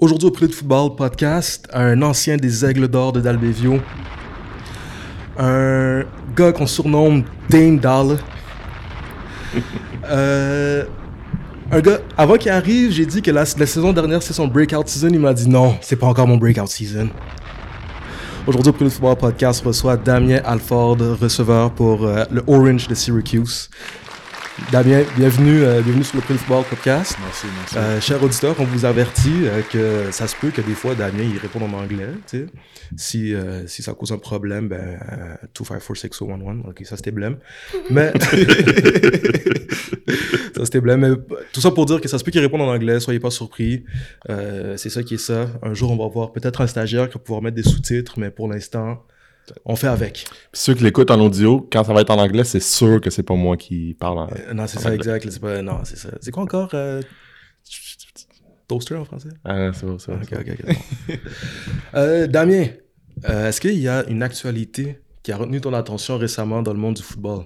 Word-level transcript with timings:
Aujourd'hui 0.00 0.28
au 0.28 0.30
Prix 0.30 0.48
de 0.48 0.54
football 0.54 0.96
podcast, 0.96 1.68
un 1.74 2.00
ancien 2.00 2.38
des 2.38 2.64
Aigles 2.64 2.88
d'Or 2.88 3.12
de 3.12 3.20
Dalbevio, 3.20 3.80
un 5.38 6.04
gars 6.34 6.52
qu'on 6.52 6.66
surnomme 6.66 7.22
Dame 7.50 7.78
Dollar. 7.78 8.16
Euh, 10.08 10.84
un 11.70 11.80
gars, 11.80 11.98
avant 12.16 12.36
qu'il 12.36 12.50
arrive, 12.50 12.92
j'ai 12.92 13.04
dit 13.04 13.20
que 13.20 13.30
la, 13.30 13.44
la 13.58 13.66
saison 13.66 13.92
dernière 13.92 14.22
c'est 14.22 14.32
son 14.32 14.48
breakout 14.48 14.88
season. 14.88 15.10
Il 15.12 15.20
m'a 15.20 15.34
dit 15.34 15.50
non, 15.50 15.76
c'est 15.82 15.96
pas 15.96 16.06
encore 16.06 16.26
mon 16.26 16.38
breakout 16.38 16.68
season. 16.68 17.10
Aujourd'hui, 18.46 18.70
au 18.70 18.72
Prix 18.72 18.86
de 18.86 18.90
football 18.90 19.16
podcast, 19.16 19.62
reçoit 19.62 19.98
Damien 19.98 20.40
Alford, 20.46 20.96
receveur 21.20 21.72
pour 21.72 22.06
euh, 22.06 22.24
le 22.30 22.42
Orange 22.46 22.88
de 22.88 22.94
Syracuse. 22.94 23.68
Damien, 24.68 25.02
bienvenue, 25.16 25.62
euh, 25.64 25.80
bienvenue 25.82 26.04
sur 26.04 26.16
le 26.16 26.22
Prix 26.22 26.34
football 26.34 26.62
podcast. 26.64 27.16
Merci, 27.20 27.46
merci. 27.56 27.76
Euh, 27.76 28.00
cher 28.00 28.22
auditeur, 28.22 28.54
on 28.60 28.64
vous 28.64 28.84
avertit 28.84 29.46
euh, 29.46 29.62
que 29.62 30.12
ça 30.12 30.28
se 30.28 30.36
peut 30.36 30.50
que 30.50 30.60
des 30.60 30.74
fois 30.74 30.94
Damien 30.94 31.24
il 31.24 31.38
réponde 31.38 31.64
en 31.64 31.72
anglais. 31.72 32.10
Si, 32.96 33.34
euh, 33.34 33.66
si 33.66 33.82
ça 33.82 33.94
cause 33.94 34.12
un 34.12 34.18
problème, 34.18 34.68
ben 34.68 35.00
euh, 35.12 35.34
2546011, 35.56 36.68
ok, 36.68 36.82
ça 36.84 36.96
c'était 36.96 37.10
blême. 37.10 37.38
Mais 37.90 38.12
ça 40.54 40.64
c'était 40.64 40.80
blême. 40.80 41.00
Mais 41.00 41.10
tout 41.52 41.60
ça 41.60 41.72
pour 41.72 41.86
dire 41.86 42.00
que 42.00 42.06
ça 42.06 42.18
se 42.18 42.24
peut 42.24 42.30
qu'il 42.30 42.40
réponde 42.40 42.60
en 42.60 42.68
anglais, 42.68 43.00
soyez 43.00 43.18
pas 43.18 43.30
surpris. 43.30 43.84
Euh, 44.28 44.76
c'est 44.76 44.90
ça 44.90 45.02
qui 45.02 45.14
est 45.14 45.18
ça. 45.18 45.48
Un 45.62 45.74
jour 45.74 45.90
on 45.90 45.96
va 45.96 46.06
voir 46.06 46.30
peut-être 46.30 46.60
un 46.60 46.68
stagiaire 46.68 47.08
qui 47.08 47.14
va 47.14 47.20
pouvoir 47.20 47.42
mettre 47.42 47.56
des 47.56 47.64
sous-titres, 47.64 48.20
mais 48.20 48.30
pour 48.30 48.46
l'instant, 48.46 49.04
on 49.64 49.76
fait 49.76 49.86
avec. 49.88 50.24
Puis 50.30 50.60
ceux 50.60 50.74
qui 50.74 50.84
l'écoutent 50.84 51.10
en 51.10 51.20
audio, 51.20 51.68
quand 51.72 51.84
ça 51.84 51.92
va 51.92 52.00
être 52.00 52.10
en 52.10 52.18
anglais, 52.18 52.44
c'est 52.44 52.60
sûr 52.60 53.00
que 53.00 53.10
c'est 53.10 53.22
pas 53.22 53.34
moi 53.34 53.56
qui 53.56 53.94
parle 53.98 54.18
en 54.18 54.28
Euh, 54.28 54.52
non, 54.54 54.66
c'est 54.66 54.78
ça 54.78 54.86
anglais. 54.88 54.96
exact. 54.96 55.30
C'est 55.30 55.40
pas, 55.40 55.62
non, 55.62 55.80
c'est 55.84 55.96
ça. 55.96 56.10
C'est 56.20 56.30
quoi 56.30 56.42
encore 56.42 56.70
euh, 56.74 57.00
toaster 58.68 58.96
en 58.96 59.04
français? 59.04 59.30
Ah, 59.44 59.70
c'est 59.72 59.86
bon, 59.86 59.98
c'est 59.98 60.12
bon. 60.12 60.18
Ok, 60.22 60.32
ok, 60.40 60.66
bon. 60.66 61.14
Euh, 61.94 62.26
Damien, 62.26 62.66
euh, 63.28 63.48
est-ce 63.48 63.60
qu'il 63.60 63.78
y 63.78 63.88
a 63.88 64.04
une 64.08 64.22
actualité 64.22 65.00
qui 65.22 65.32
a 65.32 65.36
retenu 65.36 65.60
ton 65.60 65.72
attention 65.74 66.16
récemment 66.18 66.62
dans 66.62 66.72
le 66.72 66.78
monde 66.78 66.94
du 66.94 67.02
football? 67.02 67.44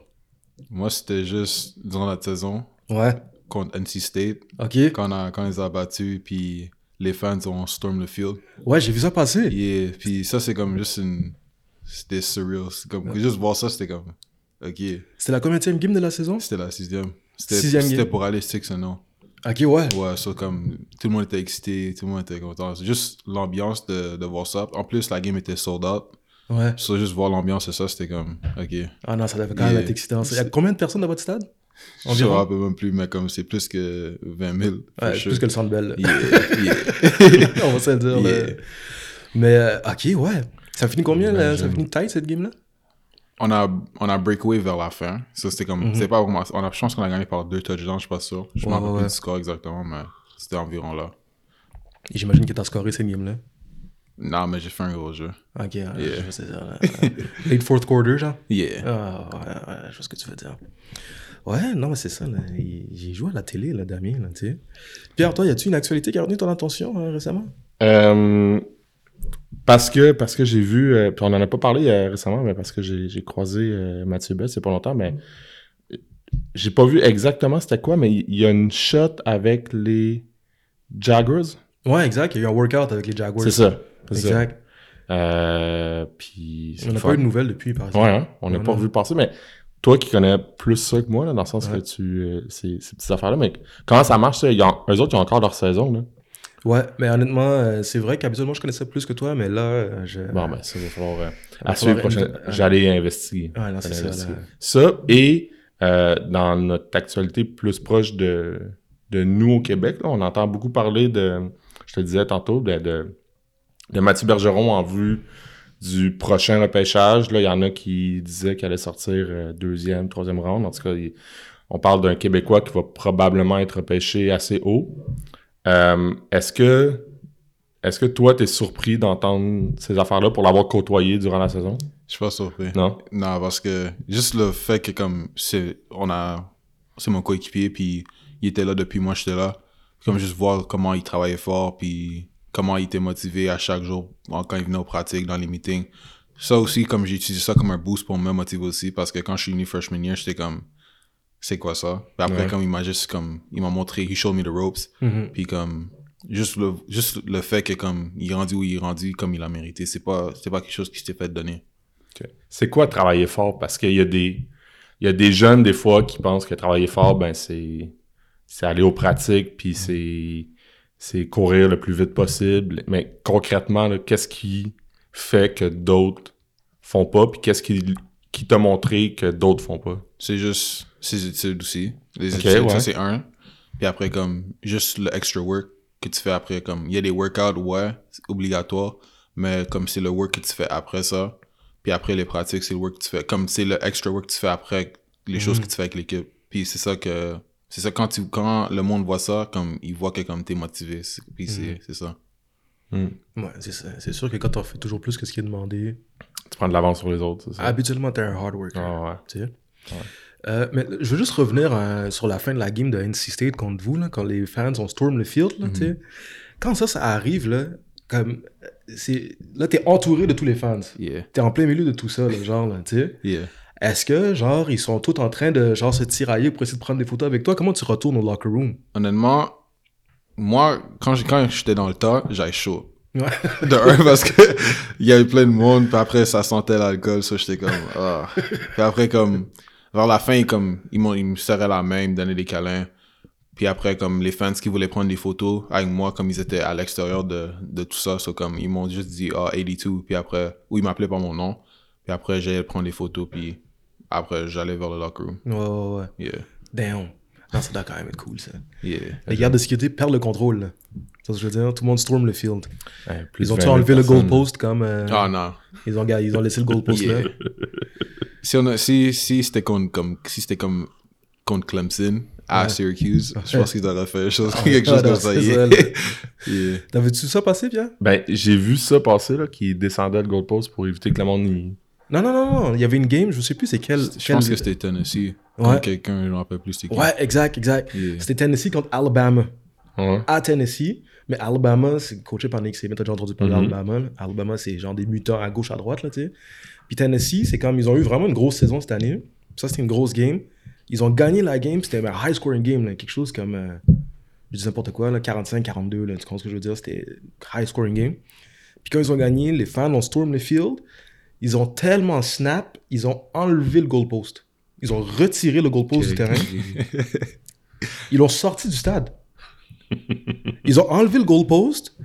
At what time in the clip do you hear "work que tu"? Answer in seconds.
185.41-186.21, 190.11-190.53, 192.81-193.09, 194.11-194.39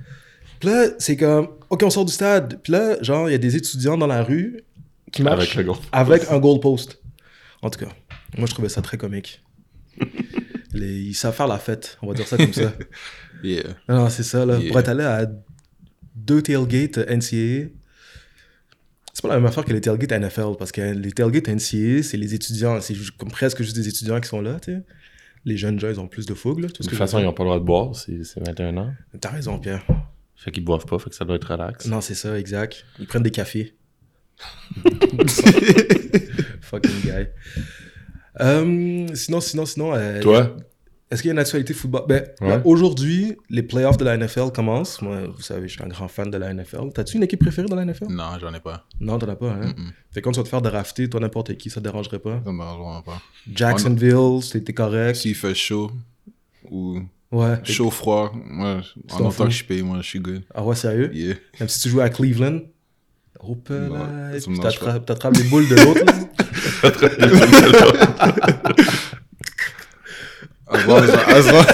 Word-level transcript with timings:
Puis 0.58 0.68
là, 0.68 0.88
c'est 0.98 1.16
comme, 1.16 1.48
OK, 1.70 1.82
on 1.82 1.90
sort 1.90 2.04
du 2.04 2.12
stade. 2.12 2.60
Puis 2.62 2.72
là, 2.72 3.02
genre, 3.02 3.28
il 3.28 3.32
y 3.32 3.34
a 3.34 3.38
des 3.38 3.56
étudiants 3.56 3.96
dans 3.96 4.06
la 4.06 4.22
rue 4.22 4.62
qui 5.12 5.22
Avec 5.92 6.30
un 6.30 6.38
goalpost. 6.38 7.02
En 7.62 7.70
tout 7.70 7.78
cas, 7.80 7.92
moi, 8.36 8.46
je 8.46 8.52
trouvais 8.54 8.68
ça 8.68 8.80
très 8.82 8.96
comique. 8.96 9.42
Les- 10.72 11.00
ils 11.02 11.14
savent 11.14 11.34
faire 11.34 11.48
la 11.48 11.58
fête, 11.58 11.98
on 12.02 12.06
va 12.06 12.14
dire 12.14 12.26
ça 12.26 12.36
comme 12.36 12.52
ça. 12.52 12.72
Yeah. 13.42 13.62
Non, 13.88 14.10
c'est 14.10 14.22
ça, 14.22 14.44
là. 14.44 14.58
Yeah. 14.58 14.68
Pour 14.68 14.80
être 14.80 14.88
allé 14.90 15.02
à 15.02 15.26
deux 16.14 16.42
tailgates 16.42 16.98
NCAA, 16.98 17.70
c'est 19.14 19.22
pas 19.22 19.28
la 19.28 19.36
même 19.36 19.46
affaire 19.46 19.64
que 19.64 19.72
les 19.72 19.80
tailgates 19.80 20.12
NFL, 20.12 20.56
parce 20.58 20.72
que 20.72 20.82
les 20.82 21.12
tailgates 21.12 21.48
NCAA, 21.48 22.02
c'est 22.02 22.18
les 22.18 22.34
étudiants, 22.34 22.82
c'est 22.82 22.94
comme 23.16 23.30
presque 23.30 23.62
juste 23.62 23.74
des 23.76 23.88
étudiants 23.88 24.20
qui 24.20 24.28
sont 24.28 24.42
là, 24.42 24.60
tu 24.60 24.72
sais. 24.72 24.82
Les 25.46 25.56
jeunes 25.56 25.80
gens, 25.80 25.88
ils 25.88 25.98
ont 25.98 26.06
plus 26.06 26.26
de 26.26 26.34
fougue, 26.34 26.58
là. 26.60 26.68
tout 26.68 26.82
ce 26.82 26.88
De 26.88 26.90
toute 26.90 26.98
façon, 26.98 27.18
ils 27.18 27.24
n'ont 27.24 27.32
pas 27.32 27.44
le 27.44 27.48
droit 27.48 27.58
de 27.60 27.64
boire, 27.64 27.96
c'est 27.96 28.24
c'est 28.24 28.46
21 28.46 28.76
ans. 28.76 28.92
T'as 29.18 29.30
raison, 29.30 29.58
Pierre. 29.58 29.86
Fait 30.36 30.50
qu'ils 30.50 30.64
boivent 30.64 30.84
pas, 30.84 30.98
fait 30.98 31.08
que 31.08 31.16
ça 31.16 31.24
doit 31.24 31.36
être 31.36 31.50
relax. 31.50 31.86
Non, 31.86 32.02
c'est 32.02 32.14
ça, 32.14 32.38
exact. 32.38 32.84
Ils 32.98 33.06
prennent 33.06 33.22
des 33.22 33.30
cafés. 33.30 33.74
Fucking 36.60 37.00
guy. 37.02 37.26
Euh, 38.40 39.06
sinon, 39.14 39.40
sinon, 39.40 39.66
sinon. 39.66 39.94
euh, 39.94 40.20
Toi? 40.22 40.56
Est-ce 41.10 41.22
qu'il 41.22 41.28
y 41.28 41.32
a 41.32 41.34
une 41.34 41.40
actualité 41.40 41.74
football? 41.74 42.02
Ben, 42.08 42.24
Ouais. 42.40 42.48
là, 42.50 42.62
Aujourd'hui, 42.64 43.36
les 43.48 43.64
playoffs 43.64 43.96
de 43.96 44.04
la 44.04 44.16
NFL 44.16 44.52
commencent. 44.54 45.02
Moi, 45.02 45.22
vous 45.26 45.42
savez, 45.42 45.66
je 45.66 45.72
suis 45.74 45.82
un 45.82 45.88
grand 45.88 46.06
fan 46.06 46.30
de 46.30 46.38
la 46.38 46.54
NFL. 46.54 46.92
T'as-tu 46.94 47.16
une 47.16 47.24
équipe 47.24 47.40
préférée 47.40 47.66
dans 47.66 47.74
la 47.74 47.84
NFL 47.84 48.06
Non, 48.10 48.38
j'en 48.40 48.54
ai 48.54 48.60
pas. 48.60 48.86
Non, 49.00 49.18
t'en 49.18 49.28
as 49.28 49.34
pas, 49.34 49.50
hein? 49.50 49.60
Mm-mm. 49.76 49.90
Fait 50.12 50.20
que 50.20 50.24
quand 50.24 50.30
tu 50.32 50.38
vas 50.38 50.44
te 50.44 50.48
faire 50.48 50.62
drafter, 50.62 51.08
toi, 51.10 51.18
n'importe 51.18 51.56
qui, 51.56 51.68
ça 51.68 51.80
te 51.80 51.84
dérangerait 51.84 52.20
pas? 52.20 52.40
Ça 52.44 52.52
me 52.52 52.58
dérange 52.58 52.78
vraiment 52.78 53.02
pas. 53.02 53.20
Jacksonville, 53.52 54.40
c'était 54.42 54.72
correct. 54.72 55.16
S'il 55.16 55.34
fait 55.34 55.54
chaud 55.54 55.90
ou 56.70 57.00
Ouais. 57.32 57.58
chaud, 57.64 57.90
froid, 57.90 58.32
t'en 59.08 59.24
en 59.24 59.28
autant 59.28 59.44
que 59.46 59.50
je 59.50 59.64
paye, 59.64 59.82
moi, 59.82 59.98
je 60.02 60.06
suis 60.06 60.20
good. 60.20 60.42
Ah 60.54 60.62
ouais, 60.62 60.76
sérieux? 60.76 61.10
Yeah. 61.12 61.34
Même 61.58 61.68
si 61.68 61.80
tu 61.80 61.88
joues 61.88 62.00
à 62.00 62.08
Cleveland? 62.08 62.60
Là, 63.74 63.88
Non, 63.88 63.98
me 63.98 64.38
puis 64.38 64.58
t'attrapes 64.60 65.06
t'attrapes 65.06 65.36
les 65.36 65.44
boules 65.44 65.68
de 65.68 65.74
l'autre, 65.76 66.04
là. 66.04 66.12
As 70.72 70.86
long 70.86 70.98
as, 70.98 71.10
as 71.10 71.50
long, 71.52 71.64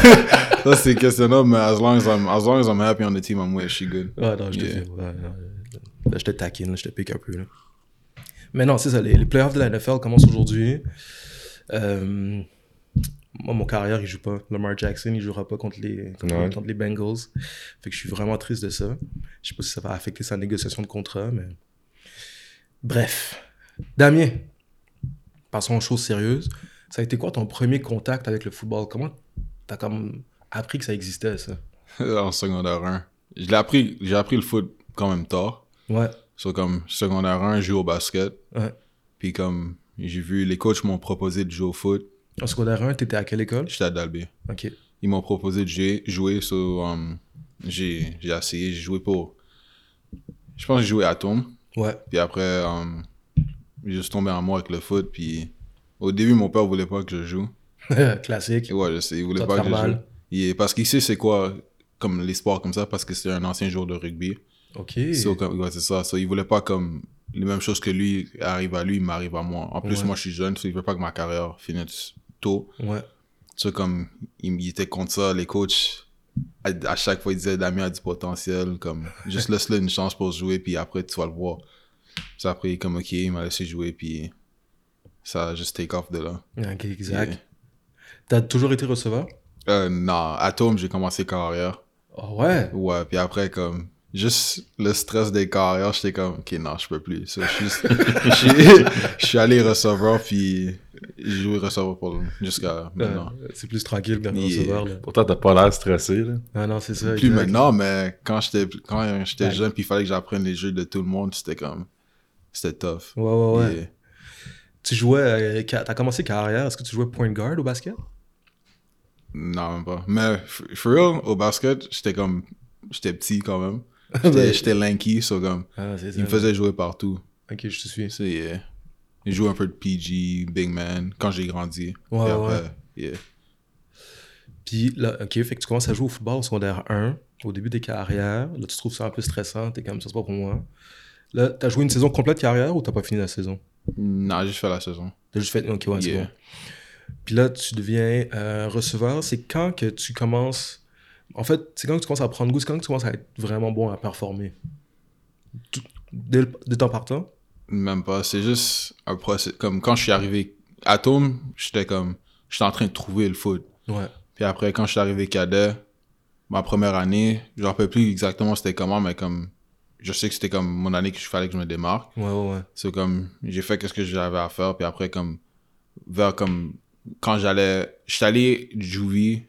ça 0.65 0.77
c'est 0.77 0.95
questionnable, 0.95 1.49
mais 1.49 1.59
as 1.59 1.79
long 1.79 1.97
as, 1.99 2.07
I'm, 2.07 2.27
as 2.29 2.45
long 2.47 2.59
as 2.61 2.67
I'm 2.67 2.81
happy 2.81 3.05
on 3.05 3.13
the 3.13 3.21
team 3.21 3.39
I'm 3.39 3.55
with, 3.55 3.69
suis 3.69 3.87
good. 3.87 4.13
Ouais, 4.17 4.37
non, 4.37 4.51
je 4.51 4.59
te 4.59 4.65
Yeah. 4.65 4.81
Ouais, 4.81 5.13
non, 5.23 5.35
là, 6.11 6.19
je 6.19 6.25
te 6.25 6.31
taquine, 6.31 6.71
là, 6.71 6.77
je 6.77 6.85
te 6.85 6.89
pique 6.89 7.11
un 7.11 7.19
peu. 7.19 7.37
Là. 7.37 7.45
Mais 8.55 8.65
non, 8.65 8.79
c'est 8.79 8.91
ça. 8.91 9.03
Les, 9.03 9.12
les 9.15 9.27
playoffs 9.27 9.53
de 9.53 9.59
la 9.59 9.69
NFL 9.69 9.99
commencent 10.01 10.25
aujourd'hui. 10.27 10.83
Euh, 11.73 12.41
moi, 13.44 13.55
mon 13.55 13.67
carrière, 13.67 14.00
il 14.00 14.06
joue 14.06 14.19
pas. 14.21 14.38
Lamar 14.50 14.77
Jackson, 14.77 15.12
il 15.15 15.21
jouera 15.21 15.47
pas 15.47 15.56
contre 15.56 15.79
les, 15.81 16.12
contre, 16.21 16.35
Ouais. 16.35 16.50
contre 16.53 16.67
les 16.67 16.75
Bengals. 16.75 17.17
Fait 17.83 17.91
que 17.91 17.94
je 17.94 18.00
suis 18.00 18.09
vraiment 18.09 18.37
triste 18.38 18.62
de 18.65 18.69
ça. 18.71 18.97
Je 19.43 19.49
sais 19.49 19.55
pas 19.55 19.62
si 19.62 19.71
ça 19.71 19.81
va 19.81 19.93
affecter 19.93 20.23
sa 20.25 20.37
négociation 20.37 20.83
de 20.83 20.87
contrat, 20.87 21.31
mais. 21.31 21.47
Bref. 22.83 23.43
Damien, 23.97 24.29
passons 25.50 25.77
aux 25.77 25.81
choses 25.81 26.03
sérieuses. 26.03 26.49
Ça 26.91 27.03
a 27.03 27.05
été 27.05 27.19
quoi 27.19 27.31
ton 27.31 27.47
premier 27.47 27.81
contact 27.81 28.29
avec 28.29 28.44
le 28.44 28.50
football? 28.50 28.87
Comment 28.88 29.11
t'as 29.67 29.77
comme 29.77 30.23
appris 30.50 30.79
que 30.79 30.85
ça 30.85 30.94
existait, 30.94 31.37
ça? 31.38 31.59
En 32.00 32.33
secondaire 32.33 32.83
1. 32.85 33.05
Je 33.37 33.47
l'ai 33.47 33.55
appris, 33.55 33.99
j'ai 34.00 34.15
appris 34.15 34.37
le 34.37 34.43
foot 34.43 34.75
quand 34.94 35.11
même 35.11 35.27
tard. 35.27 35.67
Ouais. 35.88 36.09
So, 36.37 36.53
comme 36.53 36.83
secondaire 36.87 37.43
1, 37.43 37.61
je 37.61 37.67
joue 37.69 37.79
au 37.79 37.85
basket. 37.85 38.33
Ouais. 38.55 38.73
Puis 39.19 39.33
comme 39.33 39.77
j'ai 39.99 40.21
vu, 40.21 40.44
les 40.44 40.59
coachs 40.59 40.85
m'ont 40.85 40.99
proposé 40.99 41.45
de 41.45 41.50
jouer 41.50 41.69
au 41.69 41.73
foot. 41.73 42.07
En 42.43 42.47
secondaire 42.47 42.83
1, 42.83 42.95
t'étais 42.95 43.16
à 43.16 43.25
quelle 43.25 43.40
école? 43.40 43.69
J'étais 43.69 43.85
à 43.85 43.90
Dalby. 43.90 44.26
Ok. 44.50 44.71
Ils 45.02 45.09
m'ont 45.09 45.23
proposé 45.23 45.62
de 45.62 45.69
jouer, 45.69 46.02
jouer 46.07 46.40
so, 46.40 46.83
um, 46.85 47.19
j'ai 47.64 48.16
j'ai 48.21 48.31
essayé, 48.31 48.73
j'ai 48.73 48.81
joué 48.81 49.00
pour... 49.00 49.35
Je 50.57 50.66
pense 50.66 50.76
que 50.78 50.83
j'ai 50.83 50.88
joué 50.88 51.05
à 51.05 51.14
Tom. 51.14 51.45
Ouais. 51.76 51.95
Puis 52.11 52.19
après, 52.19 52.62
um, 52.64 53.02
j'ai 53.85 53.95
juste 53.97 54.12
tombé 54.12 54.31
en 54.31 54.38
amour 54.38 54.57
avec 54.57 54.71
le 54.71 54.81
foot. 54.81 55.11
Puis 55.12 55.50
au 56.00 56.12
début, 56.12 56.35
mon 56.35 56.49
père 56.50 56.64
voulait 56.66 56.87
pas 56.87 57.02
que 57.05 57.16
je 57.16 57.25
joue. 57.25 57.49
Classique. 58.23 58.71
Et 58.71 58.73
ouais, 58.73 58.95
je 58.95 59.00
sais, 59.00 59.19
il 59.19 59.25
voulait 59.25 59.47
pas 59.47 59.61
que 59.61 59.69
je 59.69 59.75
joue. 59.75 59.97
Il- 60.31 60.55
parce 60.57 60.75
qu'il 60.75 60.87
sait 60.87 61.00
c'est 61.00 61.16
quoi 61.16 61.55
comme 61.99 62.21
les 62.26 62.35
sports 62.35 62.61
comme 62.61 62.73
ça 62.75 62.85
parce 62.85 63.05
que 63.05 63.14
c'est 63.14 63.31
un 63.31 63.45
ancien 63.45 63.69
joueur 63.69 63.87
de 63.87 63.95
rugby. 63.95 64.37
Ok. 64.75 64.99
So, 65.14 65.35
comme, 65.37 65.59
ouais, 65.61 65.71
c'est 65.71 65.81
ça. 65.81 66.05
So, 66.05 66.16
il 66.19 66.26
voulait 66.26 66.45
pas 66.45 66.61
comme 66.61 67.02
les 67.33 67.45
mêmes 67.45 67.61
choses 67.61 67.81
que 67.81 67.90
lui 67.90 68.28
arrive 68.40 68.75
à 68.75 68.85
lui, 68.85 68.97
il 68.97 69.02
m'arrive 69.02 69.35
à 69.37 69.43
moi. 69.43 69.69
En 69.73 69.81
plus, 69.81 70.00
Ouais. 70.00 70.05
moi, 70.05 70.16
je 70.16 70.23
suis 70.23 70.31
jeune, 70.33 70.57
so 70.57 70.69
il 70.69 70.75
veut 70.75 70.83
pas 70.83 70.95
que 70.95 71.00
ma 71.00 71.12
carrière 71.12 71.55
finisse 71.59 72.12
tôt. 72.47 72.69
Ouais. 72.81 73.03
So, 73.57 73.73
comme 73.73 74.09
il, 74.41 74.61
il 74.61 74.69
était 74.69 74.87
contre 74.87 75.12
ça, 75.12 75.33
les 75.35 75.47
coachs, 75.47 76.07
à, 76.65 76.71
à 76.93 76.97
chaque 76.97 77.21
fois, 77.23 77.33
ils 77.33 77.37
disaient 77.37 77.57
Damien 77.57 77.85
a 77.85 77.91
du 77.91 78.00
potentiel, 78.00 78.79
comme 78.79 79.09
juste 79.26 79.49
laisse-le 79.49 79.79
une 79.79 79.88
chance 79.91 80.15
pour 80.17 80.31
jouer, 80.33 80.59
puis 80.59 80.76
après, 80.76 81.03
tu 81.05 81.19
vas 81.21 81.26
le 81.26 81.33
voir. 81.33 81.59
So, 82.38 82.49
après, 82.49 82.76
comme 82.76 82.97
ok, 82.97 83.12
il 83.12 83.33
m'a 83.33 83.45
laissé 83.45 83.65
jouer, 83.65 83.93
puis 83.93 84.31
ça 85.25 85.49
a 85.49 85.55
juste 85.55 85.75
take 85.76 85.95
off 85.97 86.11
de 86.12 86.19
là. 86.21 86.43
Ok, 86.59 86.85
exact. 86.85 87.38
T'as 88.29 88.41
toujours 88.43 88.73
été 88.73 88.85
receveur? 88.87 89.26
Euh, 89.69 89.88
non, 89.88 90.35
à 90.38 90.53
Tom, 90.53 90.79
j'ai 90.79 90.88
commencé 90.88 91.25
carrière. 91.25 91.83
Oh, 92.17 92.37
ouais? 92.43 92.71
Ouais, 92.73 93.05
puis 93.05 93.17
après, 93.19 93.50
comme, 93.50 93.88
juste 94.15 94.67
le 94.79 94.93
stress 94.93 95.33
des 95.33 95.49
carrières, 95.50 95.93
j'étais 95.93 96.12
comme, 96.12 96.35
ok, 96.38 96.53
non, 96.53 96.76
je 96.79 96.88
peux 96.88 97.00
plus. 97.00 97.26
So, 97.26 97.43
je 97.61 98.31
suis- 98.35 98.85
je 99.19 99.38
allé 99.38 99.61
receveur, 99.62 100.23
puis 100.23 100.76
j'ai 101.19 101.31
joué 101.43 101.59
receveur 101.59 101.99
pour 101.99 102.21
jusqu'à 102.41 102.91
maintenant. 102.95 103.33
Euh, 103.43 103.49
c'est 103.55 103.67
plus 103.67 103.83
tranquille 103.85 104.21
qu'un 104.21 104.35
Yeah. 104.35 104.45
receveur. 104.61 104.85
Là. 104.87 104.95
Pourtant, 104.97 105.25
t'as 105.25 105.37
pas 105.37 105.55
l'air 105.55 105.73
stressé, 105.73 106.17
là. 106.25 106.35
Ah 106.55 106.67
non, 106.67 106.81
c'est 106.81 106.95
ça. 106.95 107.12
Plus 107.15 107.29
exact. 107.29 107.35
maintenant, 107.35 107.73
mais 107.73 108.19
quand 108.25 108.41
j'étais 108.41 108.67
quand 108.87 109.25
j'étais 109.25 109.50
jeune, 109.50 109.73
puis 109.73 109.83
il 109.83 109.87
fallait 109.87 110.03
que 110.03 110.09
j'apprenne 110.09 110.45
les 110.45 110.55
jeux 110.55 110.73
de 110.73 110.85
tout 110.85 110.99
le 111.03 111.09
monde, 111.09 111.35
c'était 111.35 111.57
comme, 111.57 111.87
c'était 112.53 112.76
tough. 112.79 113.03
Ouais, 113.17 113.23
ouais, 113.25 113.59
ouais. 113.67 113.75
Yeah. 113.75 113.87
Tu 114.83 114.95
jouais. 114.95 115.21
euh, 115.21 115.62
T'as 115.62 115.95
commencé 115.95 116.23
carrière. 116.25 116.67
Est-ce 116.67 116.76
que 116.76 116.83
tu 116.85 116.95
jouais 116.95 117.07
point 117.07 117.31
guard 117.31 117.59
au 117.59 117.62
basket? 117.65 117.95
Non, 119.35 119.73
même 119.75 119.85
pas. 119.85 120.05
Mais, 120.07 120.38
for 120.47 120.93
real, 120.93 121.21
au 121.25 121.37
basket, 121.37 121.87
j'étais 121.91 122.12
comme, 122.15 122.43
j'étais 122.91 123.12
petit 123.12 123.41
quand 123.41 123.59
même. 123.59 123.81
J'étais 124.23 124.53
j'étais 124.55 124.75
lanky, 124.75 125.21
so 125.21 125.41
comme, 125.41 125.65
Ah, 125.76 125.97
c'est 125.99 126.12
ça. 126.12 126.19
il 126.19 126.23
me 126.23 126.29
faisait 126.29 126.55
jouer 126.55 126.73
partout. 126.73 127.19
Ok, 127.50 127.67
je 127.69 127.83
te 127.83 127.88
suis. 127.88 128.09
C'est, 128.11 128.29
yeah. 128.31 128.61
J'ai 129.26 129.33
joué 129.33 129.49
un 129.49 129.54
peu 129.54 129.66
de 129.66 129.73
PG, 129.73 130.47
Big 130.50 130.71
Man, 130.71 131.12
quand 131.18 131.30
j'ai 131.33 131.47
grandi. 131.47 131.87
Ouais, 131.88 131.95
Puis 132.11 132.18
ouais. 132.18 132.30
après, 132.30 132.75
yeah. 132.97 133.11
Puis 134.64 134.92
là, 134.97 135.16
ok, 135.21 135.42
fait 135.42 135.54
que 135.54 135.61
tu 135.61 135.66
commences 135.66 135.88
à 135.88 135.95
jouer 135.95 136.06
au 136.06 136.09
football 136.09 136.37
au 136.38 136.42
secondaire 136.42 136.85
1, 136.88 137.18
au 137.45 137.52
début 137.52 137.71
des 137.71 137.80
carrières. 137.80 138.49
Là, 138.52 138.66
tu 138.68 138.76
trouves 138.76 138.95
ça 138.95 139.04
un 139.06 139.11
peu 139.11 139.23
stressant, 139.23 139.71
t'es 139.71 139.83
comme 139.83 140.00
ça, 140.00 140.09
c'est 140.09 140.14
pas 140.14 140.23
pour 140.23 140.33
moi. 140.33 140.64
Là, 141.33 141.49
t'as 141.50 141.68
joué 141.68 141.83
une 141.83 141.90
saison 141.90 142.09
complète 142.09 142.37
de 142.38 142.42
carrière 142.42 142.75
ou 142.76 142.83
t'as 142.83 142.92
pas 142.92 143.02
fini 143.02 143.21
la 143.21 143.28
saison? 143.28 143.59
Non, 143.97 144.40
j'ai 144.42 144.49
juste 144.49 144.61
fait 144.61 144.68
la 144.68 144.80
saison. 144.80 145.12
T'as 145.33 145.40
juste 145.40 145.52
fait, 145.52 145.68
ok, 145.68 145.85
ouais, 145.88 146.00
c'est 146.00 146.11
Yeah. 146.11 146.23
bon. 146.25 146.30
Puis 147.25 147.35
là, 147.35 147.49
tu 147.50 147.75
deviens 147.75 148.25
euh, 148.35 148.68
receveur. 148.68 149.23
C'est 149.23 149.42
quand 149.42 149.73
que 149.73 149.87
tu 149.87 150.12
commences. 150.12 150.85
En 151.35 151.45
fait, 151.45 151.61
c'est 151.76 151.87
quand 151.87 151.97
que 151.97 152.00
tu 152.02 152.06
commences 152.06 152.21
à 152.21 152.28
prendre 152.28 152.52
goût, 152.52 152.61
c'est 152.61 152.66
quand 152.66 152.76
que 152.76 152.83
tu 152.83 152.87
commences 152.88 153.04
à 153.04 153.11
être 153.12 153.26
vraiment 153.38 153.71
bon 153.73 153.90
à 153.90 153.97
performer? 153.97 154.52
Tout- 155.71 155.83
Dès, 156.12 156.40
le- 156.42 156.52
dès 156.66 156.76
ton 156.76 156.88
partant? 156.88 157.30
Même 157.68 158.04
pas. 158.04 158.23
C'est 158.23 158.42
juste 158.42 158.94
un 159.06 159.16
procès. 159.16 159.52
Comme 159.52 159.80
quand 159.80 159.96
je 159.96 160.04
suis 160.04 160.12
arrivé 160.12 160.56
à 160.85 160.99
Tome, 160.99 161.38
j'étais 161.56 161.85
comme. 161.85 162.16
J'étais 162.49 162.64
en 162.64 162.70
train 162.70 162.87
de 162.87 162.92
trouver 162.92 163.28
le 163.28 163.35
foot. 163.35 163.66
Ouais. 163.88 164.06
Puis 164.35 164.44
après, 164.44 164.73
quand 164.73 164.87
je 164.87 164.92
suis 164.92 165.00
arrivé 165.00 165.26
cadet, 165.26 165.75
ma 166.49 166.62
première 166.62 166.94
année, 166.94 167.40
je 167.56 167.62
me 167.62 167.66
rappelle 167.66 167.90
plus 167.90 168.08
exactement 168.08 168.54
c'était 168.54 168.75
comment, 168.75 169.00
mais 169.00 169.14
comme. 169.14 169.50
Je 169.99 170.12
sais 170.12 170.28
que 170.28 170.35
c'était 170.35 170.50
comme 170.50 170.68
mon 170.68 170.94
année 170.94 171.11
qu'il 171.11 171.23
fallait 171.23 171.49
que 171.49 171.54
je 171.54 171.58
me 171.58 171.66
démarque. 171.66 172.16
Ouais, 172.16 172.25
ouais, 172.25 172.52
ouais. 172.52 172.61
C'est 172.75 172.92
comme. 172.92 173.30
J'ai 173.42 173.62
fait 173.62 173.85
ce 173.87 173.92
que 173.92 174.04
j'avais 174.04 174.38
à 174.38 174.49
faire. 174.49 174.76
Puis 174.76 174.87
après, 174.87 175.11
comme. 175.11 175.38
Vers 176.06 176.35
comme. 176.35 176.75
Quand 177.20 177.38
j'allais. 177.38 177.99
J'étais 178.06 178.25
allé 178.26 178.70
Juvie 178.76 179.44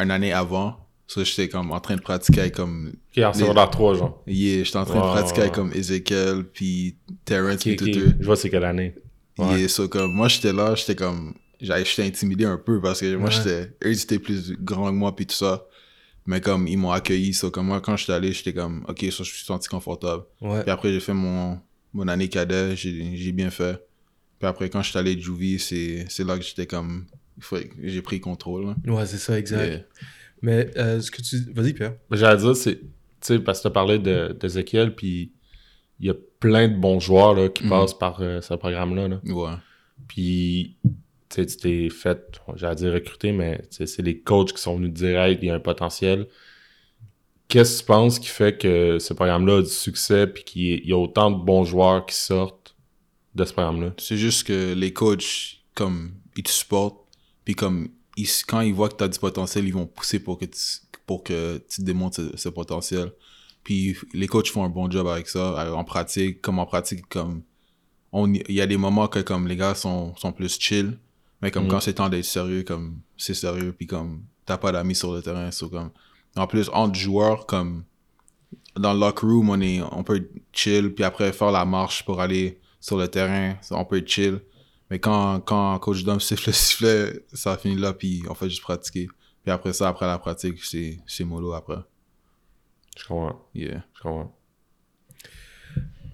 une 0.00 0.10
année 0.10 0.32
avant. 0.32 0.88
Ça, 1.12 1.24
j'étais 1.24 1.48
comme 1.48 1.72
en 1.72 1.80
train 1.80 1.96
de 1.96 2.00
pratiquer 2.00 2.40
avec 2.42 2.54
comme. 2.54 2.92
Ok, 3.16 3.24
en 3.24 3.32
secondaire 3.32 3.68
3, 3.70 3.94
genre. 3.96 4.22
Yeah, 4.28 4.62
j'étais 4.62 4.76
en 4.76 4.84
train 4.84 5.00
Ouais, 5.00 5.06
de 5.06 5.10
pratiquer 5.12 5.40
avec 5.40 5.54
comme 5.54 5.72
Ezekiel, 5.72 6.44
puis 6.44 6.96
Terrence, 7.24 7.66
Ok, 7.66 7.76
puis 7.76 7.90
ok. 7.90 7.92
tout. 7.92 8.14
Je 8.20 8.24
vois 8.26 8.36
c'est 8.36 8.48
quelle 8.48 8.64
année. 8.64 8.94
Ouais. 9.36 9.58
Yeah, 9.60 9.68
so 9.68 9.88
comme, 9.88 10.12
moi, 10.12 10.28
j'étais 10.28 10.52
là, 10.52 10.74
j'étais 10.76 10.94
comme, 10.94 11.34
j'étais 11.60 12.04
intimidé 12.04 12.44
un 12.44 12.58
peu 12.58 12.80
parce 12.80 13.00
que 13.00 13.16
moi, 13.16 13.28
Ouais. 13.28 13.34
j'étais, 13.34 13.62
eux, 13.84 13.92
ils 13.92 14.00
étaient 14.02 14.18
plus 14.20 14.56
grands 14.60 14.86
que 14.86 14.94
moi, 14.94 15.16
puis 15.16 15.26
tout 15.26 15.34
ça. 15.34 15.66
Mais 16.26 16.40
comme, 16.40 16.68
ils 16.68 16.76
m'ont 16.76 16.92
accueilli, 16.92 17.34
so 17.34 17.50
comme 17.50 17.66
moi, 17.66 17.80
quand 17.80 17.96
j'étais 17.96 18.12
allé, 18.12 18.32
j'étais 18.32 18.52
comme, 18.52 18.84
ok, 18.88 19.00
ça, 19.10 19.24
je 19.24 19.34
suis 19.34 19.44
senti 19.44 19.68
confortable. 19.68 20.22
Ouais. 20.40 20.62
Puis 20.62 20.70
après, 20.70 20.92
j'ai 20.92 21.00
fait 21.00 21.14
mon, 21.14 21.58
mon 21.92 22.06
année 22.06 22.28
cadet, 22.28 22.76
j'ai 22.76 23.32
bien 23.32 23.50
fait. 23.50 23.84
Puis 24.38 24.46
après, 24.46 24.70
quand 24.70 24.80
j'étais 24.82 24.98
allé 25.00 25.16
de 25.16 25.20
Juvie, 25.20 25.58
c'est 25.58 26.24
là 26.24 26.38
que 26.38 26.44
j'étais 26.44 26.66
comme, 26.66 27.06
j'ai 27.82 28.00
pris 28.02 28.20
contrôle. 28.20 28.66
là. 28.66 28.76
Ouais, 28.94 29.06
c'est 29.06 29.18
ça, 29.18 29.36
exact. 29.36 29.88
Mais 30.42 30.70
euh, 30.76 31.00
ce 31.00 31.10
que 31.10 31.20
tu. 31.22 31.36
Vas-y, 31.52 31.72
Pierre. 31.74 31.94
J'allais 32.10 32.40
dire, 32.40 32.56
c'est. 32.56 32.80
Tu 32.80 32.86
sais, 33.20 33.38
parce 33.38 33.58
que 33.58 33.62
tu 33.64 33.68
as 33.68 33.72
parlé 33.72 33.98
de- 33.98 34.36
d'Ezekiel, 34.40 34.94
puis 34.94 35.32
il 35.98 36.06
y 36.06 36.10
a 36.10 36.14
plein 36.38 36.68
de 36.68 36.76
bons 36.76 37.00
joueurs 37.00 37.34
là, 37.34 37.48
qui 37.50 37.64
Mhm. 37.64 37.70
passent 37.70 37.98
par 37.98 38.18
euh, 38.22 38.40
ce 38.40 38.54
programme-là. 38.54 39.08
Là. 39.08 39.20
Ouais. 39.26 39.52
Puis, 40.08 40.76
tu 40.82 40.90
sais, 41.28 41.46
tu 41.46 41.56
t'es 41.58 41.88
fait, 41.90 42.40
j'allais 42.56 42.76
dire 42.76 42.92
recruter, 42.94 43.32
mais 43.32 43.60
c'est 43.68 44.00
les 44.00 44.18
coachs 44.20 44.52
qui 44.54 44.62
sont 44.62 44.76
venus 44.76 44.94
te 44.94 44.98
dire, 45.00 45.20
hey, 45.20 45.38
il 45.40 45.48
y 45.48 45.50
a 45.50 45.54
un 45.54 45.60
potentiel. 45.60 46.26
Qu'est-ce 47.48 47.74
que 47.78 47.80
tu 47.80 47.86
penses 47.86 48.18
qui 48.18 48.28
fait 48.28 48.56
que 48.56 48.98
ce 49.00 49.12
programme-là 49.12 49.58
a 49.58 49.62
du 49.62 49.68
succès, 49.68 50.26
puis 50.26 50.44
qu'il 50.44 50.86
y 50.88 50.92
a 50.92 50.96
autant 50.96 51.30
de 51.30 51.44
bons 51.44 51.64
joueurs 51.64 52.06
qui 52.06 52.14
sortent 52.14 52.76
de 53.34 53.44
ce 53.44 53.52
programme-là? 53.52 53.92
C'est 53.98 54.16
juste 54.16 54.46
que 54.46 54.72
les 54.72 54.92
coachs, 54.92 55.58
comme, 55.74 56.12
ils 56.36 56.42
te 56.44 56.50
supportent, 56.50 57.04
puis 57.44 57.54
comme, 57.54 57.88
ils, 58.16 58.28
quand 58.46 58.60
ils 58.60 58.74
voient 58.74 58.88
que 58.88 58.96
tu 58.96 59.04
as 59.04 59.08
du 59.08 59.18
potentiel, 59.18 59.66
ils 59.66 59.74
vont 59.74 59.86
pousser 59.86 60.18
pour 60.20 60.38
que 60.38 60.44
tu, 60.44 60.60
pour 61.06 61.22
que 61.24 61.62
tu 61.68 61.82
démontres 61.82 62.16
ce, 62.16 62.36
ce 62.36 62.48
potentiel. 62.48 63.12
Puis 63.64 63.96
les 64.14 64.26
coachs 64.26 64.48
font 64.48 64.64
un 64.64 64.68
bon 64.68 64.90
job 64.90 65.06
avec 65.06 65.28
ça, 65.28 65.60
euh, 65.60 65.72
en 65.72 65.84
pratique, 65.84 66.40
comme 66.40 66.58
en 66.58 66.66
pratique, 66.66 67.06
comme, 67.08 67.42
on, 68.12 68.32
il 68.32 68.52
y 68.52 68.60
a 68.60 68.66
des 68.66 68.76
moments 68.76 69.06
que 69.08 69.20
comme 69.20 69.46
les 69.46 69.56
gars 69.56 69.74
sont, 69.74 70.14
sont 70.16 70.32
plus 70.32 70.58
chill, 70.58 70.98
mais 71.42 71.50
comme 71.50 71.64
Mhm. 71.64 71.70
quand 71.70 71.80
c'est 71.80 71.94
temps 71.94 72.08
d'être 72.08 72.24
sérieux, 72.24 72.62
comme, 72.64 73.00
c'est 73.16 73.34
sérieux, 73.34 73.72
puis 73.76 73.86
comme, 73.86 74.22
t'as 74.46 74.56
pas 74.58 74.72
d'amis 74.72 74.94
sur 74.94 75.12
le 75.14 75.22
terrain, 75.22 75.50
so 75.50 75.68
comme, 75.68 75.90
en 76.36 76.46
plus, 76.46 76.68
entre 76.72 76.94
joueurs, 76.98 77.46
comme, 77.46 77.84
dans 78.76 78.92
le 78.94 79.00
locker 79.00 79.26
room, 79.26 79.50
on, 79.50 79.60
est, 79.60 79.80
on 79.92 80.02
peut 80.02 80.28
chill, 80.52 80.94
puis 80.94 81.04
après 81.04 81.32
faire 81.32 81.50
la 81.50 81.64
marche 81.64 82.04
pour 82.04 82.20
aller 82.20 82.58
sur 82.80 82.96
le 82.96 83.08
terrain, 83.08 83.56
on 83.70 83.84
peut 83.84 83.98
être 83.98 84.08
chill. 84.08 84.40
Mais 84.90 84.98
quand, 84.98 85.40
quand 85.40 85.78
coach 85.78 86.02
Dom 86.04 86.18
siffle 86.20 86.44
le 86.48 86.52
sifflet, 86.52 87.24
ça 87.32 87.56
finit 87.56 87.76
là, 87.76 87.92
puis 87.92 88.22
on 88.28 88.34
fait 88.34 88.48
juste 88.50 88.62
pratiquer. 88.62 89.08
Puis 89.42 89.50
après 89.52 89.72
ça, 89.72 89.88
après 89.88 90.06
la 90.06 90.18
pratique, 90.18 90.62
c'est 90.64 90.98
c'est 91.06 91.24
mollo 91.24 91.52
après. 91.54 91.78
Je 92.98 93.06
comprends. 93.06 93.48
Yeah. 93.54 93.84
Je 93.96 94.02
comprends. 94.02 94.36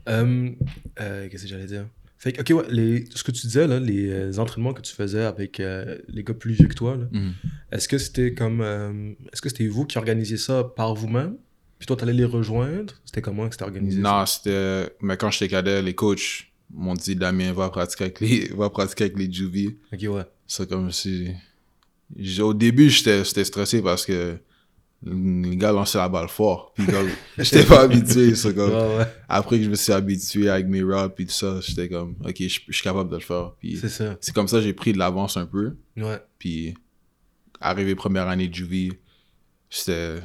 Euh, 0.09 0.51
euh, 1.01 1.29
Qu'est-ce 1.29 1.43
que 1.45 1.49
j'allais 1.49 1.67
dire? 1.67 1.87
Fait 2.19 2.33
que, 2.33 2.41
ok, 2.41 2.63
ouais, 2.63 2.71
les, 2.73 3.05
ce 3.15 3.23
que 3.23 3.31
tu 3.31 3.47
disais, 3.47 3.67
là, 3.67 3.79
les 3.79 4.09
euh, 4.11 4.39
entraînements 4.39 4.73
que 4.73 4.81
tu 4.81 4.95
faisais 4.95 5.23
avec 5.25 5.61
euh, 5.61 5.99
les 6.09 6.25
gars 6.25 6.33
plus 6.35 6.53
vieux 6.55 6.69
que 6.69 6.75
toi, 6.75 6.97
là, 6.97 7.07
Mhm. 7.11 7.35
est-ce 7.73 7.89
que 7.89 7.99
c'était 7.99 8.33
comme. 8.35 8.61
euh, 8.61 9.13
est-ce 9.33 9.43
que 9.43 9.49
c'était 9.49 9.67
vous 9.67 9.85
qui 9.85 9.99
organisiez 9.99 10.37
ça 10.39 10.65
par 10.65 10.95
vous-même? 10.95 11.37
Puis 11.79 11.87
toi, 11.87 11.97
t'allais 11.97 12.15
les 12.15 12.25
rejoindre? 12.25 12.95
C'était 13.05 13.21
comment 13.21 13.47
que 13.49 13.55
c'était 13.55 13.65
organisé? 13.65 14.01
ça? 14.03 14.09
Non, 14.21 14.27
c'était. 14.27 14.97
Mais 15.03 15.17
quand 15.17 15.31
j'étais 15.31 15.49
cadet, 15.49 15.83
les 15.83 15.95
coachs 15.95 16.47
m'ont 16.71 16.95
dit 16.95 17.17
Damien, 17.17 17.53
va 17.53 17.69
pratiquer 17.71 18.05
avec 18.05 18.21
les, 18.21 18.49
va 18.57 18.71
pratiquer 18.71 19.05
avec 19.05 19.19
les 19.19 19.31
Juvie. 19.33 19.77
Ok, 19.93 20.01
ouais. 20.03 20.25
C'est 20.47 20.69
comme 20.69 20.91
si. 20.93 21.29
Au 22.41 22.55
début, 22.55 22.89
j'étais 22.91 23.25
stressé 23.45 23.83
parce 23.83 24.07
que 24.07 24.39
les 25.05 25.57
gars 25.57 25.73
lançaient 25.73 25.99
la 25.99 26.09
balle 26.09 26.29
fort. 26.29 26.73
Puis 26.75 26.87
comme, 26.87 27.09
j'étais 27.39 27.65
pas 27.65 27.83
habitué. 27.83 28.35
c'est 28.37 28.55
comme, 28.55 28.71
Ouais, 28.71 28.97
ouais. 28.99 29.07
après 29.29 29.59
que 29.59 29.65
je 29.65 29.71
me 29.71 29.75
suis 29.75 29.93
habitué 29.93 30.49
avec 30.49 30.67
mes 30.67 30.83
rods 30.83 31.11
puis 31.11 31.27
tout 31.27 31.33
ça, 31.33 31.61
j'étais 31.61 31.89
comme, 31.89 32.17
ok, 32.25 32.35
je 32.39 32.47
suis 32.49 32.83
capable 32.83 33.11
de 33.11 33.17
le 33.17 33.21
faire. 33.23 33.53
Puis 33.59 33.77
C'est 33.77 33.89
ça. 33.89 34.17
c'est 34.21 34.35
comme 34.35 34.49
ça 34.49 34.61
j'ai 34.61 34.73
pris 34.73 34.93
de 34.93 34.99
l'avance 34.99 35.37
un 35.37 35.47
peu. 35.47 35.77
Ouais. 35.97 36.19
Puis 36.39 36.75
arrivé 37.61 37.95
première 37.95 38.29
année 38.29 38.49
de 38.49 38.55
Juvie, 38.55 38.93
c'était 39.69 40.21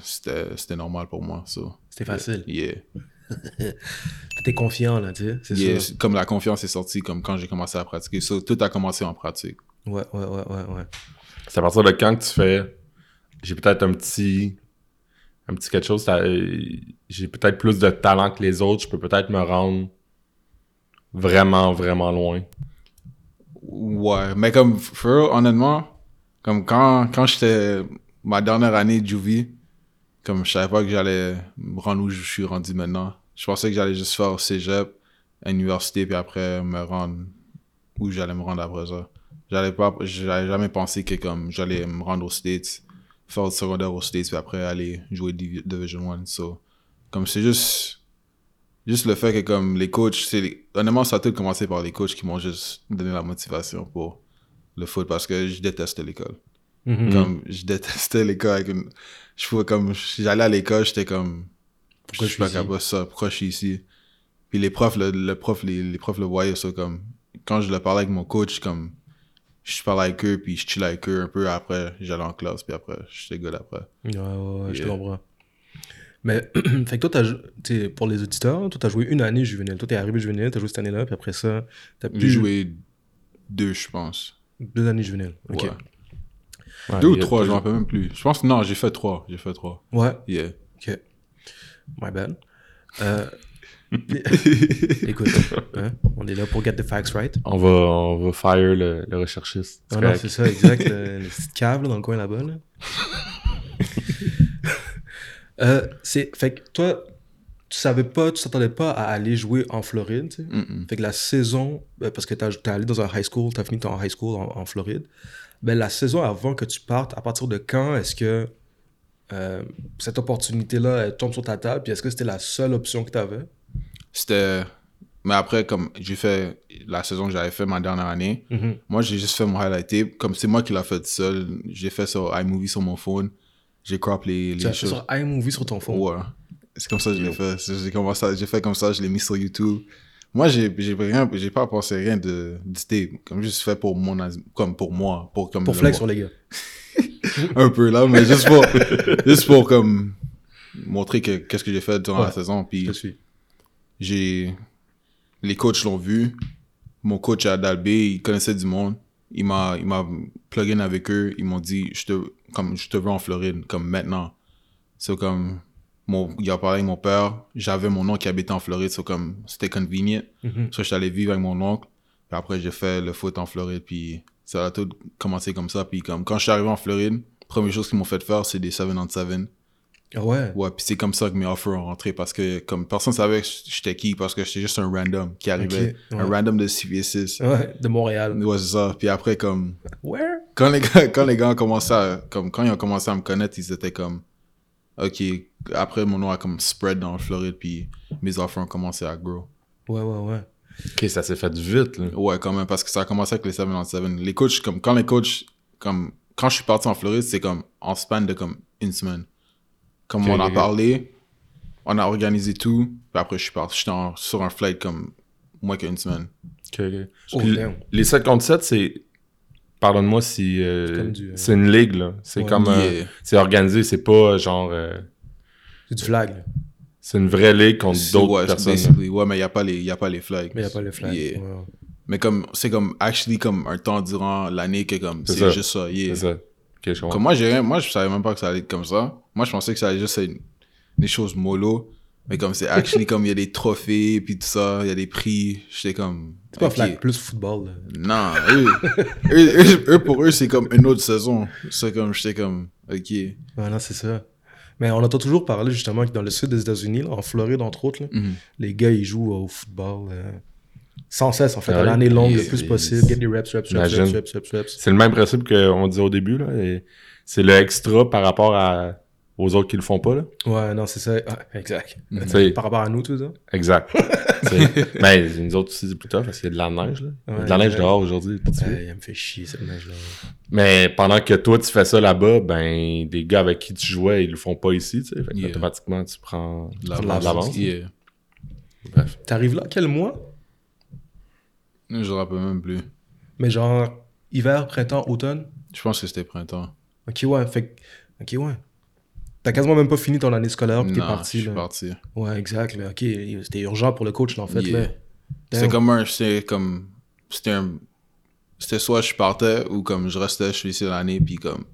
normal 0.75 1.07
pour 1.07 1.21
moi. 1.23 1.43
So, 1.47 1.73
C'était 1.89 2.05
facile. 2.05 2.43
yeah. 2.47 2.75
T'étais 4.37 4.53
confiant, 4.53 4.99
là, 4.99 5.13
tu 5.13 5.23
sais. 5.25 5.37
C'est 5.43 5.57
Yeah, 5.57 5.79
ça. 5.79 5.87
c'est- 5.87 5.97
Comme 5.97 6.13
la 6.13 6.25
confiance 6.25 6.63
est 6.63 6.67
sortie, 6.67 7.01
comme 7.01 7.21
quand 7.21 7.37
j'ai 7.37 7.47
commencé 7.47 7.77
à 7.77 7.83
pratiquer. 7.85 8.21
So, 8.21 8.41
tout 8.41 8.57
a 8.61 8.69
commencé 8.69 9.03
en 9.05 9.13
pratique. 9.13 9.57
Ouais, 9.85 10.03
ouais, 10.13 10.25
ouais, 10.25 10.43
ouais, 10.47 10.73
ouais. 10.75 10.83
C'est 11.47 11.57
à 11.59 11.61
partir 11.61 11.83
de 11.83 11.91
quand 11.91 12.15
que 12.15 12.23
tu 12.23 12.29
fais 12.29 12.77
j'ai 13.43 13.55
peut-être 13.55 13.81
un 13.83 13.91
petit 13.93 14.55
un 15.47 15.55
petit 15.55 15.69
quelque 15.69 15.85
chose 15.87 16.05
j'ai 17.09 17.27
peut-être 17.27 17.57
plus 17.57 17.79
de 17.79 17.89
talent 17.89 18.29
que 18.31 18.43
les 18.43 18.61
autres 18.61 18.83
je 18.83 18.87
peux 18.87 18.99
peut-être 18.99 19.29
me 19.31 19.41
rendre 19.41 19.89
vraiment 21.13 21.73
vraiment 21.73 22.11
loin 22.11 22.41
Ouais, 23.63 24.33
mais 24.35 24.51
comme, 24.51 24.77
for 24.79 25.11
real, 25.29 25.37
honnêtement, 25.37 25.87
comme 26.41 26.65
quand, 26.65 27.07
quand 27.13 27.25
j'étais 27.27 27.81
ma 28.23 28.41
dernière 28.41 28.73
année 28.75 28.99
de 29.01 29.07
Juvie, 29.07 29.49
comme 30.23 30.43
je 30.45 30.51
savais 30.51 30.67
pas 30.67 30.81
que 30.83 30.89
j'allais 30.89 31.35
me 31.57 31.79
rendre 31.79 32.01
où 32.03 32.09
je 32.09 32.21
suis 32.23 32.43
rendu 32.43 32.73
maintenant. 32.73 33.13
Je 33.41 33.47
pensais 33.47 33.69
que 33.69 33.73
j'allais 33.73 33.95
juste 33.95 34.13
faire 34.13 34.39
cégep, 34.39 34.93
à 35.41 35.49
l'université, 35.49 36.05
puis 36.05 36.13
après 36.13 36.63
me 36.63 36.83
rendre 36.83 37.25
où 37.97 38.11
j'allais 38.11 38.35
me 38.35 38.43
rendre 38.43 38.61
après 38.61 38.85
ça. 38.85 39.09
J'allais 39.49 39.71
pas, 39.71 39.95
j'avais 40.01 40.45
jamais 40.45 40.69
pensé 40.69 41.03
que 41.03 41.15
comme 41.15 41.51
j'allais 41.51 41.87
me 41.87 42.03
rendre 42.03 42.23
aux 42.23 42.29
States, 42.29 42.83
faire 43.27 43.45
le 43.45 43.49
secondaire 43.49 43.91
aux 43.91 44.01
States, 44.01 44.27
puis 44.27 44.35
après 44.35 44.63
aller 44.63 45.01
jouer 45.09 45.33
Divi- 45.33 45.63
Division 45.65 46.11
1. 46.11 46.27
So, 46.27 46.61
comme 47.09 47.25
c'est 47.25 47.41
juste, 47.41 48.01
juste 48.85 49.07
le 49.07 49.15
fait 49.15 49.33
que 49.33 49.39
comme 49.39 49.75
les 49.75 49.89
coachs, 49.89 50.13
c'est 50.13 50.67
honnêtement 50.75 51.03
ça 51.03 51.15
a 51.15 51.19
tout 51.19 51.33
commencé 51.33 51.65
par 51.65 51.81
les 51.81 51.91
coachs 51.91 52.13
qui 52.13 52.27
m'ont 52.27 52.37
juste 52.37 52.83
donné 52.91 53.11
la 53.11 53.23
motivation 53.23 53.85
pour 53.85 54.21
le 54.77 54.85
foot 54.85 55.07
parce 55.07 55.25
que 55.25 55.47
je 55.47 55.63
détestais 55.63 56.03
l'école. 56.03 56.35
Mhm. 56.85 57.11
Comme 57.11 57.41
je 57.47 57.65
détestais 57.65 58.23
l'école 58.23 58.65
je 59.35 59.47
pouvais 59.47 59.65
comme 59.65 59.95
j'allais 59.95 60.43
à 60.43 60.49
l'école, 60.49 60.85
j'étais 60.85 61.05
comme 61.05 61.47
Pourquoi 62.11 62.27
je 62.27 62.33
suis 62.33 62.39
pas 62.39 62.47
je 62.47 62.53
capable 62.53 62.75
de 62.75 62.79
ça, 62.79 63.05
pourquoi 63.05 63.29
je 63.29 63.35
suis 63.35 63.47
ici? 63.47 63.81
Puis 64.49 64.59
les 64.59 64.69
profs 64.69 64.97
le, 64.97 65.11
le 65.11 65.35
prof 65.35 65.63
les, 65.63 65.81
les 65.81 65.97
profs 65.97 66.17
le 66.17 66.25
voyaient 66.25 66.55
ça 66.55 66.71
comme 66.71 67.01
quand 67.45 67.61
je 67.61 67.71
le 67.71 67.79
parlais 67.79 68.01
avec 68.01 68.09
mon 68.09 68.25
coach 68.25 68.59
comme 68.59 68.91
je 69.63 69.81
parlais 69.83 70.03
avec 70.03 70.25
eux 70.25 70.39
puis 70.41 70.57
je 70.57 70.67
chillais 70.67 70.85
avec 70.87 71.07
eux 71.07 71.21
un 71.21 71.27
peu 71.27 71.49
après 71.49 71.95
j'allais 71.99 72.23
en 72.23 72.33
classe 72.33 72.63
puis 72.63 72.73
après 72.73 72.97
j'étais 73.09 73.39
good 73.39 73.55
après. 73.55 73.87
Ouais, 74.03 74.17
ouais, 74.17 74.61
ouais, 74.65 74.73
je 74.75 74.83
te 74.83 74.87
comprends. 74.87 75.19
Mais, 76.23 76.51
fait 76.85 76.99
que 76.99 77.07
toi, 77.07 77.23
t'sais, 77.63 77.89
pour 77.89 78.07
les 78.07 78.21
auditeurs, 78.21 78.69
toi, 78.69 78.79
t'as 78.79 78.89
joué 78.89 79.05
une 79.05 79.21
année 79.21 79.43
juvénile. 79.43 79.77
Toi, 79.77 79.87
t'es 79.87 79.95
arrivé 79.95 80.19
juvénile, 80.19 80.51
t'as 80.51 80.59
joué 80.59 80.67
cette 80.67 80.77
année-là, 80.77 81.05
puis 81.05 81.15
après 81.15 81.33
ça, 81.33 81.65
t'as 81.99 82.09
J'ai 82.13 82.19
pu 82.19 82.29
joué 82.29 82.73
deux 83.49 83.73
je 83.73 83.89
pense. 83.89 84.39
deux 84.59 84.87
années 84.87 85.01
juvéniles. 85.01 85.35
Ok. 85.49 85.63
Ouais. 85.63 85.69
Ouais, 86.89 86.99
Deux 86.99 87.07
ou 87.09 87.15
trois, 87.15 87.43
je 87.43 87.49
m'en 87.49 87.55
rappelle 87.55 87.73
même 87.73 87.85
plus. 87.85 88.11
Je 88.13 88.21
pense 88.21 88.43
non, 88.43 88.63
j'ai 88.63 88.75
fait 88.75 88.91
trois, 88.91 89.25
j'ai 89.29 89.37
fait 89.37 89.53
trois. 89.53 89.83
Ouais, 89.91 90.15
Yeah. 90.27 90.51
My 91.99 92.11
bad. 92.11 92.35
Euh, 93.01 93.25
écoute, 95.07 95.27
hein, 95.75 95.91
on 96.15 96.25
est 96.27 96.35
là 96.35 96.45
pour 96.45 96.63
get 96.63 96.73
the 96.77 96.83
facts 96.83 97.09
right. 97.11 97.35
on 97.43 97.57
va 97.57 97.67
on 97.69 98.19
va 98.25 98.31
fire 98.31 98.73
le, 98.75 99.05
le 99.09 99.17
recherchiste 99.17 99.83
Ah 99.93 99.99
non, 99.99 100.13
c'est 100.15 100.29
ça, 100.29 100.47
exact. 100.47 100.87
le, 100.87 101.19
le 101.19 101.27
petit 101.27 101.61
là, 101.61 101.77
dans 101.77 101.95
le 101.97 102.01
coin 102.01 102.15
là-bas. 102.15 102.43
Là. 102.43 102.53
Euh, 105.61 105.87
c'est, 106.01 106.35
fait 106.35 106.55
que 106.55 106.61
toi, 106.73 107.03
tu 107.69 107.77
savais 107.77 108.03
pas, 108.03 108.31
tu 108.31 108.41
t'attendais 108.41 108.69
pas 108.69 108.89
à 108.89 109.03
aller 109.03 109.35
jouer 109.35 109.63
en 109.69 109.83
Floride, 109.83 110.29
tu 110.29 110.37
sais. 110.43 110.47
Fait 110.89 110.95
que 110.95 111.01
la 111.03 111.11
saison, 111.11 111.83
euh, 112.01 112.09
parce 112.09 112.25
que 112.25 112.33
t'as- 112.33 112.49
t'es 112.51 112.71
allé 112.71 112.85
dans 112.85 112.99
un 112.99 113.07
high 113.07 113.23
school, 113.23 113.53
t'as 113.53 113.63
fini 113.63 113.79
ton 113.79 114.01
high 114.01 114.09
school 114.09 114.37
en, 114.41 114.57
en 114.57 114.65
Floride, 114.65 115.03
ben 115.61 115.77
la 115.77 115.89
saison 115.89 116.23
avant 116.23 116.55
que 116.55 116.65
tu 116.65 116.81
partes, 116.81 117.15
à 117.15 117.21
partir 117.21 117.47
de 117.47 117.57
quand 117.59 117.95
est-ce 117.95 118.15
que 118.15 118.47
euh, 119.33 119.63
cette 119.99 120.17
opportunité-là 120.17 121.05
elle 121.05 121.17
tombe 121.17 121.33
sur 121.33 121.41
ta 121.43 121.57
table, 121.57 121.83
puis 121.83 121.91
est-ce 121.93 122.01
que 122.01 122.09
c'était 122.09 122.23
la 122.23 122.39
seule 122.39 122.73
option 122.73 123.03
que 123.03 123.11
t'avais? 123.11 123.45
C'était. 124.11 124.63
Mais 125.23 125.35
après, 125.35 125.65
comme 125.67 125.91
j'ai 125.99 126.15
fait 126.15 126.59
la 126.87 127.03
saison 127.03 127.27
que 127.27 127.31
j'avais 127.33 127.51
fait 127.51 127.65
ma 127.67 127.79
dernière 127.79 128.07
année, 128.07 128.45
moi 128.89 129.01
j'ai 129.03 129.19
juste 129.19 129.35
fait 129.37 129.45
mon 129.45 129.59
highlight 129.59 129.87
tape. 129.87 130.17
Comme 130.17 130.33
c'est 130.33 130.47
moi 130.47 130.63
qui 130.63 130.73
l'ai 130.73 130.83
fait 130.83 131.05
seul, 131.05 131.47
j'ai 131.69 131.91
fait 131.91 132.07
sur 132.07 132.35
iMovie 132.39 132.67
sur 132.67 132.81
mon 132.81 132.95
phone. 132.95 133.29
J'ai 133.83 133.99
crop 133.99 134.25
les, 134.25 134.51
Tu 134.53 134.57
les 134.59 134.65
as 134.65 134.69
fait 134.73 134.87
choses. 134.87 134.89
sur 134.89 135.05
iMovie 135.11 135.51
sur 135.51 135.65
ton 135.65 135.79
phone? 135.79 135.97
Ouais. 135.99 136.17
C'est 136.75 136.89
comme 136.89 136.99
ça 136.99 137.11
que 137.11 137.17
je 137.17 137.21
l'ai 137.23 137.33
fait. 137.33 137.55
J'ai 137.83 137.91
commencé 137.91 138.25
à- 138.25 138.33
j'ai 138.33 138.45
fait 138.47 138.61
comme 138.61 138.73
ça, 138.75 138.91
je 138.93 139.01
l'ai 139.01 139.09
mis 139.09 139.19
sur 139.19 139.37
YouTube. 139.37 139.81
Moi, 140.33 140.47
j'ai 140.47 140.73
j'ai 140.77 140.93
rien, 140.93 141.29
j'ai 141.33 141.51
pas 141.51 141.67
pensé 141.67 141.95
rien 141.97 142.17
de 142.17 142.57
du 142.65 142.83
tape. 142.85 143.19
Comme 143.25 143.41
juste 143.43 143.61
fait 143.61 143.75
pour 143.75 143.95
mon, 143.95 144.17
as- 144.19 144.37
comme 144.55 144.75
pour 144.75 144.91
moi, 144.91 145.29
pour 145.35 145.51
comme 145.51 145.65
Pour 145.65 145.73
le 145.75 145.79
flex 145.79 145.97
sur 145.97 146.07
les 146.07 146.15
gars. 146.15 146.29
un 147.55 147.69
peu 147.69 147.89
là, 147.89 148.07
mais 148.07 148.25
juste 148.25 148.47
pour, 148.47 148.63
juste 149.25 149.45
pour 149.47 149.67
comme 149.67 150.13
montrer 150.85 151.21
que 151.21 151.37
qu'est-ce 151.37 151.63
que 151.63 151.71
j'ai 151.73 151.81
fait 151.81 151.99
durant 152.01 152.23
la 152.23 152.31
saison. 152.31 152.63
Puis 152.63 152.85
Je 152.85 152.91
suis. 152.91 153.17
j'ai 153.99 154.55
les 155.43 155.55
coachs 155.55 155.83
l'ont 155.83 155.97
vu. 155.97 156.35
Mon 157.03 157.17
coach 157.17 157.45
à 157.45 157.57
Dalbé 157.57 158.11
il 158.11 158.21
connaissait 158.21 158.55
du 158.55 158.65
monde. 158.65 158.95
Il 159.31 159.45
m'a 159.45 159.75
il 159.79 159.85
m'a 159.85 160.05
plug 160.49 160.71
in 160.71 160.79
avec 160.79 161.09
eux. 161.09 161.33
Ils 161.37 161.45
m'ont 161.45 161.59
dit 161.59 161.89
je 161.93 162.05
te 162.05 162.13
comme 162.53 162.77
je 162.77 162.89
te 162.89 162.97
veux 162.97 163.09
en 163.09 163.19
Floride 163.19 163.65
comme 163.65 163.87
maintenant. 163.87 164.33
C'est 164.97 165.17
comme 165.17 165.59
mon 166.07 166.29
il 166.39 166.49
a 166.51 166.57
parlé 166.57 166.75
avec 166.75 166.85
mon 166.85 166.97
père. 166.97 167.41
J'avais 167.55 167.89
mon 167.89 168.07
oncle 168.07 168.19
qui 168.19 168.27
habitait 168.27 168.51
en 168.51 168.59
Floride 168.59 168.89
c'est 168.91 169.03
comme 169.03 169.37
c'était 169.47 169.69
convenient. 169.69 170.21
Mhm. 170.43 170.69
so 170.71 170.83
j'étais 170.83 170.95
allé 170.95 171.09
vivre 171.09 171.31
avec 171.31 171.41
mon 171.41 171.59
oncle. 171.61 171.87
Puis 172.29 172.37
après 172.37 172.59
j'ai 172.59 172.71
fait 172.71 173.01
le 173.01 173.13
foot 173.13 173.37
en 173.37 173.45
Floride 173.45 173.83
puis 173.85 174.23
ça 174.51 174.65
a 174.65 174.71
tout 174.71 174.89
commencé 175.17 175.53
comme 175.53 175.69
ça 175.69 175.85
puis 175.85 176.01
comme 176.01 176.25
quand 176.25 176.37
je 176.37 176.43
suis 176.43 176.51
arrivé 176.51 176.67
en 176.67 176.75
Floride 176.75 177.21
première 177.47 177.71
chose 177.71 177.87
qu'ils 177.87 177.97
m'ont 177.97 178.03
fait 178.03 178.21
faire 178.21 178.45
c'est 178.45 178.59
des 178.59 178.71
7 178.71 178.87
on 178.97 179.07
7 179.07 179.27
Ah 180.15 180.25
ouais? 180.25 180.51
Ouais, 180.55 180.69
puis 180.71 180.85
c'est 180.85 180.97
comme 180.97 181.13
ça 181.13 181.29
que 181.29 181.35
mes 181.35 181.45
offers 181.45 181.71
ont 181.73 181.85
rentré 181.85 182.11
parce 182.11 182.33
que 182.33 182.59
comme 182.59 182.85
personne 182.85 183.13
savait 183.13 183.41
que 183.41 183.47
j'étais 183.65 183.95
qui 183.95 184.13
parce 184.13 184.35
que 184.35 184.43
j'étais 184.43 184.59
juste 184.59 184.77
un 184.77 184.91
random 184.91 185.35
qui 185.39 185.49
arrivait. 185.49 185.95
Un 186.11 186.25
random 186.25 186.57
de 186.57 186.67
CVS6. 186.67 187.41
Ouais, 187.41 187.73
de 187.79 187.87
Montréal. 187.87 188.37
Ouais, 188.43 188.57
c'est 188.57 188.73
ça. 188.73 188.93
Puis 188.99 189.07
après, 189.07 189.37
comme, 189.37 189.75
Where? 190.03 190.39
quand 190.53 190.69
les 190.69 190.81
gars, 190.81 191.07
quand 191.07 191.25
les 191.25 191.37
gars 191.37 191.51
ont 191.51 191.55
commencé 191.55 191.93
à, 191.93 192.21
comme, 192.29 192.51
quand 192.51 192.63
ils 192.63 192.71
ont 192.71 192.77
commencé 192.77 193.09
à 193.09 193.15
me 193.15 193.21
connaître, 193.21 193.57
ils 193.57 193.71
étaient 193.71 193.93
comme, 193.93 194.21
ok, 194.97 195.23
après 195.73 196.05
mon 196.05 196.17
nom 196.19 196.29
a 196.29 196.37
comme 196.37 196.59
spread 196.59 196.99
dans 196.99 197.13
le 197.13 197.19
Floride, 197.19 197.55
puis 197.57 197.87
mes 198.21 198.37
offers 198.37 198.63
ont 198.63 198.67
commencé 198.67 199.05
à 199.05 199.15
grow. 199.15 199.47
Ouais, 199.87 200.01
ouais, 200.01 200.19
ouais. 200.19 200.43
Ok, 200.85 201.09
ça 201.09 201.23
s'est 201.23 201.35
fait 201.35 201.53
vite, 201.57 201.97
là. 201.97 202.07
Ouais, 202.15 202.37
quand 202.39 202.53
même, 202.53 202.65
parce 202.65 202.83
que 202.83 202.89
ça 202.89 203.01
a 203.01 203.05
commencé 203.05 203.33
avec 203.35 203.45
les 203.45 203.51
7 203.51 203.67
on 203.67 203.83
7. 203.83 204.01
Les 204.19 204.33
coachs, 204.33 204.59
comme, 204.61 204.81
quand 204.81 204.93
les 204.93 205.05
coachs, 205.05 205.45
comme, 205.79 206.11
quand 206.35 206.49
je 206.49 206.55
suis 206.55 206.63
parti 206.63 206.87
en 206.87 206.93
Floride, 206.95 207.23
c'est 207.23 207.39
comme, 207.39 207.63
en 207.81 207.95
span 207.95 208.21
de 208.21 208.33
comme 208.33 208.57
une 208.81 208.91
semaine. 208.91 209.25
Comme 210.07 210.27
on 210.27 210.39
a 210.39 210.49
parlé, 210.51 211.13
on 211.85 211.97
a 211.97 212.05
organisé 212.05 212.53
tout, 212.53 212.85
puis 212.85 213.19
après 213.21 213.37
je 213.37 213.43
suis 213.43 213.51
parti, 213.51 213.77
j'étais 213.79 213.91
sur 214.15 214.43
un 214.43 214.49
flight 214.49 214.79
comme 214.81 215.11
moins 215.61 215.77
qu'une 215.77 215.97
semaine. 215.97 216.27
Ok, 216.73 216.81
ok. 217.33 217.43
Oh, 217.67 217.71
les 217.91 218.03
7 218.03 218.23
contre 218.23 218.43
7, 218.43 218.63
c'est. 218.63 219.03
Pardonne-moi 219.79 220.21
si. 220.21 220.61
euh, 220.61 220.87
C'est 220.87 220.93
comme 220.95 221.11
du, 221.11 221.29
euh, 221.29 221.33
C'est 221.35 221.53
une 221.53 221.71
ligue, 221.71 221.95
là. 221.95 222.13
C'est 222.23 222.41
Ouais. 222.41 222.45
comme. 222.49 222.67
euh, 222.67 222.91
Yeah. 222.91 223.05
c'est 223.23 223.37
organisé, 223.37 223.83
c'est 223.83 224.03
pas 224.03 224.37
genre. 224.37 224.69
euh, 224.71 224.95
C'est 225.89 225.95
du 225.95 226.03
flag. 226.03 226.43
C'est 227.01 227.17
une 227.17 227.27
vraie 227.27 227.53
ligue 227.53 227.79
contre 227.79 227.99
d'autres 228.13 228.31
ouais, 228.33 228.45
personnes. 228.45 228.73
basically. 228.73 229.09
Ouais, 229.09 229.25
mais 229.25 229.35
il 229.35 229.39
n'y 229.39 229.43
a 229.43 229.49
pas 229.49 229.63
les, 229.63 229.81
y 229.81 229.91
a 229.91 229.97
pas 229.97 230.09
les 230.09 230.21
flags. 230.21 230.51
Mais 230.55 230.61
il 230.61 230.65
n'y 230.65 230.69
a 230.71 230.73
pas 230.73 230.81
le 230.81 230.91
flag. 230.91 231.13
Yeah. 231.13 231.39
Ouais. 231.39 231.45
Mais 232.07 232.19
comme, 232.19 232.45
c'est 232.53 232.69
comme, 232.69 232.95
actually, 232.99 233.37
comme 233.39 233.65
un 233.67 233.77
temps 233.77 234.01
durant 234.01 234.49
l'année 234.49 234.85
que 234.85 234.95
comme, 234.95 235.23
C'est 235.25 235.33
c'est 235.33 235.39
ça. 235.39 235.49
juste 235.49 235.71
ça, 235.71 235.89
yeah. 235.91 236.15
C'est 236.15 236.21
ça. 236.21 236.31
Ok, 236.31 236.93
je. 236.93 237.01
Comme 237.01 237.23
moi, 237.23 237.33
j'ai 237.33 237.47
rien, 237.47 237.61
moi, 237.61 237.79
je 237.79 237.89
savais 237.89 238.09
même 238.09 238.21
pas 238.23 238.33
que 238.33 238.39
ça 238.39 238.49
allait 238.49 238.59
être 238.59 238.69
comme 238.69 238.85
ça. 238.85 239.17
Moi, 239.35 239.45
je 239.45 239.51
pensais 239.51 239.73
que 239.73 239.79
ça 239.79 239.89
allait 239.89 239.99
juste 239.99 240.17
être 240.17 240.31
des 240.97 241.07
choses 241.07 241.35
mollo. 241.35 241.89
Mais 242.29 242.37
comme 242.37 242.53
c'est 242.53 242.67
actually 242.67 243.05
comme 243.07 243.25
il 243.25 243.29
y 243.29 243.31
a 243.31 243.35
des 243.35 243.51
trophées, 243.51 244.21
puis 244.21 244.37
tout 244.37 244.45
ça, 244.47 244.79
il 244.83 244.87
y 244.87 244.91
a 244.91 244.95
des 244.95 245.07
prix. 245.07 245.63
J'étais 245.71 245.95
comme. 245.95 246.35
C'est 246.53 246.59
pas 246.59 246.67
ok. 246.67 246.73
flag, 246.73 246.99
plus 246.99 247.17
football. 247.17 247.65
là. 247.65 247.71
Non, 247.97 248.55
eux, 248.55 248.67
eux, 249.31 249.63
eux- 249.63 249.83
eux, 249.95 249.99
pour 250.03 250.23
eux, 250.23 250.29
c'est 250.31 250.47
comme 250.47 250.67
une 250.71 250.85
autre 250.85 251.01
saison. 251.01 251.47
C'est 251.71 251.91
comme, 251.93 252.13
j'étais 252.13 252.35
comme, 252.35 252.69
ok. 252.91 253.09
Ouais, 253.09 253.35
non, 253.69 253.79
c'est 253.79 253.95
ça. 253.95 254.23
Mais 254.81 254.91
on 254.91 254.97
entend 254.97 255.17
toujours 255.19 255.45
parler 255.45 255.71
justement 255.71 256.05
que 256.05 256.11
dans 256.11 256.21
le 256.23 256.29
sud 256.31 256.49
des 256.49 256.59
États-Unis, 256.61 257.03
en 257.03 257.21
Floride 257.21 257.61
entre 257.61 257.85
autres, 257.85 258.01
là, 258.01 258.09
Mhm. 258.11 258.33
les 258.59 258.73
gars 258.73 258.89
ils 258.91 259.05
jouent 259.05 259.31
au 259.31 259.47
football 259.47 260.09
euh, 260.11 260.23
sans 261.07 261.31
cesse 261.31 261.55
en 261.55 261.61
fait, 261.61 261.71
à 261.73 261.83
l'année 261.83 262.09
longue 262.09 262.31
le 262.35 262.43
plus 262.43 262.63
possible, 262.63 263.07
get 263.07 263.15
des 263.15 263.27
reps, 263.27 263.53
reps, 263.53 263.71
reps, 263.71 263.93
reps, 263.95 264.11
reps, 264.13 264.31
reps, 264.33 264.51
reps. 264.51 264.77
C'est 264.79 264.89
le 264.89 264.97
même 264.97 265.11
principe 265.11 265.47
qu'on 265.47 265.87
disait 265.87 266.01
au 266.01 266.09
début, 266.09 266.37
là. 266.37 266.47
et 266.57 266.83
C'est 267.25 267.43
le 267.43 267.53
extra 267.53 268.09
par 268.09 268.23
rapport 268.23 268.55
à... 268.55 268.97
aux 269.41 269.55
autres 269.55 269.67
qui 269.69 269.75
le 269.75 269.81
font 269.81 269.99
pas, 269.99 270.15
là. 270.15 270.23
Ouais, 270.45 270.73
non, 270.73 270.85
c'est 270.85 270.99
ça. 270.99 271.15
Ah, 271.27 271.39
exact. 271.53 271.97
Mhm. 272.11 272.25
T'sais, 272.25 272.51
Par 272.51 272.63
rapport 272.65 272.79
à 272.81 272.89
nous, 272.89 273.01
tout 273.01 273.17
ça. 273.17 273.31
Exact. 273.53 273.89
Mais 275.01 275.27
nous 275.39 275.55
autres 275.55 275.69
aussi, 275.71 275.87
c'est 275.89 275.95
plus 275.95 276.09
tard 276.09 276.23
parce 276.23 276.39
qu'il 276.39 276.45
y 276.45 276.47
a 276.47 276.53
de 276.53 276.57
la 276.57 276.69
neige, 276.69 277.01
là. 277.01 277.09
Il 277.27 277.31
y 277.31 277.35
a 277.35 277.39
Ouais, 277.39 277.45
de 277.45 277.49
la 277.49 277.57
neige 277.57 277.75
dehors 277.75 277.99
aujourd'hui. 277.99 278.35
Ouais, 278.45 278.85
elle 278.87 278.95
me 278.95 279.01
fait 279.01 279.13
chier 279.13 279.45
cette 279.45 279.61
neige-là. 279.61 279.93
Mais 280.51 280.89
pendant 280.89 281.19
que 281.19 281.33
toi, 281.33 281.57
tu 281.59 281.71
fais 281.71 281.85
ça 281.85 281.99
là-bas, 282.01 282.39
ben, 282.41 283.07
des 283.07 283.25
gars 283.25 283.39
avec 283.41 283.59
qui 283.59 283.73
tu 283.73 283.85
jouais, 283.87 284.23
ils 284.25 284.31
le 284.31 284.37
font 284.37 284.55
pas 284.55 284.73
ici, 284.73 285.03
tu 285.03 285.09
sais. 285.15 285.23
Fait 285.23 285.31
que 285.33 285.37
Yeah. 285.37 285.49
automatiquement, 285.49 286.03
tu 286.03 286.19
prends 286.19 286.69
De 286.83 286.89
l'avance. 287.07 287.55
Yeah. 287.57 287.87
Bref. 288.93 289.17
T'arrives 289.25 289.55
là, 289.55 289.63
quel 289.69 289.87
mois? 289.87 290.13
Je 291.89 291.97
me 291.97 292.13
rappelle 292.13 292.39
même 292.39 292.61
plus. 292.61 292.79
Mais 293.37 293.49
genre, 293.49 293.89
hiver, 294.31 294.67
printemps, 294.67 295.03
automne? 295.07 295.45
Je 295.75 295.81
pense 295.81 296.01
que 296.01 296.07
c'était 296.07 296.23
printemps. 296.23 296.73
Ok, 297.07 297.21
ouais, 297.25 297.45
fait 297.47 297.67
que- 297.67 297.81
Ok, 298.21 298.35
ouais. 298.45 298.53
T'as 299.43 299.51
quasiment 299.51 299.75
même 299.75 299.87
pas 299.87 299.97
fini 299.97 300.19
ton 300.19 300.31
année 300.33 300.49
scolaire, 300.49 300.83
puis 300.83 300.93
t'es 300.93 300.99
parti, 300.99 301.37
je 301.37 301.41
suis 301.43 301.49
là. 301.49 301.55
parti. 301.55 301.91
Ouais, 302.15 302.37
exact, 302.37 302.75
là. 302.75 302.89
Ok, 302.89 302.99
c'était 303.43 303.61
urgent 303.61 303.91
pour 303.93 304.05
le 304.05 304.11
coach, 304.11 304.37
là, 304.37 304.43
en 304.43 304.47
fait, 304.47 304.61
Yeah. 304.61 304.91
Damn. 305.49 305.69
comme 305.69 305.89
un, 305.89 306.05
c'est 306.05 306.45
comme, 306.45 306.89
c'était 307.29 307.51
un, 307.51 307.79
c'était 308.59 308.79
soit 308.79 309.01
je 309.01 309.15
partais 309.15 309.65
ou 309.69 309.81
comme 309.81 310.09
je 310.09 310.19
restais, 310.19 310.47
je 310.47 310.57
suis 310.57 310.69
ici 310.69 310.83
l'année, 310.83 311.19
puis 311.19 311.35
comme. 311.35 311.65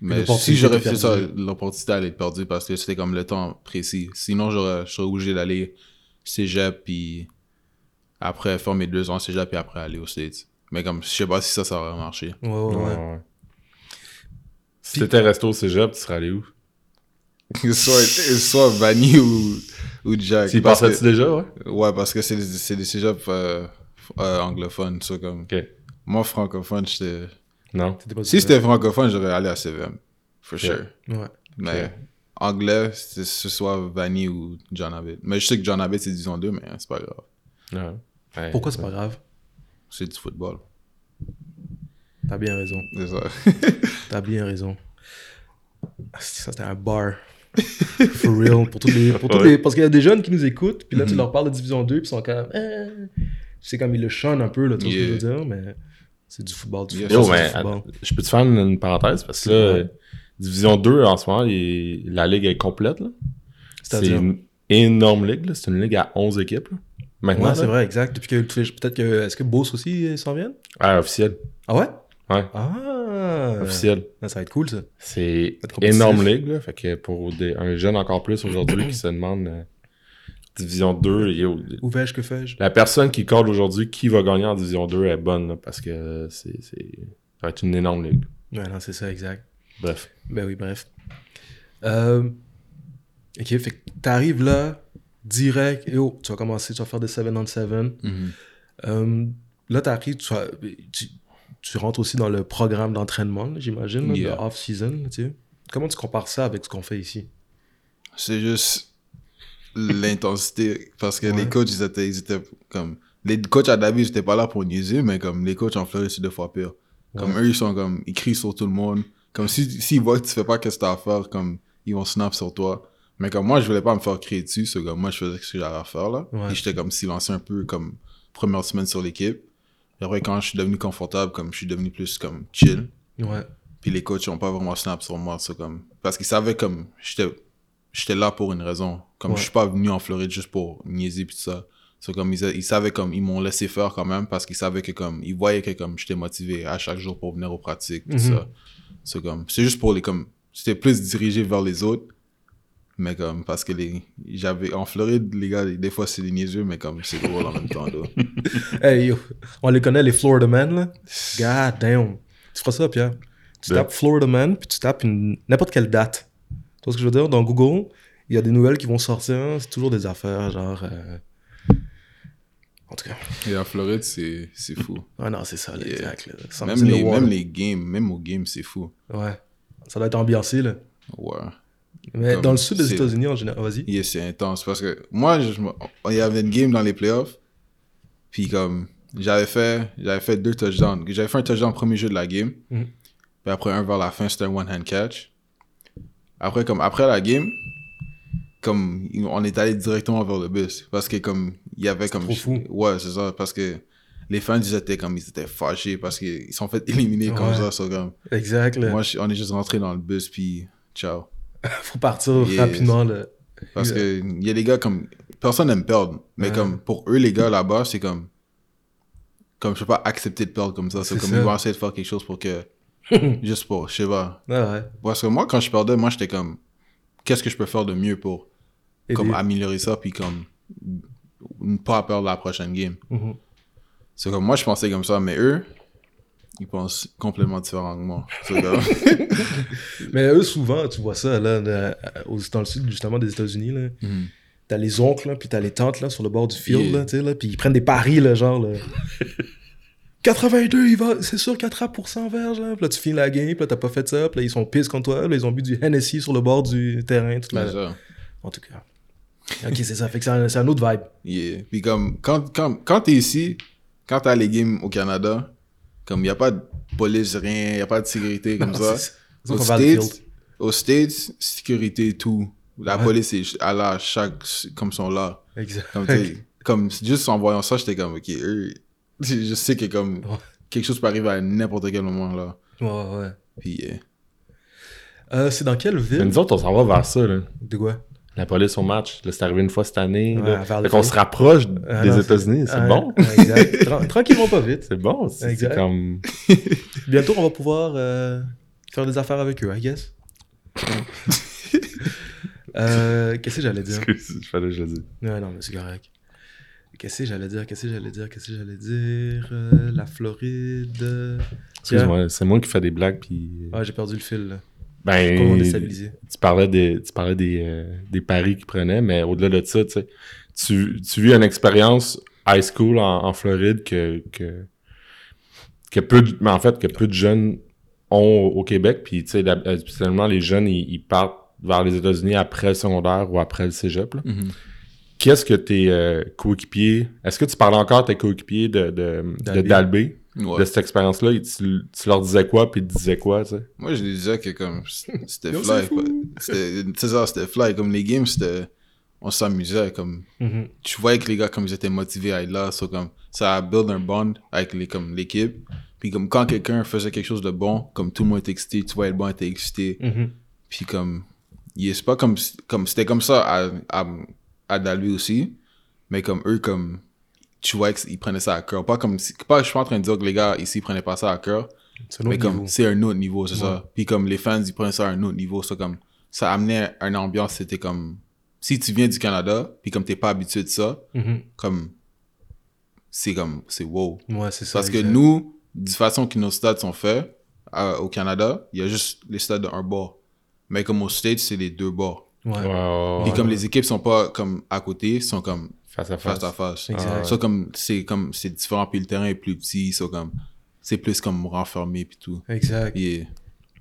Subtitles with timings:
[0.00, 3.60] Mais si j'aurais fait ça, l'opportunité allait être perdue parce que c'était comme le temps
[3.64, 4.08] précis.
[4.14, 5.74] Sinon, j'aurais, je serais obligé d'aller
[6.24, 7.28] cégep, puis
[8.20, 10.48] après faire mes deux ans cégep, puis après aller aux States.
[10.72, 12.34] Mais comme, je sais pas si ça, ça aurait marché.
[12.42, 12.74] Ouais, ouais, ouais.
[12.76, 13.20] Ouais, ouais.
[14.92, 16.44] Si t'étais resté au cégep, tu serais allé où?
[17.72, 19.56] soit, soit Vanny ou,
[20.04, 20.50] ou Jack.
[20.50, 21.44] Tu y Parce que- pensais-tu déjà, ouais?
[21.66, 23.66] Ouais, parce que c'est des, c'est des cégeps euh,
[24.18, 25.00] euh, anglophones.
[25.02, 25.42] ça, comme.
[25.42, 25.54] Ok.
[26.06, 27.26] Moi, francophone, j'étais.
[27.72, 27.96] Non?
[28.22, 29.96] Si c'était francophone, j'aurais allé à CVM.
[30.42, 30.86] For sure.
[31.08, 31.28] Ouais.
[31.56, 31.92] Mais
[32.36, 35.18] anglais, c'est ce soit Vanny ou John Abbott.
[35.22, 37.20] Mais je sais que John Abbott, c'est division 2, mais c'est pas grave.
[37.72, 37.96] Ouais.
[38.42, 38.50] Ouais.
[38.50, 39.18] Pourquoi c'est pas grave?
[39.88, 40.58] C'est du football.
[42.30, 42.80] T'as bien raison.
[42.96, 43.20] C'est ça.
[44.10, 44.76] T'as bien raison.
[46.12, 47.14] Ah, c'est- Ça, c'était un bar.
[48.14, 48.70] For real.
[48.70, 50.84] Pour tous les, pour tous les- parce qu'il y a des jeunes qui nous écoutent,
[50.88, 51.18] puis là, tu Mhm.
[51.18, 52.46] leur parles de Division 2, puis ils sont comme.
[52.54, 52.86] Eh.
[53.60, 55.74] C'est comme ils le chonnent un peu, là, tout ce que je veux dire, mais
[56.28, 56.86] c'est du football.
[56.86, 57.78] Du football, Yo, c'est mais du football.
[57.78, 59.90] att- je peux te faire une, une parenthèse parce que là, Ouais.
[60.38, 63.00] Division 2 en ce moment, il- la ligue est complète.
[63.00, 63.08] là.
[63.82, 64.38] C'est une
[64.68, 65.46] énorme ligue.
[65.46, 65.54] là.
[65.56, 66.68] C'est une ligue à 11 équipes.
[66.70, 66.78] là.
[67.22, 68.14] Maintenant, Ouais, c'est vrai, exact.
[68.14, 69.22] Depuis que peut-être que.
[69.26, 71.36] Est-ce que Beauce aussi euh, s'en viennent Ah, officiel.
[71.68, 71.86] Ah ouais?
[72.30, 72.44] Ouais.
[72.54, 74.04] Ah Officiel.
[74.22, 74.82] Ah, Ça va être cool, ça.
[74.98, 76.46] C'est énorme ligue.
[76.46, 76.60] Là.
[76.60, 79.62] Fait que pour des- un jeune encore plus aujourd'hui qui se demande euh,
[80.56, 81.90] Division 2, yo, Où?
[81.90, 82.56] Vais-je, que fais-je?
[82.58, 85.80] La personne qui colle aujourd'hui qui va gagner en Division 2 est bonne là, parce
[85.80, 86.76] que c'est, ça
[87.42, 88.24] va être une énorme ligue.
[88.52, 89.44] Ouais, non, c'est ça, exact.
[89.80, 90.10] Bref.
[90.28, 90.86] Ben oui, bref.
[91.84, 92.28] Euh,
[93.40, 94.82] Ok, fait que t'arrives là,
[95.24, 97.68] direct, et oh, tu vas commencer, tu vas faire des 7 on 7.
[97.70, 98.30] Mhm.
[98.86, 99.26] Euh,
[99.68, 100.48] là, t'arrives, tu, vas-
[100.92, 101.06] tu,
[101.62, 104.36] tu rentres aussi dans le programme d'entraînement, j'imagine, Yeah.
[104.36, 105.34] de off-season, tu sais.
[105.72, 107.28] Comment tu compares ça avec ce qu'on fait ici?
[108.16, 108.94] C'est juste
[109.74, 110.92] l'intensité.
[110.98, 111.36] Parce que Ouais.
[111.36, 112.96] les coachs, ils étaient, ils étaient comme.
[113.24, 116.10] Les coachs à David, j'étais pas là pour niaiser, mais comme les coachs en Floride,
[116.10, 116.72] c'est deux fois pire.
[117.16, 118.02] Comme eux, ils sont comme.
[118.06, 119.02] Ils crient sur tout le monde.
[119.32, 121.58] Comme si s'ils voient que tu fais pas ce que t'as à faire, comme.
[121.86, 122.88] Ils vont snap sur toi.
[123.18, 124.64] Mais comme moi, je voulais pas me faire crier dessus.
[124.66, 126.28] C'est comme moi, je faisais ce que j'avais à faire là.
[126.32, 126.52] Ouais.
[126.52, 127.94] Et j'étais comme silencieux un peu, comme
[128.32, 129.40] première semaine sur l'équipe.
[130.00, 132.88] Après, quand je suis devenu confortable, comme je suis devenu plus comme chill.
[133.18, 133.46] Ouais.
[133.80, 136.86] Puis les coachs ont pas vraiment snap sur moi, c'est comme parce qu'ils savaient comme
[137.92, 139.00] j'étais là pour une raison.
[139.18, 139.36] Comme Ouais.
[139.36, 141.66] je suis pas venu en Floride juste pour niaiser puis tout ça.
[141.98, 144.80] C'est comme ils, ils savaient comme ils m'ont laissé faire quand même parce qu'ils savaient
[144.82, 148.04] que comme ils voyaient que comme j'étais motivé à chaque jour pour venir aux pratiques
[148.04, 148.18] tout Mhm.
[148.18, 148.48] ça.
[149.04, 152.04] C'est comme c'est juste pour les comme c'était plus dirigé vers les autres.
[153.02, 156.64] Mais comme parce que les j'avais en Floride les gars des fois c'est des niaiseux
[156.64, 158.02] mais comme c'est drôle en même temps là.
[158.82, 159.18] Hey, yo,
[159.62, 160.92] on les connaît, les Florida Men, là.
[161.38, 162.16] God damn.
[162.54, 163.12] Tu feras ça, Pierre.
[163.62, 163.78] Tu Ouais.
[163.78, 166.30] tapes Florida Man, puis tu tapes une- n'importe quelle date.
[166.50, 167.28] Tu vois ce que je veux dire?
[167.30, 167.88] Dans Google,
[168.28, 169.56] il y a des nouvelles qui vont sortir.
[169.60, 170.82] C'est toujours des affaires, genre.
[170.84, 171.18] euh,
[172.90, 173.16] En tout cas.
[173.48, 174.98] Et en Floride c'est c'est fou.
[175.18, 175.94] Ouais, non, c'est ça, là, Yeah.
[176.12, 176.26] exact.
[176.26, 176.66] là.
[176.66, 178.92] Même les même les games, même au game c'est fou.
[179.12, 179.38] Ouais.
[179.88, 180.74] Ça doit être ambiancé, là.
[181.16, 181.38] Ouais.
[182.14, 183.62] Mais Comme dans le sud des États-Unis, en général.
[183.62, 183.84] Vas-y.
[183.86, 185.52] Yeah, c'est intense parce que moi, je,
[186.10, 187.36] il y avait une game dans les playoffs.
[188.30, 188.86] Puis comme,
[189.18, 191.04] j'avais fait, j'avais fait deux touchdowns.
[191.08, 192.52] J'avais fait un touchdown au premier jeu de la game.
[192.70, 192.86] Mhm.
[193.44, 195.32] Puis après un vers la fin, c'était un one-hand catch.
[196.38, 197.44] Après, comme, après la game,
[198.62, 200.88] comme, on est allé directement vers le bus.
[200.90, 202.24] Parce que comme, il y avait comme...
[202.24, 202.62] trop fou.
[202.68, 203.32] Ouais, c'est ça.
[203.36, 203.76] Parce que
[204.28, 207.54] les fans, ils étaient comme, ils étaient fâchés parce qu'ils sont fait éliminer comme Ouais.
[207.56, 207.70] ça.
[207.70, 211.24] so comme, Exact, moi, je- on est juste rentré dans le bus, puis ciao.
[211.82, 213.26] Faut partir rapidement, là.
[213.74, 215.06] Parce que il y a des gars comme.
[215.40, 216.22] Personne n'aime perdre.
[216.36, 216.54] Mais Ouais.
[216.54, 218.28] comme pour eux, les gars là-bas, c'est comme.
[219.58, 221.04] Comme je peux pas accepter de perdre comme ça.
[221.04, 221.36] C'est comme ça.
[221.36, 222.62] ils vont essayer de faire quelque chose pour que.
[223.42, 224.42] juste pour, je sais pas.
[224.48, 224.82] Ouais, ouais.
[225.02, 226.56] Parce que moi, quand je perdais, moi j'étais comme.
[227.24, 228.48] Qu'est-ce que je peux faire de mieux pour
[229.14, 230.44] comme améliorer ça puis comme.
[231.60, 232.96] Ne pas perdre la prochaine game.
[233.10, 233.34] Mhm.
[234.14, 235.64] C'est comme moi je pensais comme ça, mais eux.
[236.60, 238.26] Ils pensent complètement différemment que moi.
[240.12, 243.88] Mais eux, souvent, tu vois ça, là, dans le sud, justement, des États-Unis, là.
[244.02, 244.26] Mhm.
[244.68, 246.98] T'as les oncles, là, puis t'as les tantes, là, sur le bord du field, Yeah.
[246.98, 248.78] là, tu sais, là, puis ils prennent des paris, là, genre, là.
[250.22, 252.74] 82, il va, c'est sûr, 4% verge, là.
[252.76, 254.50] Puis là, tu finis la game, puis là, t'as pas fait ça, puis là, ils
[254.50, 257.40] sont pisse contre toi, là, ils ont bu du Hennessy sur le bord du terrain,
[257.52, 257.66] la...
[257.66, 257.96] C'est ça.
[258.42, 258.84] En tout cas.
[259.66, 261.00] Ok, c'est ça, fait que c'est un, un autre vibe.
[261.24, 261.62] Yeah.
[261.70, 263.56] Puis comme, quand, quand, quand t'es ici,
[264.06, 265.52] quand t'as les games au Canada,
[266.04, 266.60] comme, y a pas de
[266.98, 269.12] police, rien, y a pas de sécurité comme Non, ça.
[269.48, 270.22] Aux States,
[270.58, 272.52] aux States, sécurité, tout.
[272.82, 273.04] La Ouais.
[273.04, 274.42] police est à là, chaque,
[274.74, 275.42] comme sont là.
[275.56, 275.86] Exact.
[275.92, 276.06] Comme,
[276.64, 278.72] comme, juste en voyant ça, j'étais comme, ok, eux,
[279.20, 280.36] je sais que comme, Ouais.
[280.70, 282.56] quelque chose peut arriver à n'importe quel moment, là.
[282.80, 283.30] Ouais, ouais.
[283.60, 283.96] Puis, yeah.
[285.32, 286.22] Euh, c'est dans quelle Mais ville?
[286.22, 287.40] nous autres, on s'en va vers ça, là.
[287.60, 288.02] De quoi?
[288.40, 290.38] La police au match, là, c'est arrivé une fois cette année.
[290.38, 290.64] Ouais, là.
[290.64, 291.04] Fait qu'on field.
[291.04, 293.12] se rapproche Ah, des États-Unis, c'est Ah, bon.
[293.18, 293.84] Exact.
[293.84, 294.84] Tran- Tranquillement, pas vite.
[294.88, 296.20] C'est bon, c'est comme...
[297.08, 298.40] Bientôt, on va pouvoir euh,
[298.92, 300.14] faire des affaires avec eux, I guess.
[302.76, 303.96] Euh, Qu'est-ce que j'allais dire?
[303.96, 305.02] Excuse, je fallait que je le dise.
[305.22, 306.04] Ouais, non, mais c'est correct.
[306.98, 307.66] Qu'est-ce que j'allais dire?
[307.66, 308.28] Qu'est-ce que j'allais dire?
[308.28, 309.48] Qu'est-ce que j'allais dire?
[309.50, 311.40] Euh, La Floride.
[311.80, 313.50] Excuse-moi, c'est moi qui fais des blagues, puis...
[313.72, 314.48] Ah, j'ai perdu le fil.
[314.50, 314.60] Là.
[315.04, 315.88] Comment Ben,
[316.30, 319.84] tu parlais des, tu parlais des, euh, des paris qu'ils prenaient, mais au-delà de ça,
[319.84, 320.06] tu sais,
[320.54, 324.66] tu, tu vis une expérience high school en, en Floride que, que,
[325.90, 327.58] que peu de, mais en fait, que peu de jeunes
[328.10, 332.34] ont au Québec, puis tu sais, euh, les jeunes, ils, ils partent vers les États-Unis
[332.34, 334.14] après le secondaire ou après le cégep.
[334.24, 334.50] Mhm.
[335.18, 339.22] Qu'est-ce que tes euh, coéquipiers, est-ce que tu parles encore à tes coéquipiers de, de,
[339.54, 340.16] de D'Albé?
[340.40, 340.58] Ouais.
[340.60, 343.66] de cette expérience-là, tu, tu leur disais quoi, puis ils te disaient quoi, tu sais?
[343.78, 344.82] Moi, je disais que comme
[345.26, 345.88] c'était fly.
[346.38, 347.74] C'était ça, c'était fly.
[347.74, 348.68] Comme les games, c'était
[349.20, 350.68] on s'amusait comme Mhm.
[350.82, 353.56] tu voyais que les gars comme ils étaient motivés à être là, so, comme ça
[353.56, 355.56] a build un bond avec les comme l'équipe.
[355.98, 358.82] Puis comme quand quelqu'un faisait quelque chose de bon, comme tout le monde était excité,
[358.82, 359.98] tu voyais le bon était excité.
[360.00, 360.30] Mhm.
[360.70, 361.24] Puis comme
[361.76, 364.06] yeah, c'est pas comme comme c'était comme ça à à,
[364.70, 365.52] à Dalby aussi,
[366.08, 367.00] mais comme eux comme
[367.60, 368.84] tu vois qu'ils prenaient ça à cœur.
[368.86, 370.80] Pas comme si- pas je suis pas en train de dire que les gars ici
[370.80, 371.68] prenaient pas ça à cœur,
[372.08, 372.66] C'est un autre mais comme niveau.
[372.66, 373.60] c'est un autre niveau, c'est Ouais.
[373.60, 373.84] ça.
[373.94, 375.96] Puis comme les fans, ils prenaient ça à un autre niveau, ça comme
[376.30, 378.18] ça amenait une ambiance, c'était comme
[378.60, 381.40] si tu viens du Canada, puis comme t'es pas habitué de ça, Mhm.
[381.56, 381.90] comme
[383.10, 384.18] c'est comme c'est wow.
[384.28, 384.74] Ouais, c'est ça.
[384.78, 387.36] Parce que nous, de façon que nos stades sont faits
[387.74, 390.18] euh, au Canada, il y a juste les stades d'un bord.
[390.68, 392.26] Mais comme aux States, c'est les deux bords.
[392.44, 392.52] Ouais.
[392.56, 393.32] Ouais.
[393.36, 396.34] comme les équipes sont pas comme à côté, sont comme face à face.
[396.34, 396.90] face à face.
[396.90, 397.24] Exact.
[397.26, 400.32] Ça comme c'est comme c'est différent puis le terrain est plus petit, ça comme
[400.80, 402.42] c'est plus comme renfermé puis tout.
[402.48, 402.96] Exact.
[402.96, 403.26] Yeah.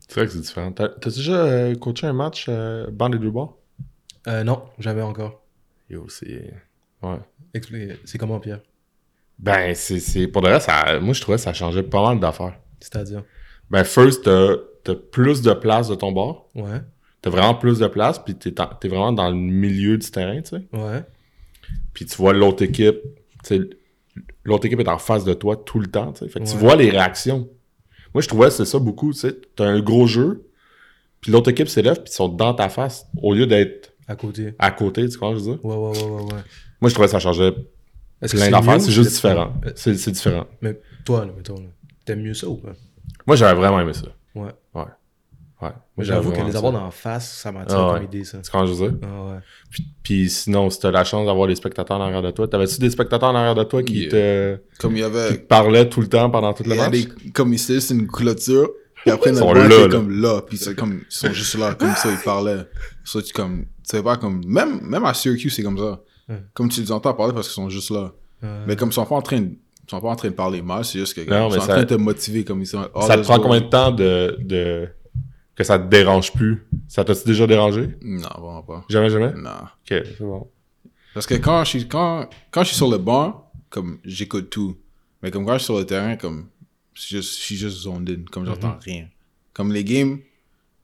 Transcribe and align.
C'est 0.07 0.15
vrai 0.15 0.25
que 0.25 0.33
c'est 0.33 0.39
différent. 0.41 0.71
T'as 0.71 0.89
t'as 0.89 1.09
déjà 1.11 1.33
euh, 1.45 1.75
coaché 1.75 2.07
un 2.07 2.13
match 2.13 2.47
euh, 2.49 2.89
bande 2.91 3.15
deux 3.15 3.31
bords? 3.31 3.57
Euh, 4.27 4.43
non, 4.43 4.63
jamais 4.79 5.01
encore. 5.01 5.41
Yo, 5.89 6.07
c'est... 6.09 6.53
Ouais. 7.01 7.19
Explique. 7.53 7.91
C'est 8.05 8.17
comment, 8.17 8.39
Pierre? 8.39 8.59
Ben, 9.39 9.73
c'est... 9.73 9.99
c'est- 9.99 10.27
Pour 10.27 10.41
de 10.41 10.49
vrai, 10.49 10.59
ça... 10.59 10.99
moi, 10.99 11.13
je 11.13 11.21
trouvais 11.21 11.37
que 11.37 11.43
ça 11.43 11.53
changeait 11.53 11.83
pas 11.83 12.03
mal 12.03 12.19
d'affaires. 12.19 12.59
C'est-à-dire? 12.79 13.23
Ben, 13.69 13.83
first, 13.83 14.23
t'as 14.23 14.55
t'as 14.83 14.95
plus 14.95 15.41
de 15.41 15.53
place 15.53 15.87
de 15.89 15.95
ton 15.95 16.11
bord. 16.11 16.49
Ouais. 16.55 16.81
T'as 17.21 17.29
vraiment 17.29 17.53
plus 17.55 17.79
de 17.79 17.87
place, 17.87 18.17
puis 18.19 18.35
t'es, 18.35 18.53
t'es 18.53 18.87
vraiment 18.87 19.11
dans 19.11 19.29
le 19.29 19.35
milieu 19.35 19.97
du 19.97 20.09
terrain, 20.09 20.41
tu 20.41 20.49
sais. 20.49 20.67
Ouais. 20.73 21.03
Puis 21.99 22.05
tu 22.05 22.15
vois 22.15 22.31
l'autre 22.31 22.63
équipe, 22.63 23.01
l'autre 24.45 24.65
équipe 24.65 24.79
est 24.79 24.87
en 24.87 24.97
face 24.97 25.25
de 25.25 25.33
toi 25.33 25.57
tout 25.57 25.79
le 25.79 25.87
temps. 25.87 26.13
Fait 26.13 26.39
que 26.39 26.49
tu 26.49 26.55
vois 26.55 26.77
les 26.77 26.89
réactions. 26.89 27.49
Moi, 28.13 28.21
je 28.21 28.29
trouvais 28.29 28.45
que 28.45 28.53
c'est 28.53 28.63
ça 28.63 28.79
beaucoup, 28.79 29.11
tu 29.11 29.19
sais. 29.19 29.35
T'as 29.57 29.65
un 29.65 29.81
gros 29.81 30.07
jeu, 30.07 30.47
puis 31.19 31.29
l'autre 31.33 31.51
équipe 31.51 31.67
s'élève, 31.67 31.95
puis 31.95 32.09
ils 32.09 32.15
sont 32.15 32.29
dans 32.29 32.53
ta 32.53 32.69
face, 32.69 33.05
au 33.21 33.33
lieu 33.33 33.45
d'être 33.47 33.91
À 34.07 34.15
côté. 34.15 34.53
à 34.59 34.71
côté, 34.71 35.03
tu 35.07 35.11
ce 35.11 35.17
que 35.17 35.25
je 35.25 35.33
veux 35.33 35.41
dire? 35.41 35.65
Ouais, 35.65 35.75
ouais, 35.75 35.89
ouais, 35.89 36.03
ouais, 36.05 36.21
ouais. 36.21 36.41
Moi, 36.79 36.87
je 36.89 36.93
trouvais 36.93 37.07
que 37.07 37.11
ça 37.11 37.19
changeait 37.19 37.53
Est-ce 38.21 38.31
que 38.31 38.37
plein 38.37 38.45
c'est 38.45 38.51
d'affaires, 38.51 38.79
juste 38.79 39.09
différent. 39.11 39.53
C'est, 39.75 40.11
différent. 40.11 40.47
Mais 40.61 40.79
toi, 41.03 41.25
là, 41.25 41.33
mettons, 41.35 41.61
t'aimes 42.05 42.21
mieux 42.21 42.33
ça 42.33 42.47
ou 42.47 42.55
pas? 42.55 42.75
Moi, 43.27 43.35
j'avais 43.35 43.59
vraiment 43.59 43.81
aimé 43.81 43.91
ça. 43.91 44.07
Ouais. 44.35 44.51
Ouais. 45.61 45.71
J'avoue 45.97 46.31
que 46.31 46.39
les 46.41 46.55
avoir 46.55 46.73
en 46.81 46.89
face, 46.91 47.33
ça 47.39 47.51
m'attire 47.51 47.77
Ah 47.77 47.89
comme 47.91 47.99
ouais. 47.99 48.05
idée, 48.05 48.23
ça. 48.23 48.37
Tu 48.37 48.49
comprends 48.49 48.65
ce 48.67 48.71
que 48.71 48.77
je 48.77 48.83
veux 48.85 48.91
dire? 48.91 48.99
Ah 49.03 49.23
ouais. 49.33 49.39
Puis, 49.69 49.85
puis 50.01 50.29
sinon, 50.29 50.69
si 50.69 50.79
t'as 50.79 50.89
la 50.91 51.03
chance 51.03 51.25
d'avoir 51.25 51.47
des 51.49 51.55
spectateurs 51.55 51.97
en 51.97 52.01
arrière 52.01 52.21
de 52.21 52.31
toi, 52.31 52.47
t'avais-tu 52.47 52.79
des 52.79 52.89
spectateurs 52.89 53.29
en 53.29 53.35
arrière 53.35 53.55
de 53.55 53.63
toi 53.65 53.83
qui 53.83 54.03
Yeah. 54.03 54.09
te 54.09 54.59
Comme 54.79 54.93
il 54.95 54.99
y 54.99 55.01
qui 55.01 55.05
avait 55.05 55.37
te 55.37 55.45
parlaient 55.47 55.89
tout 55.89 55.99
le 55.99 56.07
temps 56.07 56.29
pendant 56.29 56.53
tout 56.53 56.63
il 56.63 56.69
le 56.69 56.75
y 56.77 56.79
a 56.79 56.89
match? 56.89 56.91
des 57.23 57.31
comme 57.31 57.53
ici 57.53 57.81
c'est 57.81 57.93
une 57.93 58.07
clôture 58.07 58.69
puis 59.01 59.11
après 59.11 59.31
Ils 59.31 59.35
notre 59.39 59.53
là, 59.53 59.65
est 59.65 59.79
là. 59.79 59.87
comme 59.89 60.09
là 60.21 60.41
puis 60.47 60.57
c'est 60.57 60.75
comme 60.75 60.93
ils 60.93 61.05
sont 61.13 61.31
juste 61.33 61.57
là 61.57 61.73
comme 61.75 61.93
ça 61.95 62.09
ils 62.09 62.23
parlaient. 62.23 62.65
Ça 63.03 63.21
tu 63.21 63.33
comme 63.33 63.63
tu 63.65 63.67
sais 63.83 64.01
pas 64.01 64.15
comme 64.15 64.41
même 64.45 64.79
même 64.81 65.03
à 65.03 65.13
Syracuse 65.13 65.53
c'est 65.53 65.63
comme 65.63 65.77
ça. 65.77 65.99
Ouais. 66.29 66.41
Comme 66.53 66.69
tu 66.69 66.79
les 66.79 66.91
entends 66.93 67.13
parler 67.13 67.33
parce 67.33 67.47
qu'ils 67.47 67.55
sont 67.55 67.69
juste 67.69 67.91
là. 67.91 68.13
Mais 68.65 68.77
comme 68.77 68.89
ils 68.89 68.93
sont 68.93 69.05
pas 69.05 69.15
en 69.15 69.21
train 69.21 69.41
de 69.41 69.47
ils 69.47 69.89
sont 69.91 69.99
pas 70.01 70.09
en 70.09 70.15
train 70.15 70.29
de 70.29 70.35
parler 70.35 70.61
mal, 70.61 70.85
c'est 70.85 70.99
juste 70.99 71.15
que 71.15 71.21
Non, 71.29 71.49
ils 71.49 71.53
mais 71.53 71.57
sont 71.57 71.63
en 71.63 71.65
ça- 71.65 71.73
train 71.73 71.81
de 71.81 71.87
te 71.87 71.93
motiver 71.95 72.43
comme 72.45 72.61
ils 72.61 72.67
sont. 72.67 72.87
oh, 72.93 73.01
ça 73.01 73.17
te 73.17 73.23
prend 73.23 73.37
go. 73.37 73.43
combien 73.43 73.61
de 73.61 73.65
temps 73.69 73.91
de, 73.91 74.37
de 74.39 74.87
que 75.59 75.63
ça 75.65 75.77
te 75.77 75.87
dérange 75.89 76.31
plus? 76.33 76.65
Ça 76.87 77.03
t'a-tu 77.03 77.25
déjà 77.25 77.45
dérangé? 77.45 77.95
Non, 78.01 78.27
vraiment 78.37 78.63
pas. 78.63 78.85
Jamais, 78.89 79.09
jamais? 79.09 79.33
Non. 79.33 79.49
Ok, 79.61 79.87
c'est 79.89 80.19
bon. 80.21 80.47
Parce 81.13 81.25
que 81.27 81.35
quand 81.35 81.63
je 81.65 81.69
suis, 81.69 81.87
quand, 81.87 82.29
quand 82.51 82.63
je 82.63 82.67
suis 82.69 82.77
sur 82.77 82.89
le 82.89 82.97
banc, 82.97 83.51
comme, 83.69 83.99
j'écoute 84.05 84.49
tout. 84.49 84.77
Mais 85.21 85.31
comme 85.31 85.45
quand 85.45 85.53
je 85.53 85.57
suis 85.59 85.65
sur 85.65 85.77
le 85.77 85.85
terrain, 85.85 86.15
comme, 86.15 86.47
je 86.93 87.01
suis 87.01 87.15
juste, 87.17 87.37
je 87.37 87.41
suis 87.43 87.55
juste 87.57 87.77
zoned 87.81 88.09
in, 88.09 88.23
comme 88.31 88.45
j'entends 88.45 88.77
rien. 88.81 89.07
Comme 89.53 89.71
les 89.73 89.83
games, 89.83 90.19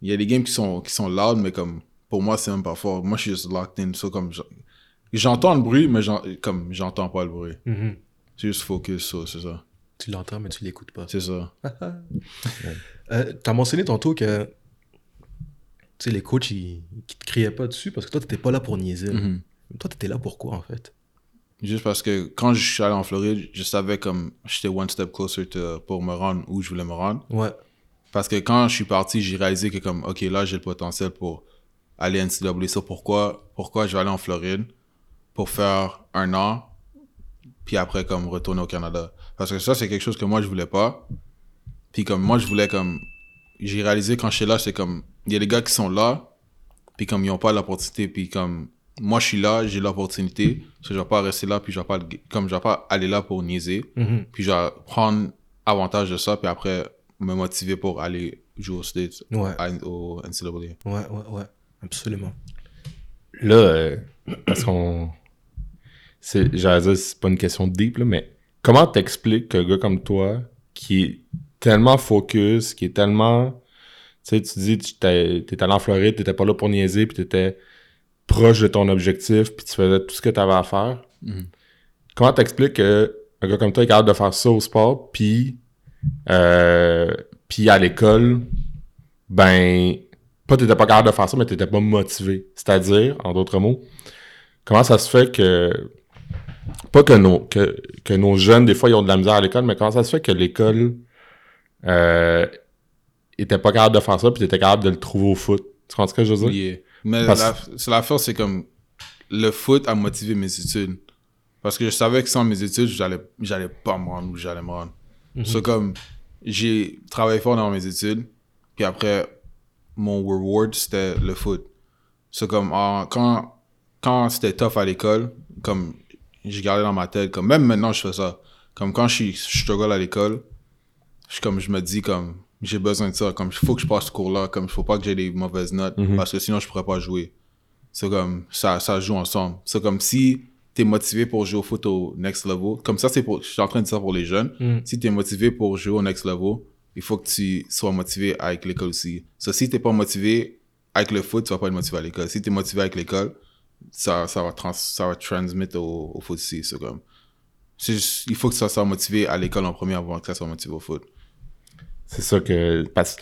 il 0.01 0.09
y 0.09 0.13
a 0.13 0.17
des 0.17 0.27
games 0.27 0.43
qui 0.43 0.51
sont, 0.51 0.81
qui 0.81 0.91
sont 0.93 1.07
loud, 1.09 1.37
mais 1.37 1.51
comme, 1.51 1.81
pour 2.09 2.21
moi, 2.21 2.37
c'est 2.37 2.51
même 2.51 2.63
pas 2.63 2.75
fort. 2.75 3.03
Moi, 3.03 3.17
je 3.17 3.21
suis 3.23 3.31
juste 3.31 3.49
locked 3.51 3.79
in. 3.83 3.93
So, 3.93 4.09
comme, 4.09 4.33
j'en- 4.33 4.43
j'entends 5.13 5.55
le 5.55 5.61
bruit, 5.61 5.87
mais 5.87 6.01
comme, 6.41 6.67
j'entends 6.73 7.07
pas 7.09 7.23
le 7.23 7.29
bruit. 7.31 7.53
mhm. 7.65 7.95
C'est 8.37 8.47
juste 8.47 8.63
focus, 8.63 9.09
ça, 9.11 9.17
c'est 9.25 9.39
ça. 9.41 9.63
Tu 9.97 10.11
l'entends, 10.11 10.41
mais 10.41 10.49
tu 10.49 10.65
l'écoutes 10.65 10.91
pas. 10.91 11.05
C'est 11.07 11.21
ça. 11.21 11.53
Euh, 13.11 13.33
T'as 13.43 13.53
mentionné 13.53 13.85
tantôt 13.85 14.15
que 14.15 14.49
tu 15.97 16.05
sais, 16.05 16.11
les 16.11 16.21
coachs, 16.21 16.51
ils, 16.51 16.83
qui 17.07 17.15
te 17.17 17.25
criaient 17.25 17.51
pas 17.51 17.67
dessus 17.67 17.91
parce 17.91 18.05
que 18.05 18.11
toi, 18.11 18.19
t'étais 18.21 18.37
pas 18.37 18.51
là 18.51 18.59
pour 18.59 18.77
niaiser. 18.77 19.07
là. 19.07 19.19
Mhm. 19.21 19.41
Toi, 19.79 19.89
t'étais 19.89 20.07
là 20.07 20.17
pour 20.17 20.37
quoi, 20.37 20.55
en 20.55 20.61
fait? 20.61 20.93
Juste 21.63 21.83
parce 21.83 22.01
que 22.03 22.25
quand 22.35 22.53
je 22.53 22.73
suis 22.73 22.83
allé 22.83 22.93
en 22.93 23.03
Floride, 23.03 23.49
je 23.53 23.63
savais 23.63 23.97
comme, 23.97 24.31
j'étais 24.45 24.67
one 24.67 24.89
step 24.89 25.11
closer 25.11 25.45
to- 25.47 25.79
pour 25.81 26.03
me 26.03 26.13
rendre 26.13 26.43
où 26.47 26.61
je 26.61 26.69
voulais 26.69 26.83
me 26.83 26.91
rendre. 26.93 27.25
Ouais. 27.29 27.51
Parce 28.11 28.27
que 28.27 28.35
quand 28.35 28.67
je 28.67 28.75
suis 28.75 28.85
parti, 28.85 29.21
j'ai 29.21 29.37
réalisé 29.37 29.69
que 29.69 29.77
comme, 29.77 30.03
ok, 30.03 30.21
là, 30.21 30.45
j'ai 30.45 30.57
le 30.57 30.61
potentiel 30.61 31.11
pour 31.11 31.43
aller 31.97 32.19
à 32.19 32.23
NCAA. 32.25 32.67
Ça, 32.67 32.81
pourquoi, 32.81 33.49
pourquoi 33.55 33.87
je 33.87 33.93
vais 33.93 33.99
aller 34.01 34.09
en 34.09 34.17
Floride 34.17 34.65
pour 35.33 35.49
faire 35.49 36.03
un 36.13 36.33
an, 36.33 36.65
puis 37.65 37.77
après, 37.77 38.05
comme, 38.05 38.27
retourner 38.27 38.61
au 38.61 38.67
Canada? 38.67 39.13
Parce 39.37 39.49
que 39.51 39.59
ça, 39.59 39.75
c'est 39.75 39.89
quelque 39.89 40.01
chose 40.03 40.17
que 40.17 40.25
moi, 40.25 40.41
je 40.41 40.47
voulais 40.47 40.65
pas. 40.67 41.07
Puis 41.93 42.03
comme, 42.03 42.21
moi, 42.21 42.37
je 42.37 42.47
voulais 42.47 42.67
comme, 42.67 42.99
j'ai 43.59 43.81
réalisé 43.81 44.17
quand 44.17 44.29
je 44.29 44.35
suis 44.35 44.45
là, 44.45 44.59
c'est 44.59 44.73
comme, 44.73 45.03
il 45.27 45.33
y 45.33 45.35
a 45.35 45.39
des 45.39 45.47
gars 45.47 45.61
qui 45.61 45.71
sont 45.73 45.89
là, 45.89 46.29
puis 46.97 47.05
comme, 47.05 47.25
ils 47.25 47.31
ont 47.31 47.37
pas 47.37 47.51
l'opportunité, 47.51 48.07
puis 48.07 48.29
comme, 48.29 48.69
moi, 49.01 49.19
je 49.19 49.27
suis 49.27 49.41
là, 49.41 49.67
j'ai 49.67 49.79
l'opportunité, 49.81 50.63
parce 50.77 50.89
que 50.89 50.93
je 50.93 50.99
vais 50.99 51.05
pas 51.05 51.21
rester 51.21 51.45
là, 51.47 51.59
puis 51.59 51.73
je 51.73 51.79
vais 51.79 51.85
pas, 51.85 51.97
le- 51.97 52.05
comme, 52.29 52.47
je 52.47 52.55
vais 52.55 52.61
pas 52.61 52.85
aller 52.89 53.07
là 53.07 53.21
pour 53.21 53.43
niaiser 53.43 53.83
Mhm. 53.95 54.25
puis 54.31 54.43
je 54.43 54.51
vais 54.51 54.69
prendre 54.85 55.31
avantage 55.65 56.09
de 56.11 56.17
ça, 56.17 56.37
puis 56.37 56.47
après 56.47 56.85
me 57.19 57.33
motiver 57.33 57.75
pour 57.75 58.01
aller 58.01 58.43
jouer 58.57 58.77
aux 58.77 58.83
States, 58.83 59.23
Ouais. 59.31 59.51
à- 59.57 59.69
au 59.85 60.21
NCAA. 60.23 60.51
Ouais, 60.59 60.75
ouais, 60.85 61.27
ouais. 61.31 61.43
Absolument. 61.81 62.31
Là, 63.41 63.55
euh, 63.55 63.97
parce 64.45 64.63
qu'on. 64.63 65.09
C'est, 66.21 66.55
j'allais 66.57 66.81
dire, 66.81 66.97
c'est 66.97 67.19
pas 67.19 67.27
une 67.27 67.37
question 67.37 67.67
deep, 67.67 67.97
là, 67.97 68.05
mais 68.05 68.31
comment 68.61 68.87
t'expliques 68.87 69.49
qu'un 69.49 69.63
gars 69.63 69.77
comme 69.77 70.01
toi, 70.01 70.41
qui 70.73 71.03
est 71.03 71.21
tellement 71.59 71.97
focus, 71.97 72.73
qui 72.73 72.85
est 72.85 72.95
tellement. 72.95 73.61
Tu 74.27 74.37
sais, 74.37 74.41
tu 74.41 74.59
dis, 74.59 74.77
tu 74.77 74.95
t'es, 74.95 75.63
allé 75.63 75.73
en 75.73 75.79
Floride, 75.79 76.15
t'étais 76.15 76.33
pas 76.33 76.45
là 76.45 76.53
pour 76.55 76.69
niaiser, 76.69 77.05
puis 77.05 77.15
t'étais 77.15 77.57
proche 78.27 78.59
de 78.59 78.67
ton 78.67 78.89
objectif, 78.89 79.55
puis 79.55 79.65
tu 79.65 79.73
faisais 79.73 79.99
tout 79.99 80.15
ce 80.15 80.21
que 80.21 80.29
t'avais 80.29 80.53
à 80.53 80.63
faire. 80.63 81.03
Mhm. 81.21 81.45
Comment 82.15 82.33
t'expliques 82.33 82.73
que 82.73 83.15
un 83.41 83.47
gars 83.47 83.57
comme 83.57 83.71
toi 83.71 83.83
est 83.83 83.87
capable 83.87 84.07
de 84.07 84.13
faire 84.13 84.33
ça 84.33 84.49
au 84.49 84.59
sport, 84.59 85.11
puis 85.11 85.57
euh, 86.29 87.13
puis 87.47 87.69
à 87.69 87.77
l'école, 87.77 88.41
ben, 89.29 89.95
pas 90.47 90.57
t'étais 90.57 90.75
pas 90.75 90.85
capable 90.85 91.09
de 91.09 91.13
faire 91.13 91.29
ça, 91.29 91.37
mais 91.37 91.45
t'étais 91.45 91.67
pas 91.67 91.79
motivé. 91.79 92.47
C'est-à-dire, 92.55 93.17
en 93.23 93.33
d'autres 93.33 93.59
mots, 93.59 93.81
comment 94.63 94.83
ça 94.83 94.97
se 94.97 95.09
fait 95.09 95.31
que, 95.31 95.91
pas 96.91 97.03
que 97.03 97.13
nos, 97.13 97.39
que, 97.39 97.75
que 98.03 98.13
nos 98.13 98.37
jeunes, 98.37 98.65
des 98.65 98.75
fois, 98.75 98.89
ils 98.89 98.95
ont 98.95 99.03
de 99.03 99.07
la 99.07 99.17
misère 99.17 99.33
à 99.33 99.41
l'école, 99.41 99.65
mais 99.65 99.75
comment 99.75 99.91
ça 99.91 100.03
se 100.03 100.09
fait 100.09 100.21
que 100.21 100.31
l'école, 100.31 100.95
euh, 101.85 102.47
était 103.37 103.57
pas 103.57 103.71
capable 103.71 103.95
de 103.95 103.99
faire 104.01 104.19
ça, 104.19 104.31
puis 104.31 104.39
t'étais 104.39 104.59
capable 104.59 104.83
de 104.83 104.89
le 104.89 104.99
trouver 104.99 105.31
au 105.31 105.35
foot? 105.35 105.63
Tu 105.87 105.95
comprends 105.95 106.07
ce 106.07 106.13
que 106.13 106.23
je 106.23 106.33
veux 106.33 106.49
dire? 106.49 106.71
Yeah. 106.73 106.77
Mais 107.03 107.25
Parce- 107.25 107.39
la, 107.41 107.55
c'est 107.77 107.91
l'affaire, 107.91 108.19
c'est 108.19 108.33
comme 108.33 108.65
le 109.29 109.51
foot 109.51 109.87
a 109.87 109.95
motivé 109.95 110.35
mes 110.35 110.59
études. 110.59 110.97
Parce 111.61 111.77
que 111.77 111.85
je 111.85 111.89
savais 111.89 112.21
que 112.23 112.29
sans 112.29 112.43
mes 112.43 112.61
études, 112.63 112.87
j'allais, 112.87 113.19
j'allais 113.39 113.69
pas 113.69 113.97
me 113.97 114.05
rendre 114.09 114.31
où 114.31 114.35
j'allais 114.37 114.61
me 114.61 114.69
rendre. 114.69 114.91
C'est 115.43 115.61
comme, 115.61 115.93
j'ai 116.43 116.99
travaillé 117.09 117.39
fort 117.39 117.55
dans 117.57 117.69
mes 117.71 117.85
études, 117.85 118.25
puis 118.75 118.85
après, 118.85 119.27
mon 119.97 120.23
reward, 120.23 120.73
c'était 120.75 121.15
le 121.17 121.33
foot. 121.33 121.65
C'est 122.31 122.47
comme, 122.47 122.71
en- 122.71 123.05
quand, 123.07 123.55
quand 124.01 124.29
c'était 124.29 124.53
tough 124.53 124.77
à 124.77 124.85
l'école, 124.85 125.33
comme, 125.63 125.93
je 126.45 126.61
gardais 126.61 126.83
dans 126.83 126.93
ma 126.93 127.07
tête, 127.07 127.31
comme, 127.31 127.47
même 127.47 127.63
maintenant, 127.65 127.91
je 127.91 128.01
fais 128.07 128.13
ça. 128.13 128.39
Comme, 128.75 128.93
quand 128.93 129.07
je 129.07 129.15
suis 129.15 129.33
je 129.33 129.59
struggle 129.61 129.91
à 129.91 129.97
l'école, 129.97 130.43
je, 131.29 131.41
comme, 131.41 131.59
je 131.59 131.71
me 131.71 131.81
dis, 131.81 132.01
comme, 132.01 132.35
j'ai 132.65 132.79
besoin 132.79 133.09
de 133.09 133.15
ça, 133.15 133.31
comme, 133.33 133.49
il 133.49 133.65
faut 133.65 133.75
que 133.75 133.81
je 133.81 133.87
passe 133.87 134.05
ce 134.05 134.11
cours-là, 134.11 134.47
comme, 134.47 134.65
il 134.65 134.69
faut 134.69 134.83
pas 134.83 134.97
que 134.97 135.03
j'ai 135.05 135.15
des 135.15 135.31
mauvaises 135.31 135.71
notes, 135.73 135.97
Mhm. 135.97 136.15
parce 136.17 136.31
que 136.31 136.39
sinon, 136.39 136.59
je 136.59 136.67
pourrais 136.67 136.83
pas 136.85 136.99
jouer. 136.99 137.33
C'est 137.91 138.09
comme, 138.09 138.45
ça, 138.51 138.79
ça 138.79 138.99
joue 138.99 139.15
ensemble. 139.15 139.57
C'est 139.65 139.81
comme 139.81 139.99
si 140.01 140.41
t'es 140.73 140.83
motivé 140.83 141.25
pour 141.25 141.45
jouer 141.45 141.59
au 141.59 141.63
foot 141.63 141.85
au 141.85 142.13
next 142.17 142.45
level. 142.45 142.75
Comme 142.83 142.97
ça, 142.97 143.07
c'est 143.07 143.23
pour, 143.23 143.41
je 143.41 143.47
suis 143.47 143.61
en 143.61 143.67
train 143.69 143.79
de 143.79 143.85
dire 143.85 143.91
ça 143.95 143.99
pour 143.99 144.11
les 144.13 144.25
jeunes. 144.25 144.53
Mm. 144.59 144.79
Si 144.83 144.99
t'es 144.99 145.09
motivé 145.09 145.49
pour 145.51 145.77
jouer 145.77 145.97
au 145.97 146.01
next 146.01 146.25
level, 146.25 146.57
il 146.97 147.01
faut 147.01 147.17
que 147.17 147.27
tu 147.27 147.65
sois 147.69 147.91
motivé 147.93 148.37
avec 148.39 148.65
l'école 148.65 148.89
aussi. 148.89 149.25
So, 149.37 149.53
si 149.53 149.69
t'es 149.69 149.79
pas 149.79 149.93
motivé 149.93 150.59
avec 150.93 151.11
le 151.11 151.21
foot, 151.21 151.45
tu 151.45 151.53
vas 151.53 151.59
pas 151.59 151.67
être 151.67 151.73
motivé 151.73 151.97
à 151.97 152.01
l'école. 152.01 152.27
Si 152.29 152.41
t'es 152.41 152.49
motivé 152.49 152.81
avec 152.81 152.95
l'école, 152.95 153.33
ça, 153.91 154.27
ça 154.27 154.43
va 154.43 154.51
trans, 154.51 154.73
ça 154.73 155.07
va 155.07 155.15
transmettre 155.15 155.77
au, 155.77 156.11
au 156.15 156.19
foot 156.21 156.35
aussi. 156.37 156.63
C'est 156.63 156.77
comme, 156.79 156.99
juste- 157.77 158.25
il 158.29 158.35
faut 158.35 158.49
que 158.49 158.55
ça 158.55 158.67
soit 158.69 158.85
motivé 158.85 159.27
à 159.27 159.37
l'école 159.37 159.65
en 159.65 159.73
premier 159.73 159.93
avant 159.95 160.19
que 160.19 160.27
ça 160.27 160.33
soit 160.35 160.47
motivé 160.47 160.73
au 160.73 160.79
foot. 160.79 161.03
C'est 162.07 162.21
ça 162.21 162.39
que. 162.39 162.83
Parce 162.93 163.17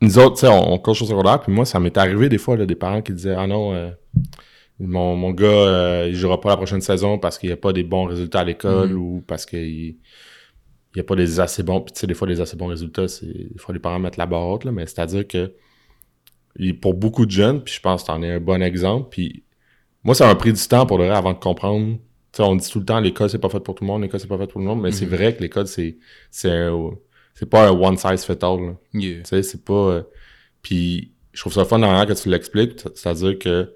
nous 0.00 0.18
autres, 0.18 0.34
tu 0.36 0.40
sais, 0.40 0.48
on, 0.48 0.72
on 0.74 0.78
coach 0.78 1.02
au 1.02 1.06
secondaire, 1.06 1.40
puis 1.40 1.52
moi, 1.52 1.64
ça 1.64 1.80
m'est 1.80 1.96
arrivé 1.98 2.28
des 2.28 2.38
fois, 2.38 2.56
là, 2.56 2.66
des 2.66 2.76
parents 2.76 3.02
qui 3.02 3.12
disaient 3.12 3.34
Ah 3.36 3.46
non, 3.46 3.74
euh, 3.74 3.90
mon, 4.78 5.16
mon 5.16 5.32
gars, 5.32 5.46
euh, 5.46 6.06
il 6.08 6.14
jouera 6.14 6.40
pas 6.40 6.50
la 6.50 6.56
prochaine 6.56 6.80
saison 6.80 7.18
parce 7.18 7.36
qu'il 7.38 7.48
n'y 7.48 7.52
a 7.54 7.56
pas 7.56 7.72
des 7.72 7.82
bons 7.82 8.04
résultats 8.04 8.40
à 8.40 8.44
l'école 8.44 8.90
Mhm. 8.90 8.96
ou 8.96 9.24
parce 9.26 9.44
qu'il 9.46 9.96
il 10.94 10.96
y 10.96 11.00
a 11.00 11.04
pas 11.04 11.16
des 11.16 11.40
assez 11.40 11.62
bons. 11.62 11.80
Puis 11.80 11.92
tu 11.94 12.00
sais, 12.00 12.06
des 12.06 12.14
fois, 12.14 12.26
les 12.28 12.40
assez 12.40 12.56
bons 12.56 12.68
résultats, 12.68 13.08
c'est. 13.08 13.26
Des 13.26 13.58
fois, 13.58 13.72
les 13.74 13.80
parents 13.80 13.98
mettent 13.98 14.16
la 14.16 14.26
barre 14.26 14.46
haute, 14.48 14.64
là, 14.64 14.72
mais 14.72 14.86
c'est-à-dire 14.86 15.26
que 15.26 15.52
pour 16.80 16.94
beaucoup 16.94 17.24
de 17.26 17.30
jeunes, 17.30 17.62
puis 17.62 17.74
je 17.74 17.80
pense 17.80 18.02
que 18.02 18.08
t'en 18.08 18.22
es 18.22 18.32
un 18.32 18.40
bon 18.40 18.62
exemple, 18.62 19.08
puis 19.10 19.44
moi, 20.02 20.14
ça 20.14 20.26
m'a 20.26 20.34
pris 20.34 20.52
du 20.52 20.60
temps 20.66 20.86
pour 20.86 20.98
le 20.98 21.10
avant 21.10 21.32
de 21.32 21.38
comprendre. 21.38 21.96
Tu 22.32 22.36
sais, 22.36 22.42
on 22.42 22.56
dit 22.56 22.68
tout 22.70 22.80
le 22.80 22.84
temps 22.84 23.00
l'école, 23.00 23.30
c'est 23.30 23.38
pas 23.38 23.48
fait 23.48 23.60
pour 23.60 23.74
tout 23.74 23.84
le 23.84 23.88
monde, 23.88 24.02
l'école, 24.02 24.20
c'est 24.20 24.26
pas 24.28 24.38
fait 24.38 24.44
pour 24.46 24.54
tout 24.54 24.58
le 24.60 24.64
monde, 24.64 24.80
mais 24.82 24.90
c'est 24.92 25.06
Mhm. 25.06 25.14
vrai 25.14 25.34
que 25.36 25.40
l'école, 25.42 25.66
c'est. 25.66 25.98
C'est 26.30 26.50
un- 26.50 26.90
c'est 27.38 27.46
pas 27.48 27.68
un 27.68 27.72
one 27.72 27.96
size 27.96 28.24
fit 28.24 28.32
all. 28.42 28.76
Yeah. 28.92 29.18
Tu 29.22 29.24
sais, 29.24 29.42
c'est 29.42 29.64
pas. 29.64 29.72
euh, 29.72 30.02
Puis 30.62 31.12
je 31.32 31.40
trouve 31.40 31.52
ça 31.52 31.64
fun 31.64 31.78
derrière 31.78 32.06
que 32.06 32.12
tu 32.14 32.28
l'expliques, 32.28 32.80
c'est- 32.80 32.96
c'est-à-dire 32.96 33.38
que 33.38 33.72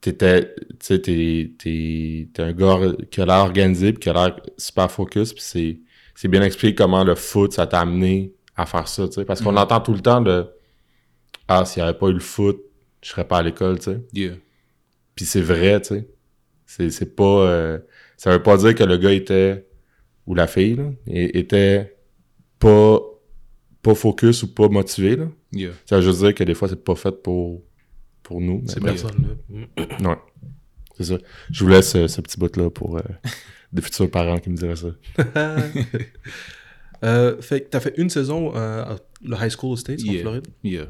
t'étais, 0.00 0.54
tu 0.54 0.76
sais, 0.80 0.98
t'es, 1.00 1.52
t'es, 1.58 2.28
t'es 2.32 2.42
un 2.42 2.52
gars 2.52 2.78
qui 3.10 3.20
a 3.20 3.26
l'air 3.26 3.36
organisé 3.44 3.92
puis 3.92 4.00
qui 4.00 4.08
a 4.10 4.12
l'air 4.12 4.36
super 4.58 4.90
focus 4.90 5.32
puis 5.32 5.42
c'est, 5.42 5.78
c'est 6.14 6.28
bien 6.28 6.42
expliqué 6.42 6.74
comment 6.74 7.04
le 7.04 7.14
foot, 7.14 7.52
ça 7.52 7.66
t'a 7.66 7.80
amené 7.80 8.32
à 8.56 8.66
faire 8.66 8.86
ça, 8.88 9.06
tu 9.08 9.14
sais. 9.14 9.24
Parce 9.24 9.40
qu'on 9.40 9.52
Mhm. 9.52 9.58
entend 9.58 9.80
tout 9.80 9.92
le 9.94 10.00
temps 10.00 10.20
de, 10.20 10.46
ah, 11.48 11.64
s'il 11.64 11.82
n'y 11.82 11.88
avait 11.88 11.98
pas 11.98 12.08
eu 12.08 12.12
le 12.14 12.20
foot, 12.20 12.60
je 13.02 13.10
serais 13.10 13.26
pas 13.26 13.38
à 13.38 13.42
l'école, 13.42 13.78
tu 13.78 13.84
sais. 13.86 14.00
Yeah. 14.12 14.34
Puis 15.14 15.24
c'est 15.26 15.40
vrai, 15.42 15.80
tu 15.80 15.88
sais. 15.88 16.08
C'est, 16.66 16.90
c'est 16.90 17.14
pas, 17.16 17.24
euh, 17.46 17.78
ça 18.16 18.30
veut 18.30 18.42
pas 18.42 18.56
dire 18.56 18.74
que 18.74 18.84
le 18.84 18.96
gars 18.96 19.12
était, 19.12 19.66
ou 20.26 20.34
la 20.34 20.46
fille, 20.46 20.76
là, 20.76 20.90
était 21.06 21.93
pas, 22.58 23.00
pas 23.82 23.94
focus 23.94 24.42
ou 24.42 24.54
pas 24.54 24.68
motivé, 24.68 25.16
là. 25.16 25.28
Yeah. 25.52 25.72
Ça 25.86 25.96
veut 25.96 26.02
juste 26.02 26.20
dire 26.20 26.34
que 26.34 26.44
des 26.44 26.54
fois, 26.54 26.68
c'est 26.68 26.82
pas 26.82 26.94
fait 26.94 27.22
pour, 27.22 27.62
pour 28.22 28.40
nous. 28.40 28.62
Ces 28.66 28.80
personnes-là. 28.80 29.34
Mm. 29.48 30.06
Ouais. 30.06 30.16
C'est 30.96 31.04
ça. 31.04 31.18
Je 31.50 31.64
vous 31.64 31.70
laisse 31.70 31.94
euh, 31.96 32.08
ce 32.08 32.20
petit 32.20 32.38
bout-là 32.38 32.70
pour 32.70 32.98
euh, 32.98 33.02
des 33.72 33.82
futurs 33.82 34.10
parents 34.10 34.38
qui 34.38 34.50
me 34.50 34.56
diraient 34.56 34.76
ça. 34.76 34.94
Euh, 37.02 37.38
fait 37.42 37.60
que 37.60 37.68
t'as 37.68 37.80
fait 37.80 37.92
une 37.98 38.08
saison 38.08 38.56
euh, 38.56 38.82
à 38.82 38.96
le 39.22 39.36
high 39.36 39.50
school 39.50 39.72
aux 39.72 39.76
States, 39.76 40.00
en. 40.08 40.12
Floride. 40.20 40.46
Yeah. 40.62 40.86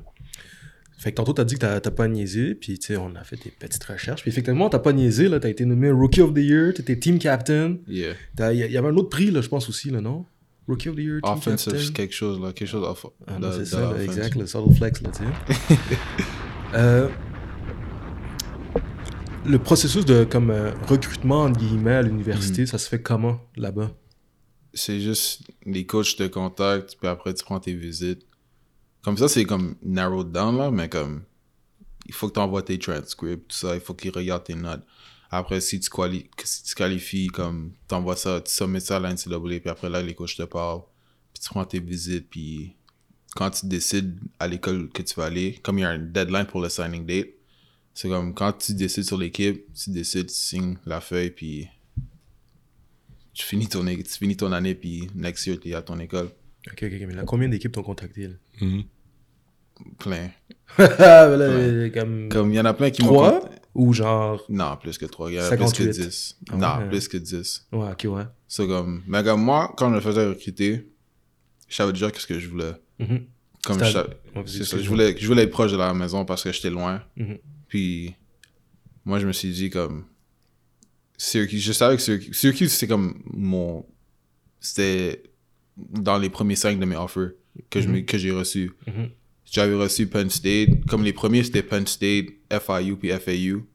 Fait 0.97 1.11
que 1.11 1.17
tantôt, 1.17 1.33
t'as 1.33 1.43
dit 1.43 1.55
que 1.55 1.61
t'as 1.61 1.81
t'as 1.81 1.91
pas 1.91 2.07
niaisé, 2.07 2.55
puis 2.55 2.79
tu 2.79 2.87
sais, 2.87 2.97
on 2.97 3.17
a 3.17 3.25
fait 3.25 3.43
des 3.43 3.51
petites 3.51 3.83
recherches. 3.83 4.23
Puis 4.23 4.31
effectivement, 4.31 4.71
t'as 4.71 4.79
pas 4.79 4.93
niaisé, 4.93 5.29
là. 5.29 5.41
T'as 5.41 5.49
été 5.49 5.65
nommé 5.65 5.91
Rookie 5.91 6.21
of 6.21 6.33
the 6.33 6.39
Year, 6.39 6.73
t'étais 6.73 6.97
team 6.97 7.19
captain. 7.19 7.79
Yeah. 7.89 8.15
Il 8.53 8.57
y, 8.59 8.73
y 8.73 8.77
avait 8.77 8.89
un 8.89 8.97
autre 8.97 9.09
prix, 9.09 9.33
là, 9.33 9.41
je 9.41 9.49
pense 9.49 9.69
aussi, 9.69 9.91
là, 9.91 10.01
non? 10.01 10.25
Rookie 10.67 10.89
of 10.89 10.97
the 10.97 11.01
Year, 11.01 11.21
team 11.23 11.33
Offensive, 11.33 11.93
quelque 11.93 12.15
chose, 12.15 12.41
là. 12.41 12.53
Quelque 12.53 12.69
chose 12.69 12.85
off. 12.85 13.07
Ah, 13.27 13.39
c'est 13.53 13.67
ça, 13.67 13.93
là, 13.93 14.03
exact, 14.03 14.35
le 14.37 14.47
subtle 14.47 14.75
flex, 14.75 15.03
là, 15.03 15.11
tu 15.11 15.25
sais. 15.25 15.79
Euh, 16.75 17.09
le 19.47 19.59
processus 19.59 20.05
de 20.05 20.25
comme 20.25 20.51
euh, 20.51 20.73
recrutement, 20.89 21.43
entre 21.45 21.61
guillemets, 21.61 21.93
à 21.95 22.03
l'université, 22.03 22.63
Mhm. 22.63 22.67
ça 22.67 22.79
se 22.79 22.89
fait 22.89 23.01
comment, 23.03 23.41
là-bas? 23.57 23.91
C'est 24.73 25.01
juste 25.01 25.43
les 25.67 25.87
coachs 25.87 26.17
te 26.17 26.27
contactent, 26.27 26.97
puis 26.99 27.07
après 27.09 27.33
tu 27.35 27.45
prends 27.45 27.61
tes 27.61 27.75
visites. 27.75 28.27
Comme 29.05 29.17
ça, 29.19 29.29
c'est 29.29 29.45
comme 29.45 29.77
narrowed 29.85 30.33
down, 30.33 30.57
là, 30.57 30.71
mais 30.71 30.89
comme 30.89 31.23
il 32.07 32.13
faut 32.15 32.29
que 32.29 32.35
tu 32.35 32.41
envoies 32.41 32.63
tes 32.63 32.79
transcripts, 32.79 33.49
tout 33.49 33.57
ça, 33.57 33.75
il 33.75 33.81
faut 33.81 33.95
qu'ils 33.95 34.11
regardent 34.11 34.45
tes 34.45 34.55
notes. 34.57 34.83
Après, 35.37 35.61
si 35.61 35.81
tu, 35.81 35.91
quali 35.91 36.31
si 36.45 36.63
tu 36.63 36.77
qualifies, 36.77 37.27
comme 37.27 37.73
t'envoies 37.89 38.15
ça, 38.15 38.41
tu 38.41 38.53
sommets 38.53 38.79
ça 38.79 38.99
à 38.99 39.01
la 39.01 39.13
NCAA, 39.13 39.41
puis 39.41 39.69
après 39.69 39.91
là, 39.91 40.01
les 40.01 40.15
coachs 40.15 40.37
te 40.37 40.45
parlent, 40.45 40.83
puis 41.33 41.43
tu 41.43 41.49
prends 41.49 41.65
tes 41.65 41.81
visites, 41.81 42.31
puis 42.31 42.77
quand 43.35 43.51
tu 43.51 43.67
décides 43.67 44.17
à 44.39 44.47
l'école 44.47 44.89
que 44.91 45.03
tu 45.03 45.13
vas 45.17 45.25
aller, 45.25 45.59
comme 45.65 45.79
il 45.79 45.83
y 45.83 45.85
a 45.85 45.89
un 45.89 45.99
deadline 45.99 46.47
pour 46.47 46.61
le 46.61 46.69
signing 46.69 47.05
date, 47.05 47.31
c'est 47.95 48.09
comme 48.09 48.33
quand 48.33 48.53
tu 48.53 48.75
décides 48.75 49.03
sur 49.03 49.19
l'équipe, 49.19 49.67
tu 49.75 49.91
décides, 49.91 50.29
tu 50.29 50.35
signes 50.35 50.77
la 50.87 51.01
feuille, 51.01 51.31
puis 51.31 51.69
tu 53.33 53.45
finis 53.45 53.67
ton, 53.67 53.85
tu 53.85 54.05
finis 54.05 54.37
ton 54.37 54.53
année, 54.53 54.77
puis 54.77 55.11
next 55.17 55.49
year, 55.49 55.59
tu 55.59 55.71
es 55.71 55.75
à 55.75 55.83
ton 55.83 55.99
école. 55.99 56.29
Ok, 56.71 56.85
ok, 56.85 56.93
mais 57.09 57.15
là, 57.15 57.25
combien 57.25 57.49
d'équipes 57.49 57.73
t'ont 57.73 57.83
contacté, 57.83 58.29
là? 58.29 58.35
Plein. 59.99 60.31
Là, 60.79 61.25
euh, 61.25 61.91
comme... 61.91 62.53
Il 62.53 62.55
y 62.55 62.61
en 62.61 62.65
a 62.65 62.73
plein 62.73 62.91
qui 62.91 63.03
m'ont. 63.03 63.09
Trois? 63.09 63.51
Ou 63.75 63.93
genre... 63.93 64.45
Non, 64.49 64.77
plus 64.77 64.97
que 64.99 65.07
3. 65.07 65.31
Il 65.33 65.35
y 65.35 65.41
en 65.41 65.45
a 65.45 65.49
plus 65.49 65.57
que 65.59 65.65
58. 65.67 65.91
10. 66.01 66.37
Ah 66.51 66.57
non, 66.57 66.79
ouais. 66.85 66.89
plus 66.91 67.09
que 67.09 67.17
10. 67.17 67.67
Ouais, 67.73 67.91
ok, 67.93 68.07
ouais. 68.17 68.23
C'est 68.47 68.67
comme. 68.69 69.03
Mais 69.07 69.25
comme 69.25 69.43
moi, 69.43 69.73
quand 69.77 69.91
je 69.91 69.95
me 69.97 70.01
faisais 70.01 70.27
recruter, 70.27 70.89
je 71.69 71.75
savais 71.75 71.93
déjà 71.93 72.11
qu'est-ce 72.11 72.27
que 72.27 72.39
je 72.39 72.49
voulais. 72.49 72.73
Mhm. 73.01 73.27
Comme 73.65 73.75
C'était- 73.79 73.87
je, 73.87 73.93
savais- 73.93 74.17
Ouais, 74.37 74.47
ça, 74.47 74.79
je, 74.81 74.89
voulais, 74.89 75.17
je 75.19 75.27
voulais 75.27 75.43
être 75.43 75.51
proche 75.51 75.73
de 75.73 75.77
la 75.77 75.93
maison 75.95 76.25
parce 76.25 76.43
que 76.45 76.53
j'étais 76.53 76.71
loin. 76.71 77.03
Mhm. 77.17 77.39
Puis, 77.69 78.15
moi, 79.05 79.19
je 79.19 79.27
me 79.27 79.33
suis 79.33 79.51
dit, 79.51 79.71
comme. 79.71 80.05
Syracuse, 81.17 81.63
je 81.63 81.73
savais 81.73 81.97
que 81.97 82.03
Syracuse, 82.03 82.37
Syracuse, 82.37 82.73
c'est 82.73 82.87
comme 82.89 83.23
mon. 83.33 83.85
C'était 84.61 85.23
dans 85.77 86.19
les 86.19 86.31
premiers 86.31 86.57
cinq 86.57 86.79
de 86.79 86.85
mes 86.85 86.97
offers 86.97 87.31
que 87.71 87.79
me- 87.81 88.01
que 88.01 88.19
j'ai 88.19 88.31
reçus. 88.31 88.73
Mhm. 88.87 89.11
J'avais 89.51 89.75
reçu 89.75 90.07
Penn 90.07 90.29
State. 90.31 90.85
Comme 90.89 91.05
les 91.05 91.13
premiers, 91.13 91.45
c'était 91.45 91.63
Penn 91.63 91.87
State, 91.87 92.27
FIU 92.61 92.97
puis 92.97 93.11
FAU. 93.11 93.67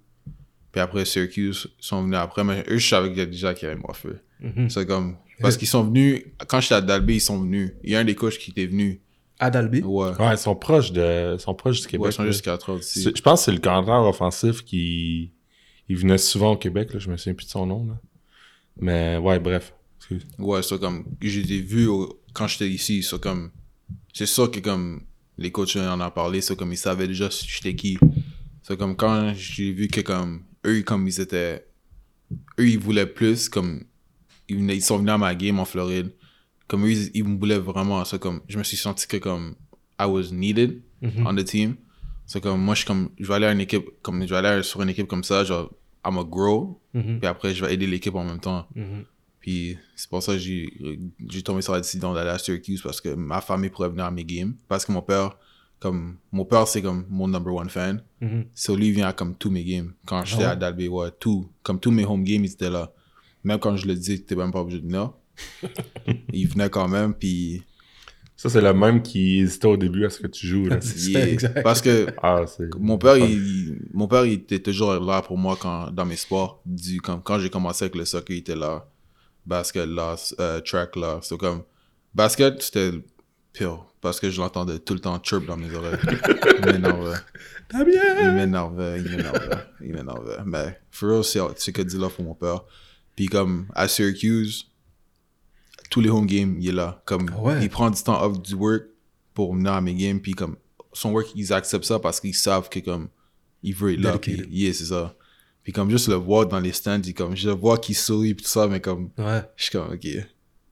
Puis 0.71 0.81
après, 0.81 1.03
Syracuse 1.05 1.67
sont 1.79 2.03
venus 2.03 2.17
après. 2.17 2.43
Mais 2.43 2.63
eux, 2.69 2.77
je 2.77 2.87
savais 2.87 3.11
que 3.13 3.21
déjà 3.25 3.53
qu'ils 3.53 3.67
allaient 3.69 3.79
m'offrir. 3.79 4.15
Mhm. 4.39 4.69
C'est 4.69 4.85
comme. 4.85 5.17
Parce 5.41 5.57
qu'ils 5.57 5.67
sont 5.67 5.83
venus. 5.83 6.23
Quand 6.47 6.59
j'étais 6.59 6.75
à 6.75 6.81
Dalby, 6.81 7.15
ils 7.15 7.21
sont 7.21 7.39
venus. 7.41 7.71
Il 7.83 7.91
y 7.91 7.95
a 7.95 7.99
un 7.99 8.05
des 8.05 8.15
coachs 8.15 8.37
qui 8.37 8.51
était 8.51 8.65
venu. 8.65 9.01
À 9.39 9.49
Dalby? 9.49 9.81
Ouais. 9.81 10.09
Ouais, 10.19 10.33
ils 10.33 10.37
sont 10.37 10.55
proches 10.55 10.91
de, 10.91 11.35
ils 11.35 11.39
sont 11.39 11.55
proches 11.55 11.79
du 11.81 11.87
Québec. 11.87 12.03
Ouais, 12.03 12.09
ils 12.09 12.13
sont 12.13 12.25
juste 12.25 12.41
4 12.43 12.69
heures 12.69 12.77
d'ici. 12.79 13.01
C'est- 13.03 13.15
Je 13.15 13.21
pense 13.21 13.39
que 13.39 13.45
c'est 13.45 13.51
le 13.53 13.59
coordinateur 13.59 14.05
offensif 14.05 14.63
qui 14.65 15.31
il 15.87 15.95
venait 15.95 16.17
souvent 16.17 16.51
au 16.51 16.57
Québec, 16.57 16.93
là, 16.93 16.99
je 16.99 17.09
me 17.09 17.15
souviens 17.17 17.33
plus 17.35 17.45
de 17.45 17.51
son 17.51 17.65
nom. 17.65 17.85
Là. 17.87 17.99
Mais 18.81 19.17
ouais, 19.17 19.39
bref. 19.39 19.73
Excuse. 19.97 20.27
Ouais, 20.37 20.61
c'est 20.61 20.79
comme. 20.79 21.05
Vu 21.21 21.87
au- 21.87 22.21
quand 22.33 22.47
j'étais 22.47 22.69
ici. 22.69 23.01
C'est 23.01 23.19
comme. 23.19 23.51
C'est 24.13 24.25
sûr 24.25 24.51
que 24.51 24.59
comme. 24.59 25.03
Les 25.37 25.51
coachs 25.51 25.77
en 25.77 26.01
ont 26.01 26.11
parlé. 26.11 26.41
C'est 26.41 26.57
comme 26.57 26.73
ils 26.73 26.77
savaient 26.77 27.07
déjà 27.07 27.29
j'étais 27.31 27.73
qui. 27.75 27.97
C'est 28.63 28.77
comme 28.77 28.95
quand 28.95 29.33
j'ai 29.35 29.71
vu 29.71 29.87
que 29.87 30.01
comme. 30.01 30.43
Eux, 30.65 30.81
comme 30.83 31.07
ils 31.07 31.19
étaient. 31.19 31.65
Eux, 32.59 32.67
ils 32.69 32.79
voulaient 32.79 33.05
plus. 33.07 33.49
Comme. 33.49 33.83
Ils, 34.47 34.81
sont 34.81 34.97
venus 34.97 35.11
à 35.11 35.17
ma 35.17 35.35
game 35.35 35.59
en 35.59 35.65
Floride. 35.65 36.11
Comme 36.67 36.85
eux, 36.85 36.91
ils, 36.91 37.11
ils 37.13 37.23
me 37.23 37.37
voulaient 37.37 37.59
vraiment. 37.59 38.03
C'est 38.05 38.19
comme. 38.19 38.41
Je 38.47 38.57
me 38.57 38.63
suis 38.63 38.77
senti 38.77 39.07
que 39.07 39.17
comme. 39.17 39.55
I 39.99 40.05
was 40.05 40.31
needed 40.31 40.81
Mhm. 41.01 41.25
on 41.27 41.35
the 41.35 41.45
team. 41.45 41.75
C'est 42.25 42.41
comme. 42.41 42.61
Moi, 42.61 42.75
je 42.75 42.85
comme. 42.85 43.09
Je 43.19 43.27
vais 43.27 43.35
aller 43.35 43.45
à 43.47 43.51
une 43.53 43.61
équipe. 43.61 43.85
Comme. 44.01 44.21
Je 44.23 44.29
vais 44.29 44.35
aller 44.37 44.63
sur 44.63 44.81
une 44.81 44.89
équipe 44.89 45.07
comme 45.07 45.23
ça. 45.23 45.43
Genre. 45.43 45.71
I'm 46.05 46.17
a 46.17 46.23
grow. 46.23 46.81
Mhm. 46.93 47.19
Puis 47.19 47.27
après, 47.27 47.53
je 47.53 47.63
vais 47.65 47.73
aider 47.73 47.87
l'équipe 47.87 48.15
en 48.15 48.23
même 48.23 48.39
temps. 48.39 48.67
Mhm. 48.75 49.05
Puis 49.39 49.77
c'est 49.95 50.09
pour 50.09 50.21
ça 50.21 50.33
que 50.33 50.39
j'ai 50.39 50.69
j'ai 51.29 51.41
tombé 51.41 51.61
sur 51.61 51.71
la 51.73 51.79
décision 51.79 52.13
d'aller 52.13 52.29
à 52.29 52.37
Syracuse 52.37 52.81
parce 52.81 52.99
que 52.99 53.13
ma 53.15 53.39
famille 53.41 53.69
pourrait 53.69 53.89
venir 53.89 54.05
à 54.05 54.11
mes 54.11 54.25
games. 54.25 54.53
Parce 54.67 54.85
que 54.85 54.91
mon 54.91 55.01
père, 55.01 55.37
comme, 55.79 56.17
mon 56.31 56.45
père 56.45 56.67
c'est 56.67 56.81
comme 56.81 57.05
mon 57.09 57.27
number 57.27 57.53
one 57.53 57.69
fan. 57.69 58.03
So 58.53 58.75
lui 58.75 58.87
il 58.87 58.93
vient 58.93 59.07
à 59.07 59.13
comme 59.13 59.35
tous 59.35 59.49
mes 59.49 59.63
games. 59.63 59.93
Quand 60.05 60.25
j'étais 60.25 60.43
ouais? 60.43 60.49
à 60.49 60.55
Dalby, 60.55 60.87
ouais, 60.87 61.09
tout. 61.19 61.49
Comme 61.63 61.79
tous 61.79 61.91
mes 61.91 62.05
home 62.05 62.23
games, 62.23 62.43
il 62.43 62.51
était 62.51 62.69
là. 62.69 62.91
Même 63.43 63.59
quand 63.59 63.75
je 63.77 63.87
le 63.87 63.95
disais 63.95 64.17
que 64.17 64.23
t'es 64.23 64.35
même 64.35 64.51
pas 64.51 64.59
obligé 64.59 64.81
de 64.81 64.85
venir. 64.85 65.13
il 66.33 66.47
venait 66.47 66.69
quand 66.69 66.87
même, 66.87 67.13
puis 67.13 67.63
Ça, 68.35 68.49
c'est 68.49 68.61
le 68.61 68.73
même 68.73 69.01
qui 69.01 69.39
hésitait 69.39 69.67
au 69.67 69.77
début 69.77 70.05
à 70.05 70.09
ce 70.09 70.19
que 70.19 70.27
tu 70.27 70.47
joues. 70.47 70.67
Là. 70.67 70.79
Exact. 71.15 71.63
Parce 71.63 71.81
que 71.81 72.07
ah, 72.21 72.43
c'est. 72.45 72.73
mon 72.77 72.97
père, 72.97 73.17
il, 73.17 73.81
mon 73.93 74.07
père, 74.07 74.25
il 74.25 74.33
était 74.33 74.59
toujours 74.59 74.93
là 74.93 75.21
pour 75.21 75.37
moi 75.37 75.57
quand, 75.59 75.91
dans 75.91 76.05
mes 76.05 76.17
sports. 76.17 76.61
Du, 76.65 76.99
comme, 76.99 77.21
quand 77.21 77.39
j'ai 77.39 77.49
commencé 77.49 77.85
avec 77.85 77.95
le 77.95 78.05
soccer, 78.05 78.35
il 78.35 78.39
était 78.39 78.55
là. 78.55 78.85
Basket 79.45 79.87
là, 79.87 80.15
euh, 80.39 80.59
track 80.59 80.95
là. 80.95 81.19
C'est 81.21 81.37
comme, 81.37 81.63
basket, 82.13 82.61
c'était 82.61 82.91
Parce 84.01 84.19
que 84.19 84.29
je 84.29 84.39
l'entendais 84.39 84.79
tout 84.79 84.93
le 84.93 84.99
temps 85.01 85.19
chirp 85.21 85.45
dans 85.45 85.57
mes 85.57 85.73
oreilles. 85.73 85.97
il 86.59 86.65
m'énervait. 86.65 87.17
Il 87.73 88.31
m'énervait, 88.33 88.99
il 89.01 89.09
m'énervait, 89.11 89.57
il 89.81 89.93
m'énervait. 89.93 90.37
Mais, 90.45 90.79
for 90.91 91.09
real, 91.23 91.53
c'est 91.57 91.71
que 91.73 91.81
dit 91.81 91.97
là 91.97 92.09
pour 92.09 92.23
mon 92.25 92.33
père. 92.35 92.63
Puis 93.15 93.27
comme, 93.27 93.67
à 93.75 93.87
Syracuse, 93.87 94.65
tous 95.89 96.01
les 96.01 96.09
home 96.09 96.25
games, 96.25 96.55
il 96.59 96.69
est 96.69 96.73
là. 96.73 97.01
Comme, 97.05 97.29
Ah 97.35 97.41
ouais? 97.41 97.59
il 97.61 97.69
prend 97.69 97.89
du 97.89 98.01
temps 98.01 98.23
off 98.23 98.41
du 98.41 98.53
work 98.55 98.83
pour 99.33 99.53
venir 99.53 99.73
à 99.73 99.81
mes 99.81 99.93
games. 99.95 100.19
Puis 100.21 100.33
comme, 100.33 100.55
son 100.93 101.11
work, 101.11 101.27
ils 101.35 101.51
acceptent 101.53 101.85
ça 101.85 101.99
parce 101.99 102.19
qu'ils 102.19 102.35
savent 102.35 102.69
que 102.69 102.79
comme, 102.79 103.09
il 103.63 103.75
veut 103.75 103.93
être 103.93 103.99
là. 103.99 104.17
Puis, 104.17 104.41
yeah, 104.49 104.73
c'est 104.73 104.85
ça. 104.85 105.15
Puis 105.63 105.73
comme, 105.73 105.89
juste 105.89 106.07
le 106.07 106.15
voir 106.15 106.45
dans 106.47 106.59
les 106.59 106.71
stands, 106.71 107.01
il, 107.03 107.13
comme, 107.13 107.35
je 107.35 107.49
le 107.49 107.55
vois 107.55 107.77
qu'il 107.77 107.95
sourit 107.95 108.33
puis 108.33 108.45
tout 108.45 108.51
ça, 108.51 108.67
mais 108.67 108.79
comme, 108.79 109.09
Ouais. 109.17 109.41
je 109.57 109.63
suis 109.65 109.71
comme, 109.73 109.91
ok. 109.91 110.07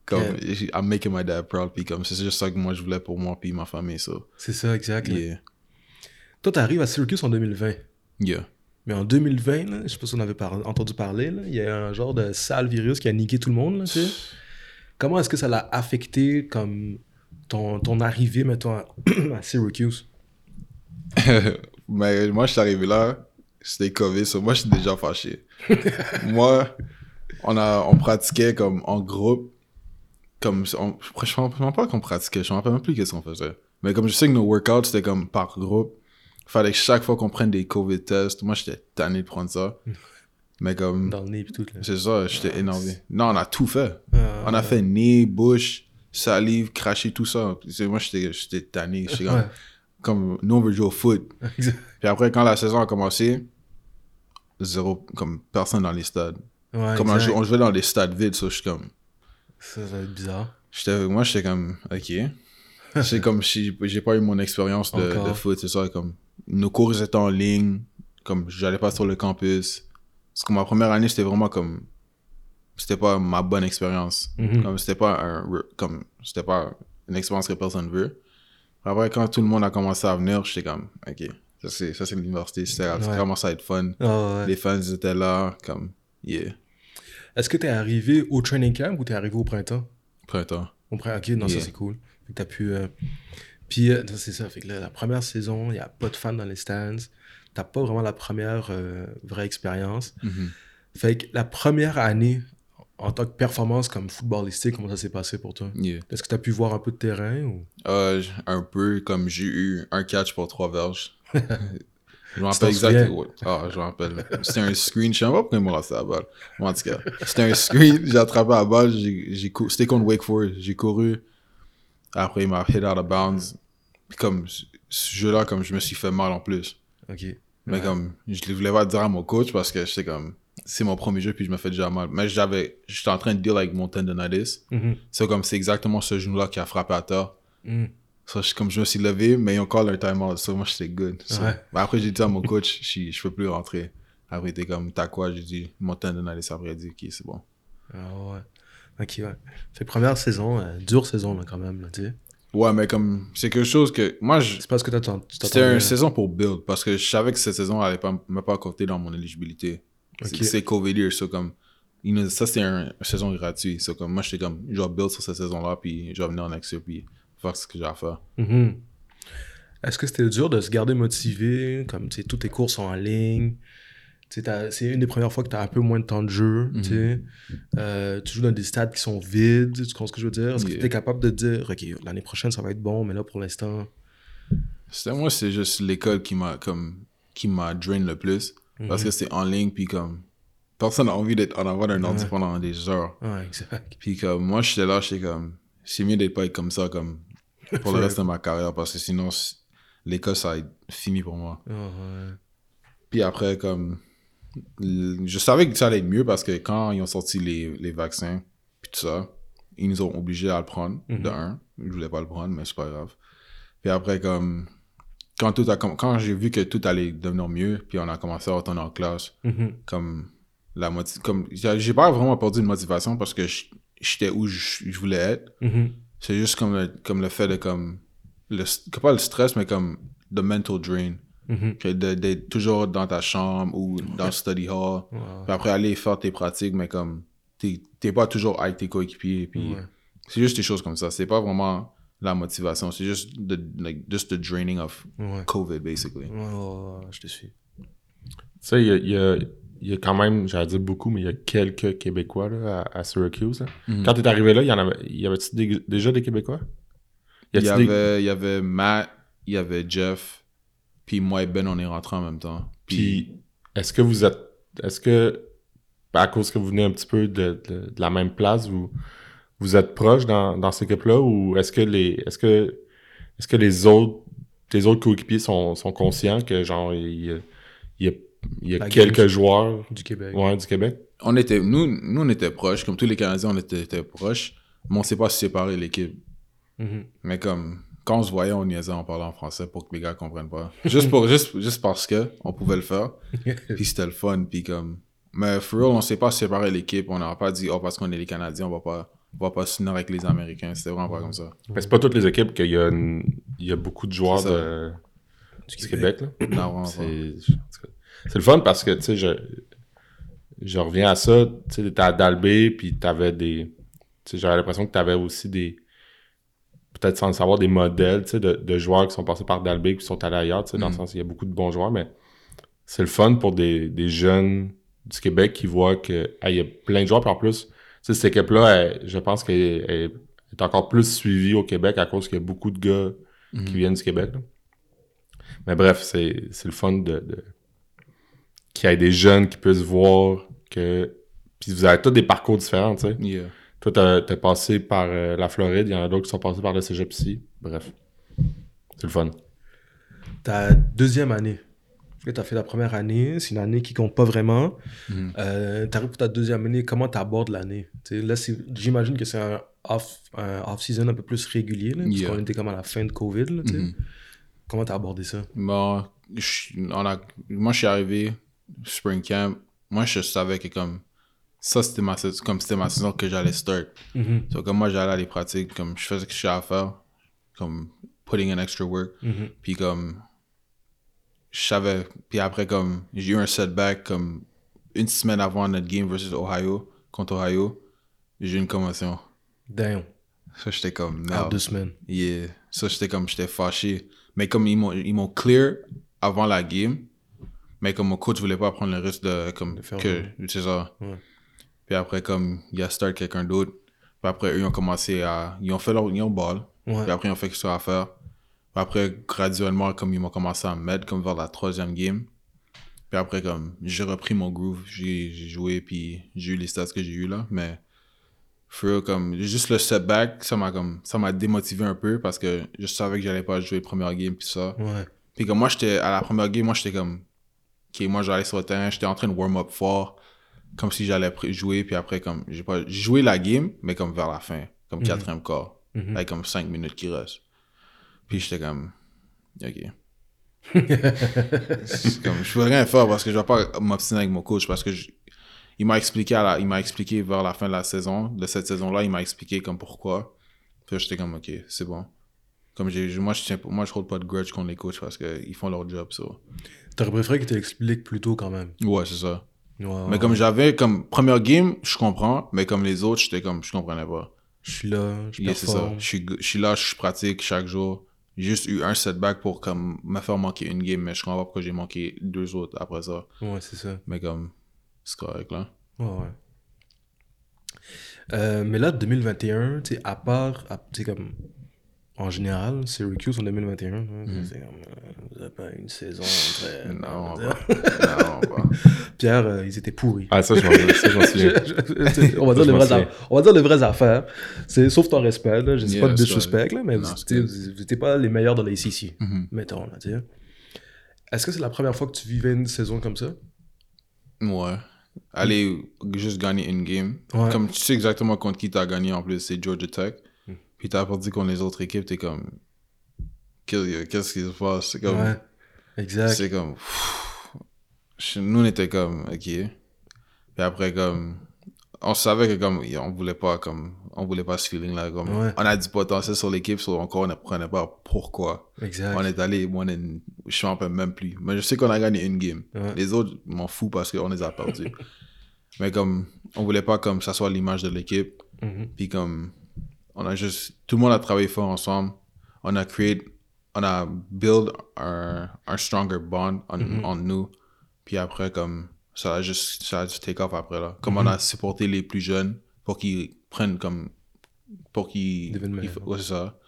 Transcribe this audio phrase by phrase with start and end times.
[0.08, 0.36] Comme,
[0.74, 1.72] I'm making my dad proud.
[1.74, 4.12] Puis comme, c'est juste ça que moi, je voulais pour moi puis ma famille, ça.
[4.38, 5.08] C'est ça, exact.
[5.08, 5.38] Yeah.
[6.40, 7.74] Toi, t'arrives à Syracuse en 2020.
[8.20, 8.46] Yeah.
[8.86, 11.54] Mais en 2020, là, je sais pas si on avait par- entendu parler, là, il
[11.54, 13.78] y a un genre de sale virus qui a niqué tout le monde.
[13.80, 14.10] Là, tu sais.
[14.96, 16.98] Comment est-ce que ça l'a affecté comme
[17.48, 18.86] ton, ton arrivée, mettons, à,
[19.36, 20.08] à Syracuse?
[21.88, 23.28] Mais moi, je suis arrivé là,
[23.60, 25.44] c'était COVID, so moi, je suis déjà fâché.
[26.24, 26.76] moi,
[27.42, 29.52] on, a, on pratiquait comme en groupe,
[30.40, 33.22] comme, on, je ne pas qu'on pratiquait, je ne me rappelle même plus qu'est-ce qu'on
[33.22, 33.56] faisait.
[33.82, 35.94] Mais comme je sais que nos workouts, c'était comme par groupe,
[36.46, 39.78] fallait que chaque fois qu'on prenne des COVID tests, moi, j'étais tanné de prendre ça.
[40.60, 41.64] Mais comme, Dans le nez et tout.
[41.72, 41.80] Là.
[41.82, 42.94] c'est ça, j'étais énervé.
[43.10, 44.00] Non, on a tout fait.
[44.14, 47.56] Euh, On a fait nez, bouche, salive, cracher, tout ça.
[47.68, 49.06] C'est- Moi, j'étais j'étais tanné.
[49.08, 49.46] J'étais comme, Ouais.
[50.02, 51.30] comme, nous, on veut jouer au foot.
[51.58, 53.46] Puis après, quand la saison a commencé,
[54.60, 56.38] zéro, comme personne dans les stades.
[56.74, 58.88] Ouais, comme on, on jouait dans des stades vides, ça, je suis comme.
[59.60, 60.54] Ça, ça va être bizarre.
[61.08, 62.12] Moi, j'étais comme, ok.
[63.02, 65.88] c'est comme si j'ai pas eu mon expérience de, foot, c'est ça.
[65.88, 66.14] Comme,
[66.46, 67.80] nos cours étaient en ligne,
[68.24, 69.84] comme, j'allais pas sur le campus.
[70.34, 71.82] Parce que ma première année, c'était vraiment comme,
[72.76, 74.30] c'était pas ma bonne expérience.
[74.38, 74.62] Mhm.
[74.62, 76.72] Comme, c'était pas un, comme, c'était pas
[77.08, 78.20] une expérience que personne veut.
[78.84, 81.28] Après, quand tout le monde a commencé à venir, j'étais comme, ok,
[81.60, 83.16] ça c'est, ça c'est l'université, ça Ouais.
[83.16, 83.90] commence à être fun.
[83.98, 84.46] Ah ouais.
[84.46, 85.90] Les fans étaient là, comme,
[86.24, 86.52] yeah,
[87.38, 89.88] Est-ce que t'es arrivé au training camp ou t'es arrivé au printemps?
[90.26, 90.68] printemps.
[90.90, 91.94] Au printemps, ok, non, ça c'est cool.
[92.26, 92.74] Fait que t'as pu.
[92.74, 92.88] euh,
[93.68, 94.48] Puis, euh, c'est ça.
[94.50, 96.96] Fait que là, la première saison, il n'y a pas de fans dans les stands.
[97.54, 100.14] T'as pas vraiment la première euh, vraie expérience.
[100.22, 100.50] Mhm.
[100.96, 102.42] Fait que la première année,
[102.98, 105.70] en tant que performance comme footballistique, comment ça s'est passé pour toi?
[105.76, 106.00] Yeah.
[106.10, 107.64] Est-ce que t'as pu voir un peu de terrain ou?
[107.86, 111.16] Euh, un peu comme j'ai eu un catch pour trois verges.
[112.36, 113.18] je me Tu t'en rappelle exactement.
[113.20, 113.26] ouais.
[113.44, 114.26] Ah, je me rappelle.
[114.42, 115.12] C'était un screen.
[115.12, 116.24] Je sais pas pourquoi ils m'ont lancé la balle.
[116.60, 118.00] En tout cas, c'était un screen.
[118.06, 118.92] J'ai attrapé la balle.
[118.92, 120.54] j'ai- cou- C'était contre Wake Forest.
[120.58, 121.22] J'ai couru.
[122.14, 123.56] Après, il m'a hit out of bounds.
[124.08, 124.46] Puis comme
[124.88, 126.76] ce jeu-là, comme je me suis fait mal en plus.
[127.10, 127.24] Ok.
[127.66, 127.80] Mais Ouais.
[127.82, 130.96] comme, je ne voulais pas dire à mon coach parce que j'étais comme, c'est mon
[130.96, 132.08] premier jeu puis je me fais déjà mal.
[132.10, 134.60] Mais j'avais, j'étais en train de deal avec mon tendonitis.
[134.70, 134.96] Mhm.
[135.10, 137.34] C'est comme, c'est exactement ce genou-là qui a frappé à.
[137.64, 137.88] Mhm.
[138.30, 140.36] So, je, comme je me suis levé, mais ils ont call un timeout.
[140.36, 141.22] So, moi, j'étais good.
[141.24, 141.54] So, Ouais.
[141.72, 143.90] mais après, j'ai dit à mon coach, je, je peux plus rentrer.
[144.28, 145.32] Après, il était comme, t'as quoi?
[145.32, 146.52] J'ai dit, mon tendonitis.
[146.52, 147.40] Après, il a dit, ok, c'est bon.
[147.94, 147.96] Ah
[148.32, 148.40] ouais.
[149.00, 149.32] Ok, ouais.
[149.74, 152.14] Que première saison, euh, dure saison là, quand même, là, tu sais.
[152.52, 155.22] Ouais, mais comme, c'est quelque chose que, moi, je, C'est parce que t'attends.
[155.40, 158.40] c'était une saison pour build parce que je savais que cette saison allait pas, me
[158.42, 159.82] pas compter dans mon éligibilité.
[160.22, 160.44] C'est- Ok.
[160.44, 161.52] C'est COVID year, so comme,
[162.02, 163.80] you know, ça c'est un- une saison gratuite.
[163.82, 166.44] So comme, moi, j'étais comme, je vais build sur cette saison-là, puis je vais venir
[166.44, 167.04] en next year, puis
[167.40, 168.20] faire ce que j'ai à faire.
[168.36, 168.76] Mhm.
[169.84, 171.86] Est-ce que c'était dur de se garder motivé?
[171.88, 173.54] Comme, tu sais, tous tes cours sont en ligne?
[174.30, 176.70] C'est une des premières fois que tu as un peu moins de temps de jeu.
[176.74, 177.22] tu sais.
[177.78, 179.72] Euh, tu joues dans des stades qui sont vides.
[179.74, 180.56] Tu comprends ce que je veux dire?
[180.56, 183.14] Est-ce que tu es capable de dire, OK, l'année prochaine, ça va être bon, mais
[183.14, 183.86] là, pour l'instant?
[185.06, 188.54] Moi, c'est juste l'école qui m'a comme qui m'a drain le plus
[188.88, 190.22] parce que c'est en ligne puis comme
[190.78, 193.16] personne n'a envie d'être en avant d'un ordi pendant des heures.
[193.22, 193.96] Ouais, exact.
[193.98, 197.18] Puis comme moi j'étais là, j'étais comme c'est mieux d'être pas être comme ça comme
[197.82, 199.28] pour le reste de ma carrière parce que sinon
[200.06, 201.60] l'école ça être fini pour moi.
[201.68, 202.32] Ah, ouais.
[203.10, 203.98] Puis après comme
[204.80, 207.92] je savais que ça allait être mieux parce que quand ils ont sorti les, les
[207.92, 208.42] vaccins
[208.80, 209.28] puis tout ça,
[209.76, 211.22] ils nous ont obligés à le prendre Mhm.
[211.22, 211.60] de un.
[211.78, 213.14] Je voulais pas le prendre mais c'est pas grave.
[213.82, 214.66] Puis après comme
[215.38, 218.50] quand tout a quand j'ai vu que tout allait devenir mieux, puis on a commencé
[218.50, 219.72] à retourner en classe, Mhm.
[219.86, 220.30] comme
[220.74, 220.90] la
[221.22, 223.46] comme j'ai pas vraiment perdu de motivation parce que
[224.00, 225.52] j'étais où je, je voulais être.
[225.60, 225.92] Mhm.
[226.20, 227.98] C'est juste comme le, comme le fait de comme
[228.50, 228.64] le
[229.00, 229.98] pas le stress mais comme
[230.34, 231.14] the mental drain,
[231.78, 235.94] que de- d'être toujours dans ta chambre ou dans le study hall, puis après aller
[235.94, 237.22] faire tes pratiques mais comme
[237.58, 239.82] t'es t'es pas toujours avec tes coéquipiers puis Ouais.
[240.28, 241.10] c'est juste des choses comme ça.
[241.10, 245.42] C'est pas vraiment la motivation, c'est juste the, like, just the draining of Ouais.
[245.46, 246.26] COVID basically.
[246.26, 247.52] Ouais, je te suis.
[247.78, 247.86] Tu
[248.60, 249.36] sais, il y a, il y, a,
[249.80, 252.80] il y a quand même, j'allais dire beaucoup, mais il y a quelques Québécois là,
[252.92, 253.60] à, à Syracuse.
[253.60, 253.66] là.
[253.88, 254.02] Mhm.
[254.04, 256.22] Quand tu es arrivé là, il y en avait, il y avait des- déjà des
[256.22, 256.60] Québécois?
[257.54, 259.08] Il y, des- avait, il y avait Matt,
[259.46, 260.44] il y avait Jeff,
[261.06, 262.70] puis moi et Ben, on est rentrés en même temps.
[262.86, 263.32] Puis, Puis,
[263.76, 264.38] est-ce que vous êtes.
[264.82, 265.40] Est-ce que,
[266.14, 268.90] à cause que vous venez un petit peu de, de- de la même place, vous,
[269.60, 272.22] vous êtes proches dans, dans cette équipe-là ou est-ce que les.
[272.26, 272.78] Est-ce que,
[273.38, 274.20] est-ce que les autres.
[274.68, 277.40] Tes autres coéquipiers sont, sont conscients que, genre, il
[277.98, 278.10] y a,
[278.62, 280.34] il y a, La quelques joueurs Du Québec.
[280.34, 280.96] ouais, du Québec?
[281.22, 284.54] on était, nous, nous, on était proches, comme tous les Canadiens, on était, était proches,
[284.88, 286.14] mais on s'est pas séparé l'équipe.
[286.78, 287.04] Mhm.
[287.24, 290.00] Mais comme, quand on se voyait, on niaisait, on parlait en français pour que les
[290.00, 290.72] gars comprennent pas.
[290.84, 293.10] Juste, pour, juste, juste parce que on pouvait le faire,
[293.74, 294.98] puis c'était le fun, puis comme...
[295.34, 298.10] Mais for real, on s'est pas séparé l'équipe, on n'a pas dit, oh, parce qu'on
[298.12, 301.08] est les Canadiens, on va pas, on va pas s'unir avec les Américains, c'était vraiment
[301.08, 301.50] pas comme ça.
[301.68, 303.24] Mais c'est pas toutes les équipes qu'il y a, une-
[303.58, 304.90] il y a beaucoup de joueurs de,
[305.68, 306.20] du Québec.
[306.22, 306.28] là.
[306.48, 307.02] Non, vraiment pas.
[308.28, 309.28] C'est le fun parce que, tu sais, je,
[310.62, 311.46] je reviens à ça.
[311.68, 313.72] Tu sais, t'étais à Dalbé, puis t'avais des.
[314.24, 315.76] Tu sais, j'avais l'impression que t'avais aussi des.
[317.00, 319.62] Peut-être sans le savoir, des modèles, tu sais, de, de joueurs qui sont passés par
[319.62, 320.96] Dalbé, qui sont allés ailleurs, tu sais, dans le Mm.
[320.96, 322.08] sens, il y a beaucoup de bons joueurs, mais
[322.86, 324.72] c'est le fun pour des, des jeunes
[325.06, 327.66] du Québec qui voient que, ah, il y a plein de joueurs, puis en plus,
[327.68, 327.72] tu
[328.02, 330.10] sais, cette équipe-là, je pense qu'elle elle
[330.52, 333.12] est encore plus suivie au Québec à cause qu'il y a beaucoup de gars
[333.64, 334.30] qui viennent du Québec.
[334.34, 334.40] là.
[335.66, 337.44] Mais bref, c'est c'est le fun de, de-
[338.74, 341.14] qu'il y ait des jeunes qui puissent voir que.
[341.60, 343.16] Puis vous avez tous des parcours différents, tu sais.
[343.20, 343.42] Yeah.
[343.80, 346.38] Toi, t'as t'as passé par euh, la Floride, il y en a d'autres qui sont
[346.38, 347.42] passés par le cégep ici.
[347.60, 347.90] Bref.
[348.96, 349.30] C'est le fun.
[350.42, 351.58] Ta deuxième année.
[352.26, 354.76] Là, tu as fait la première année, c'est une année qui compte pas vraiment.
[355.08, 355.32] Mhm.
[355.38, 359.24] Euh, tu arrives pour ta deuxième année, comment tu abordes l'année Là, c'est- j'imagine que
[359.24, 362.30] c'est un off- un off-season un peu plus régulier, là, parce Yeah.
[362.30, 363.44] qu'on était comme à la fin de COVID.
[363.44, 363.62] Là.
[363.64, 363.94] Mhm.
[364.68, 365.42] Comment tu as abordé ça?
[365.54, 366.04] Bon,
[366.34, 368.32] je- on a, moi, je suis arrivé,
[368.84, 369.56] spring camp.
[369.90, 371.00] Moi, je savais que comme
[371.60, 373.88] ça, c'était ma, saison- comme c'était ma saison que j'allais start.
[374.14, 376.60] Mhm, So, comme moi, j'allais à les pratiques, comme je faisais ce que je à
[376.62, 376.94] faire,
[377.56, 377.88] comme
[378.24, 379.10] putting in extra work.
[379.22, 379.48] mhm.
[379.62, 380.22] Puis comme,
[381.50, 382.06] je savais.
[382.28, 384.42] Puis après, comme, j'ai eu un setback, comme,
[384.94, 387.80] une semaine avant notre game versus Ohio, contre Ohio,
[388.40, 389.18] j'ai eu une commotion.
[389.68, 390.02] Damn,
[390.56, 391.50] Ça, j'étais comme, merde.
[391.50, 391.92] deux semaines.
[392.08, 392.48] Yeah.
[392.70, 394.08] Ça, j'étais comme, j'étais fâché.
[394.36, 395.76] Mais comme ils m'ont, ils m'ont clear
[396.20, 397.06] avant la game,
[397.80, 400.62] mais comme mon coach voulait pas prendre le risque de, comme, De faire que, c'est
[400.62, 400.94] ça.
[401.00, 401.18] Ouais.
[401.86, 403.72] Puis après, comme, il a start quelqu'un d'autre.
[404.20, 406.62] Puis après, eux, ils ont commencé à, ils ont fait leur, ils ont ball.
[406.86, 407.02] Ouais.
[407.02, 408.08] Puis après, ils ont fait ce qu'ils ont à faire.
[408.08, 412.24] Puis après, graduellement, comme ils m'ont commencé à me mettre, comme vers la troisième game.
[413.10, 417.02] Puis après, comme, j'ai repris mon groove, j'ai joué, puis j'ai eu les stats que
[417.02, 417.46] j'ai eu là.
[417.50, 417.78] Mais,
[418.68, 422.64] for comme, juste le setback, ça m'a comme, ça m'a démotivé un peu parce que
[422.78, 424.76] je savais que j'allais pas jouer première game, puis ça.
[424.78, 425.06] Ouais.
[425.34, 427.22] Puis comme moi, j'étais, à la première game, moi, j'étais comme,
[427.94, 430.16] ok, moi, j'allais sur le terrain, j'étais en train de warm up fort,
[430.76, 434.28] comme si j'allais jouer, puis après, comme, j'ai pas, joué la game, mais comme vers
[434.28, 435.06] la fin, comme Mhm.
[435.06, 436.16] quatrième quart, Mhm.
[436.16, 437.40] avec comme 5 minutes qui restent.
[438.28, 438.92] Puis j'étais comme,
[439.62, 439.92] ok.
[442.22, 444.82] Comme, je peux rien faire parce que je vais pas m'obstiner avec mon coach parce
[444.84, 445.10] que je-
[445.78, 448.46] il m'a expliqué à la, il m'a expliqué vers la fin de la saison, de
[448.46, 450.36] cette saison-là, il m'a expliqué comme pourquoi.
[450.86, 452.04] Puis j'étais comme, ok, c'est bon.
[452.74, 455.16] Comme j'ai, moi, je tiens, moi, je hold pas de grudge contre les coachs parce
[455.16, 456.24] qu'ils font leur job, ça.
[456.98, 458.72] T'aurais préféré qu'il t'explique plus tôt quand même.
[458.82, 459.46] Ouais, c'est ça.
[459.78, 463.70] Mais comme j'avais, comme, première game, je comprends, mais comme les autres, j'étais comme, je
[463.70, 464.34] comprenais pas.
[464.62, 465.74] je suis là, je Yeah, c'est ça.
[465.74, 466.00] performe.
[466.00, 468.04] Je suis, je suis là, je pratique chaque jour.
[468.36, 471.38] J'ai juste eu un setback pour, comme, me faire manquer une game, mais je comprends
[471.38, 473.26] pas pourquoi j'ai manqué deux autres après ça.
[473.42, 474.00] Ouais, c'est ça.
[474.08, 474.50] Mais comme,
[475.04, 475.70] c'est correct, là.
[476.00, 476.32] Ouais, ouais.
[478.32, 481.30] Euh, mais là, 2021, tu sais, à part, tu sais, comme,
[482.18, 484.06] en général, Syracuse en 2021, hein,
[484.44, 486.92] c'est comme, euh, vous avez pas une saison très...
[486.92, 488.64] Non, euh, Non, bah.
[489.16, 490.26] Pierre, euh, ils étaient pourris.
[490.30, 491.52] Ah, ça, je m'en souviens.
[492.40, 494.26] On, va dire les vraies on va dire les vraies affaires.
[494.66, 495.76] C'est, sauf ton respect, là.
[495.76, 498.62] je ne Yeah, pas de disrespect, là, mais Non, vous n'étiez pas les meilleurs de
[498.62, 499.46] l'ACC, Mhm.
[499.52, 499.86] mettons.
[499.86, 500.20] Là, tu sais.
[501.30, 503.34] Est-ce que c'est la première fois que tu vivais une saison comme ça?
[504.40, 504.76] Ouais.
[505.32, 505.76] Aller
[506.16, 507.16] juste gagner une game.
[507.34, 507.50] Ouais.
[507.52, 510.14] Comme tu sais exactement contre qui t'as gagné en plus, c'est Georgia Tech.
[510.78, 512.44] Puis t'as perdu contre les autres équipes, t'es comme.
[513.66, 514.90] Qu'est- Qu'est-ce qui se passe?
[514.92, 515.18] C'est comme.
[515.20, 515.36] Ouais,
[515.96, 516.28] exact.
[516.28, 516.74] C'est comme.
[516.74, 519.22] pff, Nous, on était comme.
[519.32, 519.38] Ok.
[519.42, 519.68] Puis
[520.56, 521.36] après, comme.
[522.00, 522.80] On savait que comme.
[523.00, 523.94] On voulait pas comme.
[524.20, 525.10] On voulait pas ce feeling-là.
[525.10, 525.52] Comme, Ouais.
[525.56, 528.72] On a du potentiel sur l'équipe, sauf encore on ne prenait pas pourquoi.
[528.82, 529.14] Exact.
[529.16, 531.36] On est allé, moi, on est- je rappelle même plus.
[531.40, 532.62] Mais je sais qu'on a gagné une game.
[532.74, 532.94] Ouais.
[532.96, 534.92] Les autres, je m'en fous parce qu'on les a perdus.
[535.80, 536.26] Mais comme,
[536.56, 538.42] on voulait pas comme ça soit l'image de l'équipe.
[538.62, 538.88] Mhm.
[538.96, 539.52] Puis comme,
[540.20, 542.10] on a juste, tout le monde a travaillé fort ensemble.
[542.64, 543.22] On a créé,
[543.76, 547.04] on a build un, un stronger bond en, Mhm.
[547.04, 547.50] entre nous.
[548.04, 550.98] Puis après, comme, ça a juste, ça a juste take off après là.
[551.02, 554.10] Comme on a supporté les plus jeunes pour qu'ils prennent comme,
[554.92, 555.56] pour qu'ils,
[556.06, 556.58] ouais, c'est ça.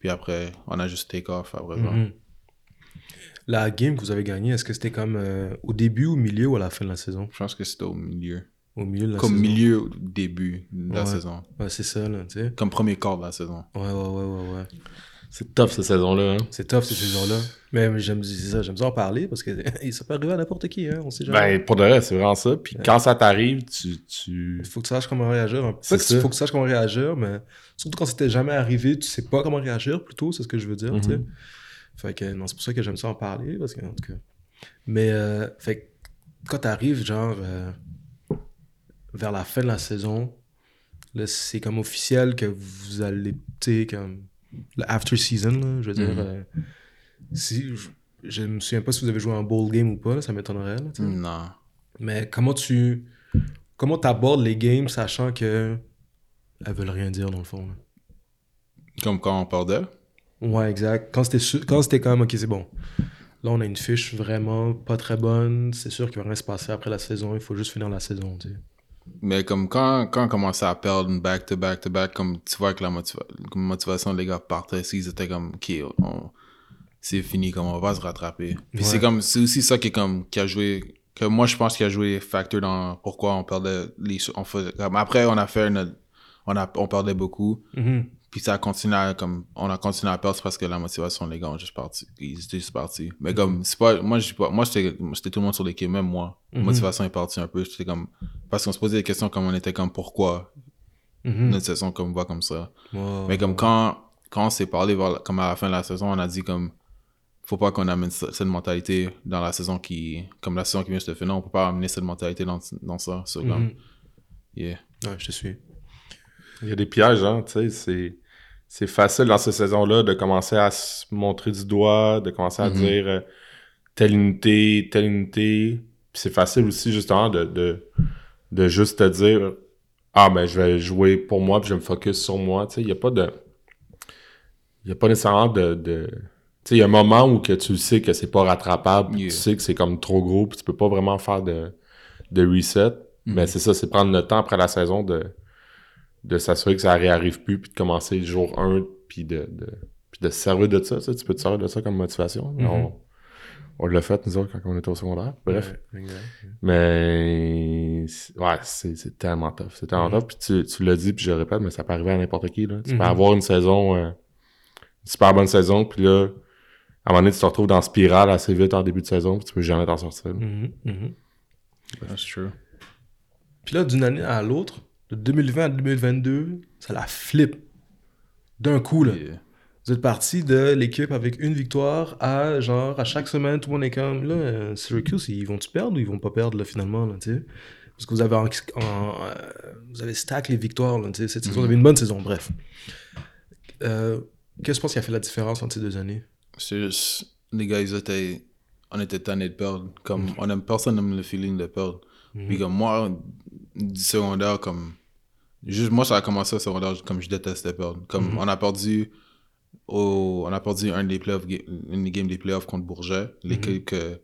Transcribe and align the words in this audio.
Puis 0.00 0.08
après, 0.08 0.52
on 0.66 0.78
a 0.80 0.88
juste 0.88 1.10
take 1.10 1.30
off 1.30 1.54
après 1.54 1.76
ça. 1.76 1.90
Mhm. 1.90 2.12
La 3.46 3.70
game 3.70 3.96
que 3.96 4.00
vous 4.00 4.10
avez 4.10 4.24
gagnée, 4.24 4.52
est-ce 4.52 4.64
que 4.64 4.72
c'était 4.74 4.90
comme 4.90 5.16
euh, 5.16 5.54
au 5.62 5.72
début, 5.72 6.04
au 6.06 6.16
milieu 6.16 6.46
ou 6.48 6.56
à 6.56 6.58
la 6.58 6.70
fin 6.70 6.84
de 6.84 6.90
la 6.90 6.96
saison? 6.96 7.28
Je 7.32 7.38
pense 7.38 7.54
que 7.54 7.64
c'était 7.64 7.84
au 7.84 7.94
milieu. 7.94 8.42
Au 8.78 8.84
milieu 8.86 9.06
de 9.08 9.12
la 9.12 9.18
Comme 9.18 9.30
saison. 9.32 9.42
milieu, 9.42 9.82
début 10.00 10.66
de 10.72 10.94
la 10.94 11.00
Ouais. 11.00 11.06
saison. 11.06 11.42
Ouais, 11.58 11.68
c'est 11.68 11.82
ça, 11.82 12.08
là, 12.08 12.20
tu 12.28 12.38
sais. 12.40 12.52
Comme 12.56 12.70
premier 12.70 12.96
quart 12.96 13.18
de 13.18 13.24
la 13.24 13.32
saison. 13.32 13.64
Ouais, 13.74 13.82
ouais, 13.82 13.92
ouais, 13.92 14.24
ouais, 14.24 14.54
ouais. 14.56 14.64
C'est 15.30 15.54
tough, 15.54 15.68
cette 15.68 15.84
saison-là. 15.84 16.32
Hein? 16.34 16.36
C'est 16.50 16.66
tough, 16.66 16.82
ces 16.84 16.94
saisons-là. 16.94 17.38
Mais 17.72 17.98
j'aime 18.00 18.22
c'est 18.24 18.34
ça, 18.50 18.62
j'aime 18.62 18.78
ça 18.78 18.86
en 18.86 18.92
parler 18.92 19.28
parce 19.28 19.42
que 19.42 19.50
ça 19.92 20.04
peut 20.04 20.14
arriver 20.14 20.32
à 20.32 20.36
n'importe 20.38 20.68
qui, 20.68 20.88
hein, 20.88 21.00
on 21.04 21.10
sait 21.10 21.26
jamais. 21.26 21.58
Ben, 21.58 21.64
pour 21.66 21.76
de 21.76 21.82
vrai, 21.84 22.00
c'est 22.00 22.14
vraiment 22.14 22.34
ça. 22.34 22.56
Puis 22.56 22.76
quand 22.82 22.98
ça 22.98 23.14
t'arrive, 23.14 23.62
tu... 23.66 23.98
tu... 24.06 24.60
Il 24.60 24.64
faut 24.66 24.80
que 24.80 24.86
tu 24.86 24.88
saches 24.88 25.06
comment 25.06 25.28
réagir. 25.28 25.60
Pas 25.60 25.78
C'est 25.82 25.98
que 25.98 26.02
ça. 26.02 26.14
il 26.14 26.20
faut 26.22 26.28
que 26.28 26.32
tu 26.32 26.38
saches 26.38 26.50
comment 26.50 26.64
réagir, 26.64 27.14
mais 27.14 27.40
surtout 27.76 27.98
quand 27.98 28.06
c'était 28.06 28.30
jamais 28.30 28.52
arrivé, 28.52 28.98
tu 28.98 29.06
sais 29.06 29.20
pas 29.28 29.42
comment 29.42 29.58
réagir 29.58 30.02
plutôt, 30.02 30.32
c'est 30.32 30.44
ce 30.44 30.48
que 30.48 30.56
je 30.58 30.66
veux 30.66 30.76
dire, 30.76 30.94
tu 30.94 31.02
sais. 31.10 31.18
Mhm. 31.18 31.26
Fait 31.96 32.14
que 32.14 32.32
non, 32.32 32.46
c'est 32.46 32.54
pour 32.54 32.62
ça 32.62 32.72
que 32.72 32.80
j'aime 32.82 32.96
ça 32.96 33.08
en 33.08 33.14
parler, 33.14 33.58
parce 33.58 33.74
que, 33.74 33.84
en 33.84 33.92
tout 33.92 34.12
cas. 34.12 34.18
Mais, 34.86 35.10
euh, 35.10 35.46
fait 35.58 35.76
que 35.76 35.84
quand 36.48 36.58
t'arrives, 36.58 37.04
genre, 37.04 37.36
euh, 37.42 37.70
vers 39.14 39.32
la 39.32 39.44
fin 39.44 39.62
de 39.62 39.66
la 39.66 39.78
saison, 39.78 40.34
là, 41.14 41.26
c'est 41.26 41.60
comme 41.60 41.78
officiel 41.78 42.34
que 42.34 42.46
vous 42.46 43.02
allez, 43.02 43.32
tu 43.60 43.80
sais, 43.80 43.86
comme, 43.86 44.24
le 44.52 44.90
after 44.90 45.16
season, 45.16 45.52
là, 45.52 45.82
je 45.82 45.88
veux 45.88 45.94
dire. 45.94 46.10
Mhm. 46.10 46.18
euh, 46.18 46.42
si, 47.32 47.76
je, 47.76 47.88
je 48.22 48.42
me 48.42 48.60
souviens 48.60 48.82
pas 48.82 48.92
si 48.92 49.02
vous 49.02 49.08
avez 49.08 49.20
joué 49.20 49.32
un 49.32 49.42
bowl 49.42 49.70
game 49.70 49.90
ou 49.90 49.96
pas, 49.96 50.14
là, 50.14 50.22
ça 50.22 50.32
m'étonnerait. 50.32 50.76
Non. 50.98 51.50
Mais 52.00 52.28
comment 52.30 52.54
tu 52.54 53.04
comment 53.76 54.00
abordes 54.00 54.42
les 54.42 54.56
games 54.56 54.88
sachant 54.88 55.32
que 55.32 55.76
elles 56.64 56.74
veulent 56.74 56.90
rien 56.90 57.10
dire 57.10 57.30
dans 57.30 57.38
le 57.38 57.44
fond. 57.44 57.66
là? 57.66 57.74
Comme 59.02 59.20
quand 59.20 59.40
on 59.40 59.46
perdait. 59.46 59.82
Ouais, 60.40 60.70
exact. 60.70 61.14
Quand 61.14 61.24
c'était 61.24 61.64
quand 61.64 61.82
c'était 61.82 62.00
comme 62.00 62.20
ok 62.22 62.34
c'est 62.36 62.46
bon. 62.46 62.66
Là 63.42 63.50
on 63.50 63.60
a 63.60 63.64
une 63.64 63.76
fiche 63.76 64.14
vraiment 64.14 64.74
pas 64.74 64.96
très 64.96 65.16
bonne. 65.16 65.72
C'est 65.72 65.90
sûr 65.90 66.08
qu'il 66.10 66.18
va 66.18 66.24
rien 66.24 66.34
se 66.34 66.42
passer 66.42 66.72
après 66.72 66.90
la 66.90 66.98
saison. 66.98 67.34
Il 67.34 67.40
faut 67.40 67.54
juste 67.56 67.72
finir 67.72 67.88
la 67.88 68.00
saison. 68.00 68.36
Tu 68.38 68.48
sais. 68.48 68.54
Mais 69.22 69.44
comme 69.44 69.68
quand, 69.68 70.06
quand 70.06 70.24
on 70.24 70.28
commençait 70.28 70.66
à 70.66 70.74
perdre 70.74 71.10
back 71.20 71.46
to 71.46 71.56
back 71.56 71.80
to 71.80 71.90
back, 71.90 72.14
comme 72.14 72.38
tu 72.44 72.56
vois 72.56 72.74
que 72.74 72.82
la 72.82 72.90
motiva- 72.90 73.24
motivation 73.54 74.14
des 74.14 74.26
gars 74.26 74.38
partait, 74.38 74.80
ils 74.80 75.08
étaient 75.08 75.28
comme, 75.28 75.52
ok, 75.54 75.72
c'est 77.00 77.22
fini, 77.22 77.50
comme 77.50 77.66
on 77.66 77.78
va 77.78 77.94
se 77.94 78.00
rattraper. 78.00 78.56
Puis 78.72 78.84
Ouais. 78.84 78.90
c'est 78.90 79.00
comme, 79.00 79.20
c'est 79.22 79.40
aussi 79.40 79.62
ça 79.62 79.78
qui 79.78 79.88
est 79.88 79.90
comme, 79.92 80.26
qui 80.28 80.40
a 80.40 80.46
joué, 80.46 80.94
que 81.14 81.24
moi 81.24 81.46
je 81.46 81.56
pense 81.56 81.76
qu'il 81.76 81.86
a 81.86 81.88
joué 81.88 82.20
facteur 82.20 82.60
dans 82.60 82.96
pourquoi 82.96 83.34
on 83.34 83.44
perdait 83.44 83.86
les, 83.98 84.18
on 84.36 84.44
faisait, 84.44 84.72
comme 84.72 84.96
après 84.96 85.24
on 85.26 85.36
a 85.36 85.46
fait 85.46 85.70
notre, 85.70 85.92
on 86.46 86.56
a, 86.56 86.70
on 86.76 86.86
perdait 86.88 87.14
beaucoup. 87.14 87.62
Puis 88.30 88.40
ça 88.40 88.54
a 88.54 88.58
continué 88.58 88.94
à, 88.96 89.14
comme, 89.14 89.44
on 89.54 89.70
a 89.70 89.78
continué 89.78 90.12
à 90.12 90.18
perdre 90.18 90.40
parce 90.42 90.58
que 90.58 90.66
la 90.66 90.78
motivation, 90.78 91.26
les 91.26 91.38
gars 91.38 91.48
ont 91.48 91.58
juste 91.58 91.74
parti. 91.74 92.06
Ils 92.18 92.38
étaient 92.44 92.58
juste 92.58 92.72
partis. 92.72 93.10
Mais 93.20 93.32
comme, 93.34 93.64
c'est 93.64 93.78
pas, 93.78 94.00
moi, 94.02 94.18
pas, 94.36 94.50
moi, 94.50 94.66
c'était 94.66 94.92
tout 95.30 95.40
le 95.40 95.44
monde 95.44 95.54
sur 95.54 95.64
l'équipe, 95.64 95.88
même 95.90 96.06
moi. 96.06 96.38
La 96.52 96.60
Mhm. 96.60 96.64
motivation 96.66 97.04
est 97.04 97.10
partie 97.10 97.40
un 97.40 97.48
peu. 97.48 97.64
J'étais 97.64 97.84
comme, 97.84 98.06
parce 98.50 98.64
qu'on 98.64 98.72
se 98.72 98.78
posait 98.78 98.98
des 98.98 99.02
questions 99.02 99.28
comme 99.28 99.44
on 99.46 99.54
était 99.54 99.72
comme, 99.72 99.90
pourquoi? 99.92 100.52
Mhm. 101.24 101.50
notre 101.50 101.66
saison 101.66 101.90
comme 101.90 102.14
va 102.14 102.24
comme 102.24 102.42
ça. 102.42 102.70
Mais 103.28 103.36
comme 103.38 103.56
quand, 103.56 103.98
quand 104.30 104.46
on 104.46 104.50
s'est 104.50 104.66
parlé, 104.66 104.96
comme 105.24 105.38
à 105.40 105.48
la 105.48 105.56
fin 105.56 105.66
de 105.66 105.72
la 105.72 105.82
saison, 105.82 106.10
on 106.12 106.18
a 106.18 106.28
dit 106.28 106.42
comme, 106.42 106.70
faut 107.42 107.56
pas 107.56 107.72
qu'on 107.72 107.88
amène 107.88 108.10
ce- 108.10 108.30
cette 108.30 108.46
mentalité 108.46 109.10
dans 109.24 109.40
la 109.40 109.52
saison 109.52 109.78
qui, 109.78 110.24
comme 110.40 110.54
la 110.54 110.64
saison 110.64 110.84
qui 110.84 110.90
vient 110.90 110.98
de 110.98 111.02
se 111.02 111.14
finir, 111.14 111.34
on 111.36 111.40
peut 111.42 111.50
pas 111.50 111.68
amener 111.68 111.88
cette 111.88 112.04
mentalité 112.04 112.44
dans, 112.44 112.60
dans 112.82 112.98
ça. 112.98 113.22
So, 113.26 113.40
comme, 113.40 113.64
Mhm. 113.64 113.74
yeah. 114.56 114.78
Ouais, 115.06 115.16
je 115.18 115.26
te 115.26 115.32
suis. 115.32 115.56
Il 116.62 116.68
y 116.68 116.72
a 116.72 116.76
des 116.76 116.86
pièges, 116.86 117.22
hein, 117.24 117.42
tu 117.46 117.52
sais, 117.52 117.70
c'est... 117.70 118.16
C'est 118.70 118.86
facile 118.86 119.24
dans 119.24 119.38
cette 119.38 119.54
saison-là 119.54 120.02
de 120.02 120.12
commencer 120.12 120.54
à 120.54 120.70
se 120.70 121.06
montrer 121.10 121.52
du 121.52 121.64
doigt, 121.64 122.20
de 122.20 122.30
commencer 122.30 122.60
à 122.60 122.68
Mhm. 122.68 122.74
dire 122.76 123.08
euh, 123.08 123.20
telle 123.94 124.12
unité, 124.14 124.90
telle 124.92 125.06
unité. 125.06 125.80
Puis 126.12 126.20
c'est 126.20 126.30
facile 126.34 126.66
aussi, 126.66 126.92
justement, 126.92 127.30
de, 127.30 127.44
de, 127.44 127.86
de 128.52 128.68
juste 128.68 128.98
te 128.98 129.04
dire 129.08 129.54
Ah, 130.14 130.28
ben, 130.30 130.44
je 130.46 130.60
vais 130.60 130.78
jouer 130.78 131.16
pour 131.16 131.40
moi, 131.40 131.60
puis 131.62 131.68
je 131.70 131.74
vais 131.74 131.80
me 131.80 131.84
focus 131.84 132.22
sur 132.22 132.36
moi. 132.38 132.66
Tu 132.66 132.74
sais, 132.74 132.80
il 132.82 132.86
n'y 132.86 132.92
a 132.92 132.96
pas 132.96 133.10
de. 133.10 133.30
Il 134.84 134.88
n'y 134.88 134.92
a 134.92 134.96
pas 134.96 135.08
nécessairement 135.08 135.48
de. 135.48 135.74
de... 135.74 136.06
Tu 136.64 136.70
sais, 136.70 136.74
il 136.76 136.78
y 136.78 136.82
a 136.82 136.86
un 136.86 136.88
moment 136.88 137.24
où 137.26 137.38
que 137.38 137.52
tu 137.54 137.76
sais 137.78 138.02
que 138.02 138.12
c'est 138.12 138.30
pas 138.30 138.42
rattrapable, 138.44 139.16
Yeah. 139.18 139.30
tu 139.30 139.34
sais 139.36 139.56
que 139.56 139.62
c'est 139.62 139.74
comme 139.74 139.98
trop 140.00 140.22
gros, 140.22 140.46
puis 140.46 140.58
tu 140.58 140.64
peux 140.64 140.76
pas 140.76 140.88
vraiment 140.88 141.18
faire 141.18 141.42
de, 141.42 141.72
de 142.32 142.46
reset. 142.46 142.90
Mhm. 143.26 143.34
Mais 143.34 143.46
c'est 143.46 143.58
ça, 143.58 143.72
c'est 143.74 143.88
prendre 143.88 144.12
le 144.12 144.22
temps 144.22 144.38
après 144.38 144.56
la 144.58 144.68
saison 144.68 145.02
de, 145.02 145.24
de 146.24 146.38
s'assurer 146.38 146.74
que 146.76 146.82
ça 146.82 146.94
réarrive 146.94 147.42
plus, 147.42 147.58
puis 147.60 147.70
de 147.70 147.74
commencer 147.76 148.18
le 148.18 148.26
jour 148.26 148.58
1, 148.58 148.84
puis 149.08 149.24
de, 149.24 149.48
de, 149.50 149.66
puis 150.10 150.20
de 150.20 150.28
se 150.30 150.38
servir 150.38 150.68
de 150.68 150.82
ça. 150.82 150.96
tu 150.96 151.02
sais. 151.02 151.14
Tu 151.14 151.24
peux 151.24 151.34
te 151.34 151.40
servir 151.40 151.58
de 151.58 151.66
ça 151.66 151.80
comme 151.82 151.96
motivation. 151.96 152.52
Mhm. 152.52 152.66
on, 152.66 152.92
on 153.80 153.86
l'a 153.86 154.02
fait, 154.02 154.26
nous 154.26 154.36
autres, 154.36 154.50
quand 154.52 154.60
on 154.68 154.76
était 154.76 154.88
au 154.88 154.94
secondaire. 154.96 155.34
Bref. 155.46 155.74
Ouais. 155.94 156.02
Mais 156.62 158.06
ouais, 158.36 158.56
c'est 158.62 158.96
c'est 158.96 159.18
tellement 159.18 159.52
tough. 159.52 159.70
C'est 159.74 159.86
tellement 159.86 160.08
Mhm. 160.10 160.18
tough. 160.20 160.26
Puis 160.28 160.36
tu, 160.38 160.64
tu 160.64 160.84
l'as 160.84 160.96
dit, 160.96 161.12
puis 161.12 161.24
je 161.24 161.30
le 161.30 161.36
répète, 161.38 161.60
mais 161.60 161.70
ça 161.70 161.84
peut 161.84 161.92
arriver 161.92 162.10
à 162.12 162.18
n'importe 162.18 162.50
qui. 162.50 162.66
Là. 162.66 162.80
Tu 162.84 162.92
Mhm. 162.92 162.98
peux 162.98 163.04
avoir 163.04 163.32
une 163.34 163.40
saison, 163.40 163.94
euh, 163.96 164.08
une 164.08 164.14
super 165.04 165.32
bonne 165.34 165.46
saison, 165.46 165.84
puis 165.84 166.02
là, 166.02 166.26
à 167.04 167.10
un 167.10 167.12
moment 167.14 167.22
donné, 167.22 167.32
tu 167.32 167.38
te 167.40 167.46
retrouves 167.46 167.66
dans 167.68 167.76
la 167.76 167.82
spirale 167.82 168.30
assez 168.30 168.52
vite 168.52 168.74
en 168.74 168.82
début 168.82 169.00
de 169.02 169.06
saison, 169.06 169.38
puis 169.38 169.46
tu 169.46 169.54
peux 169.54 169.62
jamais 169.62 169.86
t'en 169.86 169.96
sortir. 169.96 170.28
là. 170.28 170.34
Mhm, 170.34 170.72
mhm. 170.84 171.12
That's 172.08 172.26
true. 172.26 172.50
Puis 173.64 173.74
là, 173.76 173.84
d'une 173.84 174.02
année 174.04 174.22
à 174.22 174.42
l'autre, 174.42 174.80
de 175.10 175.16
2020 175.16 175.64
à 175.64 175.68
2022, 175.68 176.60
ça 176.80 176.92
la 176.92 177.06
flip. 177.06 177.56
D'un 178.60 178.80
coup, 178.80 179.04
là. 179.04 179.14
Yeah. 179.14 179.40
Vous 179.86 179.92
êtes 179.94 180.00
parti 180.02 180.42
de 180.44 180.72
l'équipe 180.72 181.12
avec 181.12 181.40
une 181.40 181.54
victoire 181.54 182.16
à 182.20 182.60
genre 182.60 182.98
à 183.00 183.04
chaque 183.04 183.28
semaine, 183.28 183.58
tout 183.60 183.70
le 183.70 183.74
monde 183.74 183.84
est 183.84 183.90
comme 183.90 184.24
là, 184.24 184.34
euh, 184.34 184.76
Syracuse, 184.76 185.28
ils 185.28 185.46
vont-tu 185.46 185.70
perdre 185.70 185.96
ou 185.96 186.00
ils 186.00 186.06
vont 186.06 186.18
pas 186.18 186.30
perdre 186.30 186.58
là, 186.58 186.64
finalement, 186.64 187.06
là, 187.06 187.14
tu 187.20 187.32
sais? 187.34 187.42
Parce 187.96 188.04
que 188.06 188.14
vous 188.14 188.20
avez, 188.20 188.36
en- 188.36 188.44
en- 188.44 189.24
euh, 189.24 189.34
vous 189.90 190.02
avez 190.02 190.12
stack 190.14 190.48
les 190.48 190.56
victoires, 190.56 190.98
là, 190.98 191.08
tu 191.10 191.22
sais. 191.22 191.28
Cette 191.28 191.44
saison, 191.44 191.60
vous 191.60 191.64
avez 191.66 191.74
une 191.74 191.82
bonne 191.82 191.96
saison, 191.96 192.20
bref. 192.20 192.50
Euh, 193.82 194.20
Qu'est-ce 194.62 194.78
que 194.78 194.80
tu 194.80 194.82
penses 194.82 194.92
qui 194.94 194.98
a 194.98 195.02
fait 195.02 195.12
la 195.12 195.20
différence 195.20 195.62
entre 195.62 195.74
ces 195.74 195.80
deux 195.80 195.96
années? 195.96 196.24
C'est 196.58 196.80
juste, 196.80 197.26
les 197.52 197.66
gars, 197.68 197.80
ils 197.80 197.94
étaient, 197.94 198.42
on 198.90 198.98
était 199.00 199.20
tannés 199.20 199.48
de 199.48 199.54
perdre. 199.54 199.92
Comme, 200.02 200.32
on 200.36 200.50
aime, 200.50 200.62
personne 200.62 200.96
n'aime 200.96 201.16
le 201.16 201.22
feeling 201.22 201.56
de 201.56 201.66
perdre. 201.66 202.00
Puis 202.46 202.58
comme 202.58 202.72
moi, 202.74 203.10
du 203.74 204.00
secondaire, 204.00 204.60
comme, 204.60 204.92
juste, 205.66 205.90
moi, 205.90 206.04
ça 206.04 206.16
a 206.16 206.20
commencé 206.20 206.56
au 206.56 206.58
secondaire, 206.58 206.92
comme 207.04 207.20
je 207.20 207.28
détestais 207.28 207.72
perdre. 207.72 208.00
Comme, 208.08 208.36
on 208.38 208.46
a 208.48 208.56
perdu, 208.56 209.10
au, 209.86 210.44
on 210.46 210.52
a 210.52 210.60
perdu 210.60 210.90
un 210.90 211.04
des 211.04 211.18
playoffs, 211.18 211.44
une 211.90 212.04
des 212.04 212.10
games 212.10 212.26
des 212.28 212.38
playoffs 212.38 212.66
contre 212.66 212.84
Bourget, 212.86 213.30
l'équipe 213.42 213.84
que, 213.84 214.20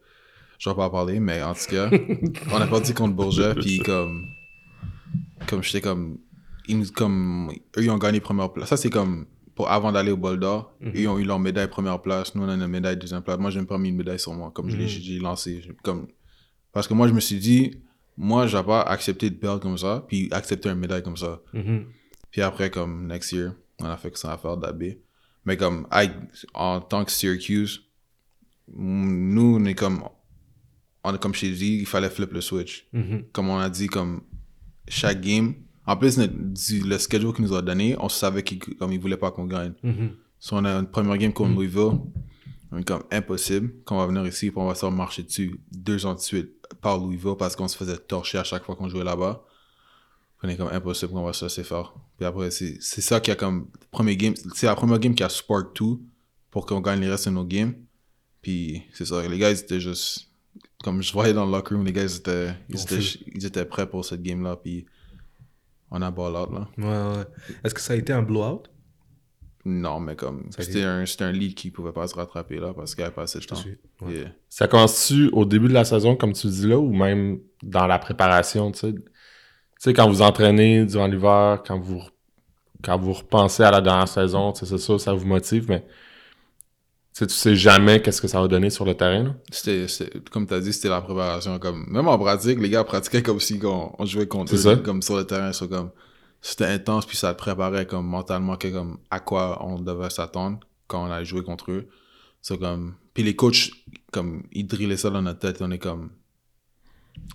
je 0.59 0.68
vais 0.70 0.76
pas 0.76 0.86
en 0.86 0.90
parler, 0.90 1.18
mais 1.20 1.42
en 1.42 1.55
tout 1.55 1.66
cas, 1.70 1.90
on 2.52 2.57
a 2.61 2.66
perdu 2.66 2.94
contre 2.94 3.14
Bourget, 3.14 3.55
puis 3.61 3.78
comme, 3.80 4.24
comme 5.48 5.62
j'étais 5.62 5.80
comme, 5.80 6.18
ils 6.68 6.90
comme, 6.92 7.50
eux, 7.76 7.82
ils 7.84 7.90
ont 7.90 7.98
gagné 7.98 8.20
première 8.20 8.52
place. 8.52 8.68
Ça, 8.68 8.76
c'est 8.76 8.90
comme, 8.90 9.26
pour, 9.55 9.70
avant 9.70 9.92
d'aller 9.92 10.11
au 10.11 10.16
bol 10.16 10.38
d'or, 10.38 10.74
eux, 10.82 10.92
ils 10.94 11.09
ont 11.09 11.18
eu 11.18 11.24
leur 11.24 11.38
médaille 11.38 11.68
première 11.68 12.00
place, 12.02 12.34
nous, 12.34 12.42
on 12.42 12.48
a 12.48 12.55
une 12.55 12.66
médaille 12.66 12.96
deuxième 12.96 13.22
place. 13.22 13.38
Moi, 13.38 13.50
j'ai 13.50 13.59
même 13.59 13.66
pas 13.66 13.78
mis 13.78 13.88
une 13.90 13.96
médaille 13.96 14.18
sur 14.20 14.32
moi, 14.34 14.50
comme 14.55 14.68
je 14.70 14.76
l'ai- 14.76 15.18
lancé. 15.20 15.62
Comme, 15.82 16.07
parce 16.72 16.88
que 16.88 16.94
moi, 16.94 17.07
je 17.09 17.12
me 17.12 17.20
suis 17.20 17.38
dit, 17.38 17.78
moi, 18.16 18.46
j'ai 18.46 18.62
pas 18.62 18.82
accepté 18.82 19.30
de 19.30 19.36
perdre 19.36 19.60
comme 19.60 19.78
ça, 19.78 20.04
puis 20.08 20.28
accepter 20.30 20.68
une 20.68 20.78
médaille 20.78 21.02
comme 21.02 21.16
ça. 21.16 21.40
Mhm. 21.52 21.86
Puis 22.30 22.42
après, 22.42 22.70
comme, 22.70 23.06
next 23.06 23.32
year, 23.32 23.52
on 23.80 23.86
a 23.86 23.96
fait 23.96 24.10
que 24.10 24.18
ça 24.18 24.32
à 24.32 24.38
faire 24.38 24.56
d'AB. 24.56 24.84
Mais 25.44 25.56
comme, 25.56 25.86
I- 25.92 26.10
en 26.54 26.80
tant 26.80 27.04
que 27.04 27.10
Syracuse, 27.10 27.82
mm, 28.72 29.34
nous, 29.34 29.56
on 29.60 29.64
est 29.66 29.74
comme, 29.74 30.04
on 31.04 31.14
est 31.14 31.18
comme 31.20 31.34
je 31.34 31.46
dit, 31.46 31.78
il 31.80 31.86
fallait 31.86 32.08
flip 32.10 32.32
le 32.32 32.40
switch. 32.40 32.86
Mhm. 32.92 33.24
Comme 33.32 33.48
on 33.50 33.58
a 33.58 33.68
dit, 33.68 33.88
comme, 33.88 34.22
chaque 34.88 35.20
game, 35.20 35.54
en 35.86 35.96
plus, 35.96 36.16
notre- 36.18 36.32
du- 36.34 36.82
le 36.82 36.98
schedule 36.98 37.32
qu'il 37.34 37.44
nous 37.44 37.54
a 37.54 37.62
donné, 37.62 37.94
on 37.98 38.08
savait 38.08 38.42
qu'il 38.42 38.58
comme, 38.58 38.92
il 38.92 39.00
voulait 39.00 39.16
pas 39.18 39.30
qu'on 39.30 39.44
gagne. 39.46 39.74
Mhm. 39.82 40.12
Si 40.38 40.52
on 40.52 40.64
a 40.64 40.70
une 40.78 40.86
première 40.86 41.16
game 41.18 41.32
contre 41.32 41.54
Louisville, 41.54 42.00
on 42.74 42.78
est 42.78 42.84
comme 42.84 43.04
impossible 43.12 43.72
qu'on 43.84 43.98
va 43.98 44.06
venir 44.06 44.26
ici 44.26 44.46
et 44.46 44.52
on 44.56 44.66
va 44.66 44.74
se 44.74 44.84
marcher 44.86 45.22
dessus 45.22 45.60
deux 45.70 46.06
ans 46.06 46.14
de 46.14 46.20
suite 46.20 46.50
par 46.80 46.98
Louisville 46.98 47.36
parce 47.38 47.54
qu'on 47.54 47.68
se 47.68 47.76
faisait 47.76 47.96
torcher 47.96 48.38
à 48.38 48.44
chaque 48.44 48.64
fois 48.64 48.74
qu'on 48.74 48.88
jouait 48.88 49.04
là-bas. 49.04 49.44
On 50.42 50.48
est 50.48 50.56
comme 50.56 50.72
impossible 50.72 51.12
qu'on 51.12 51.24
va 51.24 51.32
se 51.32 51.44
laisser 51.44 51.62
faire. 51.62 51.94
Puis 52.16 52.26
après, 52.26 52.50
c'est 52.50 52.76
c'est 52.80 53.00
ça 53.00 53.20
qui 53.20 53.30
a 53.30 53.36
comme. 53.36 53.68
Premier 53.92 54.16
game, 54.16 54.34
c'est 54.54 54.66
la 54.66 54.74
première 54.74 54.98
game 54.98 55.14
qui 55.14 55.22
a 55.22 55.28
spark 55.28 55.72
tout 55.72 56.02
pour 56.50 56.66
qu'on 56.66 56.80
gagne 56.80 57.00
les 57.00 57.08
restes 57.08 57.28
de 57.28 57.34
nos 57.34 57.44
games. 57.44 57.74
Puis 58.42 58.82
c'est 58.92 59.06
ça, 59.06 59.26
les 59.26 59.38
gars, 59.38 59.50
ils 59.50 59.60
étaient 59.60 59.80
juste. 59.80 60.28
Comme 60.82 61.00
je 61.00 61.12
voyais 61.12 61.32
dans 61.32 61.46
le 61.46 61.52
locker 61.52 61.76
room, 61.76 61.86
les 61.86 61.92
gars, 61.92 62.02
ils 62.02 62.16
étaient, 62.16 62.54
ils 62.68 62.80
étaient, 62.80 63.00
ils 63.34 63.46
étaient 63.46 63.64
prêts 63.64 63.88
pour 63.88 64.04
cette 64.04 64.20
game-là. 64.20 64.56
Puis 64.56 64.84
on 65.90 66.02
a 66.02 66.10
ball 66.10 66.36
out, 66.36 66.50
là. 66.52 66.68
Ouais, 66.76 67.18
ouais. 67.18 67.24
Est-ce 67.62 67.72
que 67.72 67.80
ça 67.80 67.92
a 67.94 67.96
été 67.96 68.12
un 68.12 68.22
blowout? 68.22 68.64
Non, 69.66 69.98
mais 69.98 70.14
comme. 70.14 70.48
A 70.58 70.62
C'était 70.62 70.82
un, 70.82 71.06
c'était 71.06 71.24
un 71.24 71.32
lead 71.32 71.54
qui 71.54 71.70
pouvait 71.70 71.92
pas 71.92 72.06
se 72.06 72.14
rattraper 72.14 72.58
là 72.58 72.74
parce 72.74 72.94
qu'il 72.94 73.02
n'y 73.02 73.06
avait 73.06 73.14
pas 73.14 73.22
assez 73.22 73.38
de 73.38 73.42
Je 73.42 73.48
te 73.48 73.54
temps. 73.54 73.60
suis. 73.60 73.78
Ouais. 74.02 74.12
Yeah. 74.14 74.28
Ça 74.50 74.68
commence-tu 74.68 75.30
au 75.32 75.44
début 75.46 75.68
de 75.68 75.72
la 75.72 75.84
saison, 75.84 76.16
comme 76.16 76.32
tu 76.34 76.48
dis 76.48 76.66
là, 76.68 76.78
ou 76.78 76.92
même 76.92 77.40
dans 77.62 77.86
la 77.86 77.98
préparation, 77.98 78.70
tu 78.72 78.80
sais? 78.80 78.92
Tu 78.92 79.02
sais, 79.78 79.92
quand 79.94 80.08
vous 80.08 80.22
entraînez 80.22 80.84
durant 80.84 81.06
l'hiver, 81.06 81.62
quand 81.66 81.78
vous, 81.78 82.02
quand 82.82 82.98
vous 82.98 83.12
repensez 83.14 83.62
à 83.62 83.70
la 83.70 83.80
dernière 83.80 84.08
saison, 84.08 84.52
tu 84.52 84.60
sais, 84.60 84.66
c'est 84.66 84.78
ça, 84.78 84.98
ça 84.98 85.12
vous 85.14 85.26
motive, 85.26 85.66
mais 85.68 85.80
tu 85.80 87.20
sais, 87.20 87.26
tu 87.26 87.34
sais 87.34 87.56
jamais 87.56 88.02
qu'est-ce 88.02 88.20
que 88.20 88.28
ça 88.28 88.40
va 88.40 88.48
donner 88.48 88.70
sur 88.70 88.84
le 88.84 88.94
terrain, 88.94 89.22
là. 89.24 89.34
C'était, 89.50 89.86
comme 90.30 90.46
tu 90.46 90.54
as 90.54 90.60
dit, 90.60 90.72
c'était 90.72 90.88
la 90.90 91.00
préparation. 91.00 91.58
Comme, 91.58 91.86
même 91.88 92.08
en 92.08 92.18
pratique, 92.18 92.58
les 92.60 92.68
gars 92.68 92.84
pratiquaient 92.84 93.22
comme 93.22 93.40
si 93.40 93.58
on, 93.64 93.92
on 93.98 94.04
jouait 94.04 94.26
contre 94.28 94.54
eux, 94.54 94.58
ça. 94.58 94.76
comme 94.76 95.00
sur 95.00 95.16
le 95.16 95.24
terrain. 95.26 95.52
so 95.52 95.68
comme, 95.68 95.90
c'était 96.47 96.66
intense, 96.66 97.07
puis 97.07 97.16
ça 97.16 97.32
te 97.32 97.38
préparait 97.38 97.86
comme 97.86 98.07
mentalement 98.07 98.59
que, 98.59 98.68
comme, 98.68 98.99
à 99.11 99.18
quoi 99.18 99.64
on 99.64 99.80
devait 99.80 100.11
s'attendre 100.11 100.61
quand 100.86 101.09
on 101.09 101.11
allait 101.11 101.24
jouer 101.24 101.42
contre 101.42 101.70
eux. 101.72 101.88
So, 102.42 102.59
comme, 102.59 102.97
puis 103.14 103.22
les 103.22 103.34
coachs, 103.34 103.70
comme, 104.12 104.42
ils 104.53 104.66
drillaient 104.66 104.99
ça 104.99 105.09
dans 105.09 105.22
notre 105.22 105.38
tête. 105.38 105.62
On 105.62 105.70
est 105.70 105.78
comme, 105.78 106.11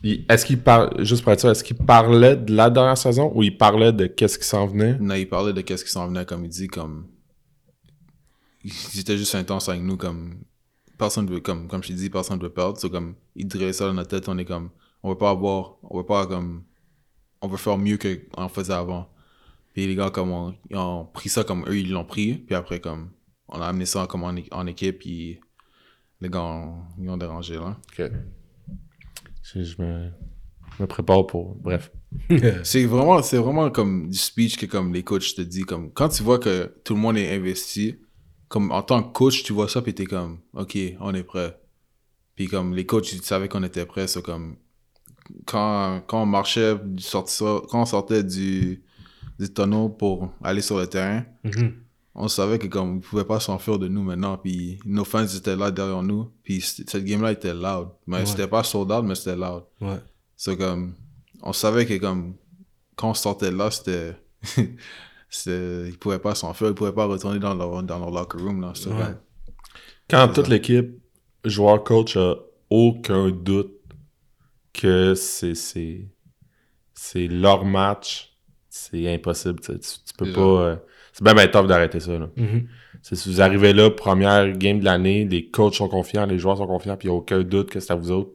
Est-ce 0.03 0.45
qu'il 0.45 0.61
parle, 0.61 1.03
juste 1.03 1.23
pour 1.23 1.31
être 1.31 1.39
sûr, 1.39 1.49
est-ce 1.49 1.63
qu'il 1.63 1.77
parlait 1.77 2.35
de 2.35 2.53
la 2.53 2.69
dernière 2.69 2.99
saison 2.99 3.31
ou 3.33 3.41
il 3.41 3.57
parlait 3.57 3.91
de 3.91 4.05
qu'est-ce 4.05 4.37
qui 4.37 4.45
s'en 4.45 4.67
venait? 4.67 4.95
non, 4.99 5.15
ils 5.15 5.27
parlaient 5.27 5.53
de 5.53 5.61
qu'est-ce 5.61 5.83
qui 5.83 5.91
s'en 5.91 6.07
venait, 6.07 6.27
comme 6.27 6.45
il 6.45 6.49
dit, 6.49 6.67
comme, 6.67 7.07
ils 8.63 8.99
étaient 8.99 9.17
juste 9.17 9.33
intenses 9.33 9.69
avec 9.69 9.81
nous, 9.81 9.97
comme, 9.97 10.35
personne 10.99 11.25
veut, 11.25 11.39
comme, 11.39 11.67
comme 11.67 11.81
je 11.81 11.87
t'ai 11.87 11.93
dit, 11.95 12.11
personne 12.11 12.39
veut 12.39 12.51
perdre. 12.51 12.79
So, 12.79 12.91
comme, 12.91 13.15
ils 13.35 13.47
drillaient 13.47 13.73
ça 13.73 13.87
dans 13.87 13.93
notre 13.95 14.09
tête. 14.09 14.29
On 14.29 14.37
est 14.37 14.45
comme, 14.45 14.69
on 15.01 15.09
veut 15.09 15.17
pas 15.17 15.31
avoir, 15.31 15.77
on 15.81 15.97
veut 15.97 16.05
pas, 16.05 16.27
comme, 16.27 16.61
on 17.41 17.47
veut 17.47 17.57
faire 17.57 17.77
mieux 17.77 17.97
qu'on 17.97 18.49
faisait 18.49 18.73
avant. 18.73 19.09
Puis 19.73 19.87
les 19.87 19.95
gars, 19.95 20.09
comme, 20.09 20.31
on, 20.31 20.55
ils 20.69 20.77
ont 20.77 21.05
pris 21.05 21.29
ça 21.29 21.43
comme 21.43 21.63
eux, 21.67 21.77
ils 21.77 21.91
l'ont 21.91 22.05
pris. 22.05 22.33
Puis 22.35 22.55
après, 22.55 22.79
comme, 22.79 23.11
on 23.47 23.61
a 23.61 23.67
amené 23.67 23.85
ça 23.85 24.07
comme 24.07 24.23
en, 24.23 24.35
en 24.51 24.67
équipe, 24.67 24.99
puis 24.99 25.39
les 26.21 26.29
gars, 26.29 26.41
ont- 26.43 26.83
ils 26.99 27.09
ont 27.09 27.17
dérangé, 27.17 27.55
là. 27.55 27.77
Ok. 27.97 28.11
Je, 29.43 29.63
je 29.63 29.81
me, 29.81 30.09
je 30.77 30.83
me 30.83 30.87
prépare 30.87 31.25
pour. 31.27 31.55
Bref. 31.55 31.91
C'est 32.63 32.85
vraiment, 32.85 33.21
c'est 33.21 33.37
vraiment 33.37 33.69
comme 33.69 34.09
du 34.09 34.17
speech 34.17 34.57
que 34.57 34.65
comme 34.65 34.93
les 34.93 35.03
coachs 35.03 35.35
te 35.35 35.41
disent, 35.41 35.65
comme, 35.65 35.91
quand 35.93 36.09
tu 36.09 36.23
vois 36.23 36.39
que 36.39 36.73
tout 36.83 36.95
le 36.95 36.99
monde 36.99 37.17
est 37.17 37.35
investi, 37.35 37.97
comme, 38.47 38.71
en 38.71 38.81
tant 38.81 39.03
que 39.03 39.13
coach, 39.13 39.43
tu 39.43 39.53
vois 39.53 39.69
ça, 39.69 39.81
puis 39.81 39.93
t'es 39.93 40.05
comme, 40.05 40.39
OK, 40.53 40.77
on 40.99 41.13
est 41.13 41.23
prêt. 41.23 41.59
Puis 42.35 42.47
comme, 42.47 42.73
les 42.75 42.85
coachs, 42.85 43.13
ils 43.13 43.21
savaient 43.21 43.47
qu'on 43.47 43.63
était 43.63 43.85
prêts, 43.85 44.07
c'est 44.07 44.23
comme, 44.23 44.55
quand, 45.45 46.01
quand 46.07 46.23
on 46.23 46.25
marchait, 46.25 46.75
du 46.83 47.03
sorti- 47.03 47.43
quand 47.69 47.81
on 47.81 47.85
sortait 47.85 48.23
du, 48.23 48.81
du 49.39 49.49
tonneau 49.53 49.89
pour 49.89 50.31
aller 50.43 50.61
sur 50.61 50.77
le 50.77 50.87
terrain, 50.87 51.23
Mhm. 51.43 51.73
on 52.15 52.27
savait 52.27 52.59
que 52.59 52.67
comme 52.67 52.95
ils 52.97 53.01
pouvaient 53.01 53.23
pas 53.25 53.39
s'enfuir 53.39 53.79
de 53.79 53.87
nous 53.87 54.03
maintenant 54.03 54.37
puis 54.37 54.79
nos 54.85 55.05
fans 55.05 55.25
étaient 55.25 55.55
là 55.55 55.71
derrière 55.71 56.03
nous 56.03 56.29
puis 56.43 56.59
cette 56.61 57.05
game 57.05 57.21
là 57.21 57.31
était 57.31 57.53
loud 57.53 57.89
mais 58.07 58.17
Ouais. 58.17 58.25
c'était 58.25 58.47
pas 58.47 58.63
sold 58.63 58.91
out 58.91 59.05
mais 59.05 59.15
c'était 59.15 59.37
loud 59.37 59.63
Ouais. 59.79 59.99
c'est 60.35 60.57
comme 60.57 60.95
on 61.41 61.53
savait 61.53 61.85
que 61.85 61.93
comme 61.97 62.33
quand 62.97 63.11
on 63.11 63.13
sortait 63.13 63.51
là 63.51 63.71
c'était 63.71 64.15
c'est- 65.29 65.85
ils 65.87 65.97
pouvaient 65.97 66.19
pas 66.19 66.35
s'enfuir, 66.35 66.69
ils 66.69 66.75
pouvaient 66.75 66.91
pas 66.91 67.05
retourner 67.05 67.39
dans 67.39 67.53
leur, 67.53 67.83
dans 67.83 67.99
leur 67.99 68.11
locker 68.11 68.39
room, 68.41 68.61
là. 68.61 68.73
Ouais. 68.87 69.15
Quand 70.09 70.27
toute 70.33 70.47
l'équipe, 70.47 70.89
joueur, 71.45 71.83
coach, 71.83 72.17
a 72.17 72.35
aucun 72.69 73.29
doute 73.29 73.71
que 74.81 75.13
c'est 75.15 75.55
c'est 75.55 76.07
c'est 76.93 77.27
leur 77.27 77.65
match, 77.65 78.35
c'est 78.69 79.11
impossible. 79.13 79.59
tu 79.61 79.73
sais. 79.73 79.79
Tu, 79.79 79.89
tu 80.05 80.13
peux 80.17 80.31
pas. 80.31 80.41
euh, 80.41 80.75
c'est 81.13 81.23
bien, 81.23 81.33
d'arrêter 81.63 81.99
ça. 81.99 82.17
Là. 82.17 82.29
Mhm. 82.35 82.67
C'est 83.01 83.15
si 83.15 83.29
vous 83.29 83.41
arrivez 83.41 83.73
là, 83.73 83.89
première 83.89 84.51
game 84.57 84.79
de 84.79 84.85
l'année, 84.85 85.25
les 85.25 85.49
coachs 85.49 85.75
sont 85.75 85.87
confiants, 85.87 86.25
les 86.25 86.37
joueurs 86.37 86.57
sont 86.57 86.67
confiants, 86.67 86.97
puis 86.97 87.07
il 87.07 87.11
n'y 87.11 87.15
a 87.15 87.19
aucun 87.19 87.41
doute 87.43 87.69
que 87.71 87.79
c'est 87.79 87.91
à 87.93 87.95
vous 87.95 88.11
autres. 88.11 88.31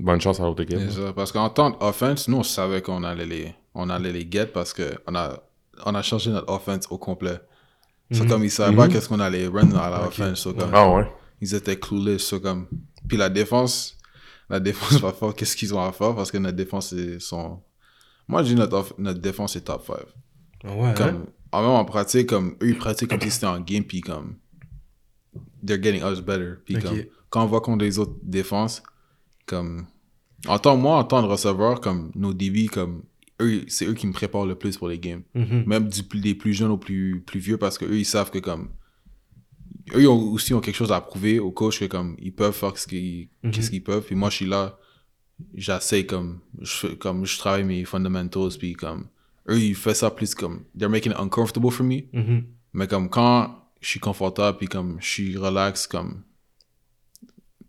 Bonne 0.00 0.20
chance 0.20 0.38
à 0.40 0.44
l'autre 0.44 0.62
équipe. 0.62 0.78
Ça. 0.90 1.12
Parce 1.12 1.32
qu'en 1.32 1.50
tant 1.50 1.72
qu'offense, 1.72 2.28
nous, 2.28 2.38
on 2.38 2.42
savait 2.44 2.82
qu'on 2.82 3.02
allait 3.02 3.26
les, 3.26 3.54
on 3.74 3.90
allait 3.90 4.12
les 4.12 4.28
get 4.30 4.46
parce 4.46 4.72
que 4.72 4.84
on 5.08 5.14
a, 5.16 5.42
on 5.84 5.94
a 5.94 6.02
changé 6.02 6.30
notre 6.30 6.52
offense 6.52 6.86
au 6.90 6.98
complet. 6.98 7.38
C'est 8.10 8.22
Mhm. 8.22 8.28
comme 8.28 8.44
ils 8.44 8.50
savaient 8.50 8.76
pas 8.76 8.88
qu'est-ce 8.88 9.08
qu'on 9.08 9.20
allait 9.20 9.48
run 9.48 9.66
dans 9.66 9.76
la 9.90 10.06
offense. 10.06 10.40
so 10.40 10.54
comme, 10.54 10.70
Ah 10.72 10.88
ouais. 10.88 11.06
Ils 11.40 11.54
étaient 11.54 11.76
clueless. 11.78 12.22
so 12.22 12.38
comme, 12.40 12.68
puis 13.08 13.16
la 13.18 13.28
défense, 13.28 13.97
la 14.50 14.60
défense 14.60 15.00
va 15.00 15.12
faire 15.12 15.34
qu'est-ce 15.34 15.56
qu'ils 15.56 15.74
ont 15.74 15.80
à 15.82 15.92
faire 15.92 16.14
parce 16.14 16.30
que 16.30 16.38
notre 16.38 16.56
défense 16.56 16.92
est 16.92 17.18
son. 17.20 17.60
Moi, 18.26 18.42
je 18.42 18.48
dis 18.48 18.54
notre, 18.54 18.94
notre 18.98 19.20
défense 19.20 19.56
est 19.56 19.62
top 19.62 19.86
5. 19.86 19.96
Ah 20.64 20.74
ouais, 20.74 20.88
hein? 20.88 20.94
Comme, 20.94 21.26
en 21.52 21.60
même 21.62 21.70
en 21.70 21.84
pratique, 21.84 22.28
comme, 22.28 22.56
eux, 22.62 22.68
ils 22.70 22.78
pratiquent 22.78 23.10
comme 23.10 23.20
si 23.20 23.30
c'était 23.30 23.46
en 23.46 23.60
game, 23.60 23.84
puis 23.84 24.00
comme, 24.00 24.36
they're 25.64 25.82
getting 25.82 26.02
us 26.02 26.20
better. 26.20 26.54
Puis 26.64 26.74
comme, 26.78 27.04
quand 27.30 27.44
on 27.44 27.46
va 27.46 27.60
contre 27.60 27.84
les 27.84 27.98
autres 27.98 28.16
défenses, 28.22 28.82
comme, 29.46 29.86
en 30.46 30.58
tant, 30.58 30.76
moi, 30.76 30.98
en 30.98 31.04
tant 31.04 31.22
que 31.22 31.28
receveur, 31.28 31.80
comme, 31.80 32.10
nos 32.14 32.34
DB, 32.34 32.66
comme, 32.68 33.02
eux, 33.40 33.62
c'est 33.68 33.86
eux 33.86 33.94
qui 33.94 34.06
me 34.06 34.12
préparent 34.12 34.46
le 34.46 34.56
plus 34.56 34.76
pour 34.76 34.88
les 34.88 34.98
games. 34.98 35.22
Mhm. 35.34 35.64
Même 35.66 35.88
du, 35.88 36.02
plus- 36.02 36.20
des 36.20 36.34
plus 36.34 36.52
jeunes 36.52 36.70
aux 36.70 36.76
plus, 36.78 37.22
plus 37.26 37.40
vieux, 37.40 37.56
parce 37.56 37.78
que 37.78 37.84
eux, 37.86 37.98
ils 37.98 38.04
savent 38.04 38.30
que, 38.30 38.38
comme, 38.38 38.68
eux 39.94 40.02
ils 40.02 40.06
ont 40.08 40.32
aussi 40.32 40.54
ont 40.54 40.60
quelque 40.60 40.76
chose 40.76 40.92
à 40.92 41.00
prouver 41.00 41.38
au 41.38 41.50
coach 41.50 41.80
que, 41.80 41.84
comme, 41.86 42.16
ils 42.20 42.32
peuvent 42.34 42.54
faire 42.54 42.76
ce 42.76 42.86
qu'ils, 42.86 43.28
Mhm. 43.42 43.50
qu'est-ce 43.52 43.70
qu'ils 43.70 43.82
peuvent. 43.84 44.04
Puis 44.04 44.14
moi, 44.14 44.30
je 44.30 44.36
suis 44.36 44.46
là, 44.46 44.78
j'essaie, 45.54 46.04
comme, 46.06 46.40
je, 46.60 46.88
comme, 46.88 47.24
je 47.26 47.38
travaille 47.38 47.64
mes 47.64 47.84
fundamentals, 47.84 48.50
puis 48.58 48.72
comme, 48.74 49.06
eux, 49.48 49.58
ils 49.58 49.74
font 49.74 49.94
ça 49.94 50.10
plus 50.10 50.34
comme, 50.34 50.64
they're 50.78 50.90
making 50.90 51.12
it 51.12 51.18
uncomfortable 51.18 51.70
for 51.70 51.84
me. 51.86 52.02
Mhm. 52.12 52.44
Mais 52.74 52.86
comme 52.86 53.08
quand 53.08 53.54
je 53.80 53.88
suis 53.88 54.00
confortable, 54.00 54.58
puis 54.58 54.66
comme 54.68 54.98
je 55.00 55.06
suis 55.08 55.36
relax, 55.36 55.86
comme. 55.86 56.22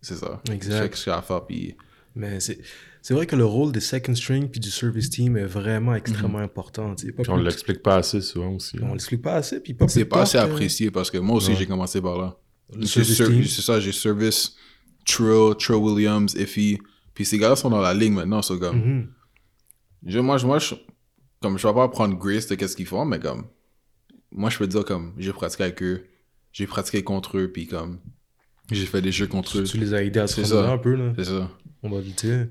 C'est 0.02 0.16
ça. 0.16 0.40
Exact. 0.50 0.94
Ce 0.96 1.00
que 1.00 1.04
j'ai 1.04 1.10
à 1.10 1.22
faire, 1.22 1.44
puis. 1.46 1.76
Mais 2.14 2.40
c'est 2.40 2.58
c'est 3.02 3.14
vrai 3.14 3.26
que 3.26 3.36
le 3.36 3.44
rôle 3.44 3.72
des 3.72 3.80
second 3.80 4.14
string 4.14 4.48
puis 4.48 4.60
du 4.60 4.70
service 4.70 5.10
team 5.10 5.36
est 5.36 5.44
vraiment 5.46 5.94
extrêmement 5.94 6.38
important. 6.38 6.94
tu 6.94 7.06
sais. 7.06 7.12
Pas 7.12 7.22
Puis 7.22 7.32
on 7.32 7.36
l'explique 7.36 7.82
pas 7.82 7.96
assez 7.96 8.20
souvent 8.20 8.54
aussi. 8.54 8.76
on 8.82 8.92
l'explique 8.92 9.22
pas 9.22 9.34
assez. 9.34 9.60
Puis 9.60 9.74
pas 9.74 9.88
C'est 9.88 10.04
pas 10.04 10.22
assez 10.22 10.38
que 10.38 10.42
apprécié 10.44 10.90
parce 10.90 11.10
que 11.10 11.18
moi 11.18 11.36
aussi 11.36 11.50
Ouais. 11.50 11.56
j'ai 11.56 11.66
commencé 11.66 12.00
par 12.00 12.18
là. 12.18 12.36
Le. 12.74 12.86
C'est 12.86 13.02
ça, 13.62 13.80
j'ai 13.80 13.92
service 13.92 14.54
Trill, 15.06 15.54
Trill 15.58 15.76
Williams, 15.76 16.36
Effie. 16.36 16.78
Puis 17.14 17.24
ces 17.24 17.38
gars-là 17.38 17.56
sont 17.56 17.70
dans 17.70 17.80
la 17.80 17.94
ligue 17.94 18.12
maintenant, 18.12 18.42
so 18.42 18.58
comme. 18.58 18.76
Mhm. 18.76 19.08
je, 20.06 20.18
moi, 20.20 20.38
je, 20.38 20.46
moi 20.46 20.58
je, 20.58 20.74
comme 21.40 21.58
je 21.58 21.66
vais 21.66 21.74
pas 21.74 21.88
prendre 21.88 22.16
Grace 22.16 22.46
de 22.46 22.54
qu'est-ce 22.54 22.76
qu'ils 22.76 22.86
font, 22.86 23.04
mais 23.04 23.18
comme. 23.18 23.46
Moi 24.32 24.50
je 24.50 24.58
peux 24.58 24.66
dire 24.66 24.84
comme 24.84 25.12
j'ai 25.18 25.32
pratiqué 25.32 25.64
avec 25.64 25.82
eux, 25.82 26.04
j'ai 26.52 26.66
pratiqué 26.66 27.02
contre 27.02 27.38
eux, 27.38 27.50
puis 27.52 27.66
comme. 27.66 27.98
J'ai 28.70 28.86
fait 28.86 29.02
des 29.02 29.10
jeux 29.10 29.26
contre 29.26 29.58
eux. 29.58 29.64
Tu 29.64 29.78
les 29.78 29.94
as 29.94 30.04
aidés 30.04 30.20
à 30.20 30.26
se 30.28 30.40
un 30.54 30.78
peu. 30.78 30.94
Là. 30.94 31.12
C'est 31.16 31.24
ça. 31.24 31.50
On 31.82 31.90
va 31.90 31.98
éviter. 31.98 32.44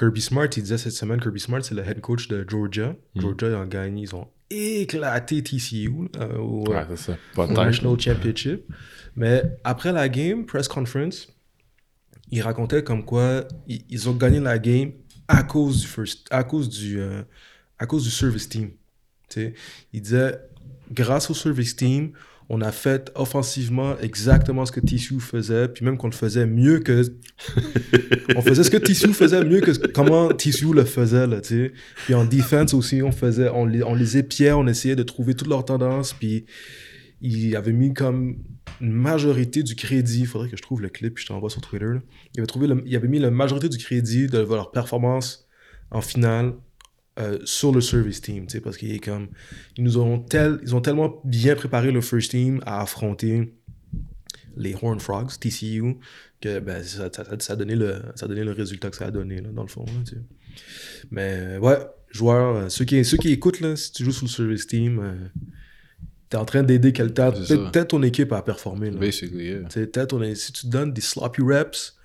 Kirby 0.00 0.22
Smart, 0.22 0.48
il 0.56 0.62
disait 0.62 0.78
cette 0.78 0.94
semaine, 0.94 1.20
Kirby 1.20 1.40
Smart, 1.40 1.62
c'est 1.62 1.74
le 1.74 1.86
head 1.86 2.00
coach 2.00 2.26
de 2.28 2.42
Georgia. 2.48 2.96
Mm. 3.14 3.20
Georgia, 3.20 3.48
ils 3.48 3.54
ont 3.54 3.66
gagné, 3.66 4.02
ils 4.02 4.14
ont 4.14 4.28
éclaté 4.48 5.42
TCU 5.42 6.08
euh, 6.16 6.38
au, 6.38 6.66
Ouais, 6.70 6.86
c'est 6.88 6.96
ça. 6.96 7.18
Pas 7.34 7.44
au 7.44 7.48
de 7.48 7.52
National 7.52 8.00
Championship. 8.00 8.62
Mais 9.14 9.42
après 9.62 9.92
la 9.92 10.08
game, 10.08 10.46
press 10.46 10.68
conference, 10.68 11.28
il 12.30 12.40
racontait 12.40 12.82
comme 12.82 13.04
quoi 13.04 13.46
ils, 13.68 13.84
ils 13.90 14.08
ont 14.08 14.14
gagné 14.14 14.40
la 14.40 14.58
game 14.58 14.92
à 15.28 15.42
cause 15.42 15.82
du 15.82 15.86
first, 15.86 16.26
à 16.30 16.44
cause 16.44 16.70
du, 16.70 16.98
euh, 16.98 17.22
à 17.78 17.84
cause 17.84 18.04
du 18.04 18.10
service 18.10 18.48
team. 18.48 18.70
Tu 19.28 19.40
sais, 19.42 19.54
il 19.92 20.00
disait 20.00 20.40
grâce 20.90 21.28
au 21.28 21.34
service 21.34 21.76
team, 21.76 22.12
on 22.52 22.60
a 22.62 22.72
fait 22.72 23.12
offensivement 23.14 23.96
exactement 24.00 24.66
ce 24.66 24.72
que 24.72 24.80
TCU 24.80 25.20
faisait, 25.20 25.68
puis 25.68 25.84
même 25.84 25.96
qu'on 25.96 26.08
le 26.08 26.12
faisait 26.12 26.46
mieux 26.46 26.80
que. 26.80 27.04
on 28.36 28.42
faisait 28.42 28.64
ce 28.64 28.70
que 28.70 28.76
TCU 28.76 29.14
faisait 29.14 29.44
mieux 29.44 29.60
que 29.60 29.70
comment 29.86 30.28
TCU 30.28 30.74
le 30.74 30.84
faisait, 30.84 31.28
là, 31.28 31.40
tu 31.40 31.48
sais. 31.66 31.72
Puis 32.04 32.14
en 32.14 32.24
defense 32.24 32.74
aussi, 32.74 33.02
on 33.02 33.12
faisait, 33.12 33.48
on 33.50 33.66
les, 33.66 33.84
on 33.84 33.94
les 33.94 34.18
épiait, 34.18 34.50
on 34.52 34.66
essayait 34.66 34.96
de 34.96 35.04
trouver 35.04 35.34
toutes 35.34 35.46
leurs 35.48 35.64
tendances, 35.64 36.12
puis 36.12 36.44
il 37.20 37.54
avait 37.54 37.72
mis 37.72 37.94
comme 37.94 38.38
une 38.80 38.92
majorité 38.92 39.62
du 39.62 39.76
crédit. 39.76 40.20
Il 40.20 40.26
faudrait 40.26 40.48
que 40.48 40.56
je 40.56 40.62
trouve 40.62 40.80
le 40.82 40.88
clip, 40.88 41.14
puis 41.14 41.22
je 41.22 41.28
t'envoie 41.28 41.50
sur 41.50 41.60
Twitter. 41.60 41.84
là. 41.86 42.00
Il 42.34 42.40
avait, 42.40 42.46
trouvé 42.48 42.66
le- 42.66 42.82
il 42.84 42.96
avait 42.96 43.08
mis 43.08 43.20
la 43.20 43.30
majorité 43.30 43.68
du 43.68 43.78
crédit 43.78 44.26
de 44.26 44.38
leur 44.38 44.72
performance 44.72 45.46
en 45.92 46.00
finale 46.00 46.54
euh, 47.18 47.38
sur 47.44 47.72
le 47.72 47.80
service 47.80 48.20
team, 48.20 48.46
tu 48.46 48.52
sais, 48.52 48.60
parce 48.60 48.76
qu'il 48.76 48.92
est 48.92 48.98
comme. 49.00 49.28
Ils 49.76 49.84
nous 49.84 49.98
ont, 49.98 50.18
tel, 50.20 50.58
ils 50.62 50.74
ont 50.74 50.80
tellement 50.80 51.20
bien 51.24 51.54
préparé 51.56 51.90
le 51.90 52.00
first 52.00 52.30
team 52.30 52.60
à 52.64 52.80
affronter 52.82 53.52
les 54.56 54.74
Horn 54.80 55.00
Frogs, 55.00 55.30
TCU, 55.38 55.96
que 56.40 56.58
ben, 56.60 56.82
ça, 56.82 57.08
ça, 57.12 57.24
ça 57.38 57.52
a 57.52 57.56
donné 57.56 57.74
le, 57.76 58.02
ça 58.14 58.26
a 58.26 58.28
donné 58.28 58.44
le 58.44 58.52
résultat 58.52 58.90
que 58.90 58.96
ça 58.96 59.06
a 59.06 59.10
donné, 59.10 59.40
là, 59.40 59.48
dans 59.52 59.62
le 59.62 59.68
fond. 59.68 59.84
là. 59.86 59.92
Mais 61.10 61.34
euh, 61.34 61.58
ouais, 61.60 61.78
joueurs, 62.10 62.56
euh, 62.56 62.68
ceux 62.68 62.84
qui, 62.84 63.04
ceux 63.04 63.16
qui 63.16 63.30
écoutent, 63.32 63.60
là, 63.60 63.76
si 63.76 63.92
tu 63.92 64.04
joues 64.04 64.12
sur 64.12 64.24
le 64.26 64.30
service 64.30 64.66
team, 64.66 64.98
euh, 64.98 65.14
t'es 66.28 66.36
en 66.36 66.44
train 66.44 66.62
d'aider 66.62 66.92
quelqu'un, 66.92 67.32
peut-être 67.70 67.88
ton 67.88 68.02
équipe 68.02 68.32
à 68.32 68.42
performer. 68.42 68.90
là. 68.90 68.98
Basically, 68.98 69.44
yeah. 69.46 69.58
Tu 69.64 69.80
sais, 69.80 69.86
peut-être 69.86 70.12
on 70.14 70.22
est- 70.22 70.34
si 70.34 70.52
tu 70.52 70.66
donnes 70.68 70.92
des 70.92 71.00
sloppy 71.00 71.42
reps, 71.42 71.96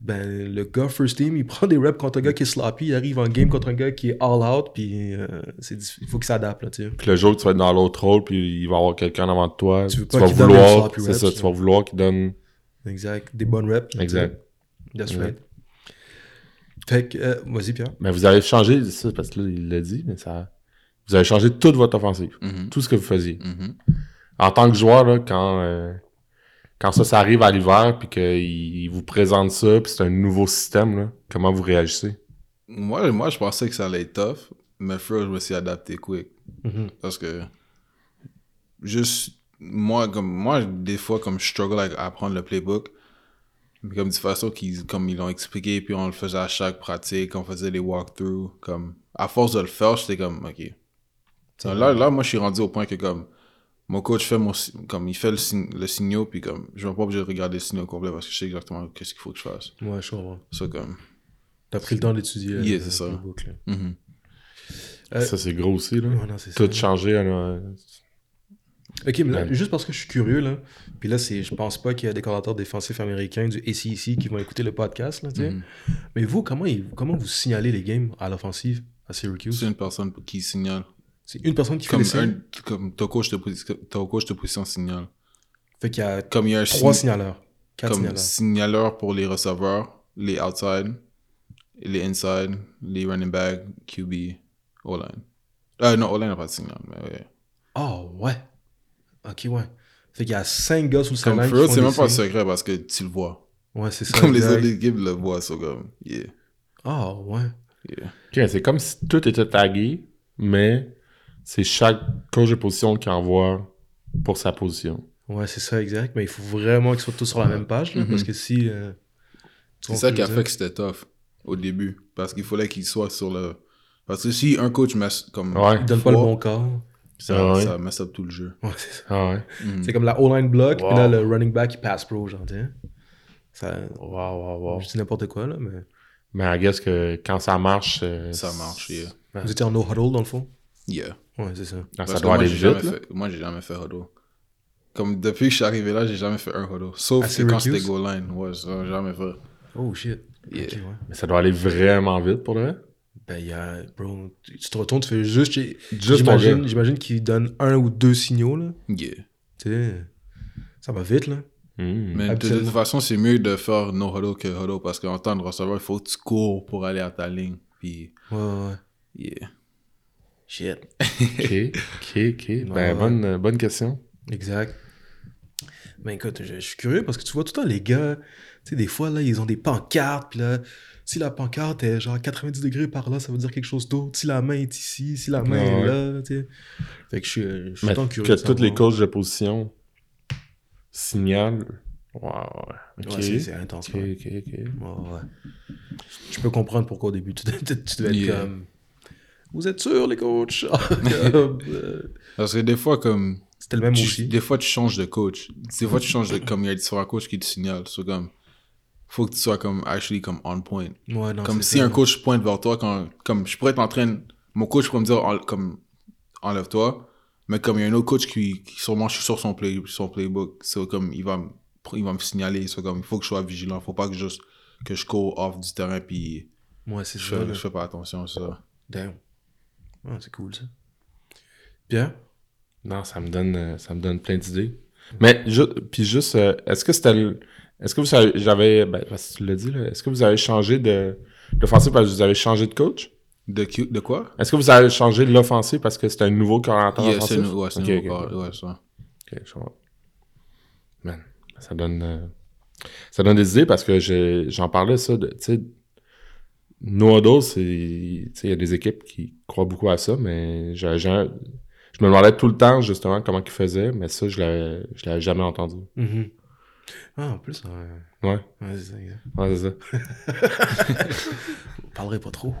ben 0.00 0.54
le 0.54 0.64
gars 0.64 0.88
first 0.88 1.16
team, 1.16 1.36
il 1.36 1.44
prend 1.44 1.66
des 1.66 1.76
reps 1.76 1.98
contre 1.98 2.18
un 2.18 2.22
gars 2.22 2.32
qui 2.32 2.44
est 2.44 2.46
sloppy, 2.46 2.86
il 2.86 2.94
arrive 2.94 3.18
en 3.18 3.28
game 3.28 3.48
contre 3.48 3.68
un 3.68 3.74
gars 3.74 3.90
qui 3.90 4.10
est 4.10 4.16
all 4.20 4.42
out, 4.42 4.68
puis 4.72 5.14
euh, 5.14 5.26
il 5.70 6.06
faut 6.06 6.18
qu'il 6.18 6.26
s'adapte, 6.26 6.62
là, 6.62 6.70
tu 6.70 6.84
sais. 6.84 6.90
Puis 6.90 7.06
le 7.06 7.16
jour 7.16 7.32
que 7.34 7.40
tu 7.40 7.44
vas 7.44 7.50
être 7.50 7.56
dans 7.56 7.72
l'autre 7.72 8.04
rôle, 8.04 8.24
puis 8.24 8.62
il 8.62 8.68
va 8.68 8.76
y 8.76 8.78
avoir 8.78 8.94
quelqu'un 8.96 9.28
avant 9.28 9.48
de 9.48 9.52
toi. 9.52 9.86
Tu 9.88 9.98
veux 9.98 10.06
pas 10.06 10.20
vas 10.20 10.26
vouloir. 10.26 10.90
C'est 10.96 11.12
ça, 11.14 11.30
tu 11.30 11.42
vas 11.42 11.50
vouloir 11.50 11.84
qu'il 11.84 11.98
donne. 11.98 12.32
Exact. 12.86 13.34
Des 13.34 13.44
bonnes 13.44 13.70
reps. 13.70 13.94
Exact. 13.98 14.38
That's 14.96 15.14
right. 15.16 15.36
Fait 16.88 17.06
que, 17.06 17.18
euh, 17.18 17.34
vas-y, 17.46 17.74
Pierre. 17.74 17.88
Mais 18.00 18.10
vous 18.10 18.24
avez 18.24 18.40
changé, 18.40 18.82
c'est 18.82 18.90
ça, 18.90 19.12
parce 19.12 19.28
que 19.28 19.40
là, 19.40 19.48
il 19.48 19.68
l'a 19.68 19.80
dit, 19.80 20.04
mais 20.06 20.16
ça. 20.16 20.50
Vous 21.06 21.14
avez 21.14 21.24
changé 21.24 21.50
toute 21.50 21.74
votre 21.74 21.96
offensive. 21.96 22.36
Mhm. 22.40 22.68
Tout 22.70 22.80
ce 22.80 22.88
que 22.88 22.96
vous 22.96 23.02
faisiez. 23.02 23.38
Mhm. 23.42 23.74
En 24.38 24.50
tant 24.50 24.70
que 24.70 24.76
joueur, 24.76 25.04
là, 25.04 25.18
quand, 25.18 25.60
euh, 25.60 25.92
quand 26.78 26.92
ça, 26.92 27.04
ça 27.04 27.18
arrive 27.18 27.42
à 27.42 27.50
l'hiver, 27.50 27.98
puis 27.98 28.08
qu'il 28.08 28.84
il 28.84 28.88
vous 28.88 29.02
présente 29.02 29.50
ça, 29.50 29.80
puis 29.80 29.92
c'est 29.92 30.02
un 30.02 30.10
nouveau 30.10 30.46
système, 30.46 30.96
là, 30.96 31.12
comment 31.28 31.52
vous 31.52 31.62
réagissez? 31.62 32.16
Moi, 32.68 33.10
moi, 33.10 33.30
je 33.30 33.38
pensais 33.38 33.68
que 33.68 33.74
ça 33.74 33.86
allait 33.86 34.02
être 34.02 34.12
tough, 34.12 34.52
mais 34.78 34.98
frère, 34.98 35.22
je 35.22 35.28
me 35.28 35.40
suis 35.40 35.54
adapté 35.54 35.96
quick. 35.96 36.28
Mhm. 36.62 36.90
Parce 37.00 37.18
que, 37.18 37.42
juste, 38.82 39.38
moi, 39.58 40.08
comme, 40.08 40.28
moi, 40.30 40.64
des 40.64 40.98
fois, 40.98 41.18
comme 41.18 41.40
je 41.40 41.48
struggle 41.48 41.80
à 41.80 42.04
apprendre 42.04 42.34
le 42.34 42.42
playbook, 42.42 42.90
mais 43.82 43.94
comme 43.94 44.08
de 44.08 44.14
façon 44.14 44.50
qu'ils, 44.50 44.86
comme 44.86 45.08
ils 45.08 45.16
l'ont 45.16 45.28
expliqué, 45.28 45.80
puis 45.80 45.94
on 45.94 46.06
le 46.06 46.12
faisait 46.12 46.38
à 46.38 46.48
chaque 46.48 46.78
pratique, 46.78 47.34
on 47.34 47.44
faisait 47.44 47.70
des 47.70 47.78
walkthroughs, 47.78 48.52
comme, 48.60 48.94
à 49.14 49.26
force 49.26 49.52
de 49.52 49.60
le 49.60 49.66
faire, 49.66 49.96
j'étais 49.96 50.16
comme, 50.16 50.44
ok. 50.44 50.72
So, 51.60 51.74
là, 51.74 51.92
là, 51.92 52.10
moi, 52.10 52.22
je 52.22 52.28
suis 52.28 52.38
rendu 52.38 52.60
au 52.60 52.68
point 52.68 52.86
que, 52.86 52.94
comme, 52.94 53.26
mon 53.88 54.02
coach 54.02 54.26
fait 54.26 54.38
mon, 54.38 54.52
comme, 54.86 55.08
il 55.08 55.14
fait 55.14 55.30
le, 55.30 55.36
sign- 55.38 55.70
le 55.74 55.86
signal, 55.86 56.26
puis 56.26 56.40
comme, 56.40 56.68
je 56.74 56.86
vais 56.86 56.94
pas 56.94 57.02
obligé 57.02 57.20
de 57.20 57.24
regarder 57.24 57.56
le 57.56 57.60
signal 57.60 57.86
complet 57.86 58.10
parce 58.10 58.26
que 58.26 58.32
je 58.32 58.38
sais 58.38 58.46
exactement 58.46 58.86
qu'est-ce 58.88 59.14
qu'il 59.14 59.20
faut 59.22 59.32
que 59.32 59.38
je 59.38 59.42
fasse. 59.42 59.72
Ouais, 59.80 60.00
je 60.02 60.10
comprends. 60.10 60.38
Ça, 60.52 60.68
comme, 60.68 60.96
T'as 61.70 61.80
pris 61.80 61.94
le 61.96 62.00
temps 62.00 62.14
d'étudier 62.14 62.54
euh, 62.54 62.62
Yeah, 62.62 62.78
le 62.78 62.84
c'est 62.84 62.90
ça. 62.90 63.06
playbook, 63.08 63.44
là. 63.44 63.52
mhm. 63.66 63.94
Euh, 65.14 65.20
ça, 65.22 65.38
c'est 65.38 65.54
gros 65.54 65.72
aussi, 65.74 66.00
là. 66.00 66.08
Ouais, 66.08 66.26
non, 66.26 66.36
c'est 66.36 66.54
Tout 66.54 66.66
ça. 66.66 66.72
changer, 66.72 67.14
euh, 67.14 67.60
Ok, 69.06 69.18
mais 69.20 69.32
là, 69.32 69.42
Ouais. 69.44 69.54
juste 69.54 69.70
parce 69.70 69.84
que 69.84 69.92
je 69.92 69.98
suis 70.00 70.08
curieux, 70.08 70.40
là, 70.40 70.58
puis 70.98 71.08
là, 71.08 71.18
c'est, 71.18 71.42
je 71.44 71.54
pense 71.54 71.80
pas 71.80 71.94
qu'il 71.94 72.08
y 72.08 72.10
a 72.10 72.12
des 72.12 72.20
coordinateurs 72.20 72.54
défensifs 72.56 72.98
américains 73.00 73.48
du 73.48 73.58
ACC 73.58 74.16
qui 74.18 74.28
vont 74.28 74.38
écouter 74.38 74.62
le 74.64 74.72
podcast, 74.72 75.22
là, 75.22 75.30
tu 75.30 75.40
sais. 75.42 75.50
Mhm. 75.50 75.62
Mais 76.16 76.24
vous, 76.24 76.42
comment, 76.42 76.66
ils- 76.66 76.84
comment 76.96 77.16
vous 77.16 77.26
signalez 77.26 77.70
les 77.70 77.82
games 77.82 78.12
à 78.18 78.28
l'offensive 78.28 78.82
à 79.06 79.12
Syracuse? 79.12 79.60
C'est 79.60 79.66
une 79.66 79.74
personne 79.74 80.12
qui 80.26 80.40
signale. 80.42 80.84
C'est 81.30 81.44
une 81.44 81.54
personne 81.54 81.76
qui 81.76 81.84
fait 81.86 81.90
Comme, 81.90 82.00
les 82.00 82.06
signes. 82.06 82.20
un, 82.58 82.60
comme 82.64 82.94
ton 82.94 83.06
coach 83.06 83.34
position, 83.34 83.76
ton 83.90 84.06
coach 84.06 84.24
de 84.24 84.32
position 84.32 84.64
signale. 84.64 85.08
Fait 85.78 85.90
qu'il 85.90 86.02
y 86.02 86.06
a 86.06 86.22
Comme 86.22 86.46
il 86.46 86.52
y 86.52 86.56
a 86.56 86.60
un 86.60 86.64
trois 86.64 86.94
sign- 86.94 87.00
signaleurs. 87.00 87.42
Quatre 87.76 87.90
comme 87.90 87.98
signaleurs. 88.00 88.18
signaleur 88.18 88.96
pour 88.96 89.12
les 89.12 89.26
receveurs, 89.26 90.02
les 90.16 90.40
outside, 90.40 90.94
les 91.82 92.02
inside, 92.02 92.56
les 92.80 93.04
running 93.04 93.30
back, 93.30 93.60
QB, 93.86 94.36
O-line. 94.84 95.22
Euh, 95.82 95.96
non, 95.98 96.10
O-line 96.10 96.28
n'a 96.30 96.36
pas 96.36 96.46
de 96.46 96.50
signal, 96.50 96.78
mais 96.88 96.96
ouais. 97.10 97.26
Oh, 97.76 98.10
ouais. 98.14 98.36
Ok, 99.28 99.46
ouais. 99.50 99.64
Fait 100.14 100.24
qu'il 100.24 100.32
y 100.32 100.34
a 100.34 100.44
cinq 100.44 100.88
gars 100.88 101.04
sous 101.04 101.12
le 101.14 101.20
Comme 101.22 101.36
salaire. 101.36 101.50
Fred, 101.50 101.70
c'est 101.70 101.82
même 101.82 101.94
pas 101.94 102.08
secret 102.08 102.44
parce 102.46 102.62
que 102.62 102.72
tu 102.74 103.02
le 103.02 103.10
vois. 103.10 103.46
Ouais, 103.74 103.90
c'est 103.90 104.04
ça. 104.06 104.18
Comme 104.18 104.32
les 104.32 104.46
autres 104.46 104.64
équipes 104.64 104.96
le 104.96 105.10
voient, 105.10 105.42
so 105.42 105.58
comme, 105.58 105.90
yeah, 106.06 106.24
Oh, 106.86 107.22
ouais. 107.26 107.42
yeah. 108.34 108.48
C'est 108.48 108.62
comme 108.62 108.78
si 108.78 109.06
tout 109.06 109.28
était 109.28 109.46
tagué, 109.46 110.04
mais 110.38 110.96
c'est 111.50 111.64
chaque 111.64 111.98
coach 112.30 112.50
de 112.50 112.54
position 112.56 112.94
qui 112.96 113.08
envoie 113.08 113.74
pour 114.22 114.36
sa 114.36 114.52
position. 114.52 115.02
Ouais, 115.28 115.46
c'est 115.46 115.60
ça, 115.60 115.80
exact. 115.80 116.14
Mais 116.14 116.24
il 116.24 116.28
faut 116.28 116.42
vraiment 116.42 116.90
qu'ils 116.92 117.00
soient 117.00 117.14
tous 117.16 117.24
sur 117.24 117.38
la 117.40 117.46
même 117.46 117.66
page, 117.66 117.94
là, 117.94 118.02
Mhm. 118.02 118.08
parce 118.10 118.22
que 118.22 118.34
si. 118.34 118.68
euh, 118.68 118.92
C'est 119.80 119.96
ça 119.96 120.12
qui 120.12 120.20
a 120.20 120.26
fait 120.26 120.44
que 120.44 120.50
c'était 120.50 120.70
tough 120.74 121.06
au 121.44 121.56
début. 121.56 122.00
Parce 122.14 122.34
qu'il 122.34 122.44
fallait 122.44 122.68
qu'il 122.68 122.84
soit 122.84 123.08
sur 123.08 123.30
le. 123.32 123.54
Parce 124.06 124.24
que 124.24 124.30
si 124.30 124.56
un 124.58 124.68
coach 124.68 124.94
met 124.94 125.08
comme. 125.32 125.56
Ouais. 125.56 125.76
Ils 125.80 125.86
donnent 125.86 126.02
pas 126.02 126.10
le 126.10 126.16
bon 126.18 126.36
corps. 126.36 126.68
Ça, 127.18 127.34
Ah 127.38 127.52
ouais. 127.54 127.64
ça 127.64 127.78
mess 127.78 127.98
up 128.00 128.12
tout 128.12 128.24
le 128.24 128.30
jeu. 128.30 128.52
Ouais, 128.62 128.70
c'est 128.76 128.92
ça. 128.98 129.04
Ah 129.08 129.30
ouais. 129.30 129.42
Mhm. 129.64 129.82
C'est 129.84 129.92
comme 129.94 130.04
la 130.04 130.20
O-line 130.20 130.48
block, 130.50 130.80
Wow. 130.82 130.88
puis 130.88 130.96
là, 130.98 131.08
le 131.08 131.18
running 131.20 131.52
back, 131.52 131.74
il 131.74 131.80
passe 131.80 132.04
pro, 132.04 132.26
genre, 132.28 132.44
sais. 132.48 132.66
Ça. 133.52 133.74
Wow, 134.00 134.08
wow, 134.10 134.58
wow. 134.74 134.80
Je 134.80 134.88
dis 134.88 134.98
n'importe 134.98 135.26
quoi, 135.28 135.46
là, 135.46 135.56
mais. 135.58 135.80
Mais 136.34 136.44
I 136.56 136.58
guess 136.60 136.78
que 136.78 137.18
quand 137.24 137.38
ça 137.40 137.58
marche. 137.58 138.00
euh, 138.02 138.32
Ça 138.34 138.52
marche, 138.52 138.90
yeah. 138.90 139.08
Vous 139.42 139.50
étiez 139.50 139.64
en 139.64 139.70
no 139.70 139.82
huddle, 139.82 140.12
dans 140.12 140.18
le 140.20 140.24
fond? 140.24 140.46
Yeah. 140.88 141.16
Ouais, 141.38 141.52
c'est 141.54 141.64
ça. 141.66 141.76
ah, 141.82 141.88
Parce 141.98 142.12
ça 142.12 142.20
doit 142.20 142.34
moi, 142.34 142.38
aller 142.44 142.52
vite. 142.52 142.78
fait- 142.80 143.10
Moi, 143.10 143.28
j'ai 143.28 143.38
jamais 143.38 143.60
fait 143.60 143.74
huddle. 143.74 144.06
Comme 144.94 145.20
depuis 145.20 145.44
que 145.46 145.50
je 145.50 145.56
suis 145.56 145.64
arrivé 145.64 145.92
là, 145.92 146.06
j'ai 146.06 146.16
jamais 146.16 146.38
fait 146.38 146.54
un 146.54 146.64
huddle. 146.64 146.90
Sauf 146.96 147.24
quand 147.46 147.60
c'était 147.60 147.80
goal 147.80 148.02
line. 148.04 148.30
Ouais, 148.32 148.52
ça, 148.54 148.84
j'ai 148.84 148.90
jamais 148.90 149.12
fait. 149.12 149.34
Oh 149.76 149.94
shit. 149.94 150.20
Yeah. 150.50 150.64
Ok, 150.64 150.72
ouais. 150.72 150.80
Mais 151.10 151.14
ça 151.14 151.26
doit 151.26 151.38
aller 151.40 151.50
vraiment 151.52 152.18
vite 152.20 152.42
pour 152.42 152.54
le 152.54 152.62
vrai? 152.62 152.76
Ben, 153.28 153.36
il 153.38 153.46
y 153.46 153.52
a. 153.52 153.82
Bro, 153.96 154.30
tu 154.42 154.58
te 154.58 154.78
retournes, 154.78 155.02
tu 155.02 155.08
fais 155.10 155.22
juste. 155.24 155.60
J'imagine, 155.92 156.66
j'imagine 156.66 156.98
qu'il 156.98 157.22
donne 157.22 157.54
un 157.60 157.76
ou 157.76 157.90
deux 157.90 158.14
signaux, 158.14 158.56
là. 158.56 158.72
Yeah. 158.88 159.10
Tu 159.58 159.68
sais. 159.68 160.04
Ça 160.80 160.92
va 160.92 161.02
vite, 161.02 161.26
là. 161.26 161.36
Hmm. 161.76 162.14
Mais 162.16 162.34
de 162.34 162.48
toute 162.48 162.68
façon, 162.70 162.98
c'est 162.98 163.16
mieux 163.18 163.38
de 163.38 163.54
faire 163.56 163.92
no 163.92 164.08
huddle 164.16 164.34
que 164.36 164.48
huddle 164.48 164.80
parce 164.82 164.98
qu'en 164.98 165.18
temps 165.18 165.36
de 165.36 165.42
receveur, 165.42 165.74
il 165.74 165.80
faut 165.80 165.98
que 166.00 166.08
tu 166.08 166.16
cours 166.16 166.64
pour 166.66 166.86
aller 166.86 167.00
à 167.00 167.10
ta 167.10 167.28
ligne. 167.28 167.56
Puis, 167.78 168.10
Ouais, 168.32 168.38
ouais, 168.38 168.44
ouais. 168.70 168.74
yeah. 169.16 169.48
Shit. 170.48 170.78
Ok, 171.00 171.52
ok, 171.74 172.18
ok. 172.32 172.46
Ben, 172.48 172.72
Ouais. 172.74 172.94
bonne, 172.94 173.24
euh, 173.24 173.38
bonne 173.38 173.58
question. 173.58 174.00
Exact. 174.32 174.74
Ben 176.02 176.12
écoute, 176.12 176.42
je, 176.42 176.54
je 176.54 176.60
suis 176.60 176.76
curieux 176.76 177.04
parce 177.04 177.18
que 177.18 177.22
tu 177.24 177.32
vois 177.32 177.44
tout 177.44 177.52
le 177.56 177.62
temps 177.62 177.68
les 177.68 177.80
gars, 177.80 178.16
tu 178.64 178.70
sais, 178.70 178.76
des 178.76 178.86
fois, 178.86 179.10
là, 179.10 179.20
ils 179.20 179.40
ont 179.40 179.46
des 179.46 179.56
pancartes, 179.56 180.30
puis 180.30 180.38
là, 180.40 180.58
si 181.04 181.18
la 181.18 181.30
pancarte 181.30 181.82
est 181.82 182.00
genre 182.00 182.20
90 182.20 182.60
degrés 182.60 182.86
par 182.88 183.10
là, 183.10 183.18
ça 183.20 183.30
veut 183.32 183.38
dire 183.38 183.50
quelque 183.50 183.64
chose 183.64 183.88
d'autre. 183.88 184.18
Si 184.18 184.26
la 184.26 184.40
main 184.40 184.54
est 184.54 184.74
ici, 184.76 185.16
si 185.16 185.30
la 185.30 185.42
main 185.42 185.58
Ouais, 185.58 185.66
est 185.82 185.86
là, 185.86 186.22
tu 186.22 186.34
sais. 186.40 186.48
Fait 187.10 187.20
que 187.20 187.26
je 187.26 187.30
suis, 187.30 187.42
euh, 187.42 187.70
je 187.74 187.86
suis 187.86 187.94
tant 187.94 188.06
curieux. 188.08 188.34
que 188.36 188.40
tous 188.42 188.62
les 188.62 188.72
coachs 188.72 188.98
de 188.98 189.06
position 189.06 189.72
signalent. 190.90 191.64
Wow, 192.14 192.30
ouais. 193.10 193.20
C'est- 193.40 193.52
intense, 193.52 193.88
ok, 193.90 193.96
ok, 193.96 194.28
ok. 194.38 194.52
Ouais, 194.54 195.12
ouais. 195.12 195.20
Je 196.30 196.40
peux 196.40 196.50
comprendre 196.50 196.86
pourquoi 196.86 197.08
au 197.10 197.12
début, 197.12 197.34
tu, 197.34 197.44
devais 197.44 197.58
être 197.70 198.00
Yeah. 198.14 198.40
comme... 198.40 198.64
Vous 199.52 199.66
êtes 199.68 199.80
sûrs, 199.80 200.06
les 200.06 200.16
coachs? 200.16 200.66
Comme, 201.32 201.58
euh, 201.68 202.02
Parce 202.36 202.52
que 202.54 202.58
des 202.58 202.76
fois, 202.76 202.98
comme. 202.98 203.40
C'était 203.58 203.76
le 203.76 203.82
même 203.82 203.94
tu- 203.94 204.04
aussi. 204.04 204.26
des 204.28 204.40
fois, 204.40 204.56
tu 204.58 204.66
changes 204.68 204.96
de 204.96 205.04
coach. 205.04 205.50
Des 205.80 205.86
fois, 205.86 206.00
tu 206.00 206.08
changes 206.08 206.30
de. 206.30 206.38
Comme 206.38 206.62
il 206.64 206.66
y 206.66 206.70
a 206.70 206.74
différents 206.74 207.04
coachs 207.06 207.26
qui 207.28 207.38
te 207.38 207.44
signalent. 207.46 207.84
C'est 207.88 208.04
comme. 208.04 208.30
Faut 209.08 209.24
que 209.26 209.32
tu 209.32 209.38
sois 209.38 209.58
comme. 209.58 209.82
Actually, 209.86 210.20
comme 210.20 210.40
on 210.44 210.60
point. 210.60 210.88
Ouais, 211.08 211.32
non, 211.32 211.42
Comme 211.44 211.62
si 211.62 211.78
ça. 211.78 211.84
un 211.84 211.88
coach 211.88 212.22
pointe 212.22 212.42
vers 212.42 212.60
toi, 212.60 212.76
quand, 212.76 213.08
comme 213.24 213.46
je 213.46 213.56
pourrais 213.56 213.72
être 213.72 213.78
en 213.78 213.88
train 213.88 214.18
Mon 214.54 214.66
coach 214.66 214.88
pourrait 214.88 215.00
me 215.00 215.06
dire, 215.06 215.24
en- 215.24 215.38
comme, 215.38 215.78
enlève-toi. 216.42 217.08
Mais 217.48 217.58
comme 217.58 217.78
il 217.78 217.82
y 217.82 217.84
a 217.84 217.88
un 217.88 217.94
autre 217.94 218.04
coach 218.06 218.26
qui, 218.26 218.62
qui 218.62 218.78
sûrement, 218.78 219.08
je 219.08 219.14
suis 219.14 219.24
sur 219.24 219.38
son, 219.40 219.54
play, 219.54 219.80
son 219.86 220.08
playbook, 220.10 220.58
c'est 220.62 220.86
comme, 220.86 221.10
il 221.14 221.24
va, 221.24 221.38
me- 221.38 221.48
il 221.94 222.04
va 222.04 222.12
me 222.12 222.18
signaler. 222.18 222.66
C'est 222.68 222.82
comme, 222.82 222.98
il 222.98 223.04
faut 223.04 223.18
que 223.18 223.24
je 223.24 223.28
sois 223.28 223.42
vigilant. 223.42 223.80
Faut 223.80 223.94
pas 223.94 224.08
que 224.08 224.14
juste, 224.14 224.42
que 224.84 224.94
je 224.94 225.06
cours 225.06 225.38
off 225.38 225.58
du 225.58 225.72
terrain 225.72 226.00
puis 226.00 226.48
Ouais, 226.86 227.04
c'est 227.04 227.18
je 227.18 227.30
ça. 227.30 227.38
fais, 227.40 227.54
je 227.54 227.58
fais 227.58 227.70
pas 227.70 227.82
attention 227.84 228.22
à 228.22 228.26
ça. 228.26 228.62
Damn. 228.90 229.14
Ah, 230.06 230.16
c'est 230.20 230.32
cool, 230.32 230.54
ça. 230.54 230.62
Bien. 231.88 232.14
Non, 232.84 233.04
ça 233.04 233.20
me 233.20 233.28
donne, 233.28 233.56
euh, 233.56 233.78
ça 233.78 233.94
me 233.94 234.00
donne 234.00 234.20
plein 234.20 234.38
d'idées. 234.38 234.78
Mais, 235.20 235.42
ju 235.46 235.62
puis 235.90 236.04
juste, 236.04 236.34
euh, 236.36 236.54
est-ce 236.66 236.84
que 236.84 236.92
c'était 236.92 237.14
Est-ce 237.80 237.94
que 237.94 238.00
vous 238.00 238.14
avez, 238.14 238.32
j'avais, 238.36 238.84
ben, 238.86 239.04
parce 239.08 239.32
que 239.32 239.36
tu 239.38 239.46
l'as 239.46 239.54
dit, 239.56 239.70
là, 239.70 239.86
est-ce 239.88 240.02
que 240.02 240.10
vous 240.10 240.22
avez 240.22 240.36
changé 240.36 240.78
de, 240.78 241.18
d'offensive 241.54 241.92
parce 241.92 242.06
que 242.06 242.12
vous 242.14 242.22
avez 242.22 242.34
changé 242.34 242.66
de 242.66 242.74
coach? 242.74 243.10
De, 243.46 243.64
qui- 243.64 243.86
de 243.86 244.00
quoi? 244.00 244.34
Est-ce 244.38 244.50
que 244.50 244.56
vous 244.56 244.68
avez 244.70 244.90
changé 244.90 245.24
de 245.24 245.32
l'offensive 245.32 245.80
parce 245.80 245.96
que 245.96 246.08
c'était 246.08 246.24
un 246.24 246.30
nouveau 246.30 246.60
coordinateur 246.60 247.04
Yeah, 247.06 247.16
offensif? 247.16 247.52
ouais, 247.54 247.70
c'est 247.70 247.80
nouveau 247.80 248.00
ok, 248.00 248.06
corps, 248.08 248.32
ouais, 248.36 248.52
ça. 248.52 248.80
ok, 249.32 249.40
je. 249.44 249.54
Man, 251.04 251.22
ça 251.58 251.74
donne, 251.74 252.02
euh, 252.02 252.26
ça 253.10 253.22
donne 253.22 253.36
des 253.36 253.50
idées 253.52 253.66
parce 253.66 253.84
que 253.84 253.98
j'en 254.50 254.68
parlais 254.68 254.96
ça, 254.96 255.16
de, 255.16 255.28
tu 255.28 255.36
sais, 255.40 255.60
No 256.80 257.40
c'est, 257.40 257.60
tu 257.60 258.30
sais, 258.34 258.46
il 258.46 258.50
y 258.50 258.52
a 258.52 258.56
des 258.56 258.74
équipes 258.74 259.02
qui 259.02 259.34
croient 259.46 259.64
beaucoup 259.64 259.90
à 259.90 259.96
ça, 259.96 260.16
mais 260.16 260.74
je 260.76 260.86
me 260.86 262.04
demandais 262.04 262.36
tout 262.36 262.46
le 262.46 262.56
temps, 262.56 262.80
justement, 262.80 263.20
comment 263.20 263.42
ils 263.44 263.50
faisaient, 263.50 263.90
mais 263.92 264.08
ça, 264.08 264.28
je 264.28 264.38
l'avais, 264.38 264.86
je 264.94 265.06
l'avais 265.06 265.20
jamais 265.20 265.42
entendu. 265.42 265.76
Mhm. 265.96 266.30
Ah, 267.16 267.32
en 267.32 267.38
plus, 267.38 267.62
ouais. 267.64 268.28
Ouais, 268.30 268.38
Ouais, 268.60 268.76
c'est 268.76 268.92
ça, 268.92 268.96
ouais, 269.36 269.56
c'est 269.56 269.62
ça. 269.62 269.74
On 271.84 271.88
parlerait 271.90 272.20
pas 272.20 272.30
trop. 272.30 272.54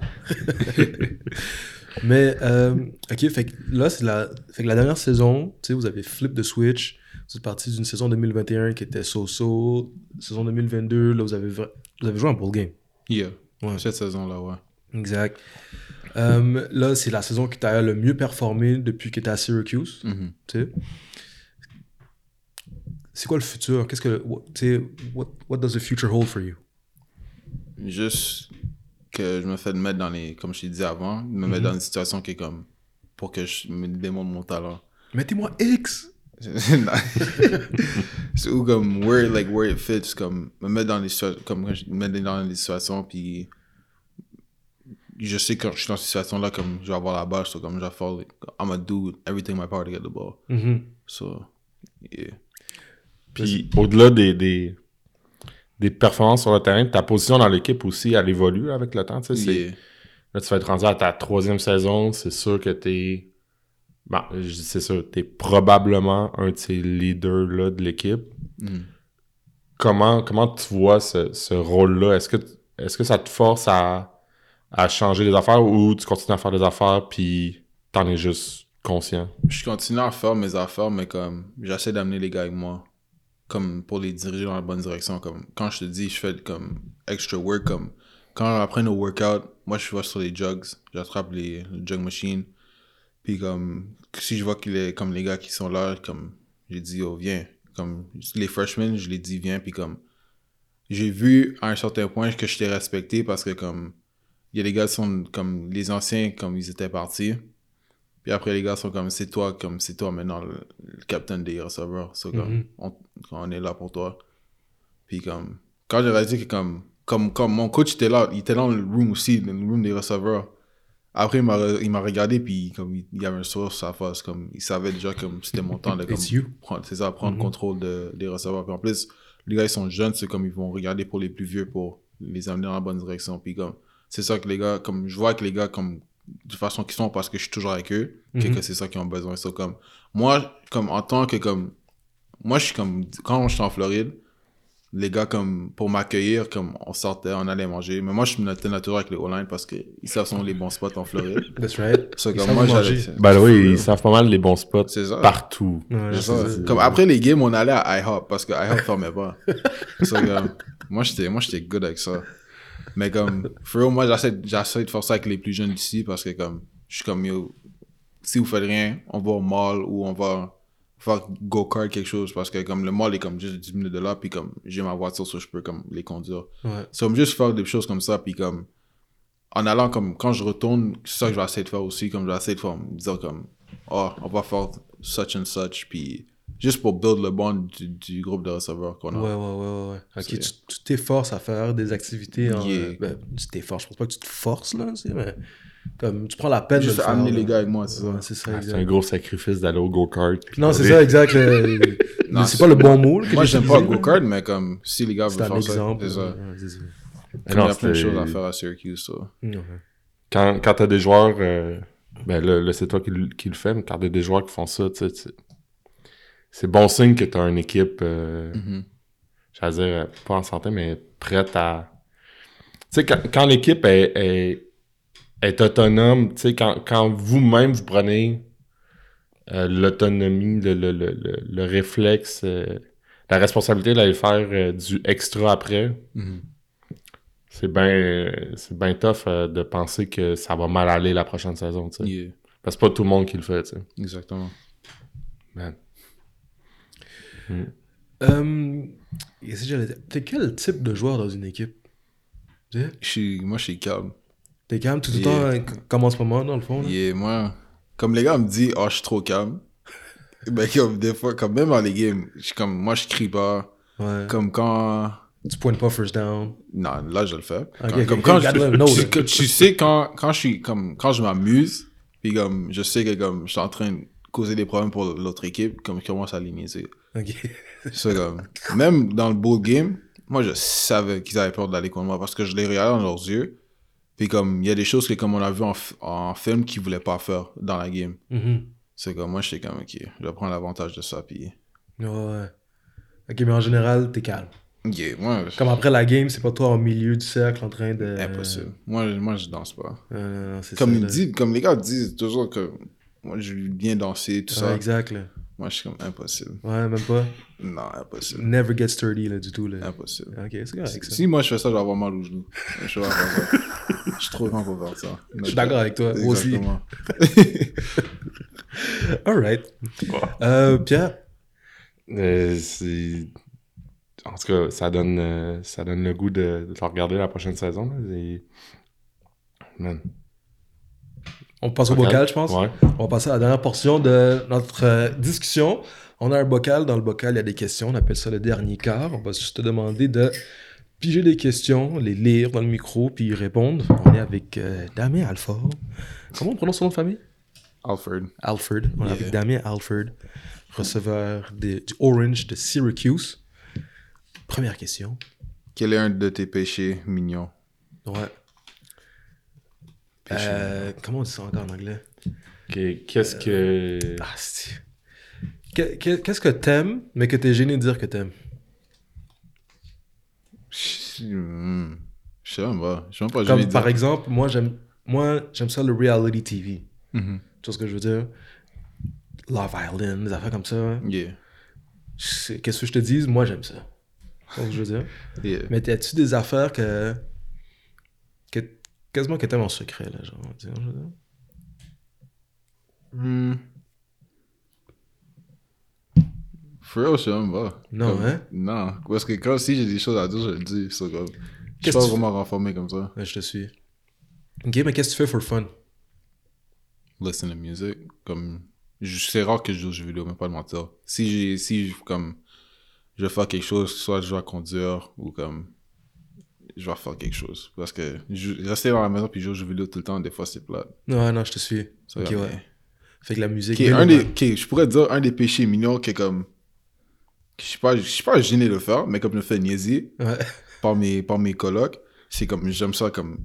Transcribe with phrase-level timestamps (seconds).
[2.04, 2.74] Mais, euh,
[3.10, 6.02] ok, fait que là, c'est la, fait que la dernière saison, tu sais, vous avez
[6.02, 6.98] flip de switch.
[7.28, 9.92] Vous êtes parti d'une saison 2021 qui était so-so.
[10.20, 11.62] Saison 2022, là, vous avez, vous
[12.02, 12.70] avez joué un bowl game.
[13.08, 13.30] Yeah.
[13.62, 13.78] Ouais.
[13.78, 14.54] Cette saison-là, ouais.
[14.94, 15.38] Exact.
[16.16, 20.00] Euh, là, c'est la saison qui t'a le mieux performé depuis que t'es à Syracuse.
[20.04, 20.32] Mhm.
[20.46, 20.68] tu sais.
[23.12, 23.86] C'est quoi le futur?
[23.86, 24.22] Qu'est-ce que.
[24.24, 26.54] what- Tu what, what does the future hold for you?
[27.84, 28.50] Juste
[29.10, 31.64] que je me fais de mettre dans les, comme je t'ai dit avant, me mettre
[31.64, 32.64] dans une situation qui est comme,
[33.16, 34.80] pour que je me démontre mon talent.
[35.14, 36.10] Mettez-moi X!
[38.34, 41.62] C'est où comme where like where it fits comme me mettre dans les situations comme
[41.64, 43.48] me mettre dans des situations puis
[45.18, 47.46] je sais quand je suis dans cette situation là comme je vais avoir la balle
[47.46, 48.28] so comme je vais faire like,
[48.60, 50.82] I'm gonna do everything in my power to get the ball Mhm.
[51.06, 51.44] so
[52.12, 52.30] yeah
[53.34, 54.76] Puis au-delà des, des,
[55.78, 59.20] des performances sur le terrain, ta position dans l'équipe aussi, elle évolue avec le temps.
[59.20, 59.72] Tu sais, yeah
[60.34, 63.28] Là, tu vas être rendu à ta troisième saison, c'est sûr que t'es.
[64.08, 68.22] Bon, dis c'est sûr, t'es probablement un de ces leaders-là de l'équipe.
[68.58, 68.78] Mm.
[69.76, 72.14] Comment, comment tu vois ce, ce rôle-là?
[72.16, 72.36] Est-ce que,
[72.78, 74.18] est-ce que ça te force à,
[74.70, 78.66] à changer les affaires ou tu continues à faire des affaires puis t'en es juste
[78.82, 79.28] conscient?
[79.48, 82.84] je continue à faire mes affaires mais comme j'essaie d'amener les gars avec moi
[83.46, 86.36] comme pour les diriger dans la bonne direction comme quand je te dis je fais
[86.36, 87.90] comme extra work comme
[88.34, 92.44] quand après nos workouts moi je vais sur les jugs j'attrape les le jug machine
[93.28, 96.32] puis comme si je vois qu'il est comme les gars qui sont là comme
[96.70, 97.44] j'ai dit oh viens
[97.76, 99.98] comme les freshmen je les dis viens puis comme
[100.88, 103.92] j'ai vu à un certain point que je t'ai respecté parce que comme
[104.54, 107.34] il y a des gars qui sont comme les anciens comme ils étaient partis
[108.22, 111.44] puis après, les gars sont comme, c'est toi, comme, c'est toi maintenant le, le capitaine
[111.44, 112.14] des receveurs.
[112.14, 112.64] So, comme, Mhm.
[112.76, 112.92] on,
[113.30, 114.18] on est là pour toi.
[115.06, 118.54] Puis comme, quand j'ai réalisé que comme, comme, comme mon coach était là, il était
[118.54, 120.50] dans le room aussi, dans le room des receveurs.
[121.14, 124.50] Après, il m'a, regardé, puis comme, il, y avait un sourire sur sa face, comme,
[124.54, 126.04] il savait déjà comme c'était mon temps de
[126.66, 127.42] comme, c'est ça, prendre Mhm.
[127.42, 128.64] contrôle de, des receveurs.
[128.64, 129.08] Puis en plus,
[129.46, 132.00] les gars, ils sont jeunes, c'est comme, ils vont regarder pour les plus vieux pour
[132.20, 133.38] les amener dans la bonne direction.
[133.38, 133.74] Puis comme,
[134.08, 136.00] c'est ça que les gars, comme, je vois que les gars, comme,
[136.44, 138.54] de façon qu'ils sont parce que je suis toujours avec eux, Mhm.
[138.54, 139.34] que c'est ça qu'ils ont besoin.
[139.36, 139.74] So, comme,
[140.14, 141.72] moi, comme, en tant que, comme,
[142.44, 144.12] moi, je suis comme, quand je suis en Floride,
[144.92, 148.00] les gars, comme, pour m'accueillir, comme, on sortait, on allait manger.
[148.00, 150.70] Mais moi, je me notais toujours avec les O-line parce qu'ils savent sont les bons
[150.70, 151.44] spots en Floride.
[151.60, 152.14] That's right.
[152.16, 153.00] So, Ils comme, savent moi, j'allais.
[153.18, 155.16] Ben oui, ils savent pas mal les bons spots C'est ça.
[155.18, 155.82] partout.
[155.90, 156.48] Ouais, ça.
[156.48, 156.62] ça.
[156.66, 159.36] Comme après les games, on allait à IHOP parce que IHOP fermait pas.
[160.02, 160.50] So, comme,
[160.88, 162.22] moi, j'étais, moi, j'étais good avec ça.
[162.96, 166.02] Mais comme, for real, moi, j'essaie, j'essaie de faire ça avec les plus jeunes d'ici
[166.02, 167.54] parce que comme, je suis comme, yo,
[168.22, 170.57] si vous faites rien, on va au mall ou on va
[170.98, 173.98] faire go-kart quelque chose parce que comme le mall est comme juste 10 minutes de
[173.98, 176.44] là puis comme j'ai ma voiture so je peux comme les conduire.
[176.64, 176.86] Ouais.
[176.92, 178.66] C'est comme juste faire des choses comme ça puis comme
[179.52, 182.10] en allant comme quand je retourne c'est ça que je vais essayer de faire aussi
[182.10, 183.46] comme je vais essayer de faire me dire comme
[183.90, 184.70] oh on va faire
[185.00, 186.26] such and such puis
[186.58, 189.92] juste pour build le bond du, du groupe de receveurs qu'on a Ouais, ouais, ouais,
[189.92, 190.22] ouais.
[190.22, 190.38] Ok,
[190.68, 192.66] tu t'efforces à faire des activités en.
[192.66, 192.94] Yeah.
[192.98, 195.34] Ben, tu t'efforces, je pense pas que tu te forces, là, mais.
[195.98, 197.14] Comme, tu prends la peine juste de le faire.
[197.14, 197.36] amener là.
[197.38, 199.78] les gars avec moi c'est ça Ouais, c'est ça, Ah, C'est un gros sacrifice d'aller
[199.78, 200.38] au go-kart.
[200.58, 201.32] Non, c'est ça, exact.
[201.34, 201.98] le-
[202.30, 203.20] Non, c'est c'est- pas le bon mot.
[203.22, 205.72] que moi j'ai j'aime pas le go-kart mais comme si les gars veulent faire ça
[205.72, 206.04] exemple.
[206.06, 206.76] c'est ça ouais, c'est ça.
[207.34, 209.12] il y a plein de choses à faire à Syracuse ça.
[210.30, 211.80] Quand, quand t'as des joueurs, euh,
[212.26, 214.44] ben là, là, c'est toi qui, le- qui le fais, mais quand t'as des joueurs
[214.44, 215.30] qui font ça, tu sais,
[216.50, 218.84] c'est bon signe que t'as une équipe, euh, Mhm.
[219.54, 221.90] j'allais dire, euh, pas en santé, mais prête à...
[222.92, 224.67] Tu sais, quand, quand l'équipe est, est,
[225.42, 228.42] est autonome, tu sais, quand, quand vous-même, vous prenez
[229.52, 232.78] euh, l'autonomie, le, le, le, le, le réflexe, euh,
[233.30, 236.42] la responsabilité d'aller faire euh, du extra après, Mhm.
[237.50, 241.56] c'est bien c'est bien tough euh, de penser que ça va mal aller la prochaine
[241.56, 242.04] saison, tu sais.
[242.10, 242.30] Yeah,
[242.62, 243.82] Parce que c'est pas tout le monde qui le fait, tu sais.
[243.98, 244.50] exactement
[245.54, 245.74] Man.
[249.40, 249.96] Qu'est-ce que j'allais dire?
[250.08, 251.88] T'es quel type de joueur dans une équipe?
[252.70, 252.90] Tu sais?
[253.00, 254.12] Je suis- moi je suis calme
[254.68, 255.24] T'es calme tout le Yeah.
[255.24, 256.82] temps, hein, comme en ce moment, dans le fond?
[256.82, 256.88] là?
[256.88, 257.54] Yeah, moi,
[257.96, 259.60] comme les gars me disent, oh, je suis trop calme.
[260.46, 263.74] ben, comme des fois, comme même dans les games, je comme, moi, je crie pas.
[263.98, 264.26] Ouais.
[264.28, 265.10] Comme quand.
[265.48, 266.52] Tu pointes pas first down.
[266.74, 267.66] Non, là, je le fais.
[268.06, 271.88] Comme quand je, tu, tu sais, quand, quand je suis, comme, quand je m'amuse,
[272.20, 273.98] puis comme, je sais que comme, je suis en train de
[274.32, 276.86] causer des problèmes pour l'autre équipe, comme, je commence à les niaiser.
[277.16, 277.34] Ok.
[277.92, 278.42] C'est comme,
[278.76, 279.96] même dans le bowl game,
[280.28, 283.02] moi, je savais qu'ils avaient peur d'aller contre moi parce que je les regardais dans
[283.02, 283.56] leurs yeux.
[284.18, 286.64] Puis comme, il y a des choses que comme on a vu en, en film
[286.66, 288.16] qu'ils voulaient pas faire dans la game.
[288.28, 288.66] Mhm.
[288.96, 291.50] C'est comme, moi, j'étais comme, ok, je vais prendre l'avantage de ça, puis...
[292.00, 292.50] Ouais, ouais.
[293.30, 294.48] Ok, mais en général, t'es calme.
[294.84, 297.68] Yeah, moi, je- Comme après la game, c'est pas toi au milieu du cercle en
[297.68, 298.16] train de.
[298.18, 298.72] impossible.
[298.86, 299.98] Moi, je- moi, je danse pas.
[300.12, 302.70] Euh, non, Comme, ça, ils disent, comme les gars disent toujours que
[303.22, 304.74] moi, je veux bien danser, tout Ouais, ça.
[304.74, 305.24] exact, là.
[305.58, 306.52] Moi, je suis comme, impossible.
[306.62, 307.24] Ouais, même pas.
[307.60, 308.44] Non, impossible.
[308.44, 309.84] Never get sturdy, là, du tout, là.
[309.88, 310.30] Impossible.
[310.38, 311.10] Ok, c'est correct, ça.
[311.10, 312.46] Si moi, je fais ça, je vais avoir mal au genou.
[312.86, 313.58] Je vais avoir ça.
[314.06, 315.18] Je suis trop grand pour faire ça.
[315.36, 316.54] Je suis d'accord avec toi, moi aussi.
[316.54, 316.80] Exactement.
[319.24, 319.72] Alright.
[320.42, 321.18] Euh, Pierre,
[322.10, 323.26] Euh, c'est...
[324.24, 327.56] En tout cas, ça donne, euh, ça donne le goût de, de regarder la prochaine
[327.56, 327.90] saison.
[327.98, 328.38] Là.
[329.78, 330.00] Man.
[331.62, 332.26] On passe au Bocal.
[332.28, 332.52] je pense.
[332.52, 332.68] Ouais.
[332.98, 335.80] On va passer à la dernière portion de notre euh, discussion.
[336.20, 336.84] On a un bocal.
[336.86, 337.88] Dans le bocal, il y a des questions.
[337.90, 339.12] On appelle ça le dernier quart.
[339.14, 340.30] On va juste te demander de
[341.00, 343.84] piger des questions, les lire dans le micro, puis y répondre.
[344.04, 345.70] On est avec euh, Damien Alford.
[346.36, 347.18] Comment on prononce son nom de famille?
[347.84, 348.24] Alfred.
[348.42, 348.80] Alford.
[348.98, 350.06] On est avec Damien Alford,
[350.74, 353.40] receveur de- du Orange de Syracuse.
[354.48, 355.16] Première question.
[355.74, 357.48] Quel est un de tes péchés mignons?
[358.06, 358.28] Ouais.
[360.28, 362.02] Péché Euh, comment on dit ça encore en anglais?
[362.70, 363.98] Qu'est-ce que.
[364.20, 364.82] Ah, c'est-
[365.74, 368.30] Que- que- Qu'est-ce que t'aimes, mais que t'es gêné de dire que t'aimes?
[370.70, 371.96] Je hmm,
[372.42, 373.06] je sais même pas.
[373.10, 373.44] Je sais même pas.
[373.44, 373.88] Comme par dire.
[373.90, 374.76] exemple, moi j'aime
[375.06, 376.84] moi j'aime ça le reality TV.
[377.12, 377.40] Mhm.
[377.62, 378.26] Tu vois ce que je veux dire?
[379.48, 380.76] Love Island, des affaires comme ça.
[380.76, 381.00] hein.
[381.08, 381.30] Yeah.
[382.62, 383.26] Qu'est-ce que je te dise?
[383.26, 383.86] Moi j'aime ça.
[384.54, 385.06] Tu vois ce que je veux dire?
[385.42, 385.62] Yeah.
[385.70, 387.14] Mais as-tu des affaires que
[389.12, 391.10] quasiment que t'aimes en secret là, genre tu sais, je veux dire?
[393.12, 393.54] Hmm.
[396.94, 397.82] Je sais même pas.
[397.92, 398.40] Non, Comme- hein?
[398.50, 398.92] Non.
[399.08, 400.88] Parce que quand si j'ai des choses à dire, je le dis.
[400.90, 401.26] C'est comme.
[401.26, 401.40] Je suis
[401.82, 403.12] Qu'est-ce pas que tu vraiment renformé comme ça.
[403.16, 403.66] Ouais, je te suis.
[404.64, 405.66] Ok, mais qu'est-ce que tu fais for fun?
[407.20, 407.96] Listen to music.
[408.24, 408.62] Comme.
[409.02, 410.88] C'est rare que je joue aux jeux vidéo, mais pas de mentir.
[411.04, 411.58] Si j'ai.
[411.58, 412.36] Si je- comme.
[413.16, 415.66] Je vais faire quelque chose, soit je vais conduire ou comme.
[416.80, 417.72] Je vais faire quelque chose.
[417.76, 420.20] Parce que je- rester dans la maison puis jouer aux jeux vidéo tout le temps,
[420.20, 420.86] des fois c'est plate.
[421.08, 421.80] Non, non, je te suis.
[422.16, 422.62] Ok, ouais.
[423.22, 423.80] Fait que la musique.
[423.80, 426.44] Un le- des, ok, je pourrais dire un des péchés mignons qui est comme.
[427.60, 429.58] Je suis pas, je suis pas gêné de le faire, mais comme je me fais
[429.58, 430.38] niaiser Ouais.
[430.80, 431.98] par mes, par mes colocs,
[432.30, 432.70] c'est comme.
[432.70, 433.38] J'aime ça comme.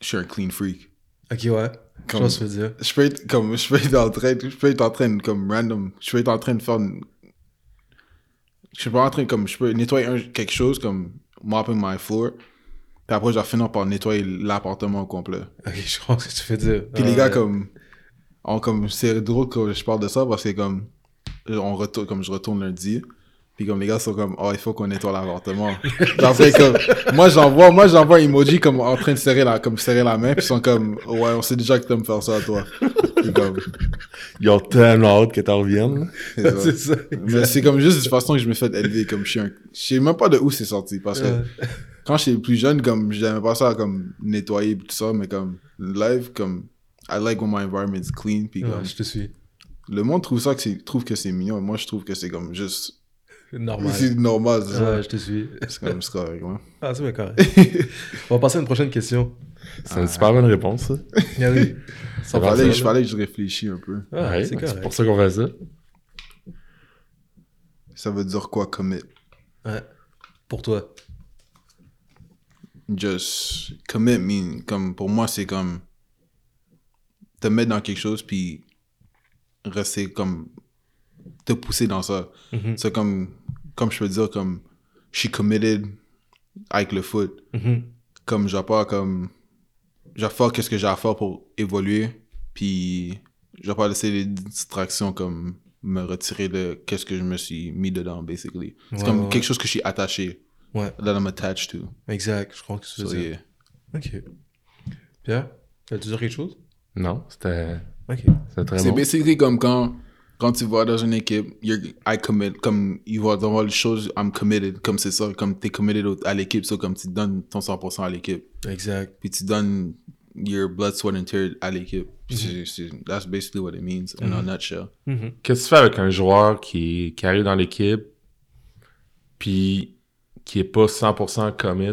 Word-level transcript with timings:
Je 0.00 0.06
suis 0.06 0.16
un 0.16 0.22
clean 0.24 0.50
freak. 0.50 0.92
Ok, 1.32 1.40
ouais. 1.46 1.70
Je 2.06 2.16
que 2.16 2.28
tu 2.38 2.44
veux 2.44 2.48
dire. 2.48 2.72
je 2.80 2.94
peux 2.94 3.02
être 3.04 3.26
comme 3.26 3.56
je 3.58 3.68
peux 3.68 3.74
être 3.74 3.94
en 3.96 4.08
train 4.08 4.34
je 4.40 4.56
peux 4.56 4.68
être 4.68 4.80
en 4.82 4.90
train 4.90 5.08
de 5.08 5.20
comme 5.20 5.50
random 5.50 5.90
je 6.00 6.12
peux 6.12 6.18
être 6.18 6.28
en 6.28 6.38
train 6.38 6.54
de 6.54 6.62
faire 6.62 6.76
une- 6.76 7.02
je 8.76 8.80
suis 8.82 8.90
pas 8.90 9.04
en 9.04 9.10
train 9.10 9.24
comme 9.24 9.48
je 9.48 9.58
peux 9.58 9.70
nettoyer 9.72 10.06
un- 10.06 10.20
quelque 10.20 10.52
chose 10.52 10.78
comme 10.78 11.12
mopping 11.42 11.76
my 11.76 11.98
floor 11.98 12.30
puis 13.08 13.16
après 13.16 13.32
je 13.32 13.38
vais 13.38 13.44
finir 13.44 13.72
par 13.72 13.84
nettoyer 13.86 14.22
l'appartement 14.24 15.00
au 15.02 15.06
complet 15.06 15.40
Ok, 15.66 15.74
je 15.84 15.98
comprends 15.98 16.18
ce 16.20 16.28
que 16.28 16.46
tu 16.46 16.52
veux 16.52 16.58
dire. 16.58 16.82
puis 16.94 17.02
Ah, 17.04 17.08
les 17.08 17.14
gars 17.16 17.24
ouais. 17.24 17.30
comme 17.32 17.66
on 18.44 18.60
comme 18.60 18.88
c'est 18.88 19.20
drôle 19.20 19.48
que 19.48 19.72
je 19.72 19.82
parle 19.82 19.98
de 20.00 20.08
ça 20.08 20.24
parce 20.24 20.44
que 20.44 20.50
comme 20.50 20.84
on 21.48 21.74
retourne 21.74 22.06
comme 22.06 22.22
je 22.22 22.30
retourne 22.30 22.60
lundi 22.60 23.02
puis 23.56 23.66
comme 23.66 23.80
les 23.80 23.86
gars 23.88 23.98
sont 23.98 24.14
comme 24.14 24.36
oh 24.38 24.50
il 24.52 24.58
faut 24.58 24.72
qu'on 24.72 24.86
nettoie 24.86 25.10
l'appartement 25.12 25.70
Puis 25.82 26.24
après 26.24 26.52
comme 26.52 26.76
moi 27.14 27.28
j'envoie 27.28 27.70
moi 27.72 27.88
j'envoie 27.88 28.18
un 28.18 28.20
emoji 28.20 28.60
comme 28.60 28.80
en 28.80 28.94
train 28.96 29.12
de 29.14 29.18
serrer 29.18 29.42
la 29.42 29.58
comme 29.58 29.76
serrer 29.78 30.04
la 30.04 30.16
main 30.16 30.34
puis 30.34 30.44
ils 30.44 30.46
sont 30.46 30.60
comme 30.60 30.96
ouais 31.06 31.32
on 31.36 31.42
sait 31.42 31.56
déjà 31.56 31.78
que 31.78 31.86
t'aimes 31.86 32.04
faire 32.04 32.22
ça 32.22 32.36
à 32.36 32.40
toi 32.40 32.64
Puis 33.16 33.32
comme 33.32 33.56
Ils 34.40 34.48
ont 34.50 34.60
tellement 34.60 35.22
hâte 35.22 35.32
que 35.32 35.40
t'en 35.40 35.58
reviennes. 35.58 36.08
c'est 36.36 36.78
ça. 36.78 36.94
Mais 37.26 37.44
c'est 37.44 37.60
comme 37.60 37.80
juste 37.80 38.04
de 38.04 38.08
façon 38.08 38.34
que 38.34 38.38
je 38.38 38.48
me 38.48 38.54
fais 38.54 38.66
élever 38.66 39.04
comme 39.04 39.24
je 39.24 39.30
suis 39.30 39.40
un... 39.40 39.50
Je 39.72 39.80
sais 39.80 39.98
même 39.98 40.14
pas 40.16 40.28
de 40.28 40.38
où 40.38 40.52
c'est 40.52 40.64
sorti 40.64 41.00
parce 41.00 41.20
que. 41.20 41.26
Quand 42.08 42.16
j'étais 42.16 42.40
plus 42.40 42.56
jeune, 42.56 42.82
comme 42.82 43.12
j'aimais 43.12 43.40
pas 43.40 43.54
ça 43.54 43.74
comme 43.74 44.14
nettoyer 44.20 44.72
et 44.72 44.78
tout 44.78 44.86
ça, 44.90 45.12
mais 45.12 45.28
comme 45.28 45.58
live, 45.78 46.32
comme 46.34 46.66
I 47.08 47.18
like 47.20 47.40
when 47.40 47.50
my 47.50 47.62
environment 47.64 47.96
is 48.02 48.10
clean 48.10 48.46
puis 48.50 48.64
Ouais, 48.64 48.82
je 48.84 48.96
te 48.96 49.02
suis. 49.02 49.30
le 49.88 50.02
monde 50.02 50.22
trouve 50.22 50.40
ça 50.40 50.54
que 50.54 50.60
c'est 50.62 50.84
trouve 50.84 51.04
que 51.04 51.14
c'est 51.14 51.32
mignon 51.32 51.58
et 51.58 51.60
moi 51.60 51.76
je 51.76 51.86
trouve 51.86 52.04
que 52.04 52.14
c'est 52.14 52.30
comme 52.30 52.54
juste 52.54 52.94
Normal. 53.52 53.92
c'est 53.94 54.14
normal, 54.14 54.62
c'est 54.66 54.74
ça. 54.74 54.90
Ouais, 54.96 55.02
je 55.02 55.08
te 55.08 55.16
suis. 55.16 55.48
C'est 55.68 55.80
comme 55.80 56.02
c'est 56.02 56.12
correct, 56.12 56.42
ouais. 56.42 56.56
Ah, 56.82 56.94
c'est 56.94 57.02
bien 57.02 57.12
correct. 57.12 57.40
On 58.30 58.34
va 58.34 58.40
passer 58.40 58.58
à 58.58 58.60
une 58.60 58.66
prochaine 58.66 58.90
question. 58.90 59.32
C'est 59.84 60.00
une 60.00 60.08
super 60.08 60.32
bonne 60.34 60.44
réponse, 60.44 60.82
ça. 60.82 60.94
Ah 61.40 61.50
oui. 61.50 61.74
Fallait, 62.24 62.72
je 62.72 62.82
fallait 62.82 63.02
que 63.02 63.08
je 63.08 63.16
réfléchisse 63.16 63.70
un 63.70 63.78
peu. 63.78 64.02
Ah, 64.12 64.30
Ouais, 64.30 64.44
c'est 64.44 64.66
c'est 64.66 64.80
pour 64.82 64.92
ça 64.92 65.02
qu'on 65.04 65.16
fait 65.16 65.30
ça. 65.30 65.48
Ça 67.94 68.10
veut 68.10 68.24
dire 68.24 68.48
quoi 68.50 68.66
commit? 68.66 69.00
Ouais. 69.64 69.82
Pour 70.46 70.60
toi. 70.62 70.94
Just 72.96 73.74
commit 73.86 74.18
mean 74.18 74.62
comme 74.62 74.94
pour 74.94 75.08
moi 75.10 75.28
c'est 75.28 75.44
comme 75.46 75.80
te 77.40 77.48
mettre 77.48 77.68
dans 77.70 77.80
quelque 77.80 77.98
chose 77.98 78.22
puis 78.22 78.64
rester 79.64 80.10
comme 80.12 80.48
te 81.44 81.52
pousser 81.52 81.86
dans 81.86 82.02
ça. 82.02 82.30
C'est 82.76 82.92
comme 82.92 83.28
comme 83.74 83.90
je 83.92 83.98
peux 83.98 84.08
dire 84.08 84.30
comme 84.30 84.60
je 85.12 85.20
suis 85.20 85.30
committed 85.30 85.86
avec 86.70 86.92
le 86.92 87.02
foot. 87.02 87.42
Mhm. 87.52 87.82
Comme 88.24 88.48
j'ai 88.48 88.62
pas 88.62 88.84
comme 88.84 89.28
je 90.14 90.24
vais 90.24 90.32
faire 90.32 90.50
qu'est-ce 90.52 90.70
que 90.70 90.78
j'ai 90.78 90.86
à 90.86 90.96
faire 90.96 91.14
pour 91.16 91.46
évoluer 91.56 92.08
puis 92.54 93.18
je 93.62 93.68
vais 93.70 93.74
pas 93.76 93.88
laisser 93.88 94.10
les 94.10 94.24
distractions 94.24 95.12
comme 95.12 95.56
me 95.82 96.02
retirer 96.02 96.48
de 96.48 96.82
qu'est-ce 96.86 97.04
que 97.06 97.16
je 97.16 97.22
me 97.22 97.36
suis 97.36 97.70
mis 97.72 97.92
dedans 97.92 98.22
basically. 98.22 98.74
C'est 98.90 98.96
Ouais, 98.98 99.04
comme 99.04 99.24
ouais, 99.24 99.28
quelque 99.28 99.44
chose 99.44 99.58
que 99.58 99.64
je 99.64 99.70
suis 99.72 99.82
attaché. 99.84 100.42
Ouais. 100.74 100.90
That 101.02 101.14
I'm 101.18 101.26
attached 101.26 101.70
to. 101.70 101.88
Exact. 102.08 102.52
Je 102.56 102.62
crois 102.62 102.78
que 102.78 102.86
So, 102.86 103.04
dire. 103.08 103.20
yeah. 103.30 103.38
Ok. 103.94 104.22
Pierre, 105.22 105.48
as-tu 105.90 106.08
dire 106.08 106.18
quelque 106.20 106.32
chose? 106.34 106.56
Non, 106.96 107.24
c'était 107.28 107.76
Ok. 108.08 108.24
c'était 108.48 108.64
très 108.64 108.78
C'est 108.78 108.90
bon. 108.90 108.96
basically 108.96 109.36
comme 109.36 109.58
quand, 109.58 109.94
quand 110.38 110.52
tu 110.52 110.64
vas 110.66 110.84
dans 110.84 110.96
une 110.98 111.14
équipe, 111.14 111.54
you're, 111.62 111.78
I 112.06 112.18
commit, 112.18 112.52
comme 112.52 113.00
ils 113.06 113.20
vont 113.20 113.36
dans 113.36 113.62
les 113.62 113.70
choses, 113.70 114.10
I'm 114.16 114.30
committed, 114.32 114.80
comme 114.80 114.98
c'est 114.98 115.10
ça, 115.10 115.32
comme 115.36 115.58
t'es 115.58 115.70
committed 115.70 116.06
à 116.24 116.34
l'équipe, 116.34 116.64
so 116.64 116.76
comme 116.78 116.94
tu 116.94 117.08
donnes 117.08 117.42
ton 117.44 117.60
100% 117.60 118.04
à 118.04 118.10
l'équipe, 118.10 118.44
Exact. 118.68 119.16
puis 119.20 119.30
tu 119.30 119.44
donnes 119.44 119.94
your 120.34 120.68
blood, 120.68 120.94
sweat 120.94 121.16
and 121.16 121.24
tears 121.24 121.50
à 121.60 121.70
l'équipe. 121.70 122.08
C'est- 122.30 122.64
c'est- 122.66 123.04
That's 123.06 123.26
basically 123.26 123.60
what 123.60 123.72
it 123.74 123.82
means 123.82 124.14
in 124.20 124.32
a 124.32 124.42
nutshell. 124.42 124.88
Mhm. 125.06 125.32
Qu'est-ce 125.42 125.60
que 125.62 125.64
tu 125.64 125.70
fais 125.70 125.76
avec 125.80 125.98
un 125.98 126.10
joueur 126.10 126.60
qui, 126.60 127.14
qui 127.16 127.26
arrive 127.26 127.42
dans 127.44 127.54
l'équipe 127.54 128.02
puis 129.38 129.96
qui 130.48 130.60
est 130.60 130.64
pas 130.64 130.86
100% 130.86 131.56
commit 131.56 131.92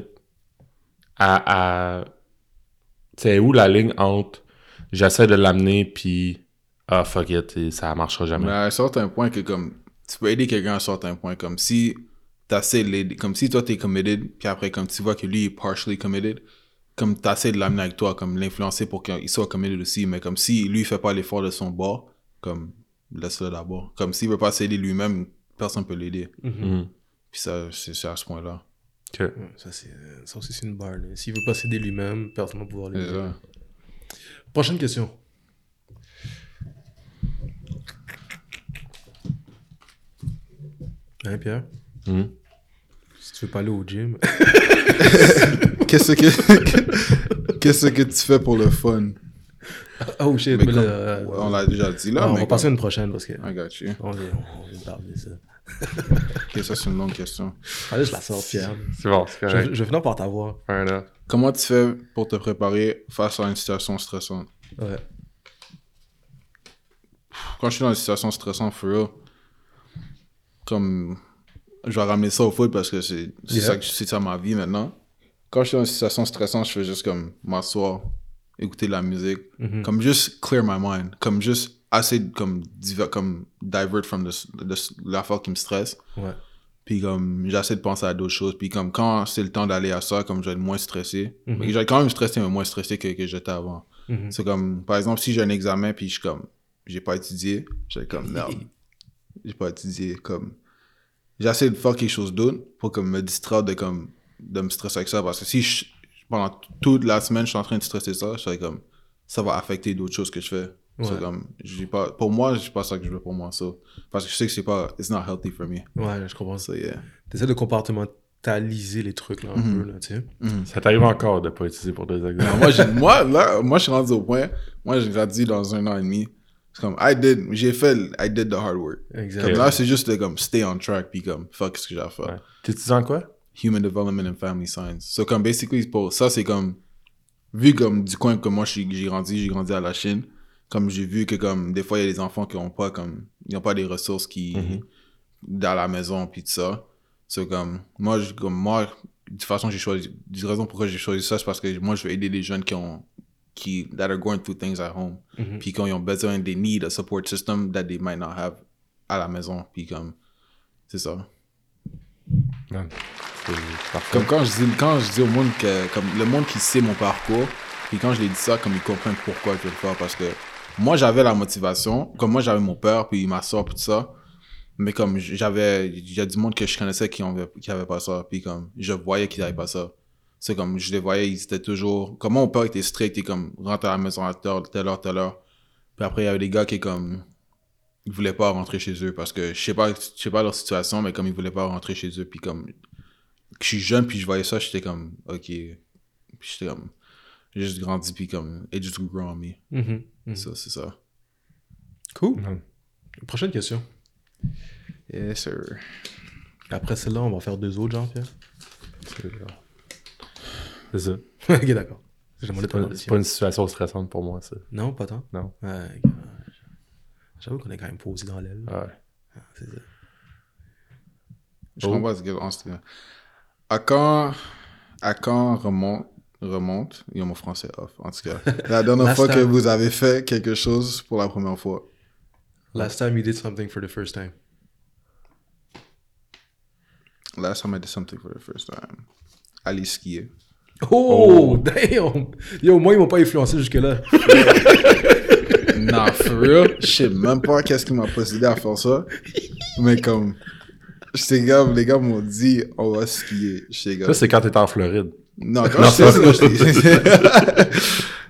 à... 1.18 2.00
à... 2.00 2.06
Tu 3.18 3.24
sais, 3.24 3.40
où 3.40 3.54
la 3.54 3.68
ligne 3.68 3.94
entre 3.98 4.42
j'essaie 4.92 5.28
de 5.28 5.36
l'amener 5.36 5.86
puis 5.86 6.40
ah 6.88 7.04
fuck 7.04 7.30
it, 7.30 7.58
et 7.58 7.72
ça 7.72 7.94
marchera 7.96 8.26
jamais. 8.26 8.46
Mais 8.46 8.52
à 8.52 8.66
un 8.66 8.70
certain 8.70 9.08
point 9.10 9.30
que 9.30 9.40
comme, 9.40 9.74
tu 10.08 10.18
peux 10.20 10.30
aider 10.30 10.48
quelqu'un 10.48 10.74
à 10.74 10.76
un 10.76 10.80
certain 10.80 11.16
point, 11.16 11.36
comme 11.36 11.58
si 11.58 11.96
t'essaies 12.48 12.84
de 12.84 12.90
l'aider, 12.90 13.16
comme 13.16 13.36
si 13.36 13.50
toi 13.50 13.64
t'es 13.64 13.78
committed, 13.78 14.38
puis 14.38 14.48
après 14.48 14.72
comme 14.72 14.88
tu 14.88 15.02
vois 15.02 15.16
que 15.16 15.26
lui 15.26 15.46
est 15.46 15.50
partially 15.50 15.98
committed, 15.98 16.42
comme 16.96 17.20
t'essaies 17.20 17.52
de 17.52 17.58
l'amener 17.58 17.84
avec 17.84 17.98
toi, 17.98 18.16
comme 18.16 18.38
l'influencer 18.38 18.86
pour 18.86 19.04
qu'il 19.04 19.28
soit 19.30 19.48
committed 19.48 19.82
aussi, 19.82 20.06
mais 20.06 20.20
comme 20.20 20.38
si 20.38 20.68
lui 20.68 20.84
fait 20.84 21.00
pas 21.00 21.14
l'effort 21.14 21.42
de 21.42 21.50
son 21.50 21.72
bord, 21.72 22.10
comme 22.40 22.72
laisse-le 23.12 23.50
d'abord. 23.50 23.94
Comme 23.96 24.14
s'il 24.14 24.30
veut 24.30 24.38
pas 24.38 24.52
s'aider 24.52 24.78
lui-même, 24.78 25.26
personne 25.58 25.86
peut 25.86 25.96
l'aider. 25.96 26.30
Mhm. 26.44 26.88
Puis 27.36 27.42
ça, 27.42 27.68
c'est 27.70 28.08
à 28.08 28.16
ce 28.16 28.24
point-là. 28.24 28.64
Ok. 29.14 29.20
Ouais, 29.20 29.34
Ça, 29.58 29.70
c'est, 29.70 29.90
euh, 29.90 30.22
ça 30.24 30.38
aussi, 30.40 30.54
c'est 30.54 30.66
une 30.66 30.78
barre. 30.78 30.96
S'il 31.16 31.34
veut 31.36 31.42
pas 31.46 31.54
s'aider 31.54 31.78
lui-même, 31.80 32.32
personne 32.34 32.62
va 32.62 32.66
pouvoir 32.66 32.92
l'aider. 32.92 33.30
Prochaine 34.54 34.78
question. 34.78 35.12
Hein, 41.26 41.38
Pierre? 41.38 41.66
Mhm. 42.08 42.30
Si 43.20 43.34
tu 43.34 43.46
veux 43.48 43.52
pas 43.52 43.60
aller 43.60 43.68
au 43.68 43.84
gym. 43.86 44.18
Qu'est-ce 45.90 46.14
que, 46.14 47.52
qu'est-ce 47.60 47.88
que 47.88 48.04
tu 48.04 48.16
fais 48.16 48.40
pour 48.40 48.56
le 48.56 48.70
fun? 48.70 49.10
oh 50.20 50.38
shit, 50.38 50.58
Mais 50.58 50.66
mais 50.66 50.74
comme- 50.74 50.84
là, 50.84 51.20
on 51.28 51.50
l'a 51.50 51.66
déjà 51.66 51.92
dit 51.92 52.12
là, 52.12 52.26
non, 52.28 52.34
on 52.34 52.36
va 52.36 52.46
passer 52.46 52.66
à 52.66 52.68
comme- 52.68 52.74
une 52.74 52.78
prochaine 52.80 53.12
parce 53.12 53.26
que. 53.26 53.34
I 53.34 53.54
got 53.54 53.68
you. 53.82 53.94
On 54.00 54.12
vient, 54.12 54.30
on 54.64 54.68
vient 54.70 54.80
parler 54.82 55.12
de 55.14 55.18
ça. 55.18 55.30
Ok, 56.56 56.64
ça 56.64 56.76
c'est 56.76 56.90
une 56.92 56.98
longue 56.98 57.14
question. 57.14 57.54
Allez, 57.92 58.06
je 58.06 58.12
la 58.12 58.22
sors, 58.22 58.44
Pierre. 58.46 58.76
C'est 59.02 59.10
bon, 59.10 59.26
c'est 59.28 59.48
Je, 59.48 59.52
correct. 59.54 59.70
je 59.74 59.80
vais 59.84 59.86
finir 59.86 60.02
par 60.04 60.16
t'avoir. 60.16 60.58
Enough. 60.70 61.06
Comment 61.28 61.52
tu 61.52 61.66
fais 61.66 61.94
pour 62.14 62.28
te 62.28 62.36
préparer 62.36 63.04
face 63.10 63.40
à 63.40 63.48
une 63.50 63.56
situation 63.56 63.98
stressante? 63.98 64.48
Ouais. 64.78 64.98
Quand 67.60 67.70
je 67.70 67.76
suis 67.76 67.84
dans 67.84 67.90
une 67.90 67.96
situation 67.96 68.32
stressante, 68.32 68.74
for 68.74 68.90
real, 68.90 69.08
comme 70.66 71.18
je 71.86 71.94
vais 72.00 72.04
ramener 72.06 72.30
ça 72.30 72.44
au 72.44 72.52
foot 72.52 72.72
parce 72.72 72.90
que 72.90 73.02
c'est 73.02 73.34
Yeah. 73.50 73.62
ça, 73.66 73.78
que- 73.78 73.86
c'est 73.86 74.08
ça 74.08 74.20
ma 74.20 74.38
vie 74.38 74.56
maintenant. 74.56 74.96
Quand 75.50 75.64
je 75.64 75.70
suis 75.70 75.76
dans 75.78 75.84
une 75.84 75.86
situation 75.92 76.26
stressante, 76.26 76.66
je 76.68 76.72
fais 76.72 76.84
juste 76.84 77.04
comme 77.04 77.34
m'asseoir, 77.44 78.02
écouter 78.60 78.88
de 78.88 78.92
la 78.92 79.02
musique, 79.02 79.40
Mhm. 79.60 79.84
comme 79.84 80.02
juste 80.02 80.40
clear 80.42 80.64
my 80.64 80.78
mind, 80.80 81.16
comme 81.20 81.42
juste 81.42 81.74
assez 81.92 82.30
comme, 82.32 82.64
diver- 82.80 83.10
comme 83.10 83.46
divert 83.62 84.06
from 84.06 84.30
l'affaire 85.06 85.42
qui 85.42 85.50
me 85.50 85.56
stresse. 85.56 85.98
Ouais. 86.18 86.32
Puis 86.84 87.02
comme 87.02 87.46
j'essaie 87.50 87.76
de 87.76 87.82
penser 87.82 88.06
à 88.06 88.14
d'autres 88.14 88.34
choses. 88.34 88.58
Puis 88.58 88.70
comme 88.70 88.92
quand 88.92 89.26
c'est 89.26 89.42
le 89.44 89.52
temps 89.52 89.66
d'aller 89.66 89.92
à 89.92 90.02
ça, 90.02 90.24
comme 90.24 90.42
je 90.44 90.46
vais 90.50 90.52
être 90.54 90.60
moins 90.60 90.78
stressé. 90.78 91.36
Mhm. 91.48 91.58
Mais 91.60 91.72
J'ai 91.74 91.86
quand 91.86 92.00
même 92.00 92.10
stressé, 92.10 92.40
mais 92.40 92.50
moins 92.50 92.64
stressé 92.66 92.98
que, 92.98 93.08
que 93.14 93.26
j'étais 93.28 93.52
avant. 93.52 93.86
Mhm. 94.10 94.32
C'est 94.32 94.44
comme, 94.44 94.84
par 94.84 94.98
exemple, 94.98 95.20
si 95.20 95.34
j'ai 95.34 95.42
un 95.42 95.50
examen 95.50 95.94
puis 95.94 96.08
je 96.08 96.14
suis 96.14 96.22
comme, 96.22 96.44
j'ai 96.86 97.02
pas 97.02 97.16
étudié, 97.16 97.66
j'ai 97.90 98.06
comme, 98.06 98.30
merde, 98.32 98.54
j'ai 99.46 99.54
pas 99.54 99.70
étudié, 99.70 100.16
comme, 100.16 100.54
j'essaie 101.40 101.70
de 101.70 101.76
faire 101.76 101.96
quelque 101.96 102.10
chose 102.12 102.34
d'autre 102.34 102.60
pour 102.78 102.92
comme 102.92 103.10
me 103.10 103.22
distraire 103.22 103.64
de 103.64 103.74
comme, 103.74 104.10
de 104.40 104.62
me 104.62 104.70
stresser 104.70 104.98
avec 105.00 105.08
ça 105.10 105.24
parce 105.24 105.40
que 105.40 105.46
si 105.46 105.62
je, 105.62 105.86
pendant 106.30 106.60
toute 106.82 107.04
la 107.04 107.22
semaine 107.22 107.46
je 107.46 107.50
suis 107.50 107.58
en 107.58 107.64
train 107.64 107.78
de 107.78 107.84
stresser 107.84 108.14
ça, 108.14 108.34
je 108.34 108.40
serais 108.42 108.58
comme, 108.58 108.82
ça 109.28 109.42
va 109.42 109.56
affecter 109.58 109.94
d'autres 109.94 110.14
choses 110.16 110.32
que 110.32 110.42
je 110.42 110.50
fais. 110.50 110.70
Ouais. 110.98 111.06
C'est 111.10 111.20
comme, 111.20 111.48
j'ai 111.64 111.86
pas, 111.88 112.12
pour 112.12 112.32
moi, 112.32 112.58
c'est 112.58 112.72
pas 112.72 112.84
ça 112.84 112.98
que 112.98 113.04
je 113.06 113.10
veux 113.10 113.20
pour 113.20 113.34
moi, 113.34 113.52
ça. 113.52 113.66
Parce 114.12 114.24
que 114.26 114.32
je 114.32 114.36
sais 114.36 114.46
que 114.48 114.52
c'est 114.54 114.64
pas, 114.64 114.88
it's 114.98 115.10
not 115.10 115.20
healthy 115.28 115.52
for 115.52 115.68
me. 115.68 115.80
Ouais, 115.96 116.28
je 116.28 116.34
comprends 116.36 116.58
ça. 116.58 116.68
So 116.68 116.74
yeah. 116.76 117.02
T'essaies 117.30 117.46
de 117.48 117.54
compartimentaliser 117.54 119.04
les 119.04 119.14
trucs, 119.14 119.44
là, 119.44 119.50
un 119.56 119.60
Mhm. 119.60 119.78
peu, 119.84 119.92
là, 119.92 120.00
tu 120.00 120.08
sais. 120.16 120.24
Ça 120.66 120.80
t'arrive 120.82 121.04
encore 121.04 121.42
de 121.42 121.50
pas 121.50 121.66
utiliser 121.66 121.92
pour 121.92 122.06
des 122.08 122.16
examens? 122.16 122.44
Non, 122.44 122.58
moi, 122.60 122.70
moi, 122.94 123.24
là, 123.24 123.62
moi, 123.62 123.78
je 123.78 123.84
suis 123.84 123.92
rendu 123.92 124.12
au 124.14 124.22
point, 124.22 124.50
moi, 124.86 125.00
j'ai 125.00 125.10
grandi 125.10 125.46
dans 125.46 125.76
un 125.76 125.86
an 125.88 125.98
et 125.98 126.02
demi. 126.02 126.28
C'est 126.74 126.82
comme, 126.82 126.96
I 127.00 127.16
did, 127.16 127.40
j'ai 127.52 127.74
fait, 127.74 127.98
I 128.20 128.30
did 128.30 128.50
the 128.50 128.54
hard 128.56 128.76
work. 128.78 129.00
Comme 129.14 129.52
là, 129.52 129.72
c'est 129.72 129.86
juste 129.86 130.10
de 130.10 130.16
comme 130.16 130.38
stay 130.38 130.64
on 130.64 130.78
track 130.78 131.10
puis 131.10 131.22
comme 131.24 131.48
fuck 131.52 131.78
ce 131.78 131.88
que 131.88 131.96
j'ai 131.96 132.02
à 132.02 132.10
faire. 132.10 132.26
Ouais. 132.26 132.38
T'étudies 132.64 132.92
en 132.92 133.02
quoi? 133.04 133.24
Human 133.64 133.82
Development 133.82 134.28
and 134.28 134.36
Family 134.36 134.68
Science. 134.68 135.06
So 135.10 135.26
comme 135.26 135.44
basically 135.44 135.86
pour 135.88 136.12
ça 136.14 136.30
c'est 136.30 136.44
comme 136.44 136.76
vu 137.54 137.74
comme 137.74 138.04
du 138.04 138.18
coin 138.18 138.38
que 138.38 138.50
moi 138.50 138.66
j'ai 138.66 138.86
grandi, 138.86 139.40
j'ai 139.42 139.48
grandi 139.48 139.72
à 139.74 139.80
la 139.80 139.94
Chine. 139.94 140.24
Comme 140.70 140.90
j'ai 140.90 141.06
vu 141.06 141.26
que 141.26 141.36
comme 141.36 141.74
des 141.74 141.84
fois 141.84 142.00
il 142.00 142.06
y 142.06 142.10
a 142.10 142.12
des 142.12 142.20
enfants 142.20 142.46
qui 142.46 142.58
ont 142.58 142.70
pas 142.72 142.92
comme 142.92 143.26
ils 143.48 143.56
ont 143.56 143.62
pas 143.62 143.74
des 143.74 143.86
ressources 143.86 144.28
qui 144.28 144.58
dans 145.48 145.74
la 145.76 145.88
maison 145.88 146.28
puis 146.28 146.44
tout 146.44 146.52
ça. 146.52 146.84
So 147.28 147.46
comme 147.46 147.82
moi 148.00 148.20
je- 148.20 148.34
comme 148.34 148.54
moi 148.56 148.86
de 148.86 149.32
toute 149.38 149.44
façon 149.44 149.70
j'ai 149.70 149.78
choisi 149.80 150.10
la 150.42 150.50
raison 150.50 150.66
pourquoi 150.66 150.88
j'ai 150.88 150.98
choisi 150.98 151.24
ça 151.26 151.38
c'est 151.40 151.46
parce 151.46 151.60
que 151.62 151.80
moi 151.80 151.96
je 151.96 152.04
veux 152.08 152.12
aider 152.14 152.30
les 152.30 152.44
jeunes 152.44 152.64
qui 152.64 152.74
ont 152.74 153.04
qui 153.54 153.88
that 153.96 154.10
are 154.12 154.18
going 154.20 154.38
through 154.40 154.58
things 154.58 154.80
at 154.82 154.92
home 154.96 155.18
Mhm. 155.38 155.60
puis 155.60 155.72
quand 155.72 155.86
ils 155.86 155.94
ont 155.94 156.00
besoin 156.00 156.40
they 156.42 156.56
need 156.56 156.84
a 156.84 156.90
support 156.90 157.28
system 157.28 157.72
that 157.72 157.86
they 157.86 157.98
might 158.00 158.18
not 158.20 158.34
have 158.36 158.56
à 159.08 159.18
la 159.18 159.28
maison 159.28 159.64
puis 159.72 159.86
comme 159.86 160.14
c'est 160.88 161.00
ça. 161.00 161.28
Parfait. 163.94 164.12
comme 164.12 164.26
quand 164.26 164.44
je 164.44 164.64
dis 164.64 164.72
quand 164.78 165.00
je 165.00 165.12
dis 165.12 165.22
au 165.22 165.28
monde 165.28 165.50
que 165.60 165.88
comme 165.94 166.06
le 166.18 166.26
monde 166.26 166.46
qui 166.48 166.60
sait 166.60 166.82
mon 166.82 166.94
parcours 166.94 167.48
Puis 167.90 167.98
quand 168.00 168.14
je 168.14 168.22
l'ai 168.22 168.28
dit 168.28 168.36
ça, 168.36 168.58
comme 168.58 168.74
ils 168.74 168.82
comprennent 168.82 169.16
pourquoi 169.24 169.54
je 169.54 169.60
veux 169.60 169.70
le 169.70 169.76
faire. 169.76 169.96
Parce 169.96 170.16
que 170.16 170.26
moi, 170.78 170.98
j'avais 170.98 171.24
la 171.24 171.34
motivation. 171.34 172.08
Comme 172.18 172.32
moi, 172.32 172.42
j'avais 172.42 172.60
mon 172.60 172.76
père, 172.76 173.08
puis 173.08 173.26
ma 173.28 173.42
soeur, 173.42 173.64
puis 173.66 173.76
tout 173.76 173.82
ça. 173.82 174.12
Mais 174.78 174.92
comme 174.92 175.18
j'avais, 175.18 175.88
il 175.88 176.14
y 176.14 176.20
a 176.20 176.26
du 176.26 176.38
monde 176.38 176.54
que 176.54 176.66
je 176.66 176.78
connaissais 176.78 177.08
qui 177.08 177.24
avait, 177.24 177.50
qui 177.62 177.72
avait 177.72 177.86
pas 177.86 178.00
ça. 178.00 178.26
Puis 178.30 178.42
comme, 178.42 178.72
je 178.78 178.94
voyais 178.94 179.28
qu'ils 179.28 179.42
n'avaient 179.42 179.56
pas 179.56 179.68
ça. 179.68 179.94
C'est 180.40 180.56
comme, 180.56 180.78
je 180.78 180.92
les 180.92 181.00
voyais, 181.00 181.30
ils 181.30 181.42
étaient 181.42 181.62
toujours, 181.62 182.18
comme 182.18 182.34
mon 182.34 182.48
père 182.50 182.66
était 182.66 182.82
strict, 182.82 183.16
il 183.18 183.24
comme, 183.24 183.54
rentre 183.58 183.88
à 183.88 183.92
la 183.92 183.98
maison 183.98 184.26
à 184.26 184.34
telle 184.34 184.88
heure, 184.88 185.00
telle 185.00 185.18
heure. 185.18 185.40
Puis 185.96 186.06
après, 186.06 186.24
il 186.24 186.26
y 186.26 186.28
avait 186.28 186.40
des 186.40 186.50
gars 186.50 186.66
qui, 186.66 186.80
comme, 186.80 187.24
ils 188.06 188.12
voulaient 188.12 188.34
pas 188.34 188.50
rentrer 188.50 188.78
chez 188.78 189.04
eux 189.04 189.14
parce 189.14 189.32
que 189.32 189.54
je 189.54 189.60
sais 189.60 189.74
pas, 189.74 189.90
je 189.90 190.22
sais 190.22 190.30
pas 190.30 190.44
leur 190.44 190.54
situation, 190.54 191.02
mais 191.02 191.14
comme 191.14 191.26
ils 191.26 191.34
voulaient 191.34 191.52
pas 191.52 191.66
rentrer 191.66 191.96
chez 191.96 192.10
eux. 192.20 192.26
Puis 192.26 192.40
comme, 192.40 192.68
je 193.62 193.68
suis 193.68 193.80
jeune, 193.80 194.08
puis 194.08 194.20
je 194.20 194.26
voyais 194.26 194.44
ça, 194.44 194.60
j'étais 194.60 194.82
comme, 194.82 195.16
ok. 195.28 195.42
Puis 195.46 195.78
j'étais 196.40 196.68
comme, 196.68 196.90
j'ai 197.56 197.62
juste 197.62 197.80
grandi, 197.80 198.12
puis 198.14 198.28
comme, 198.28 198.68
it 198.72 198.84
just 198.84 199.00
grew 199.02 199.22
on 199.24 199.36
me. 199.36 199.54
Mhm, 199.72 200.04
mhm. 200.26 200.36
Ça, 200.36 200.56
c'est 200.56 200.70
ça. 200.70 200.96
Cool. 202.14 202.42
Prochaine 203.28 203.52
question. 203.52 203.82
Yes, 205.14 205.40
sir. 205.44 205.62
Après 206.70 206.96
celle-là, 206.96 207.22
on 207.22 207.32
va 207.32 207.40
faire 207.40 207.58
deux 207.58 207.78
autres, 207.80 207.94
Jean-Pierre. 207.96 208.26
C'est 209.08 209.32
c'est 210.92 211.00
ça. 211.00 211.12
ok, 211.56 211.66
d'accord. 211.74 212.02
C'est 212.42 212.68
pas, 212.72 212.88
pas 213.08 213.16
une 213.18 213.24
situation 213.24 213.68
stressante 213.68 214.10
pour 214.10 214.24
moi, 214.24 214.42
ça. 214.42 214.56
Non, 214.72 214.94
pas 214.94 215.06
tant. 215.06 215.26
Non. 215.34 215.54
J'avoue 217.40 217.60
qu'on 217.60 217.70
est 217.72 217.78
quand 217.78 217.86
même 217.86 217.98
posé 217.98 218.26
dans 218.26 218.40
l'aile. 218.40 218.64
Ouais. 218.68 218.94
Ah, 219.36 219.40
c'est 219.56 219.66
ça. 219.66 219.72
Je 221.78 221.88
Oh. 221.88 221.92
comprends 221.92 222.16
ce 222.16 222.24
que. 222.64 222.70
À 223.70 223.80
quand, 223.80 224.34
à 225.02 225.14
quand 225.14 225.56
remonte, 225.56 226.06
remonte, 226.42 227.04
il 227.14 227.20
y 227.20 227.22
a 227.22 227.26
mon 227.26 227.34
français 227.36 227.70
off, 227.78 227.92
en 228.00 228.12
tout 228.12 228.22
cas. 228.30 228.40
La 228.70 228.84
dernière 228.84 229.06
Last 229.08 229.16
fois 229.16 229.28
que 229.28 229.34
time. 229.34 229.44
vous 229.44 229.68
avez 229.68 229.90
fait 229.90 230.24
quelque 230.24 230.54
chose 230.54 231.02
pour 231.02 231.18
la 231.18 231.28
première 231.28 231.58
fois. 231.58 231.84
Last 232.76 233.00
time 233.00 233.18
you 233.18 233.24
did 233.24 233.36
something 233.36 233.68
for 233.70 233.82
the 233.82 233.88
first 233.88 234.14
time. 234.14 234.32
Last 237.38 237.64
time 237.64 237.74
I 237.76 237.80
did 237.80 237.90
something 237.90 238.20
for 238.20 238.32
the 238.34 238.40
first 238.40 238.68
time. 238.68 239.06
Aller 239.66 239.86
skier. 239.86 240.30
Oh, 240.92 241.58
damn! 241.58 242.28
Yo, 242.62 242.78
moi, 242.80 242.94
ils 242.94 243.00
m'ont 243.00 243.08
pas 243.08 243.20
influencé 243.20 243.58
jusque-là. 243.58 244.02
Non, 245.78 246.08
for 246.14 246.40
real, 246.40 246.76
je 246.80 246.88
sais 246.88 247.10
même 247.10 247.42
pas 247.42 247.62
qu'est-ce 247.62 247.86
qui 247.86 247.94
m'a 247.94 248.08
possédé 248.08 248.46
à 248.46 248.56
faire 248.56 248.78
ça. 248.78 249.06
Mais 249.80 250.00
comme, 250.02 250.34
j'étais 251.16 251.42
gars, 251.42 251.66
les 251.74 251.86
gars 251.86 251.98
m'ont 251.98 252.22
dit, 252.22 252.64
on 252.78 252.92
va 252.92 253.08
skier. 253.08 253.64
Ça, 253.72 254.14
c'est 254.14 254.28
quand 254.28 254.42
t'étais 254.42 254.58
en 254.58 254.68
Floride. 254.68 255.12
Non, 255.38 255.64
quand 255.72 255.84
j'étais, 255.84 256.12
c'est 256.12 256.22
quand 256.22 256.34
j'étais- 256.34 257.70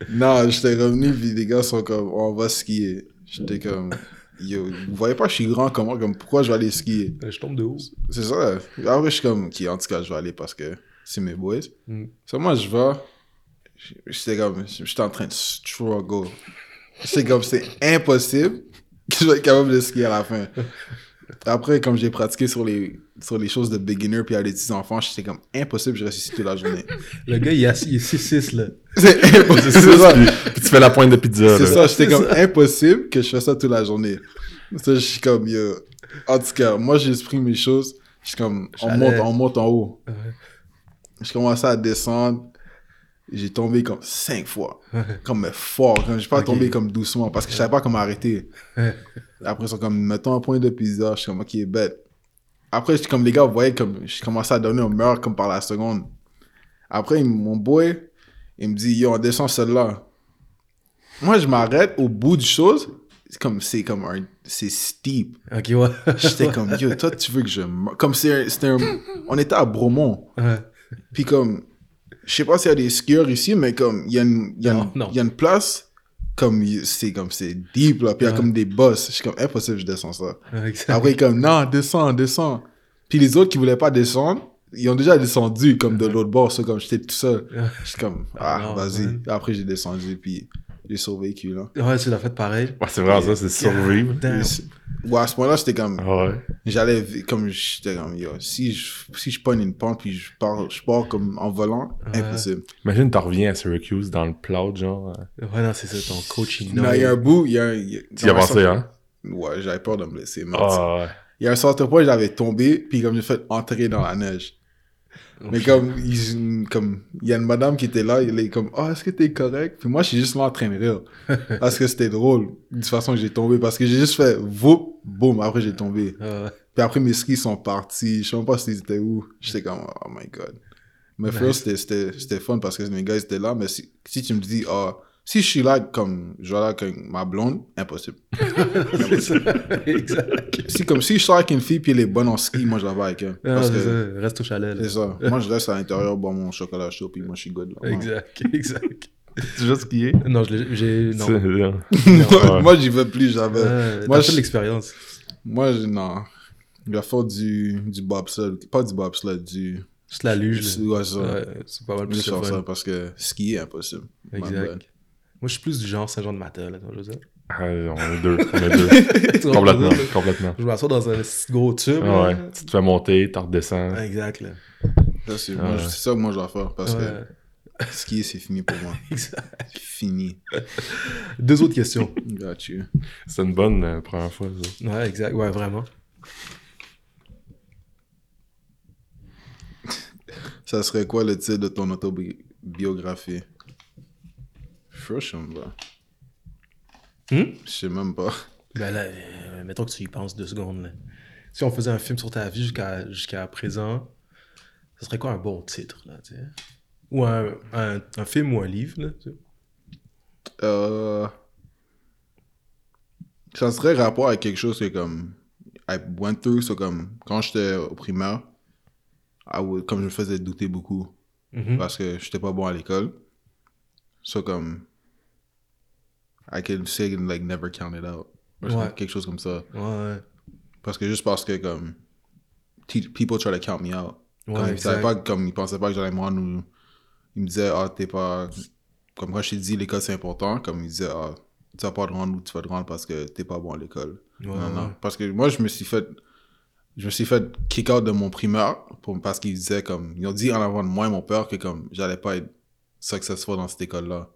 non, 0.10 0.50
j'étais 0.50 0.76
revenu, 0.76 1.14
puis 1.14 1.34
les 1.34 1.46
gars 1.46 1.64
sont 1.64 1.84
comme, 1.84 2.10
on 2.12 2.34
va 2.34 2.50
skier. 2.50 3.08
J'étais 3.26 3.60
comme, 3.60 3.92
yo, 4.40 4.66
vous 4.66 4.96
voyez 4.96 5.16
pas, 5.16 5.28
je 5.28 5.34
suis 5.34 5.48
grand, 5.48 5.70
comment, 5.70 5.98
comme, 5.98 6.16
pourquoi 6.16 6.44
je 6.44 6.50
vais 6.50 6.56
aller 6.56 6.72
skier? 6.72 7.16
Je 7.28 7.40
tombe 7.40 7.56
de 7.56 7.64
haut. 7.64 7.78
C'est 8.10 8.24
ça. 8.24 8.58
Après, 8.88 9.06
je 9.10 9.16
suis 9.16 9.22
comme, 9.22 9.48
ok, 9.48 9.62
en 9.68 9.78
tout 9.78 9.88
cas, 9.88 10.02
je 10.02 10.10
vais 10.10 10.16
aller 10.16 10.34
parce 10.34 10.54
que 10.54 10.76
c'est 11.04 11.22
mes 11.22 11.36
boys. 11.36 11.60
Mm. 11.88 12.06
So, 12.26 12.40
moi, 12.40 12.56
je 12.56 12.68
vais, 12.70 13.00
j'étais 14.08 14.38
comme, 14.38 14.64
j'étais 14.68 15.02
en 15.02 15.10
train 15.10 15.28
de 15.28 15.34
struggle. 15.34 16.28
J'étais 17.04 17.24
comme, 17.24 17.44
c'est 17.44 17.64
impossible 17.82 18.62
que 19.12 19.18
je 19.20 19.26
vais 19.26 19.38
être 19.38 19.44
capable 19.44 19.72
de 19.72 19.80
skier 19.82 20.06
à 20.06 20.10
la 20.10 20.24
fin. 20.24 20.48
Après, 21.46 21.80
comme 21.82 21.98
j'ai 21.98 22.10
pratiqué 22.10 22.48
sur 22.48 22.64
les, 22.66 23.00
sur 23.22 23.38
les 23.38 23.48
choses 23.48 23.70
de 23.70 23.78
beginner 23.78 24.24
puis 24.24 24.36
à 24.36 24.42
les 24.42 24.52
petits 24.54 24.72
enfants, 24.72 25.00
j'étais 25.02 25.24
comme, 25.24 25.40
impossible, 25.54 25.98
je 25.98 26.06
reste 26.06 26.18
ici 26.20 26.32
toute 26.32 26.46
la 26.46 26.56
journée. 26.56 26.86
Le 27.28 27.38
gars, 27.38 27.52
il 27.52 27.64
est 27.64 27.68
assis- 27.68 27.88
il 27.90 27.96
est 27.96 28.14
6-6, 28.14 28.56
là. 28.56 28.66
C'est 28.98 29.24
impossible. 29.38 29.72
C'est 29.72 29.98
ça. 29.98 30.14
puis, 30.14 30.26
puis 30.54 30.62
tu 30.62 30.70
fais 30.70 30.80
la 30.80 30.90
pointe 30.90 31.10
de 31.10 31.16
pizza. 31.16 31.58
C'est 31.58 31.66
ça, 31.68 31.88
j'étais 31.88 32.08
comme 32.08 32.28
impossible 32.30 33.10
que 33.10 33.22
je 33.22 33.30
fasse 33.30 33.46
ça 33.46 33.56
toute 33.56 33.70
la 33.72 33.84
journée. 33.84 34.18
Ça, 34.78 34.94
je 34.96 35.00
suis 35.00 35.20
comme, 35.22 35.48
yo. 35.48 35.76
En 36.28 36.40
tout 36.40 36.54
cas, 36.54 36.78
moi, 36.78 36.98
j'ai 36.98 37.12
pris 37.24 37.40
mes 37.40 37.56
choses. 37.56 37.96
Je 38.24 38.30
suis 38.30 38.38
comme, 38.38 38.70
on 38.82 38.98
monte, 38.98 39.14
on 39.22 39.34
monte 39.34 39.58
en 39.58 39.68
haut. 39.68 40.02
Ouais. 40.08 40.14
Je 41.22 41.32
commençais 41.34 41.68
à 41.68 41.76
descendre. 41.76 42.46
J'ai 43.32 43.50
tombé 43.52 43.82
comme 43.82 44.02
cinq 44.02 44.46
fois. 44.46 44.82
Comme 45.24 45.50
fort. 45.52 46.06
Comme, 46.06 46.20
j'ai 46.20 46.28
pas 46.30 46.42
tombé 46.44 46.70
comme 46.70 46.92
doucement 46.92 47.30
parce 47.32 47.46
que 47.48 47.52
je 47.52 47.58
savais 47.58 47.72
pas 47.72 47.82
comment 47.82 47.98
arrêter. 47.98 48.50
Après, 49.44 49.66
ils 49.66 49.70
sont 49.70 49.78
comme, 49.80 49.98
mettons 49.98 50.36
un 50.36 50.40
point 50.40 50.60
de 50.60 50.70
pizza. 50.70 51.14
Je 51.16 51.22
suis 51.22 51.26
comme, 51.32 51.42
ok, 51.42 51.56
bête. 51.66 52.00
Après, 52.72 52.96
j'étais 52.96 53.10
comme, 53.10 53.24
les 53.26 53.32
gars, 53.32 53.44
vous 53.44 53.54
voyez, 53.54 53.74
comme, 53.74 54.02
je 54.06 54.22
commençais 54.24 54.54
à 54.54 54.60
donner 54.60 54.82
au 54.82 54.90
meilleur 54.90 55.20
comme 55.22 55.36
par 55.36 55.48
la 55.48 55.60
seconde. 55.62 56.04
Après, 56.90 57.24
mon 57.24 57.56
boy, 57.56 58.00
il 58.60 58.70
me 58.70 58.76
dit, 58.76 58.94
yo, 58.94 59.14
on 59.14 59.18
descend 59.18 59.50
celle-là. 59.50 60.04
Moi, 61.22 61.40
je 61.40 61.48
m'arrête 61.48 61.96
au 61.98 62.08
bout 62.10 62.38
du 62.38 62.46
chose. 62.46 62.90
C'est 63.30 63.40
comme, 63.40 63.60
c'est 63.60 63.84
comme 63.84 64.06
un, 64.06 64.24
c'est 64.44 64.70
steep. 64.70 65.38
Ok, 65.52 65.72
ouais. 65.76 65.90
J'étais 66.18 66.48
comme, 66.54 66.76
yo, 66.80 66.94
toi, 66.96 67.10
tu 67.12 67.32
veux 67.32 67.42
que 67.42 67.50
je? 67.50 67.62
Comme, 67.98 68.14
c'est 68.14 68.46
un- 68.46 68.50
c'était 68.50 68.68
un, 68.68 68.78
on 69.28 69.38
était 69.38 69.56
à 69.56 69.66
Bromont. 69.66 70.28
Puis 71.14 71.26
comme, 71.26 71.64
je 72.26 72.34
sais 72.34 72.46
pas 72.46 72.58
s'il 72.58 72.70
y 72.70 72.72
a 72.72 72.76
des 72.76 72.90
skieurs 72.90 73.30
ici, 73.30 73.56
mais 73.56 73.74
comme, 73.74 74.04
il 74.08 74.14
y 74.14 74.20
a 74.20 74.24
une, 74.24 74.56
y 74.60 74.68
a 74.68 74.74
Non, 74.74 74.92
une, 74.94 75.00
non. 75.00 75.08
il 75.12 75.16
y 75.16 75.20
a 75.20 75.24
une 75.24 75.32
place, 75.32 75.90
comme, 76.36 76.64
c'est 76.84 77.14
comme, 77.14 77.32
c'est 77.32 77.56
deep, 77.74 78.02
là. 78.02 78.14
Puis 78.16 78.26
il 78.28 78.30
y 78.30 78.34
a 78.34 78.36
comme 78.36 78.52
des 78.52 78.66
bosses. 78.66 79.08
Je 79.08 79.12
suis 79.14 79.24
comme, 79.24 79.36
impossible, 79.38 79.78
je 79.80 79.86
descends 79.86 80.14
ça. 80.14 80.38
Exact. 80.66 80.90
Après, 80.90 81.12
il 81.12 81.14
est 81.14 81.18
comme, 81.20 81.40
non, 81.40 81.66
descends, 81.66 82.12
descends. 82.14 82.64
Puis 83.08 83.20
les 83.20 83.38
autres 83.38 83.52
qui 83.52 83.58
voulaient 83.58 83.78
pas 83.78 83.92
descendre, 83.92 84.50
ils 84.74 84.90
ont 84.90 84.96
déjà 84.96 85.18
descendu, 85.18 85.78
comme 85.78 85.98
de 85.98 86.06
l'autre 86.08 86.30
bord, 86.30 86.52
ça, 86.52 86.64
comme 86.64 86.80
j'étais 86.80 87.00
tout 87.00 87.16
seul. 87.16 87.48
Je 87.84 87.90
suis 87.90 87.98
comme, 87.98 88.26
Ah 88.38 88.60
ah, 88.62 88.74
vas-y. 88.76 89.20
Après, 89.28 89.54
j'ai 89.54 89.64
descendu, 89.64 90.18
puis 90.18 90.50
j'ai 90.90 90.98
survécu, 90.98 91.54
là. 91.54 91.70
Ouais, 91.78 91.98
tu 91.98 92.10
l'as 92.10 92.18
fait 92.18 92.34
pareil. 92.34 92.70
Ouais, 92.82 92.88
c'est 92.90 93.02
vraiment 93.02 93.22
ça, 93.22 93.36
c'est 93.36 93.50
survivre. 93.50 94.16
Ouais, 95.10 95.20
à 95.22 95.28
ce 95.28 95.38
moment-là, 95.38 95.56
j'étais 95.58 95.74
comme, 95.74 96.00
Ah 96.04 96.26
Ouais. 96.28 96.42
j'allais, 96.66 97.06
comme, 97.28 97.48
j'étais 97.50 97.96
comme, 97.96 98.16
yo, 98.16 98.32
si 98.40 98.74
je, 98.74 98.92
si 99.18 99.32
je 99.32 99.42
pogne 99.42 99.62
une 99.62 99.74
pente, 99.76 100.00
puis 100.02 100.14
je 100.14 100.32
pars, 100.40 100.70
je 100.70 100.82
pars 100.84 101.08
comme 101.08 101.38
en 101.40 101.50
volant, 101.52 101.98
Ouais. 102.14 102.20
impossible. 102.22 102.64
Imagine, 102.84 103.12
t'en 103.12 103.22
reviens 103.22 103.52
à 103.52 103.56
Syracuse 103.56 104.10
dans 104.12 104.26
le 104.26 104.34
cloud, 104.42 104.76
genre. 104.78 105.14
Ouais, 105.42 105.62
non, 105.62 105.72
c'est 105.74 105.88
ça, 105.88 106.14
ton 106.14 106.20
coach, 106.34 106.62
il 106.62 106.74
Non, 106.76 106.92
il 106.94 107.02
y 107.02 107.06
a 107.06 107.12
un 107.12 107.16
bout, 107.16 107.46
il 107.46 107.54
y 107.54 107.60
a 107.60 107.66
un. 107.66 107.74
il 107.74 107.90
y 107.94 107.98
a- 107.98 108.02
Tu 108.16 108.26
y 108.26 108.30
as 108.30 108.34
pensé, 108.34 108.64
hein? 108.64 108.88
Ouais, 109.24 109.62
j'avais 109.62 109.80
peur 109.80 109.98
de 109.98 110.06
me 110.06 110.12
blesser. 110.12 110.44
mais 110.46 110.58
Ah 110.60 110.96
ouais. 110.98 111.08
Il 111.40 111.46
y 111.46 111.48
a 111.48 111.52
un 111.52 111.56
certain 111.56 111.86
point, 111.88 112.04
j'avais 112.04 112.30
tombé, 112.30 112.78
puis 112.80 113.02
comme 113.02 113.16
j'ai 113.16 113.22
fait 113.22 113.42
entrer 113.50 113.90
dans 113.90 114.02
la 114.02 114.16
neige. 114.16 114.54
Mais 115.52 115.60
comme, 115.62 115.94
il, 115.98 116.68
comme, 116.70 117.02
il 117.22 117.28
y 117.28 117.34
a 117.34 117.38
une 117.38 117.46
madame 117.46 117.76
qui 117.78 117.86
était 117.86 118.04
là, 118.04 118.22
elle 118.22 118.40
est 118.40 118.50
comme, 118.50 118.70
oh, 118.78 118.88
est-ce 118.92 119.04
que 119.04 119.10
t'es 119.10 119.32
correct? 119.32 119.78
Puis 119.80 119.90
moi, 119.90 120.02
je 120.02 120.10
suis 120.10 120.18
juste 120.20 120.36
là 120.36 120.44
en 120.44 120.52
train 120.52 120.70
de 120.70 120.78
rire. 120.78 121.02
Parce 121.60 121.78
que 121.78 121.88
c'était 121.88 122.10
drôle, 122.10 122.48
de 122.72 122.78
toute 122.78 122.86
façon 122.88 123.16
j'ai 123.16 123.30
tombé. 123.30 123.58
Parce 123.60 123.78
que 123.78 123.86
j'ai 123.86 123.98
juste 124.00 124.16
fait, 124.16 124.36
voup, 124.40 125.00
boum, 125.04 125.42
après 125.42 125.62
j'ai 125.62 125.76
tombé. 125.76 126.16
Ouais. 126.20 126.50
Puis 126.74 126.84
après, 126.84 127.00
mes 127.00 127.14
skis 127.14 127.38
sont 127.38 127.58
partis. 127.58 128.24
Je 128.24 128.30
sais 128.30 128.36
même 128.38 128.46
pas 128.46 128.58
s'ils 128.58 128.78
étaient 128.80 129.00
où. 129.00 129.26
J'étais 129.40 129.62
comme, 129.62 129.80
oh 130.06 130.10
my 130.10 130.28
god. 130.32 130.56
Mais 131.18 131.30
Nice. 131.30 131.38
first, 131.38 131.76
c'était- 131.76 132.40
fun 132.40 132.60
parce 132.60 132.78
que 132.78 132.84
mes 132.84 133.04
gars 133.04 133.16
étaient 133.16 133.40
là. 133.40 133.56
Mais 133.56 133.68
si, 133.70 133.92
si 134.06 134.22
tu 134.22 134.34
me 134.34 134.40
dis, 134.40 134.66
ah, 134.70 134.96
si 135.24 135.42
je 135.42 135.48
suis 135.48 135.64
là 135.64 135.80
comme, 135.80 136.36
je 136.40 136.54
vais 136.54 136.60
là 136.60 136.68
avec 136.68 136.96
ma 137.10 137.24
blonde, 137.26 137.62
impossible. 137.78 138.18
ça. 139.20 139.36
exact. 139.86 140.55
Si, 140.68 140.86
comme 140.86 141.02
si 141.02 141.18
je 141.18 141.24
sors 141.24 141.36
avec 141.36 141.52
une 141.52 141.62
fille 141.62 141.80
puis 141.80 141.92
elle 141.92 142.00
est 142.00 142.06
bonne 142.06 142.28
en 142.28 142.38
ski, 142.38 142.66
moi 142.66 142.80
je 142.80 142.86
la 142.86 142.94
vais 142.94 143.02
avec 143.04 143.22
elle. 143.24 143.36
Parce 143.44 143.68
c'est 143.68 143.74
que 143.74 143.80
ça. 144.16 144.20
Reste 144.22 144.42
au 144.42 144.44
chalet. 144.44 144.78
c'est 144.82 144.90
ça. 144.90 145.18
Moi 145.22 145.40
je 145.40 145.50
reste 145.50 145.70
à 145.70 145.76
l'intérieur, 145.76 146.16
boire 146.18 146.34
mon 146.34 146.52
chocolat 146.52 146.90
chaud 146.92 147.10
puis 147.10 147.22
moi 147.22 147.36
je 147.36 147.42
suis 147.42 147.52
good. 147.52 147.74
Là. 147.82 147.90
Exact, 147.92 148.42
exact. 148.54 149.10
Tu 149.58 149.64
veux 149.64 149.76
skier? 149.76 150.14
Non, 150.28 150.46
je 150.46 150.74
j'ai. 150.74 151.12
Non. 151.14 151.28
Moi, 152.08 152.54
Ouais. 152.56 152.62
moi 152.62 152.76
j'y 152.78 152.88
vais 152.88 153.04
plus. 153.04 153.38
Ouais, 153.38 153.50
Moi, 154.08 154.22
fait 154.22 154.28
je- 154.28 154.32
de 154.32 154.36
l'expérience. 154.38 154.94
Moi, 155.44 155.74
je, 155.74 155.86
non. 155.86 156.24
Je 156.88 156.92
vais 156.94 157.02
faire 157.02 157.24
du, 157.26 157.82
du 157.86 158.02
bobsled. 158.02 158.70
Pas 158.70 158.82
du 158.82 158.94
bobsled, 158.94 159.44
du. 159.44 159.84
Juste 160.10 160.24
la 160.24 160.36
luge. 160.38 160.78
Ouais, 160.78 161.04
ça. 161.04 161.18
Ouais, 161.20 161.46
c'est 161.66 161.86
pas 161.86 161.96
mal 161.98 162.06
Je 162.06 162.10
plus 162.22 162.32
le 162.32 162.44
ça 162.46 162.64
parce 162.66 162.82
que 162.82 163.10
skier, 163.18 163.60
impossible. 163.60 164.04
My 164.32 164.40
bad. 164.40 164.50
Exact. 164.54 164.72
Moi, 165.42 165.48
je 165.48 165.48
suis 165.50 165.62
plus 165.62 165.80
du 165.80 165.88
genre 165.88 166.10
Saint-Jean-de-Matin, 166.10 166.70
là, 166.70 166.78
je 166.92 166.96
veux 166.96 167.04
dire. 167.04 167.20
Ah, 167.50 167.62
on 167.64 168.14
est 168.14 168.22
deux. 168.22 168.38
On 168.54 168.58
est 168.58 168.70
deux. 168.78 169.40
Complètement. 169.52 169.90
Complètement. 170.14 170.56
Je 170.58 170.64
m'assois 170.66 170.90
dans 170.90 171.10
un 171.10 171.22
gros 171.52 171.74
tube. 171.74 172.02
Ah 172.04 172.32
là. 172.32 172.38
Tu 172.54 172.66
te 172.66 172.72
fais 172.72 172.82
monter, 172.82 173.32
tu 173.32 173.40
redescends. 173.40 173.96
Exact, 173.98 174.42
là. 174.42 174.50
C'est 175.38 175.54
Ah 175.54 175.62
moi, 175.64 175.72
ouais. 175.76 175.78
c'est 175.84 175.90
ça 176.02 176.12
que 176.12 176.16
moi 176.18 176.32
je 176.32 176.36
dois 176.38 176.48
faire 176.48 176.74
parce 176.74 176.94
Ouais. 176.96 177.26
que 177.80 177.86
skier, 177.92 178.24
c'est 178.24 178.40
fini 178.40 178.62
pour 178.64 178.78
moi. 178.78 178.94
Exact. 179.12 179.78
Fini. 179.78 180.40
Deux 181.40 181.62
autres 181.62 181.74
questions. 181.76 182.14
Got 182.26 182.54
you. 182.70 182.84
C'est 183.28 183.44
une 183.44 183.54
bonne 183.54 183.84
euh, 183.84 184.02
première 184.02 184.32
fois, 184.34 184.48
ça. 184.82 184.86
Ouais, 184.88 185.08
exact. 185.08 185.34
Ouais, 185.34 185.50
vraiment. 185.52 185.84
Ça 190.66 190.82
serait 190.84 191.06
quoi 191.06 191.24
le 191.24 191.38
titre 191.38 191.58
de 191.58 191.68
ton 191.68 191.90
autobiographie? 191.92 193.42
Pas. 195.08 195.20
Hmm? 197.32 197.54
Je 197.66 197.70
sais 197.72 197.90
même 197.90 198.14
pas. 198.16 198.34
Ben 198.76 198.94
là, 198.94 199.02
euh, 199.04 199.64
mettons 199.64 199.86
que 199.86 199.92
tu 199.92 200.04
y 200.04 200.08
penses 200.08 200.36
deux 200.36 200.48
secondes. 200.48 200.84
Là. 200.84 200.90
Si 201.54 201.64
on 201.64 201.72
faisait 201.72 201.92
un 201.92 202.00
film 202.00 202.18
sur 202.18 202.30
ta 202.30 202.50
vie 202.50 202.64
jusqu'à 202.64 203.10
jusqu'à 203.10 203.48
présent, 203.48 204.12
ce 205.00 205.06
serait 205.06 205.18
quoi 205.18 205.32
un 205.32 205.38
bon 205.38 205.62
titre, 205.62 206.02
là, 206.06 206.20
tu 206.22 206.36
sais? 206.36 206.44
Ou 207.12 207.24
un, 207.26 207.56
un, 207.74 208.02
un 208.18 208.26
film 208.26 208.54
ou 208.54 208.62
un 208.62 208.68
livre, 208.68 209.02
là, 209.02 209.10
tu 209.22 209.30
sais? 209.32 209.36
Euh, 210.64 211.28
ça 213.54 213.72
serait 213.72 213.94
rapport 213.94 214.28
avec 214.28 214.42
quelque 214.42 214.58
chose 214.58 214.80
que 214.80 214.88
comme 214.88 215.34
I 215.90 215.98
went 216.18 216.36
through, 216.36 216.62
so 216.62 216.76
comme 216.76 217.18
quand 217.26 217.42
j'étais 217.42 217.76
au 217.76 217.96
primaire, 217.96 218.42
I 219.52 219.60
would- 219.60 219.86
comme 219.86 220.00
je 220.00 220.06
me 220.06 220.10
faisais 220.10 220.40
douter 220.40 220.68
beaucoup 220.68 221.08
Mhm. 221.54 221.78
parce 221.78 221.98
que 221.98 222.20
j'étais 222.20 222.40
pas 222.40 222.52
bon 222.52 222.66
à 222.66 222.74
l'école. 222.74 223.14
So 224.24 224.42
comme 224.44 224.86
I 226.52 226.62
can 226.62 226.86
say 226.86 227.16
like 227.16 227.42
never 227.44 227.70
count 227.72 227.96
it 227.96 228.06
out. 228.06 228.28
Ou 228.62 228.68
Ouais. 228.68 228.94
Quelque 228.96 229.10
chose 229.10 229.26
comme 229.26 229.40
ça. 229.40 229.64
Ouais, 229.74 230.18
Parce 230.84 230.98
que 230.98 231.08
juste 231.08 231.24
parce 231.24 231.44
que 231.46 231.58
comme 231.58 231.94
people 232.88 233.38
try 233.38 233.52
to 233.52 233.60
count 233.60 233.82
me 233.82 233.94
out. 233.96 234.16
Comme, 234.46 234.56
ouais, 234.56 234.74
ils 234.74 234.80
savaient 234.80 234.98
exact. 234.98 235.02
pas, 235.02 235.16
comme 235.16 235.48
ils 235.48 235.54
pensaient 235.54 235.80
pas 235.80 235.90
que 235.90 235.96
j'allais 235.96 236.12
me 236.12 236.20
rendre 236.20 236.40
ou 236.40 236.64
ils 237.36 237.42
me 237.42 237.48
disaient 237.48 237.70
ah 237.74 237.90
t'es 237.90 238.06
pas 238.08 238.48
comme 239.16 239.32
quand 239.34 239.42
je 239.42 239.52
t'ai 239.52 239.58
dit 239.58 239.76
l'école 239.76 240.02
c'est 240.02 240.14
important 240.14 240.60
comme 240.60 240.82
ils 240.84 240.88
disaient 240.88 241.10
ah 241.10 241.34
tu 241.78 241.86
vas 241.86 241.92
pas 241.92 242.06
te 242.08 242.14
rendre 242.14 242.38
où 242.38 242.42
tu 242.42 242.54
vas 242.54 242.62
te 242.62 242.68
rendre 242.68 242.86
parce 242.86 243.06
que 243.06 243.26
t'es 243.26 243.44
pas 243.44 243.58
bon 243.60 243.72
à 243.74 243.78
l'école 243.78 244.22
Ouais, 244.42 244.48
non 244.48 244.70
non 244.70 244.94
parce 245.02 245.18
que 245.18 245.30
moi 245.32 245.50
je 245.50 245.62
me 245.64 245.68
suis 245.68 245.84
fait 245.86 246.08
je 246.96 247.06
me 247.06 247.10
suis 247.12 247.26
fait 247.26 247.44
kick 247.70 247.90
out 247.90 248.04
de 248.04 248.12
mon 248.12 248.30
primaire 248.30 248.78
pour, 249.02 249.20
parce 249.20 249.40
qu'ils 249.40 249.56
disaient 249.56 249.82
comme 249.82 250.14
ils 250.16 250.28
ont 250.28 250.32
dit 250.34 250.52
en 250.52 250.62
avant 250.62 250.84
de 250.84 250.90
moi 250.90 251.08
et 251.08 251.10
mon 251.10 251.22
père 251.24 251.48
que 251.48 251.56
comme 251.56 251.90
j'allais 251.92 252.18
pas 252.18 252.36
être 252.38 252.50
successful 253.00 253.58
dans 253.58 253.68
cette 253.68 253.82
école 253.82 254.08
là 254.08 254.30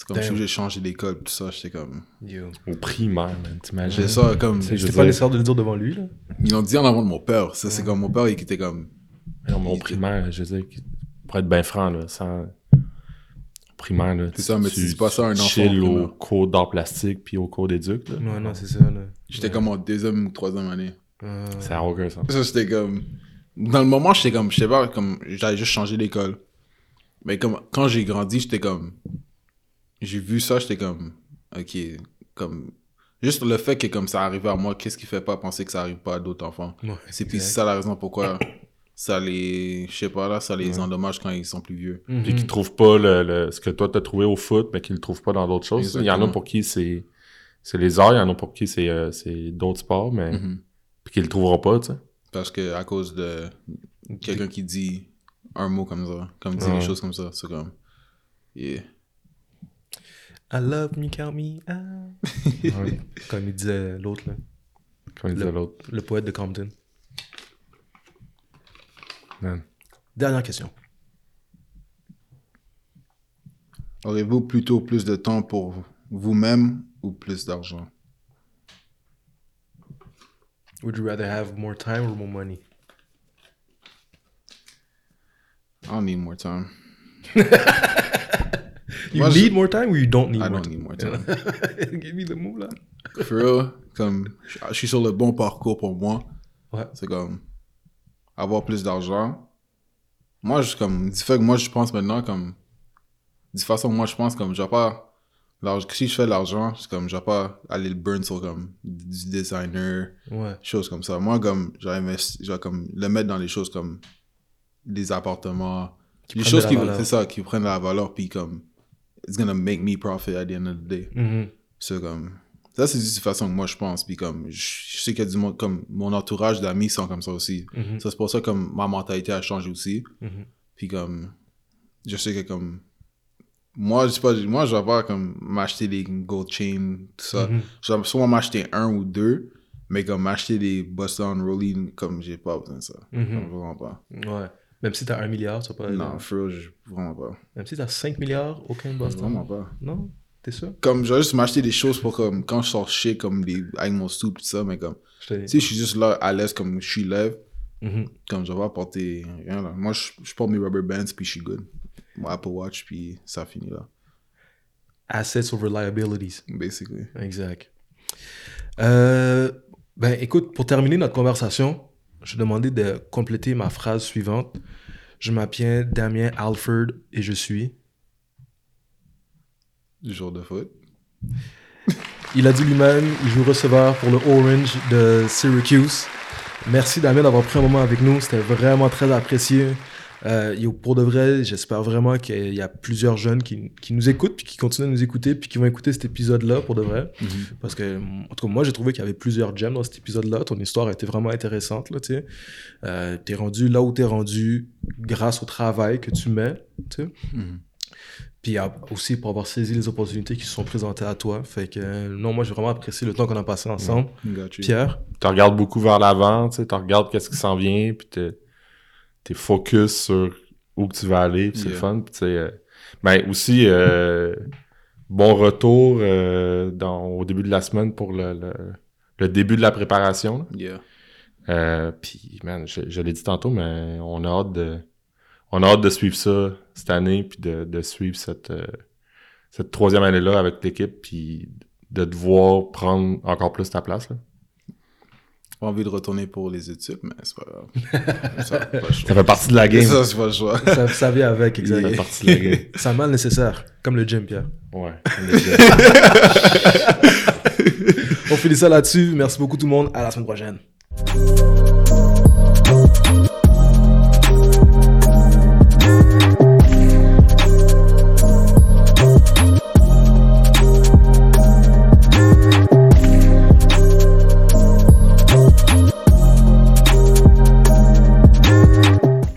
c'est 0.00 0.06
comme 0.14 0.22
si 0.22 0.36
j'ai 0.36 0.46
changé 0.46 0.80
d'école 0.80 1.18
tout 1.18 1.32
ça 1.32 1.50
j'étais 1.50 1.70
comme 1.70 2.02
Yo. 2.26 2.46
Au 2.66 2.74
primaire, 2.76 3.26
man, 3.42 3.58
t'imagines? 3.62 4.02
j'ai 4.02 4.08
ça 4.08 4.34
comme 4.38 4.62
C'est- 4.62 4.76
veux 4.76 4.86
pas 4.86 4.92
dire- 4.92 5.04
nécessaire 5.04 5.30
de 5.30 5.36
le 5.38 5.42
dire 5.44 5.54
devant 5.54 5.76
lui, 5.76 5.94
là? 5.94 6.02
ils 6.42 6.50
l'ont 6.52 6.62
dit 6.62 6.76
en 6.78 6.84
avant 6.86 7.02
de 7.02 7.08
mon 7.08 7.20
père 7.20 7.54
ça 7.54 7.68
c'est 7.70 7.84
comme 7.84 8.00
mon 8.00 8.10
père 8.10 8.28
il 8.28 8.32
était 8.32 8.56
comme 8.58 8.88
Mais 9.46 9.52
non, 9.52 9.60
mais 9.60 9.66
au 9.68 9.72
Il 9.72 9.76
était- 9.76 9.84
primaire, 9.84 10.30
je 10.32 10.42
veux 10.42 10.56
dire, 10.58 10.66
pour 11.28 11.38
être 11.38 11.48
bien 11.48 11.62
franc, 11.62 11.90
là, 11.90 12.06
sans... 12.08 12.42
au 12.42 12.76
primaire, 13.76 14.14
là, 14.14 14.30
C'est 14.34 14.42
ça, 14.42 14.58
mais 14.58 14.68
tu 14.68 14.84
dis 14.84 14.94
pas 14.94 15.08
ça 15.10 15.22
à 15.26 15.30
un 15.30 15.32
enfant 15.32 15.44
chill 15.44 15.80
au 15.80 16.08
cours 16.08 16.46
d'art 16.48 16.68
plastique 16.70 17.24
puis 17.24 17.36
au 17.38 17.46
cours 17.46 17.66
d'éduc, 17.68 18.08
là. 18.08 18.16
Ouais, 18.16 18.40
non, 18.40 18.52
c'est 18.54 18.66
ça, 18.66 18.78
là. 18.80 19.00
j'étais 19.28 19.46
Ouais. 19.46 19.52
comme 19.52 19.68
en 19.68 19.76
deuxième 19.76 20.26
ou 20.26 20.30
troisième 20.30 20.68
année 20.68 20.92
Euh, 21.22 21.44
Ça 21.60 21.74
n'a 21.74 21.82
aucun 21.82 22.08
sens. 22.08 22.24
Ça, 22.30 22.42
c'était 22.44 22.66
comme. 22.66 23.02
Dans 23.56 23.80
le 23.80 23.84
moment, 23.86 24.14
j'étais 24.14 24.32
comme. 24.32 24.50
Je 24.50 24.56
sais 24.56 24.66
pas, 24.68 24.88
comme. 24.88 25.18
J'avais 25.26 25.56
juste 25.56 25.70
changé 25.72 25.96
d'école. 25.98 26.38
Mais 27.26 27.38
comme. 27.38 27.60
Quand 27.72 27.88
j'ai 27.88 28.04
grandi, 28.06 28.40
j'étais 28.40 28.58
comme. 28.58 28.92
J'ai 30.00 30.18
vu 30.20 30.40
ça, 30.40 30.58
j'étais 30.58 30.76
comme. 30.76 31.12
Ok. 31.56 31.76
Comme. 32.34 32.70
Juste 33.22 33.42
le 33.44 33.56
fait 33.58 33.76
que, 33.76 33.86
comme 33.86 34.08
ça 34.08 34.22
arrivait 34.24 34.48
à 34.48 34.56
moi, 34.56 34.74
qu'est-ce 34.74 34.96
qui 34.96 35.04
fait 35.06 35.20
pas 35.20 35.36
penser 35.36 35.64
que 35.66 35.70
ça 35.72 35.82
arrive 35.82 35.98
pas 35.98 36.14
à 36.14 36.18
d'autres 36.20 36.46
enfants? 36.46 36.74
Ouais, 36.82 36.94
C'est 37.10 37.26
puis 37.26 37.38
ça 37.40 37.64
la 37.64 37.74
raison 37.74 37.94
pourquoi 37.96 38.38
ça 38.94 39.20
les. 39.20 39.86
Je 39.88 39.92
sais 39.94 40.08
pas, 40.08 40.26
là, 40.28 40.40
ça 40.40 40.56
les 40.56 40.78
endommage 40.78 41.18
quand 41.18 41.28
ils 41.30 41.44
sont 41.44 41.60
plus 41.60 41.74
vieux. 41.74 42.02
Mhm. 42.08 42.22
Puis 42.22 42.34
qu'ils 42.34 42.46
trouvent 42.46 42.74
pas 42.74 42.96
le, 42.98 43.22
le- 43.22 43.50
ce 43.50 43.60
que 43.60 43.68
toi 43.70 43.88
t'as 43.90 44.00
trouvé 44.00 44.24
au 44.24 44.36
foot, 44.36 44.70
mais 44.72 44.80
qu'ils 44.80 44.94
le 44.94 45.00
trouvent 45.00 45.20
pas 45.22 45.32
dans 45.32 45.46
d'autres 45.46 45.66
choses. 45.66 45.96
Il 46.00 46.06
y 46.06 46.10
en 46.10 46.22
a 46.22 46.28
pour 46.28 46.44
qui 46.44 46.62
c'est 46.64 47.04
c'est 47.62 47.76
les 47.76 47.98
arts, 48.00 48.14
il 48.14 48.16
y 48.16 48.20
en 48.20 48.28
a 48.30 48.34
pour 48.34 48.54
qui 48.54 48.66
c'est 48.66 48.88
euh, 48.88 49.12
c'est 49.12 49.50
d'autres 49.50 49.80
sports, 49.80 50.12
mais 50.12 50.30
puis 51.04 51.12
qu'ils 51.12 51.22
le 51.24 51.28
trouveront 51.28 51.58
pas, 51.58 51.78
tu 51.78 51.88
sais. 51.88 51.98
Parce 52.32 52.50
que, 52.50 52.72
à 52.74 52.84
cause 52.84 53.14
de. 53.14 53.50
Quelqu'un 54.22 54.48
qui 54.48 54.62
dit 54.62 55.08
un 55.54 55.68
mot 55.68 55.84
comme 55.84 56.06
ça, 56.06 56.28
comme 56.40 56.54
dit 56.56 56.64
Ouais. 56.64 56.78
des 56.78 56.80
choses 56.84 57.00
comme 57.02 57.12
ça, 57.12 57.28
c'est 57.32 57.48
comme. 57.48 57.70
Yeah. 58.56 58.82
I 60.52 60.58
love 60.58 60.96
me, 60.96 61.08
count 61.08 61.32
me 61.32 61.60
out. 61.68 62.16
Ouais. 62.64 63.00
Comme 63.28 63.48
il 63.48 63.54
disait 63.54 63.98
l'autre, 63.98 64.24
là. 64.26 64.34
Comme 65.20 65.30
il 65.30 65.36
disait 65.36 65.52
l'autre. 65.52 65.88
Le 65.92 66.02
poète 66.02 66.24
de 66.24 66.32
Compton. 66.32 66.68
Man. 69.40 69.62
Dernière 70.16 70.42
question. 70.42 70.70
Aurez-vous 74.04 74.40
plutôt 74.40 74.80
plus 74.80 75.04
de 75.04 75.14
temps 75.14 75.42
pour 75.42 75.74
vous-même 76.10 76.84
ou 77.02 77.12
plus 77.12 77.44
d'argent? 77.46 77.88
Would 80.82 80.96
you 80.96 81.04
rather 81.04 81.26
have 81.26 81.56
more 81.56 81.76
time 81.76 82.06
or 82.06 82.16
more 82.16 82.28
money? 82.28 82.60
I 85.84 85.88
don't 85.88 86.06
need 86.06 86.16
more 86.16 86.36
time. 86.36 86.66
You 89.12 89.20
Moi, 89.20 89.30
je- 89.30 89.40
need 89.40 89.52
more 89.52 89.68
time 89.68 89.90
or 89.90 89.96
you 89.96 90.06
don't 90.06 90.30
need 90.30 90.42
I 90.42 90.48
more 90.48 90.60
don't 90.60 90.62
time? 90.62 90.72
need 90.72 90.82
more 90.82 90.96
time. 90.96 92.00
Give 92.00 92.14
me 92.14 92.24
the 92.24 92.34
move, 92.36 92.58
là. 92.58 92.68
For 93.24 93.36
real, 93.38 93.70
comme 93.94 94.28
je 94.46 94.58
je 94.68 94.74
suis 94.74 94.88
sur 94.88 95.00
le 95.02 95.10
bon 95.12 95.32
parcours 95.32 95.76
pour 95.78 95.96
moi. 95.96 96.22
Ouais. 96.72 96.86
C'est 96.94 97.06
comme 97.06 97.40
avoir 98.36 98.64
plus 98.64 98.82
d'argent. 98.82 99.50
Moi, 100.42 100.62
je 100.62 100.76
comme 100.76 101.10
du 101.10 101.16
fait 101.20 101.36
que 101.38 101.42
moi 101.42 101.56
je 101.56 101.68
pense 101.68 101.92
maintenant 101.92 102.22
comme 102.22 102.54
de 103.52 103.60
façon 103.60 103.88
moi 103.90 104.06
je 104.06 104.14
pense 104.14 104.36
comme 104.36 104.54
je 104.54 104.62
vais 104.62 104.68
pas 104.68 105.06
si 105.92 106.08
je 106.08 106.14
fais 106.14 106.24
de 106.24 106.30
l'argent, 106.30 106.72
c'est 106.74 106.88
comme 106.88 107.08
je 107.10 107.16
vais 107.16 107.22
pas 107.22 107.60
aller 107.68 107.88
le 107.90 107.94
burn 107.94 108.22
sur 108.22 108.40
comme 108.40 108.72
du 108.82 109.26
designer, 109.28 110.12
Ouais. 110.30 110.56
choses 110.62 110.88
comme 110.88 111.02
ça. 111.02 111.18
Moi 111.18 111.38
comme 111.40 111.72
j'ai 111.78 111.90
investi, 111.90 112.38
je 112.42 112.52
vais 112.52 112.58
comme 112.58 112.88
le 112.94 113.08
mettre 113.08 113.28
dans 113.28 113.36
les 113.36 113.48
choses 113.48 113.68
comme 113.70 114.00
des 114.86 115.12
appartements, 115.12 115.98
les 116.34 116.40
prennent 116.42 116.50
choses 116.50 116.66
qui 116.66 116.76
c'est 116.96 117.04
ça 117.04 117.26
qui 117.26 117.42
prennent 117.42 117.64
la 117.64 117.78
valeur 117.78 118.14
puis 118.14 118.28
comme 118.30 118.62
it's 119.30 119.38
gonna 119.38 119.54
make 119.54 119.80
me 119.80 119.96
profit 119.96 120.36
at 120.36 120.46
the 120.46 120.52
end 120.56 120.66
of 120.66 120.76
the 120.78 120.88
day. 120.88 121.08
Mhm. 121.14 121.48
C'est 121.78 122.00
comme. 122.00 122.32
Ça, 122.74 122.86
c'est 122.86 122.98
juste 122.98 123.16
une 123.16 123.22
façon 123.22 123.48
que 123.48 123.52
moi 123.54 123.66
je 123.66 123.76
pense. 123.76 124.04
Puis 124.04 124.16
comme, 124.16 124.46
je, 124.50 124.96
je 124.96 125.00
sais 125.00 125.12
qu'il 125.12 125.24
y 125.24 125.26
a 125.26 125.30
du 125.30 125.36
monde, 125.36 125.56
comme 125.56 125.84
mon 125.88 126.12
entourage 126.12 126.60
d'amis 126.60 126.90
sont 126.90 127.06
comme 127.06 127.22
ça 127.22 127.32
aussi. 127.32 127.66
Mhm. 127.74 128.00
Ça, 128.00 128.10
c'est 128.10 128.16
pour 128.16 128.30
ça 128.30 128.40
que 128.40 128.50
ma 128.50 128.88
mentalité 128.88 129.32
a 129.32 129.40
changé 129.40 129.70
aussi. 129.70 130.04
Mhm. 130.20 130.44
Puis 130.76 130.88
comme, 130.88 131.32
je 132.06 132.16
sais 132.16 132.34
que 132.34 132.46
comme, 132.46 132.80
moi, 133.76 134.06
je 134.08 134.12
sais 134.12 134.20
pas, 134.20 134.34
moi, 134.34 134.66
je 134.66 134.74
vais 134.74 134.84
pas 134.84 135.02
comme 135.04 135.36
m'acheter 135.40 135.88
des 135.88 136.04
gold 136.04 136.50
chains, 136.50 136.98
tout 137.16 137.26
ça. 137.26 137.46
Mhm. 137.46 137.60
Je 137.82 137.92
vais 137.92 138.04
soit 138.04 138.26
m'acheter 138.26 138.66
un 138.72 138.92
ou 138.92 139.04
deux, 139.04 139.52
mais 139.88 140.04
comme 140.04 140.22
m'acheter 140.22 140.58
des 140.58 140.82
Boston 140.82 141.40
Rolling, 141.42 141.92
comme 141.92 142.22
j'ai 142.22 142.36
pas 142.36 142.58
besoin 142.58 142.78
de 142.78 142.82
ça. 142.82 142.98
Comme, 143.12 143.48
vraiment 143.48 143.76
pas. 143.76 144.04
Ouais. 144.10 144.48
Même 144.82 144.94
si 144.94 145.04
t'as 145.04 145.20
un 145.22 145.28
milliard, 145.28 145.62
tu 145.62 145.68
vas 145.72 145.74
pas. 145.74 145.90
Non, 145.90 146.18
for 146.18 146.46
real, 146.48 146.72
vraiment 146.86 147.14
pas. 147.14 147.36
Même 147.56 147.66
si 147.66 147.76
t'as 147.76 147.86
5 147.86 148.18
milliards, 148.18 148.62
aucun 148.70 148.94
Boston. 148.94 149.20
Vraiment 149.22 149.44
pas. 149.44 149.70
Non? 149.80 150.10
T'es 150.42 150.50
sûr? 150.52 150.72
Comme, 150.80 151.04
je 151.04 151.12
vais 151.12 151.20
juste 151.20 151.34
m'acheter 151.34 151.60
des 151.60 151.70
choses 151.72 152.00
pour 152.00 152.16
comme, 152.16 152.44
quand 152.46 152.62
je 152.62 152.70
sors 152.70 152.88
chez, 152.88 153.16
comme 153.18 153.44
des, 153.44 153.62
avec 153.76 153.92
mon 153.92 154.08
soupe, 154.08 154.38
tout 154.38 154.44
ça, 154.44 154.64
mais 154.64 154.78
comme, 154.78 154.94
Tu 155.26 155.46
sais, 155.48 155.60
je 155.60 155.66
suis 155.66 155.76
juste 155.76 155.96
là 155.96 156.12
à 156.12 156.32
l'aise 156.32 156.54
comme 156.54 156.80
je 156.80 156.88
suis 156.90 157.04
lève, 157.04 157.36
Mhm. 157.82 158.06
comme 158.28 158.44
je 158.46 158.52
vais 158.52 158.58
pas 158.58 158.66
apporter 158.66 159.26
rien 159.44 159.62
là. 159.62 159.72
Moi, 159.76 159.92
je, 159.94 160.12
je 160.22 160.34
porte 160.34 160.50
mes 160.50 160.58
rubber 160.58 160.82
bands 160.82 161.04
puis 161.16 161.24
je 161.26 161.30
suis 161.30 161.40
good. 161.40 161.60
Mon 162.16 162.28
Apple 162.28 162.48
Watch 162.48 162.84
puis 162.84 163.18
ça 163.24 163.44
finit 163.46 163.70
là, 163.70 163.86
Assets 165.08 165.52
over 165.54 165.68
liabilities. 165.70 166.42
basically. 166.48 167.04
Exact. 167.18 167.70
Euh, 168.80 169.50
ben, 169.96 170.16
écoute, 170.20 170.54
pour 170.54 170.66
terminer 170.66 170.96
notre 170.96 171.14
conversation, 171.14 171.80
je 172.22 172.36
demander 172.36 172.70
de 172.70 173.02
compléter 173.10 173.54
ma 173.54 173.70
phrase 173.70 174.02
suivante. 174.02 174.56
Je 175.18 175.32
m'appelle 175.32 175.90
Damien 175.90 176.30
Alford 176.36 176.86
et 177.12 177.22
je 177.22 177.32
suis. 177.32 177.72
Du 180.02 180.14
jour 180.14 180.32
de 180.32 180.42
foot. 180.42 180.70
Il 182.36 182.46
a 182.46 182.52
dit 182.52 182.62
lui-même, 182.62 183.04
il 183.24 183.28
joue 183.28 183.42
receveur 183.42 183.96
pour 183.96 184.08
le 184.08 184.18
Orange 184.18 184.76
de 184.88 185.24
Syracuse. 185.28 186.06
Merci 186.68 187.00
Damien 187.00 187.24
d'avoir 187.24 187.42
pris 187.42 187.58
un 187.58 187.62
moment 187.62 187.80
avec 187.80 188.00
nous, 188.02 188.20
c'était 188.20 188.38
vraiment 188.38 188.88
très 188.88 189.10
apprécié. 189.10 189.66
Euh, 190.26 190.54
yo, 190.58 190.72
pour 190.72 190.94
de 190.94 191.02
vrai, 191.02 191.44
j'espère 191.44 191.82
vraiment 191.82 192.18
qu'il 192.18 192.54
y 192.54 192.60
a 192.60 192.68
plusieurs 192.68 193.16
jeunes 193.16 193.42
qui, 193.42 193.72
qui 193.80 193.92
nous 193.94 194.08
écoutent, 194.08 194.36
puis 194.36 194.44
qui 194.44 194.56
continuent 194.56 194.86
de 194.86 194.92
nous 194.92 195.02
écouter, 195.02 195.34
puis 195.34 195.48
qui 195.48 195.58
vont 195.58 195.66
écouter 195.66 195.92
cet 195.92 196.04
épisode-là 196.04 196.60
pour 196.60 196.74
de 196.74 196.82
vrai. 196.82 197.12
Parce 197.60 197.74
que, 197.74 197.98
en 197.98 198.34
tout 198.34 198.46
cas, 198.46 198.52
moi, 198.52 198.64
j'ai 198.64 198.72
trouvé 198.72 198.92
qu'il 198.92 199.00
y 199.00 199.04
avait 199.04 199.14
plusieurs 199.14 199.56
gems 199.56 199.74
dans 199.74 199.82
cet 199.82 199.98
épisode-là. 199.98 200.44
Ton 200.44 200.56
histoire 200.56 200.88
a 200.88 200.92
été 200.92 201.06
vraiment 201.06 201.30
intéressante, 201.30 201.90
là, 201.90 202.00
tu 202.00 202.14
sais. 202.14 202.26
Euh, 202.84 203.16
t'es 203.24 203.34
rendu 203.34 203.68
là 203.68 203.82
où 203.82 203.92
t'es 203.92 204.04
rendu 204.04 204.68
grâce 204.98 205.42
au 205.42 205.46
travail 205.46 206.00
que 206.00 206.10
tu 206.10 206.28
mets, 206.28 206.54
tu 206.90 207.02
sais. 207.02 207.08
Mhm. 207.32 207.60
Puis 208.42 208.58
euh, 208.58 208.68
aussi 208.90 209.20
pour 209.20 209.30
avoir 209.30 209.46
saisi 209.46 209.74
les 209.74 209.86
opportunités 209.86 210.34
qui 210.34 210.44
se 210.44 210.52
sont 210.52 210.64
présentées 210.64 211.04
à 211.04 211.14
toi. 211.14 211.42
Fait 211.44 211.68
que, 211.68 212.08
non, 212.08 212.32
moi, 212.32 212.42
j'ai 212.44 212.54
vraiment 212.54 212.70
apprécié 212.70 213.06
le 213.06 213.12
temps 213.12 213.26
qu'on 213.26 213.36
a 213.36 213.44
passé 213.44 213.68
ensemble. 213.68 214.08
Pierre, 214.50 214.98
Tu 215.20 215.26
regardes 215.26 215.56
beaucoup 215.56 215.80
vers 215.80 215.98
l'avant, 215.98 216.48
tu 216.48 216.56
sais, 216.56 216.66
tu 216.66 216.74
regardes 216.74 217.10
qu'est-ce 217.10 217.28
qui 217.28 217.36
s'en 217.36 217.56
vient, 217.56 217.92
puis 217.92 218.08
t'es 219.30 219.34
focus 219.34 219.96
sur 220.06 220.34
où 220.76 220.88
que 220.88 220.96
tu 220.96 221.06
vas 221.06 221.20
aller, 221.20 221.52
c'est 221.54 221.68
le 221.68 221.74
fun. 221.76 222.02
Sais, 222.10 222.24
euh, 222.24 222.50
ben 223.04 223.30
aussi, 223.30 223.66
euh, 223.68 224.34
bon 225.08 225.36
retour 225.36 225.98
euh, 226.00 226.72
dans, 226.72 227.06
au 227.06 227.24
début 227.24 227.44
de 227.44 227.48
la 227.48 227.60
semaine 227.60 227.94
pour 227.94 228.12
le, 228.12 228.32
le, 228.32 228.52
le 229.18 229.28
début 229.28 229.54
de 229.54 229.60
la 229.62 229.70
préparation. 229.70 230.48
Yeah. 230.52 230.80
Euh, 231.48 231.92
puis, 231.92 232.40
man, 232.42 232.66
je, 232.66 232.80
je 232.88 233.00
l'ai 233.02 233.12
dit 233.12 233.22
tantôt, 233.22 233.50
mais 233.50 233.98
on 234.00 234.24
a 234.24 234.28
hâte 234.28 234.52
de, 234.52 234.78
on 235.52 235.62
a 235.62 235.68
hâte 235.68 235.80
de 235.80 235.90
suivre 235.90 236.16
ça 236.16 236.50
cette 236.74 236.90
année, 236.90 237.22
puis 237.22 237.38
de, 237.40 237.62
de 237.62 237.82
suivre 237.82 238.16
cette, 238.16 238.52
cette 239.52 239.70
troisième 239.70 240.02
année-là 240.02 240.40
avec 240.40 240.56
l'équipe, 240.64 241.02
puis 241.02 241.48
de 241.92 242.04
devoir 242.04 242.72
prendre 242.72 243.20
encore 243.22 243.52
plus 243.52 243.70
ta 243.70 243.80
place. 243.80 244.10
Là. 244.10 244.16
Pas 245.60 245.66
envie 245.66 245.84
de 245.84 245.88
retourner 245.90 246.26
pour 246.26 246.48
les 246.50 246.70
études, 246.70 247.00
mais 247.02 247.10
c'est 247.22 247.36
pas 247.36 247.44
grave. 247.46 247.66
ça, 248.46 248.60
pas 248.60 248.78
le 248.78 248.92
choix. 248.92 249.08
Ça 249.08 249.14
fait 249.14 249.24
partie 249.24 249.48
de 249.48 249.54
la 249.54 249.68
game. 249.68 249.82
Ça, 249.84 250.04
c'est 250.04 250.16
pas 250.16 250.26
le 250.26 250.32
choix. 250.32 250.58
ça, 250.64 250.88
ça 250.88 251.10
vient 251.10 251.28
avec, 251.28 251.56
Ça 251.56 251.62
exact. 251.62 251.88
fait 251.88 251.96
partie 251.96 252.24
de 252.24 252.30
la 252.30 252.36
game. 252.38 252.58
Ça 252.76 252.92
m'a 252.94 253.04
le 253.04 253.12
nécessaire. 253.12 253.66
Comme 253.82 253.96
le 253.96 254.04
gym, 254.04 254.24
Pierre. 254.24 254.44
Ouais. 254.72 254.92
On 258.32 258.36
finit 258.36 258.56
ça 258.56 258.70
là-dessus. 258.70 259.12
Merci 259.14 259.38
beaucoup 259.38 259.58
tout 259.58 259.66
le 259.66 259.70
monde. 259.70 259.90
À 259.92 260.02
la 260.02 260.10
semaine 260.10 260.24
prochaine. 260.26 260.56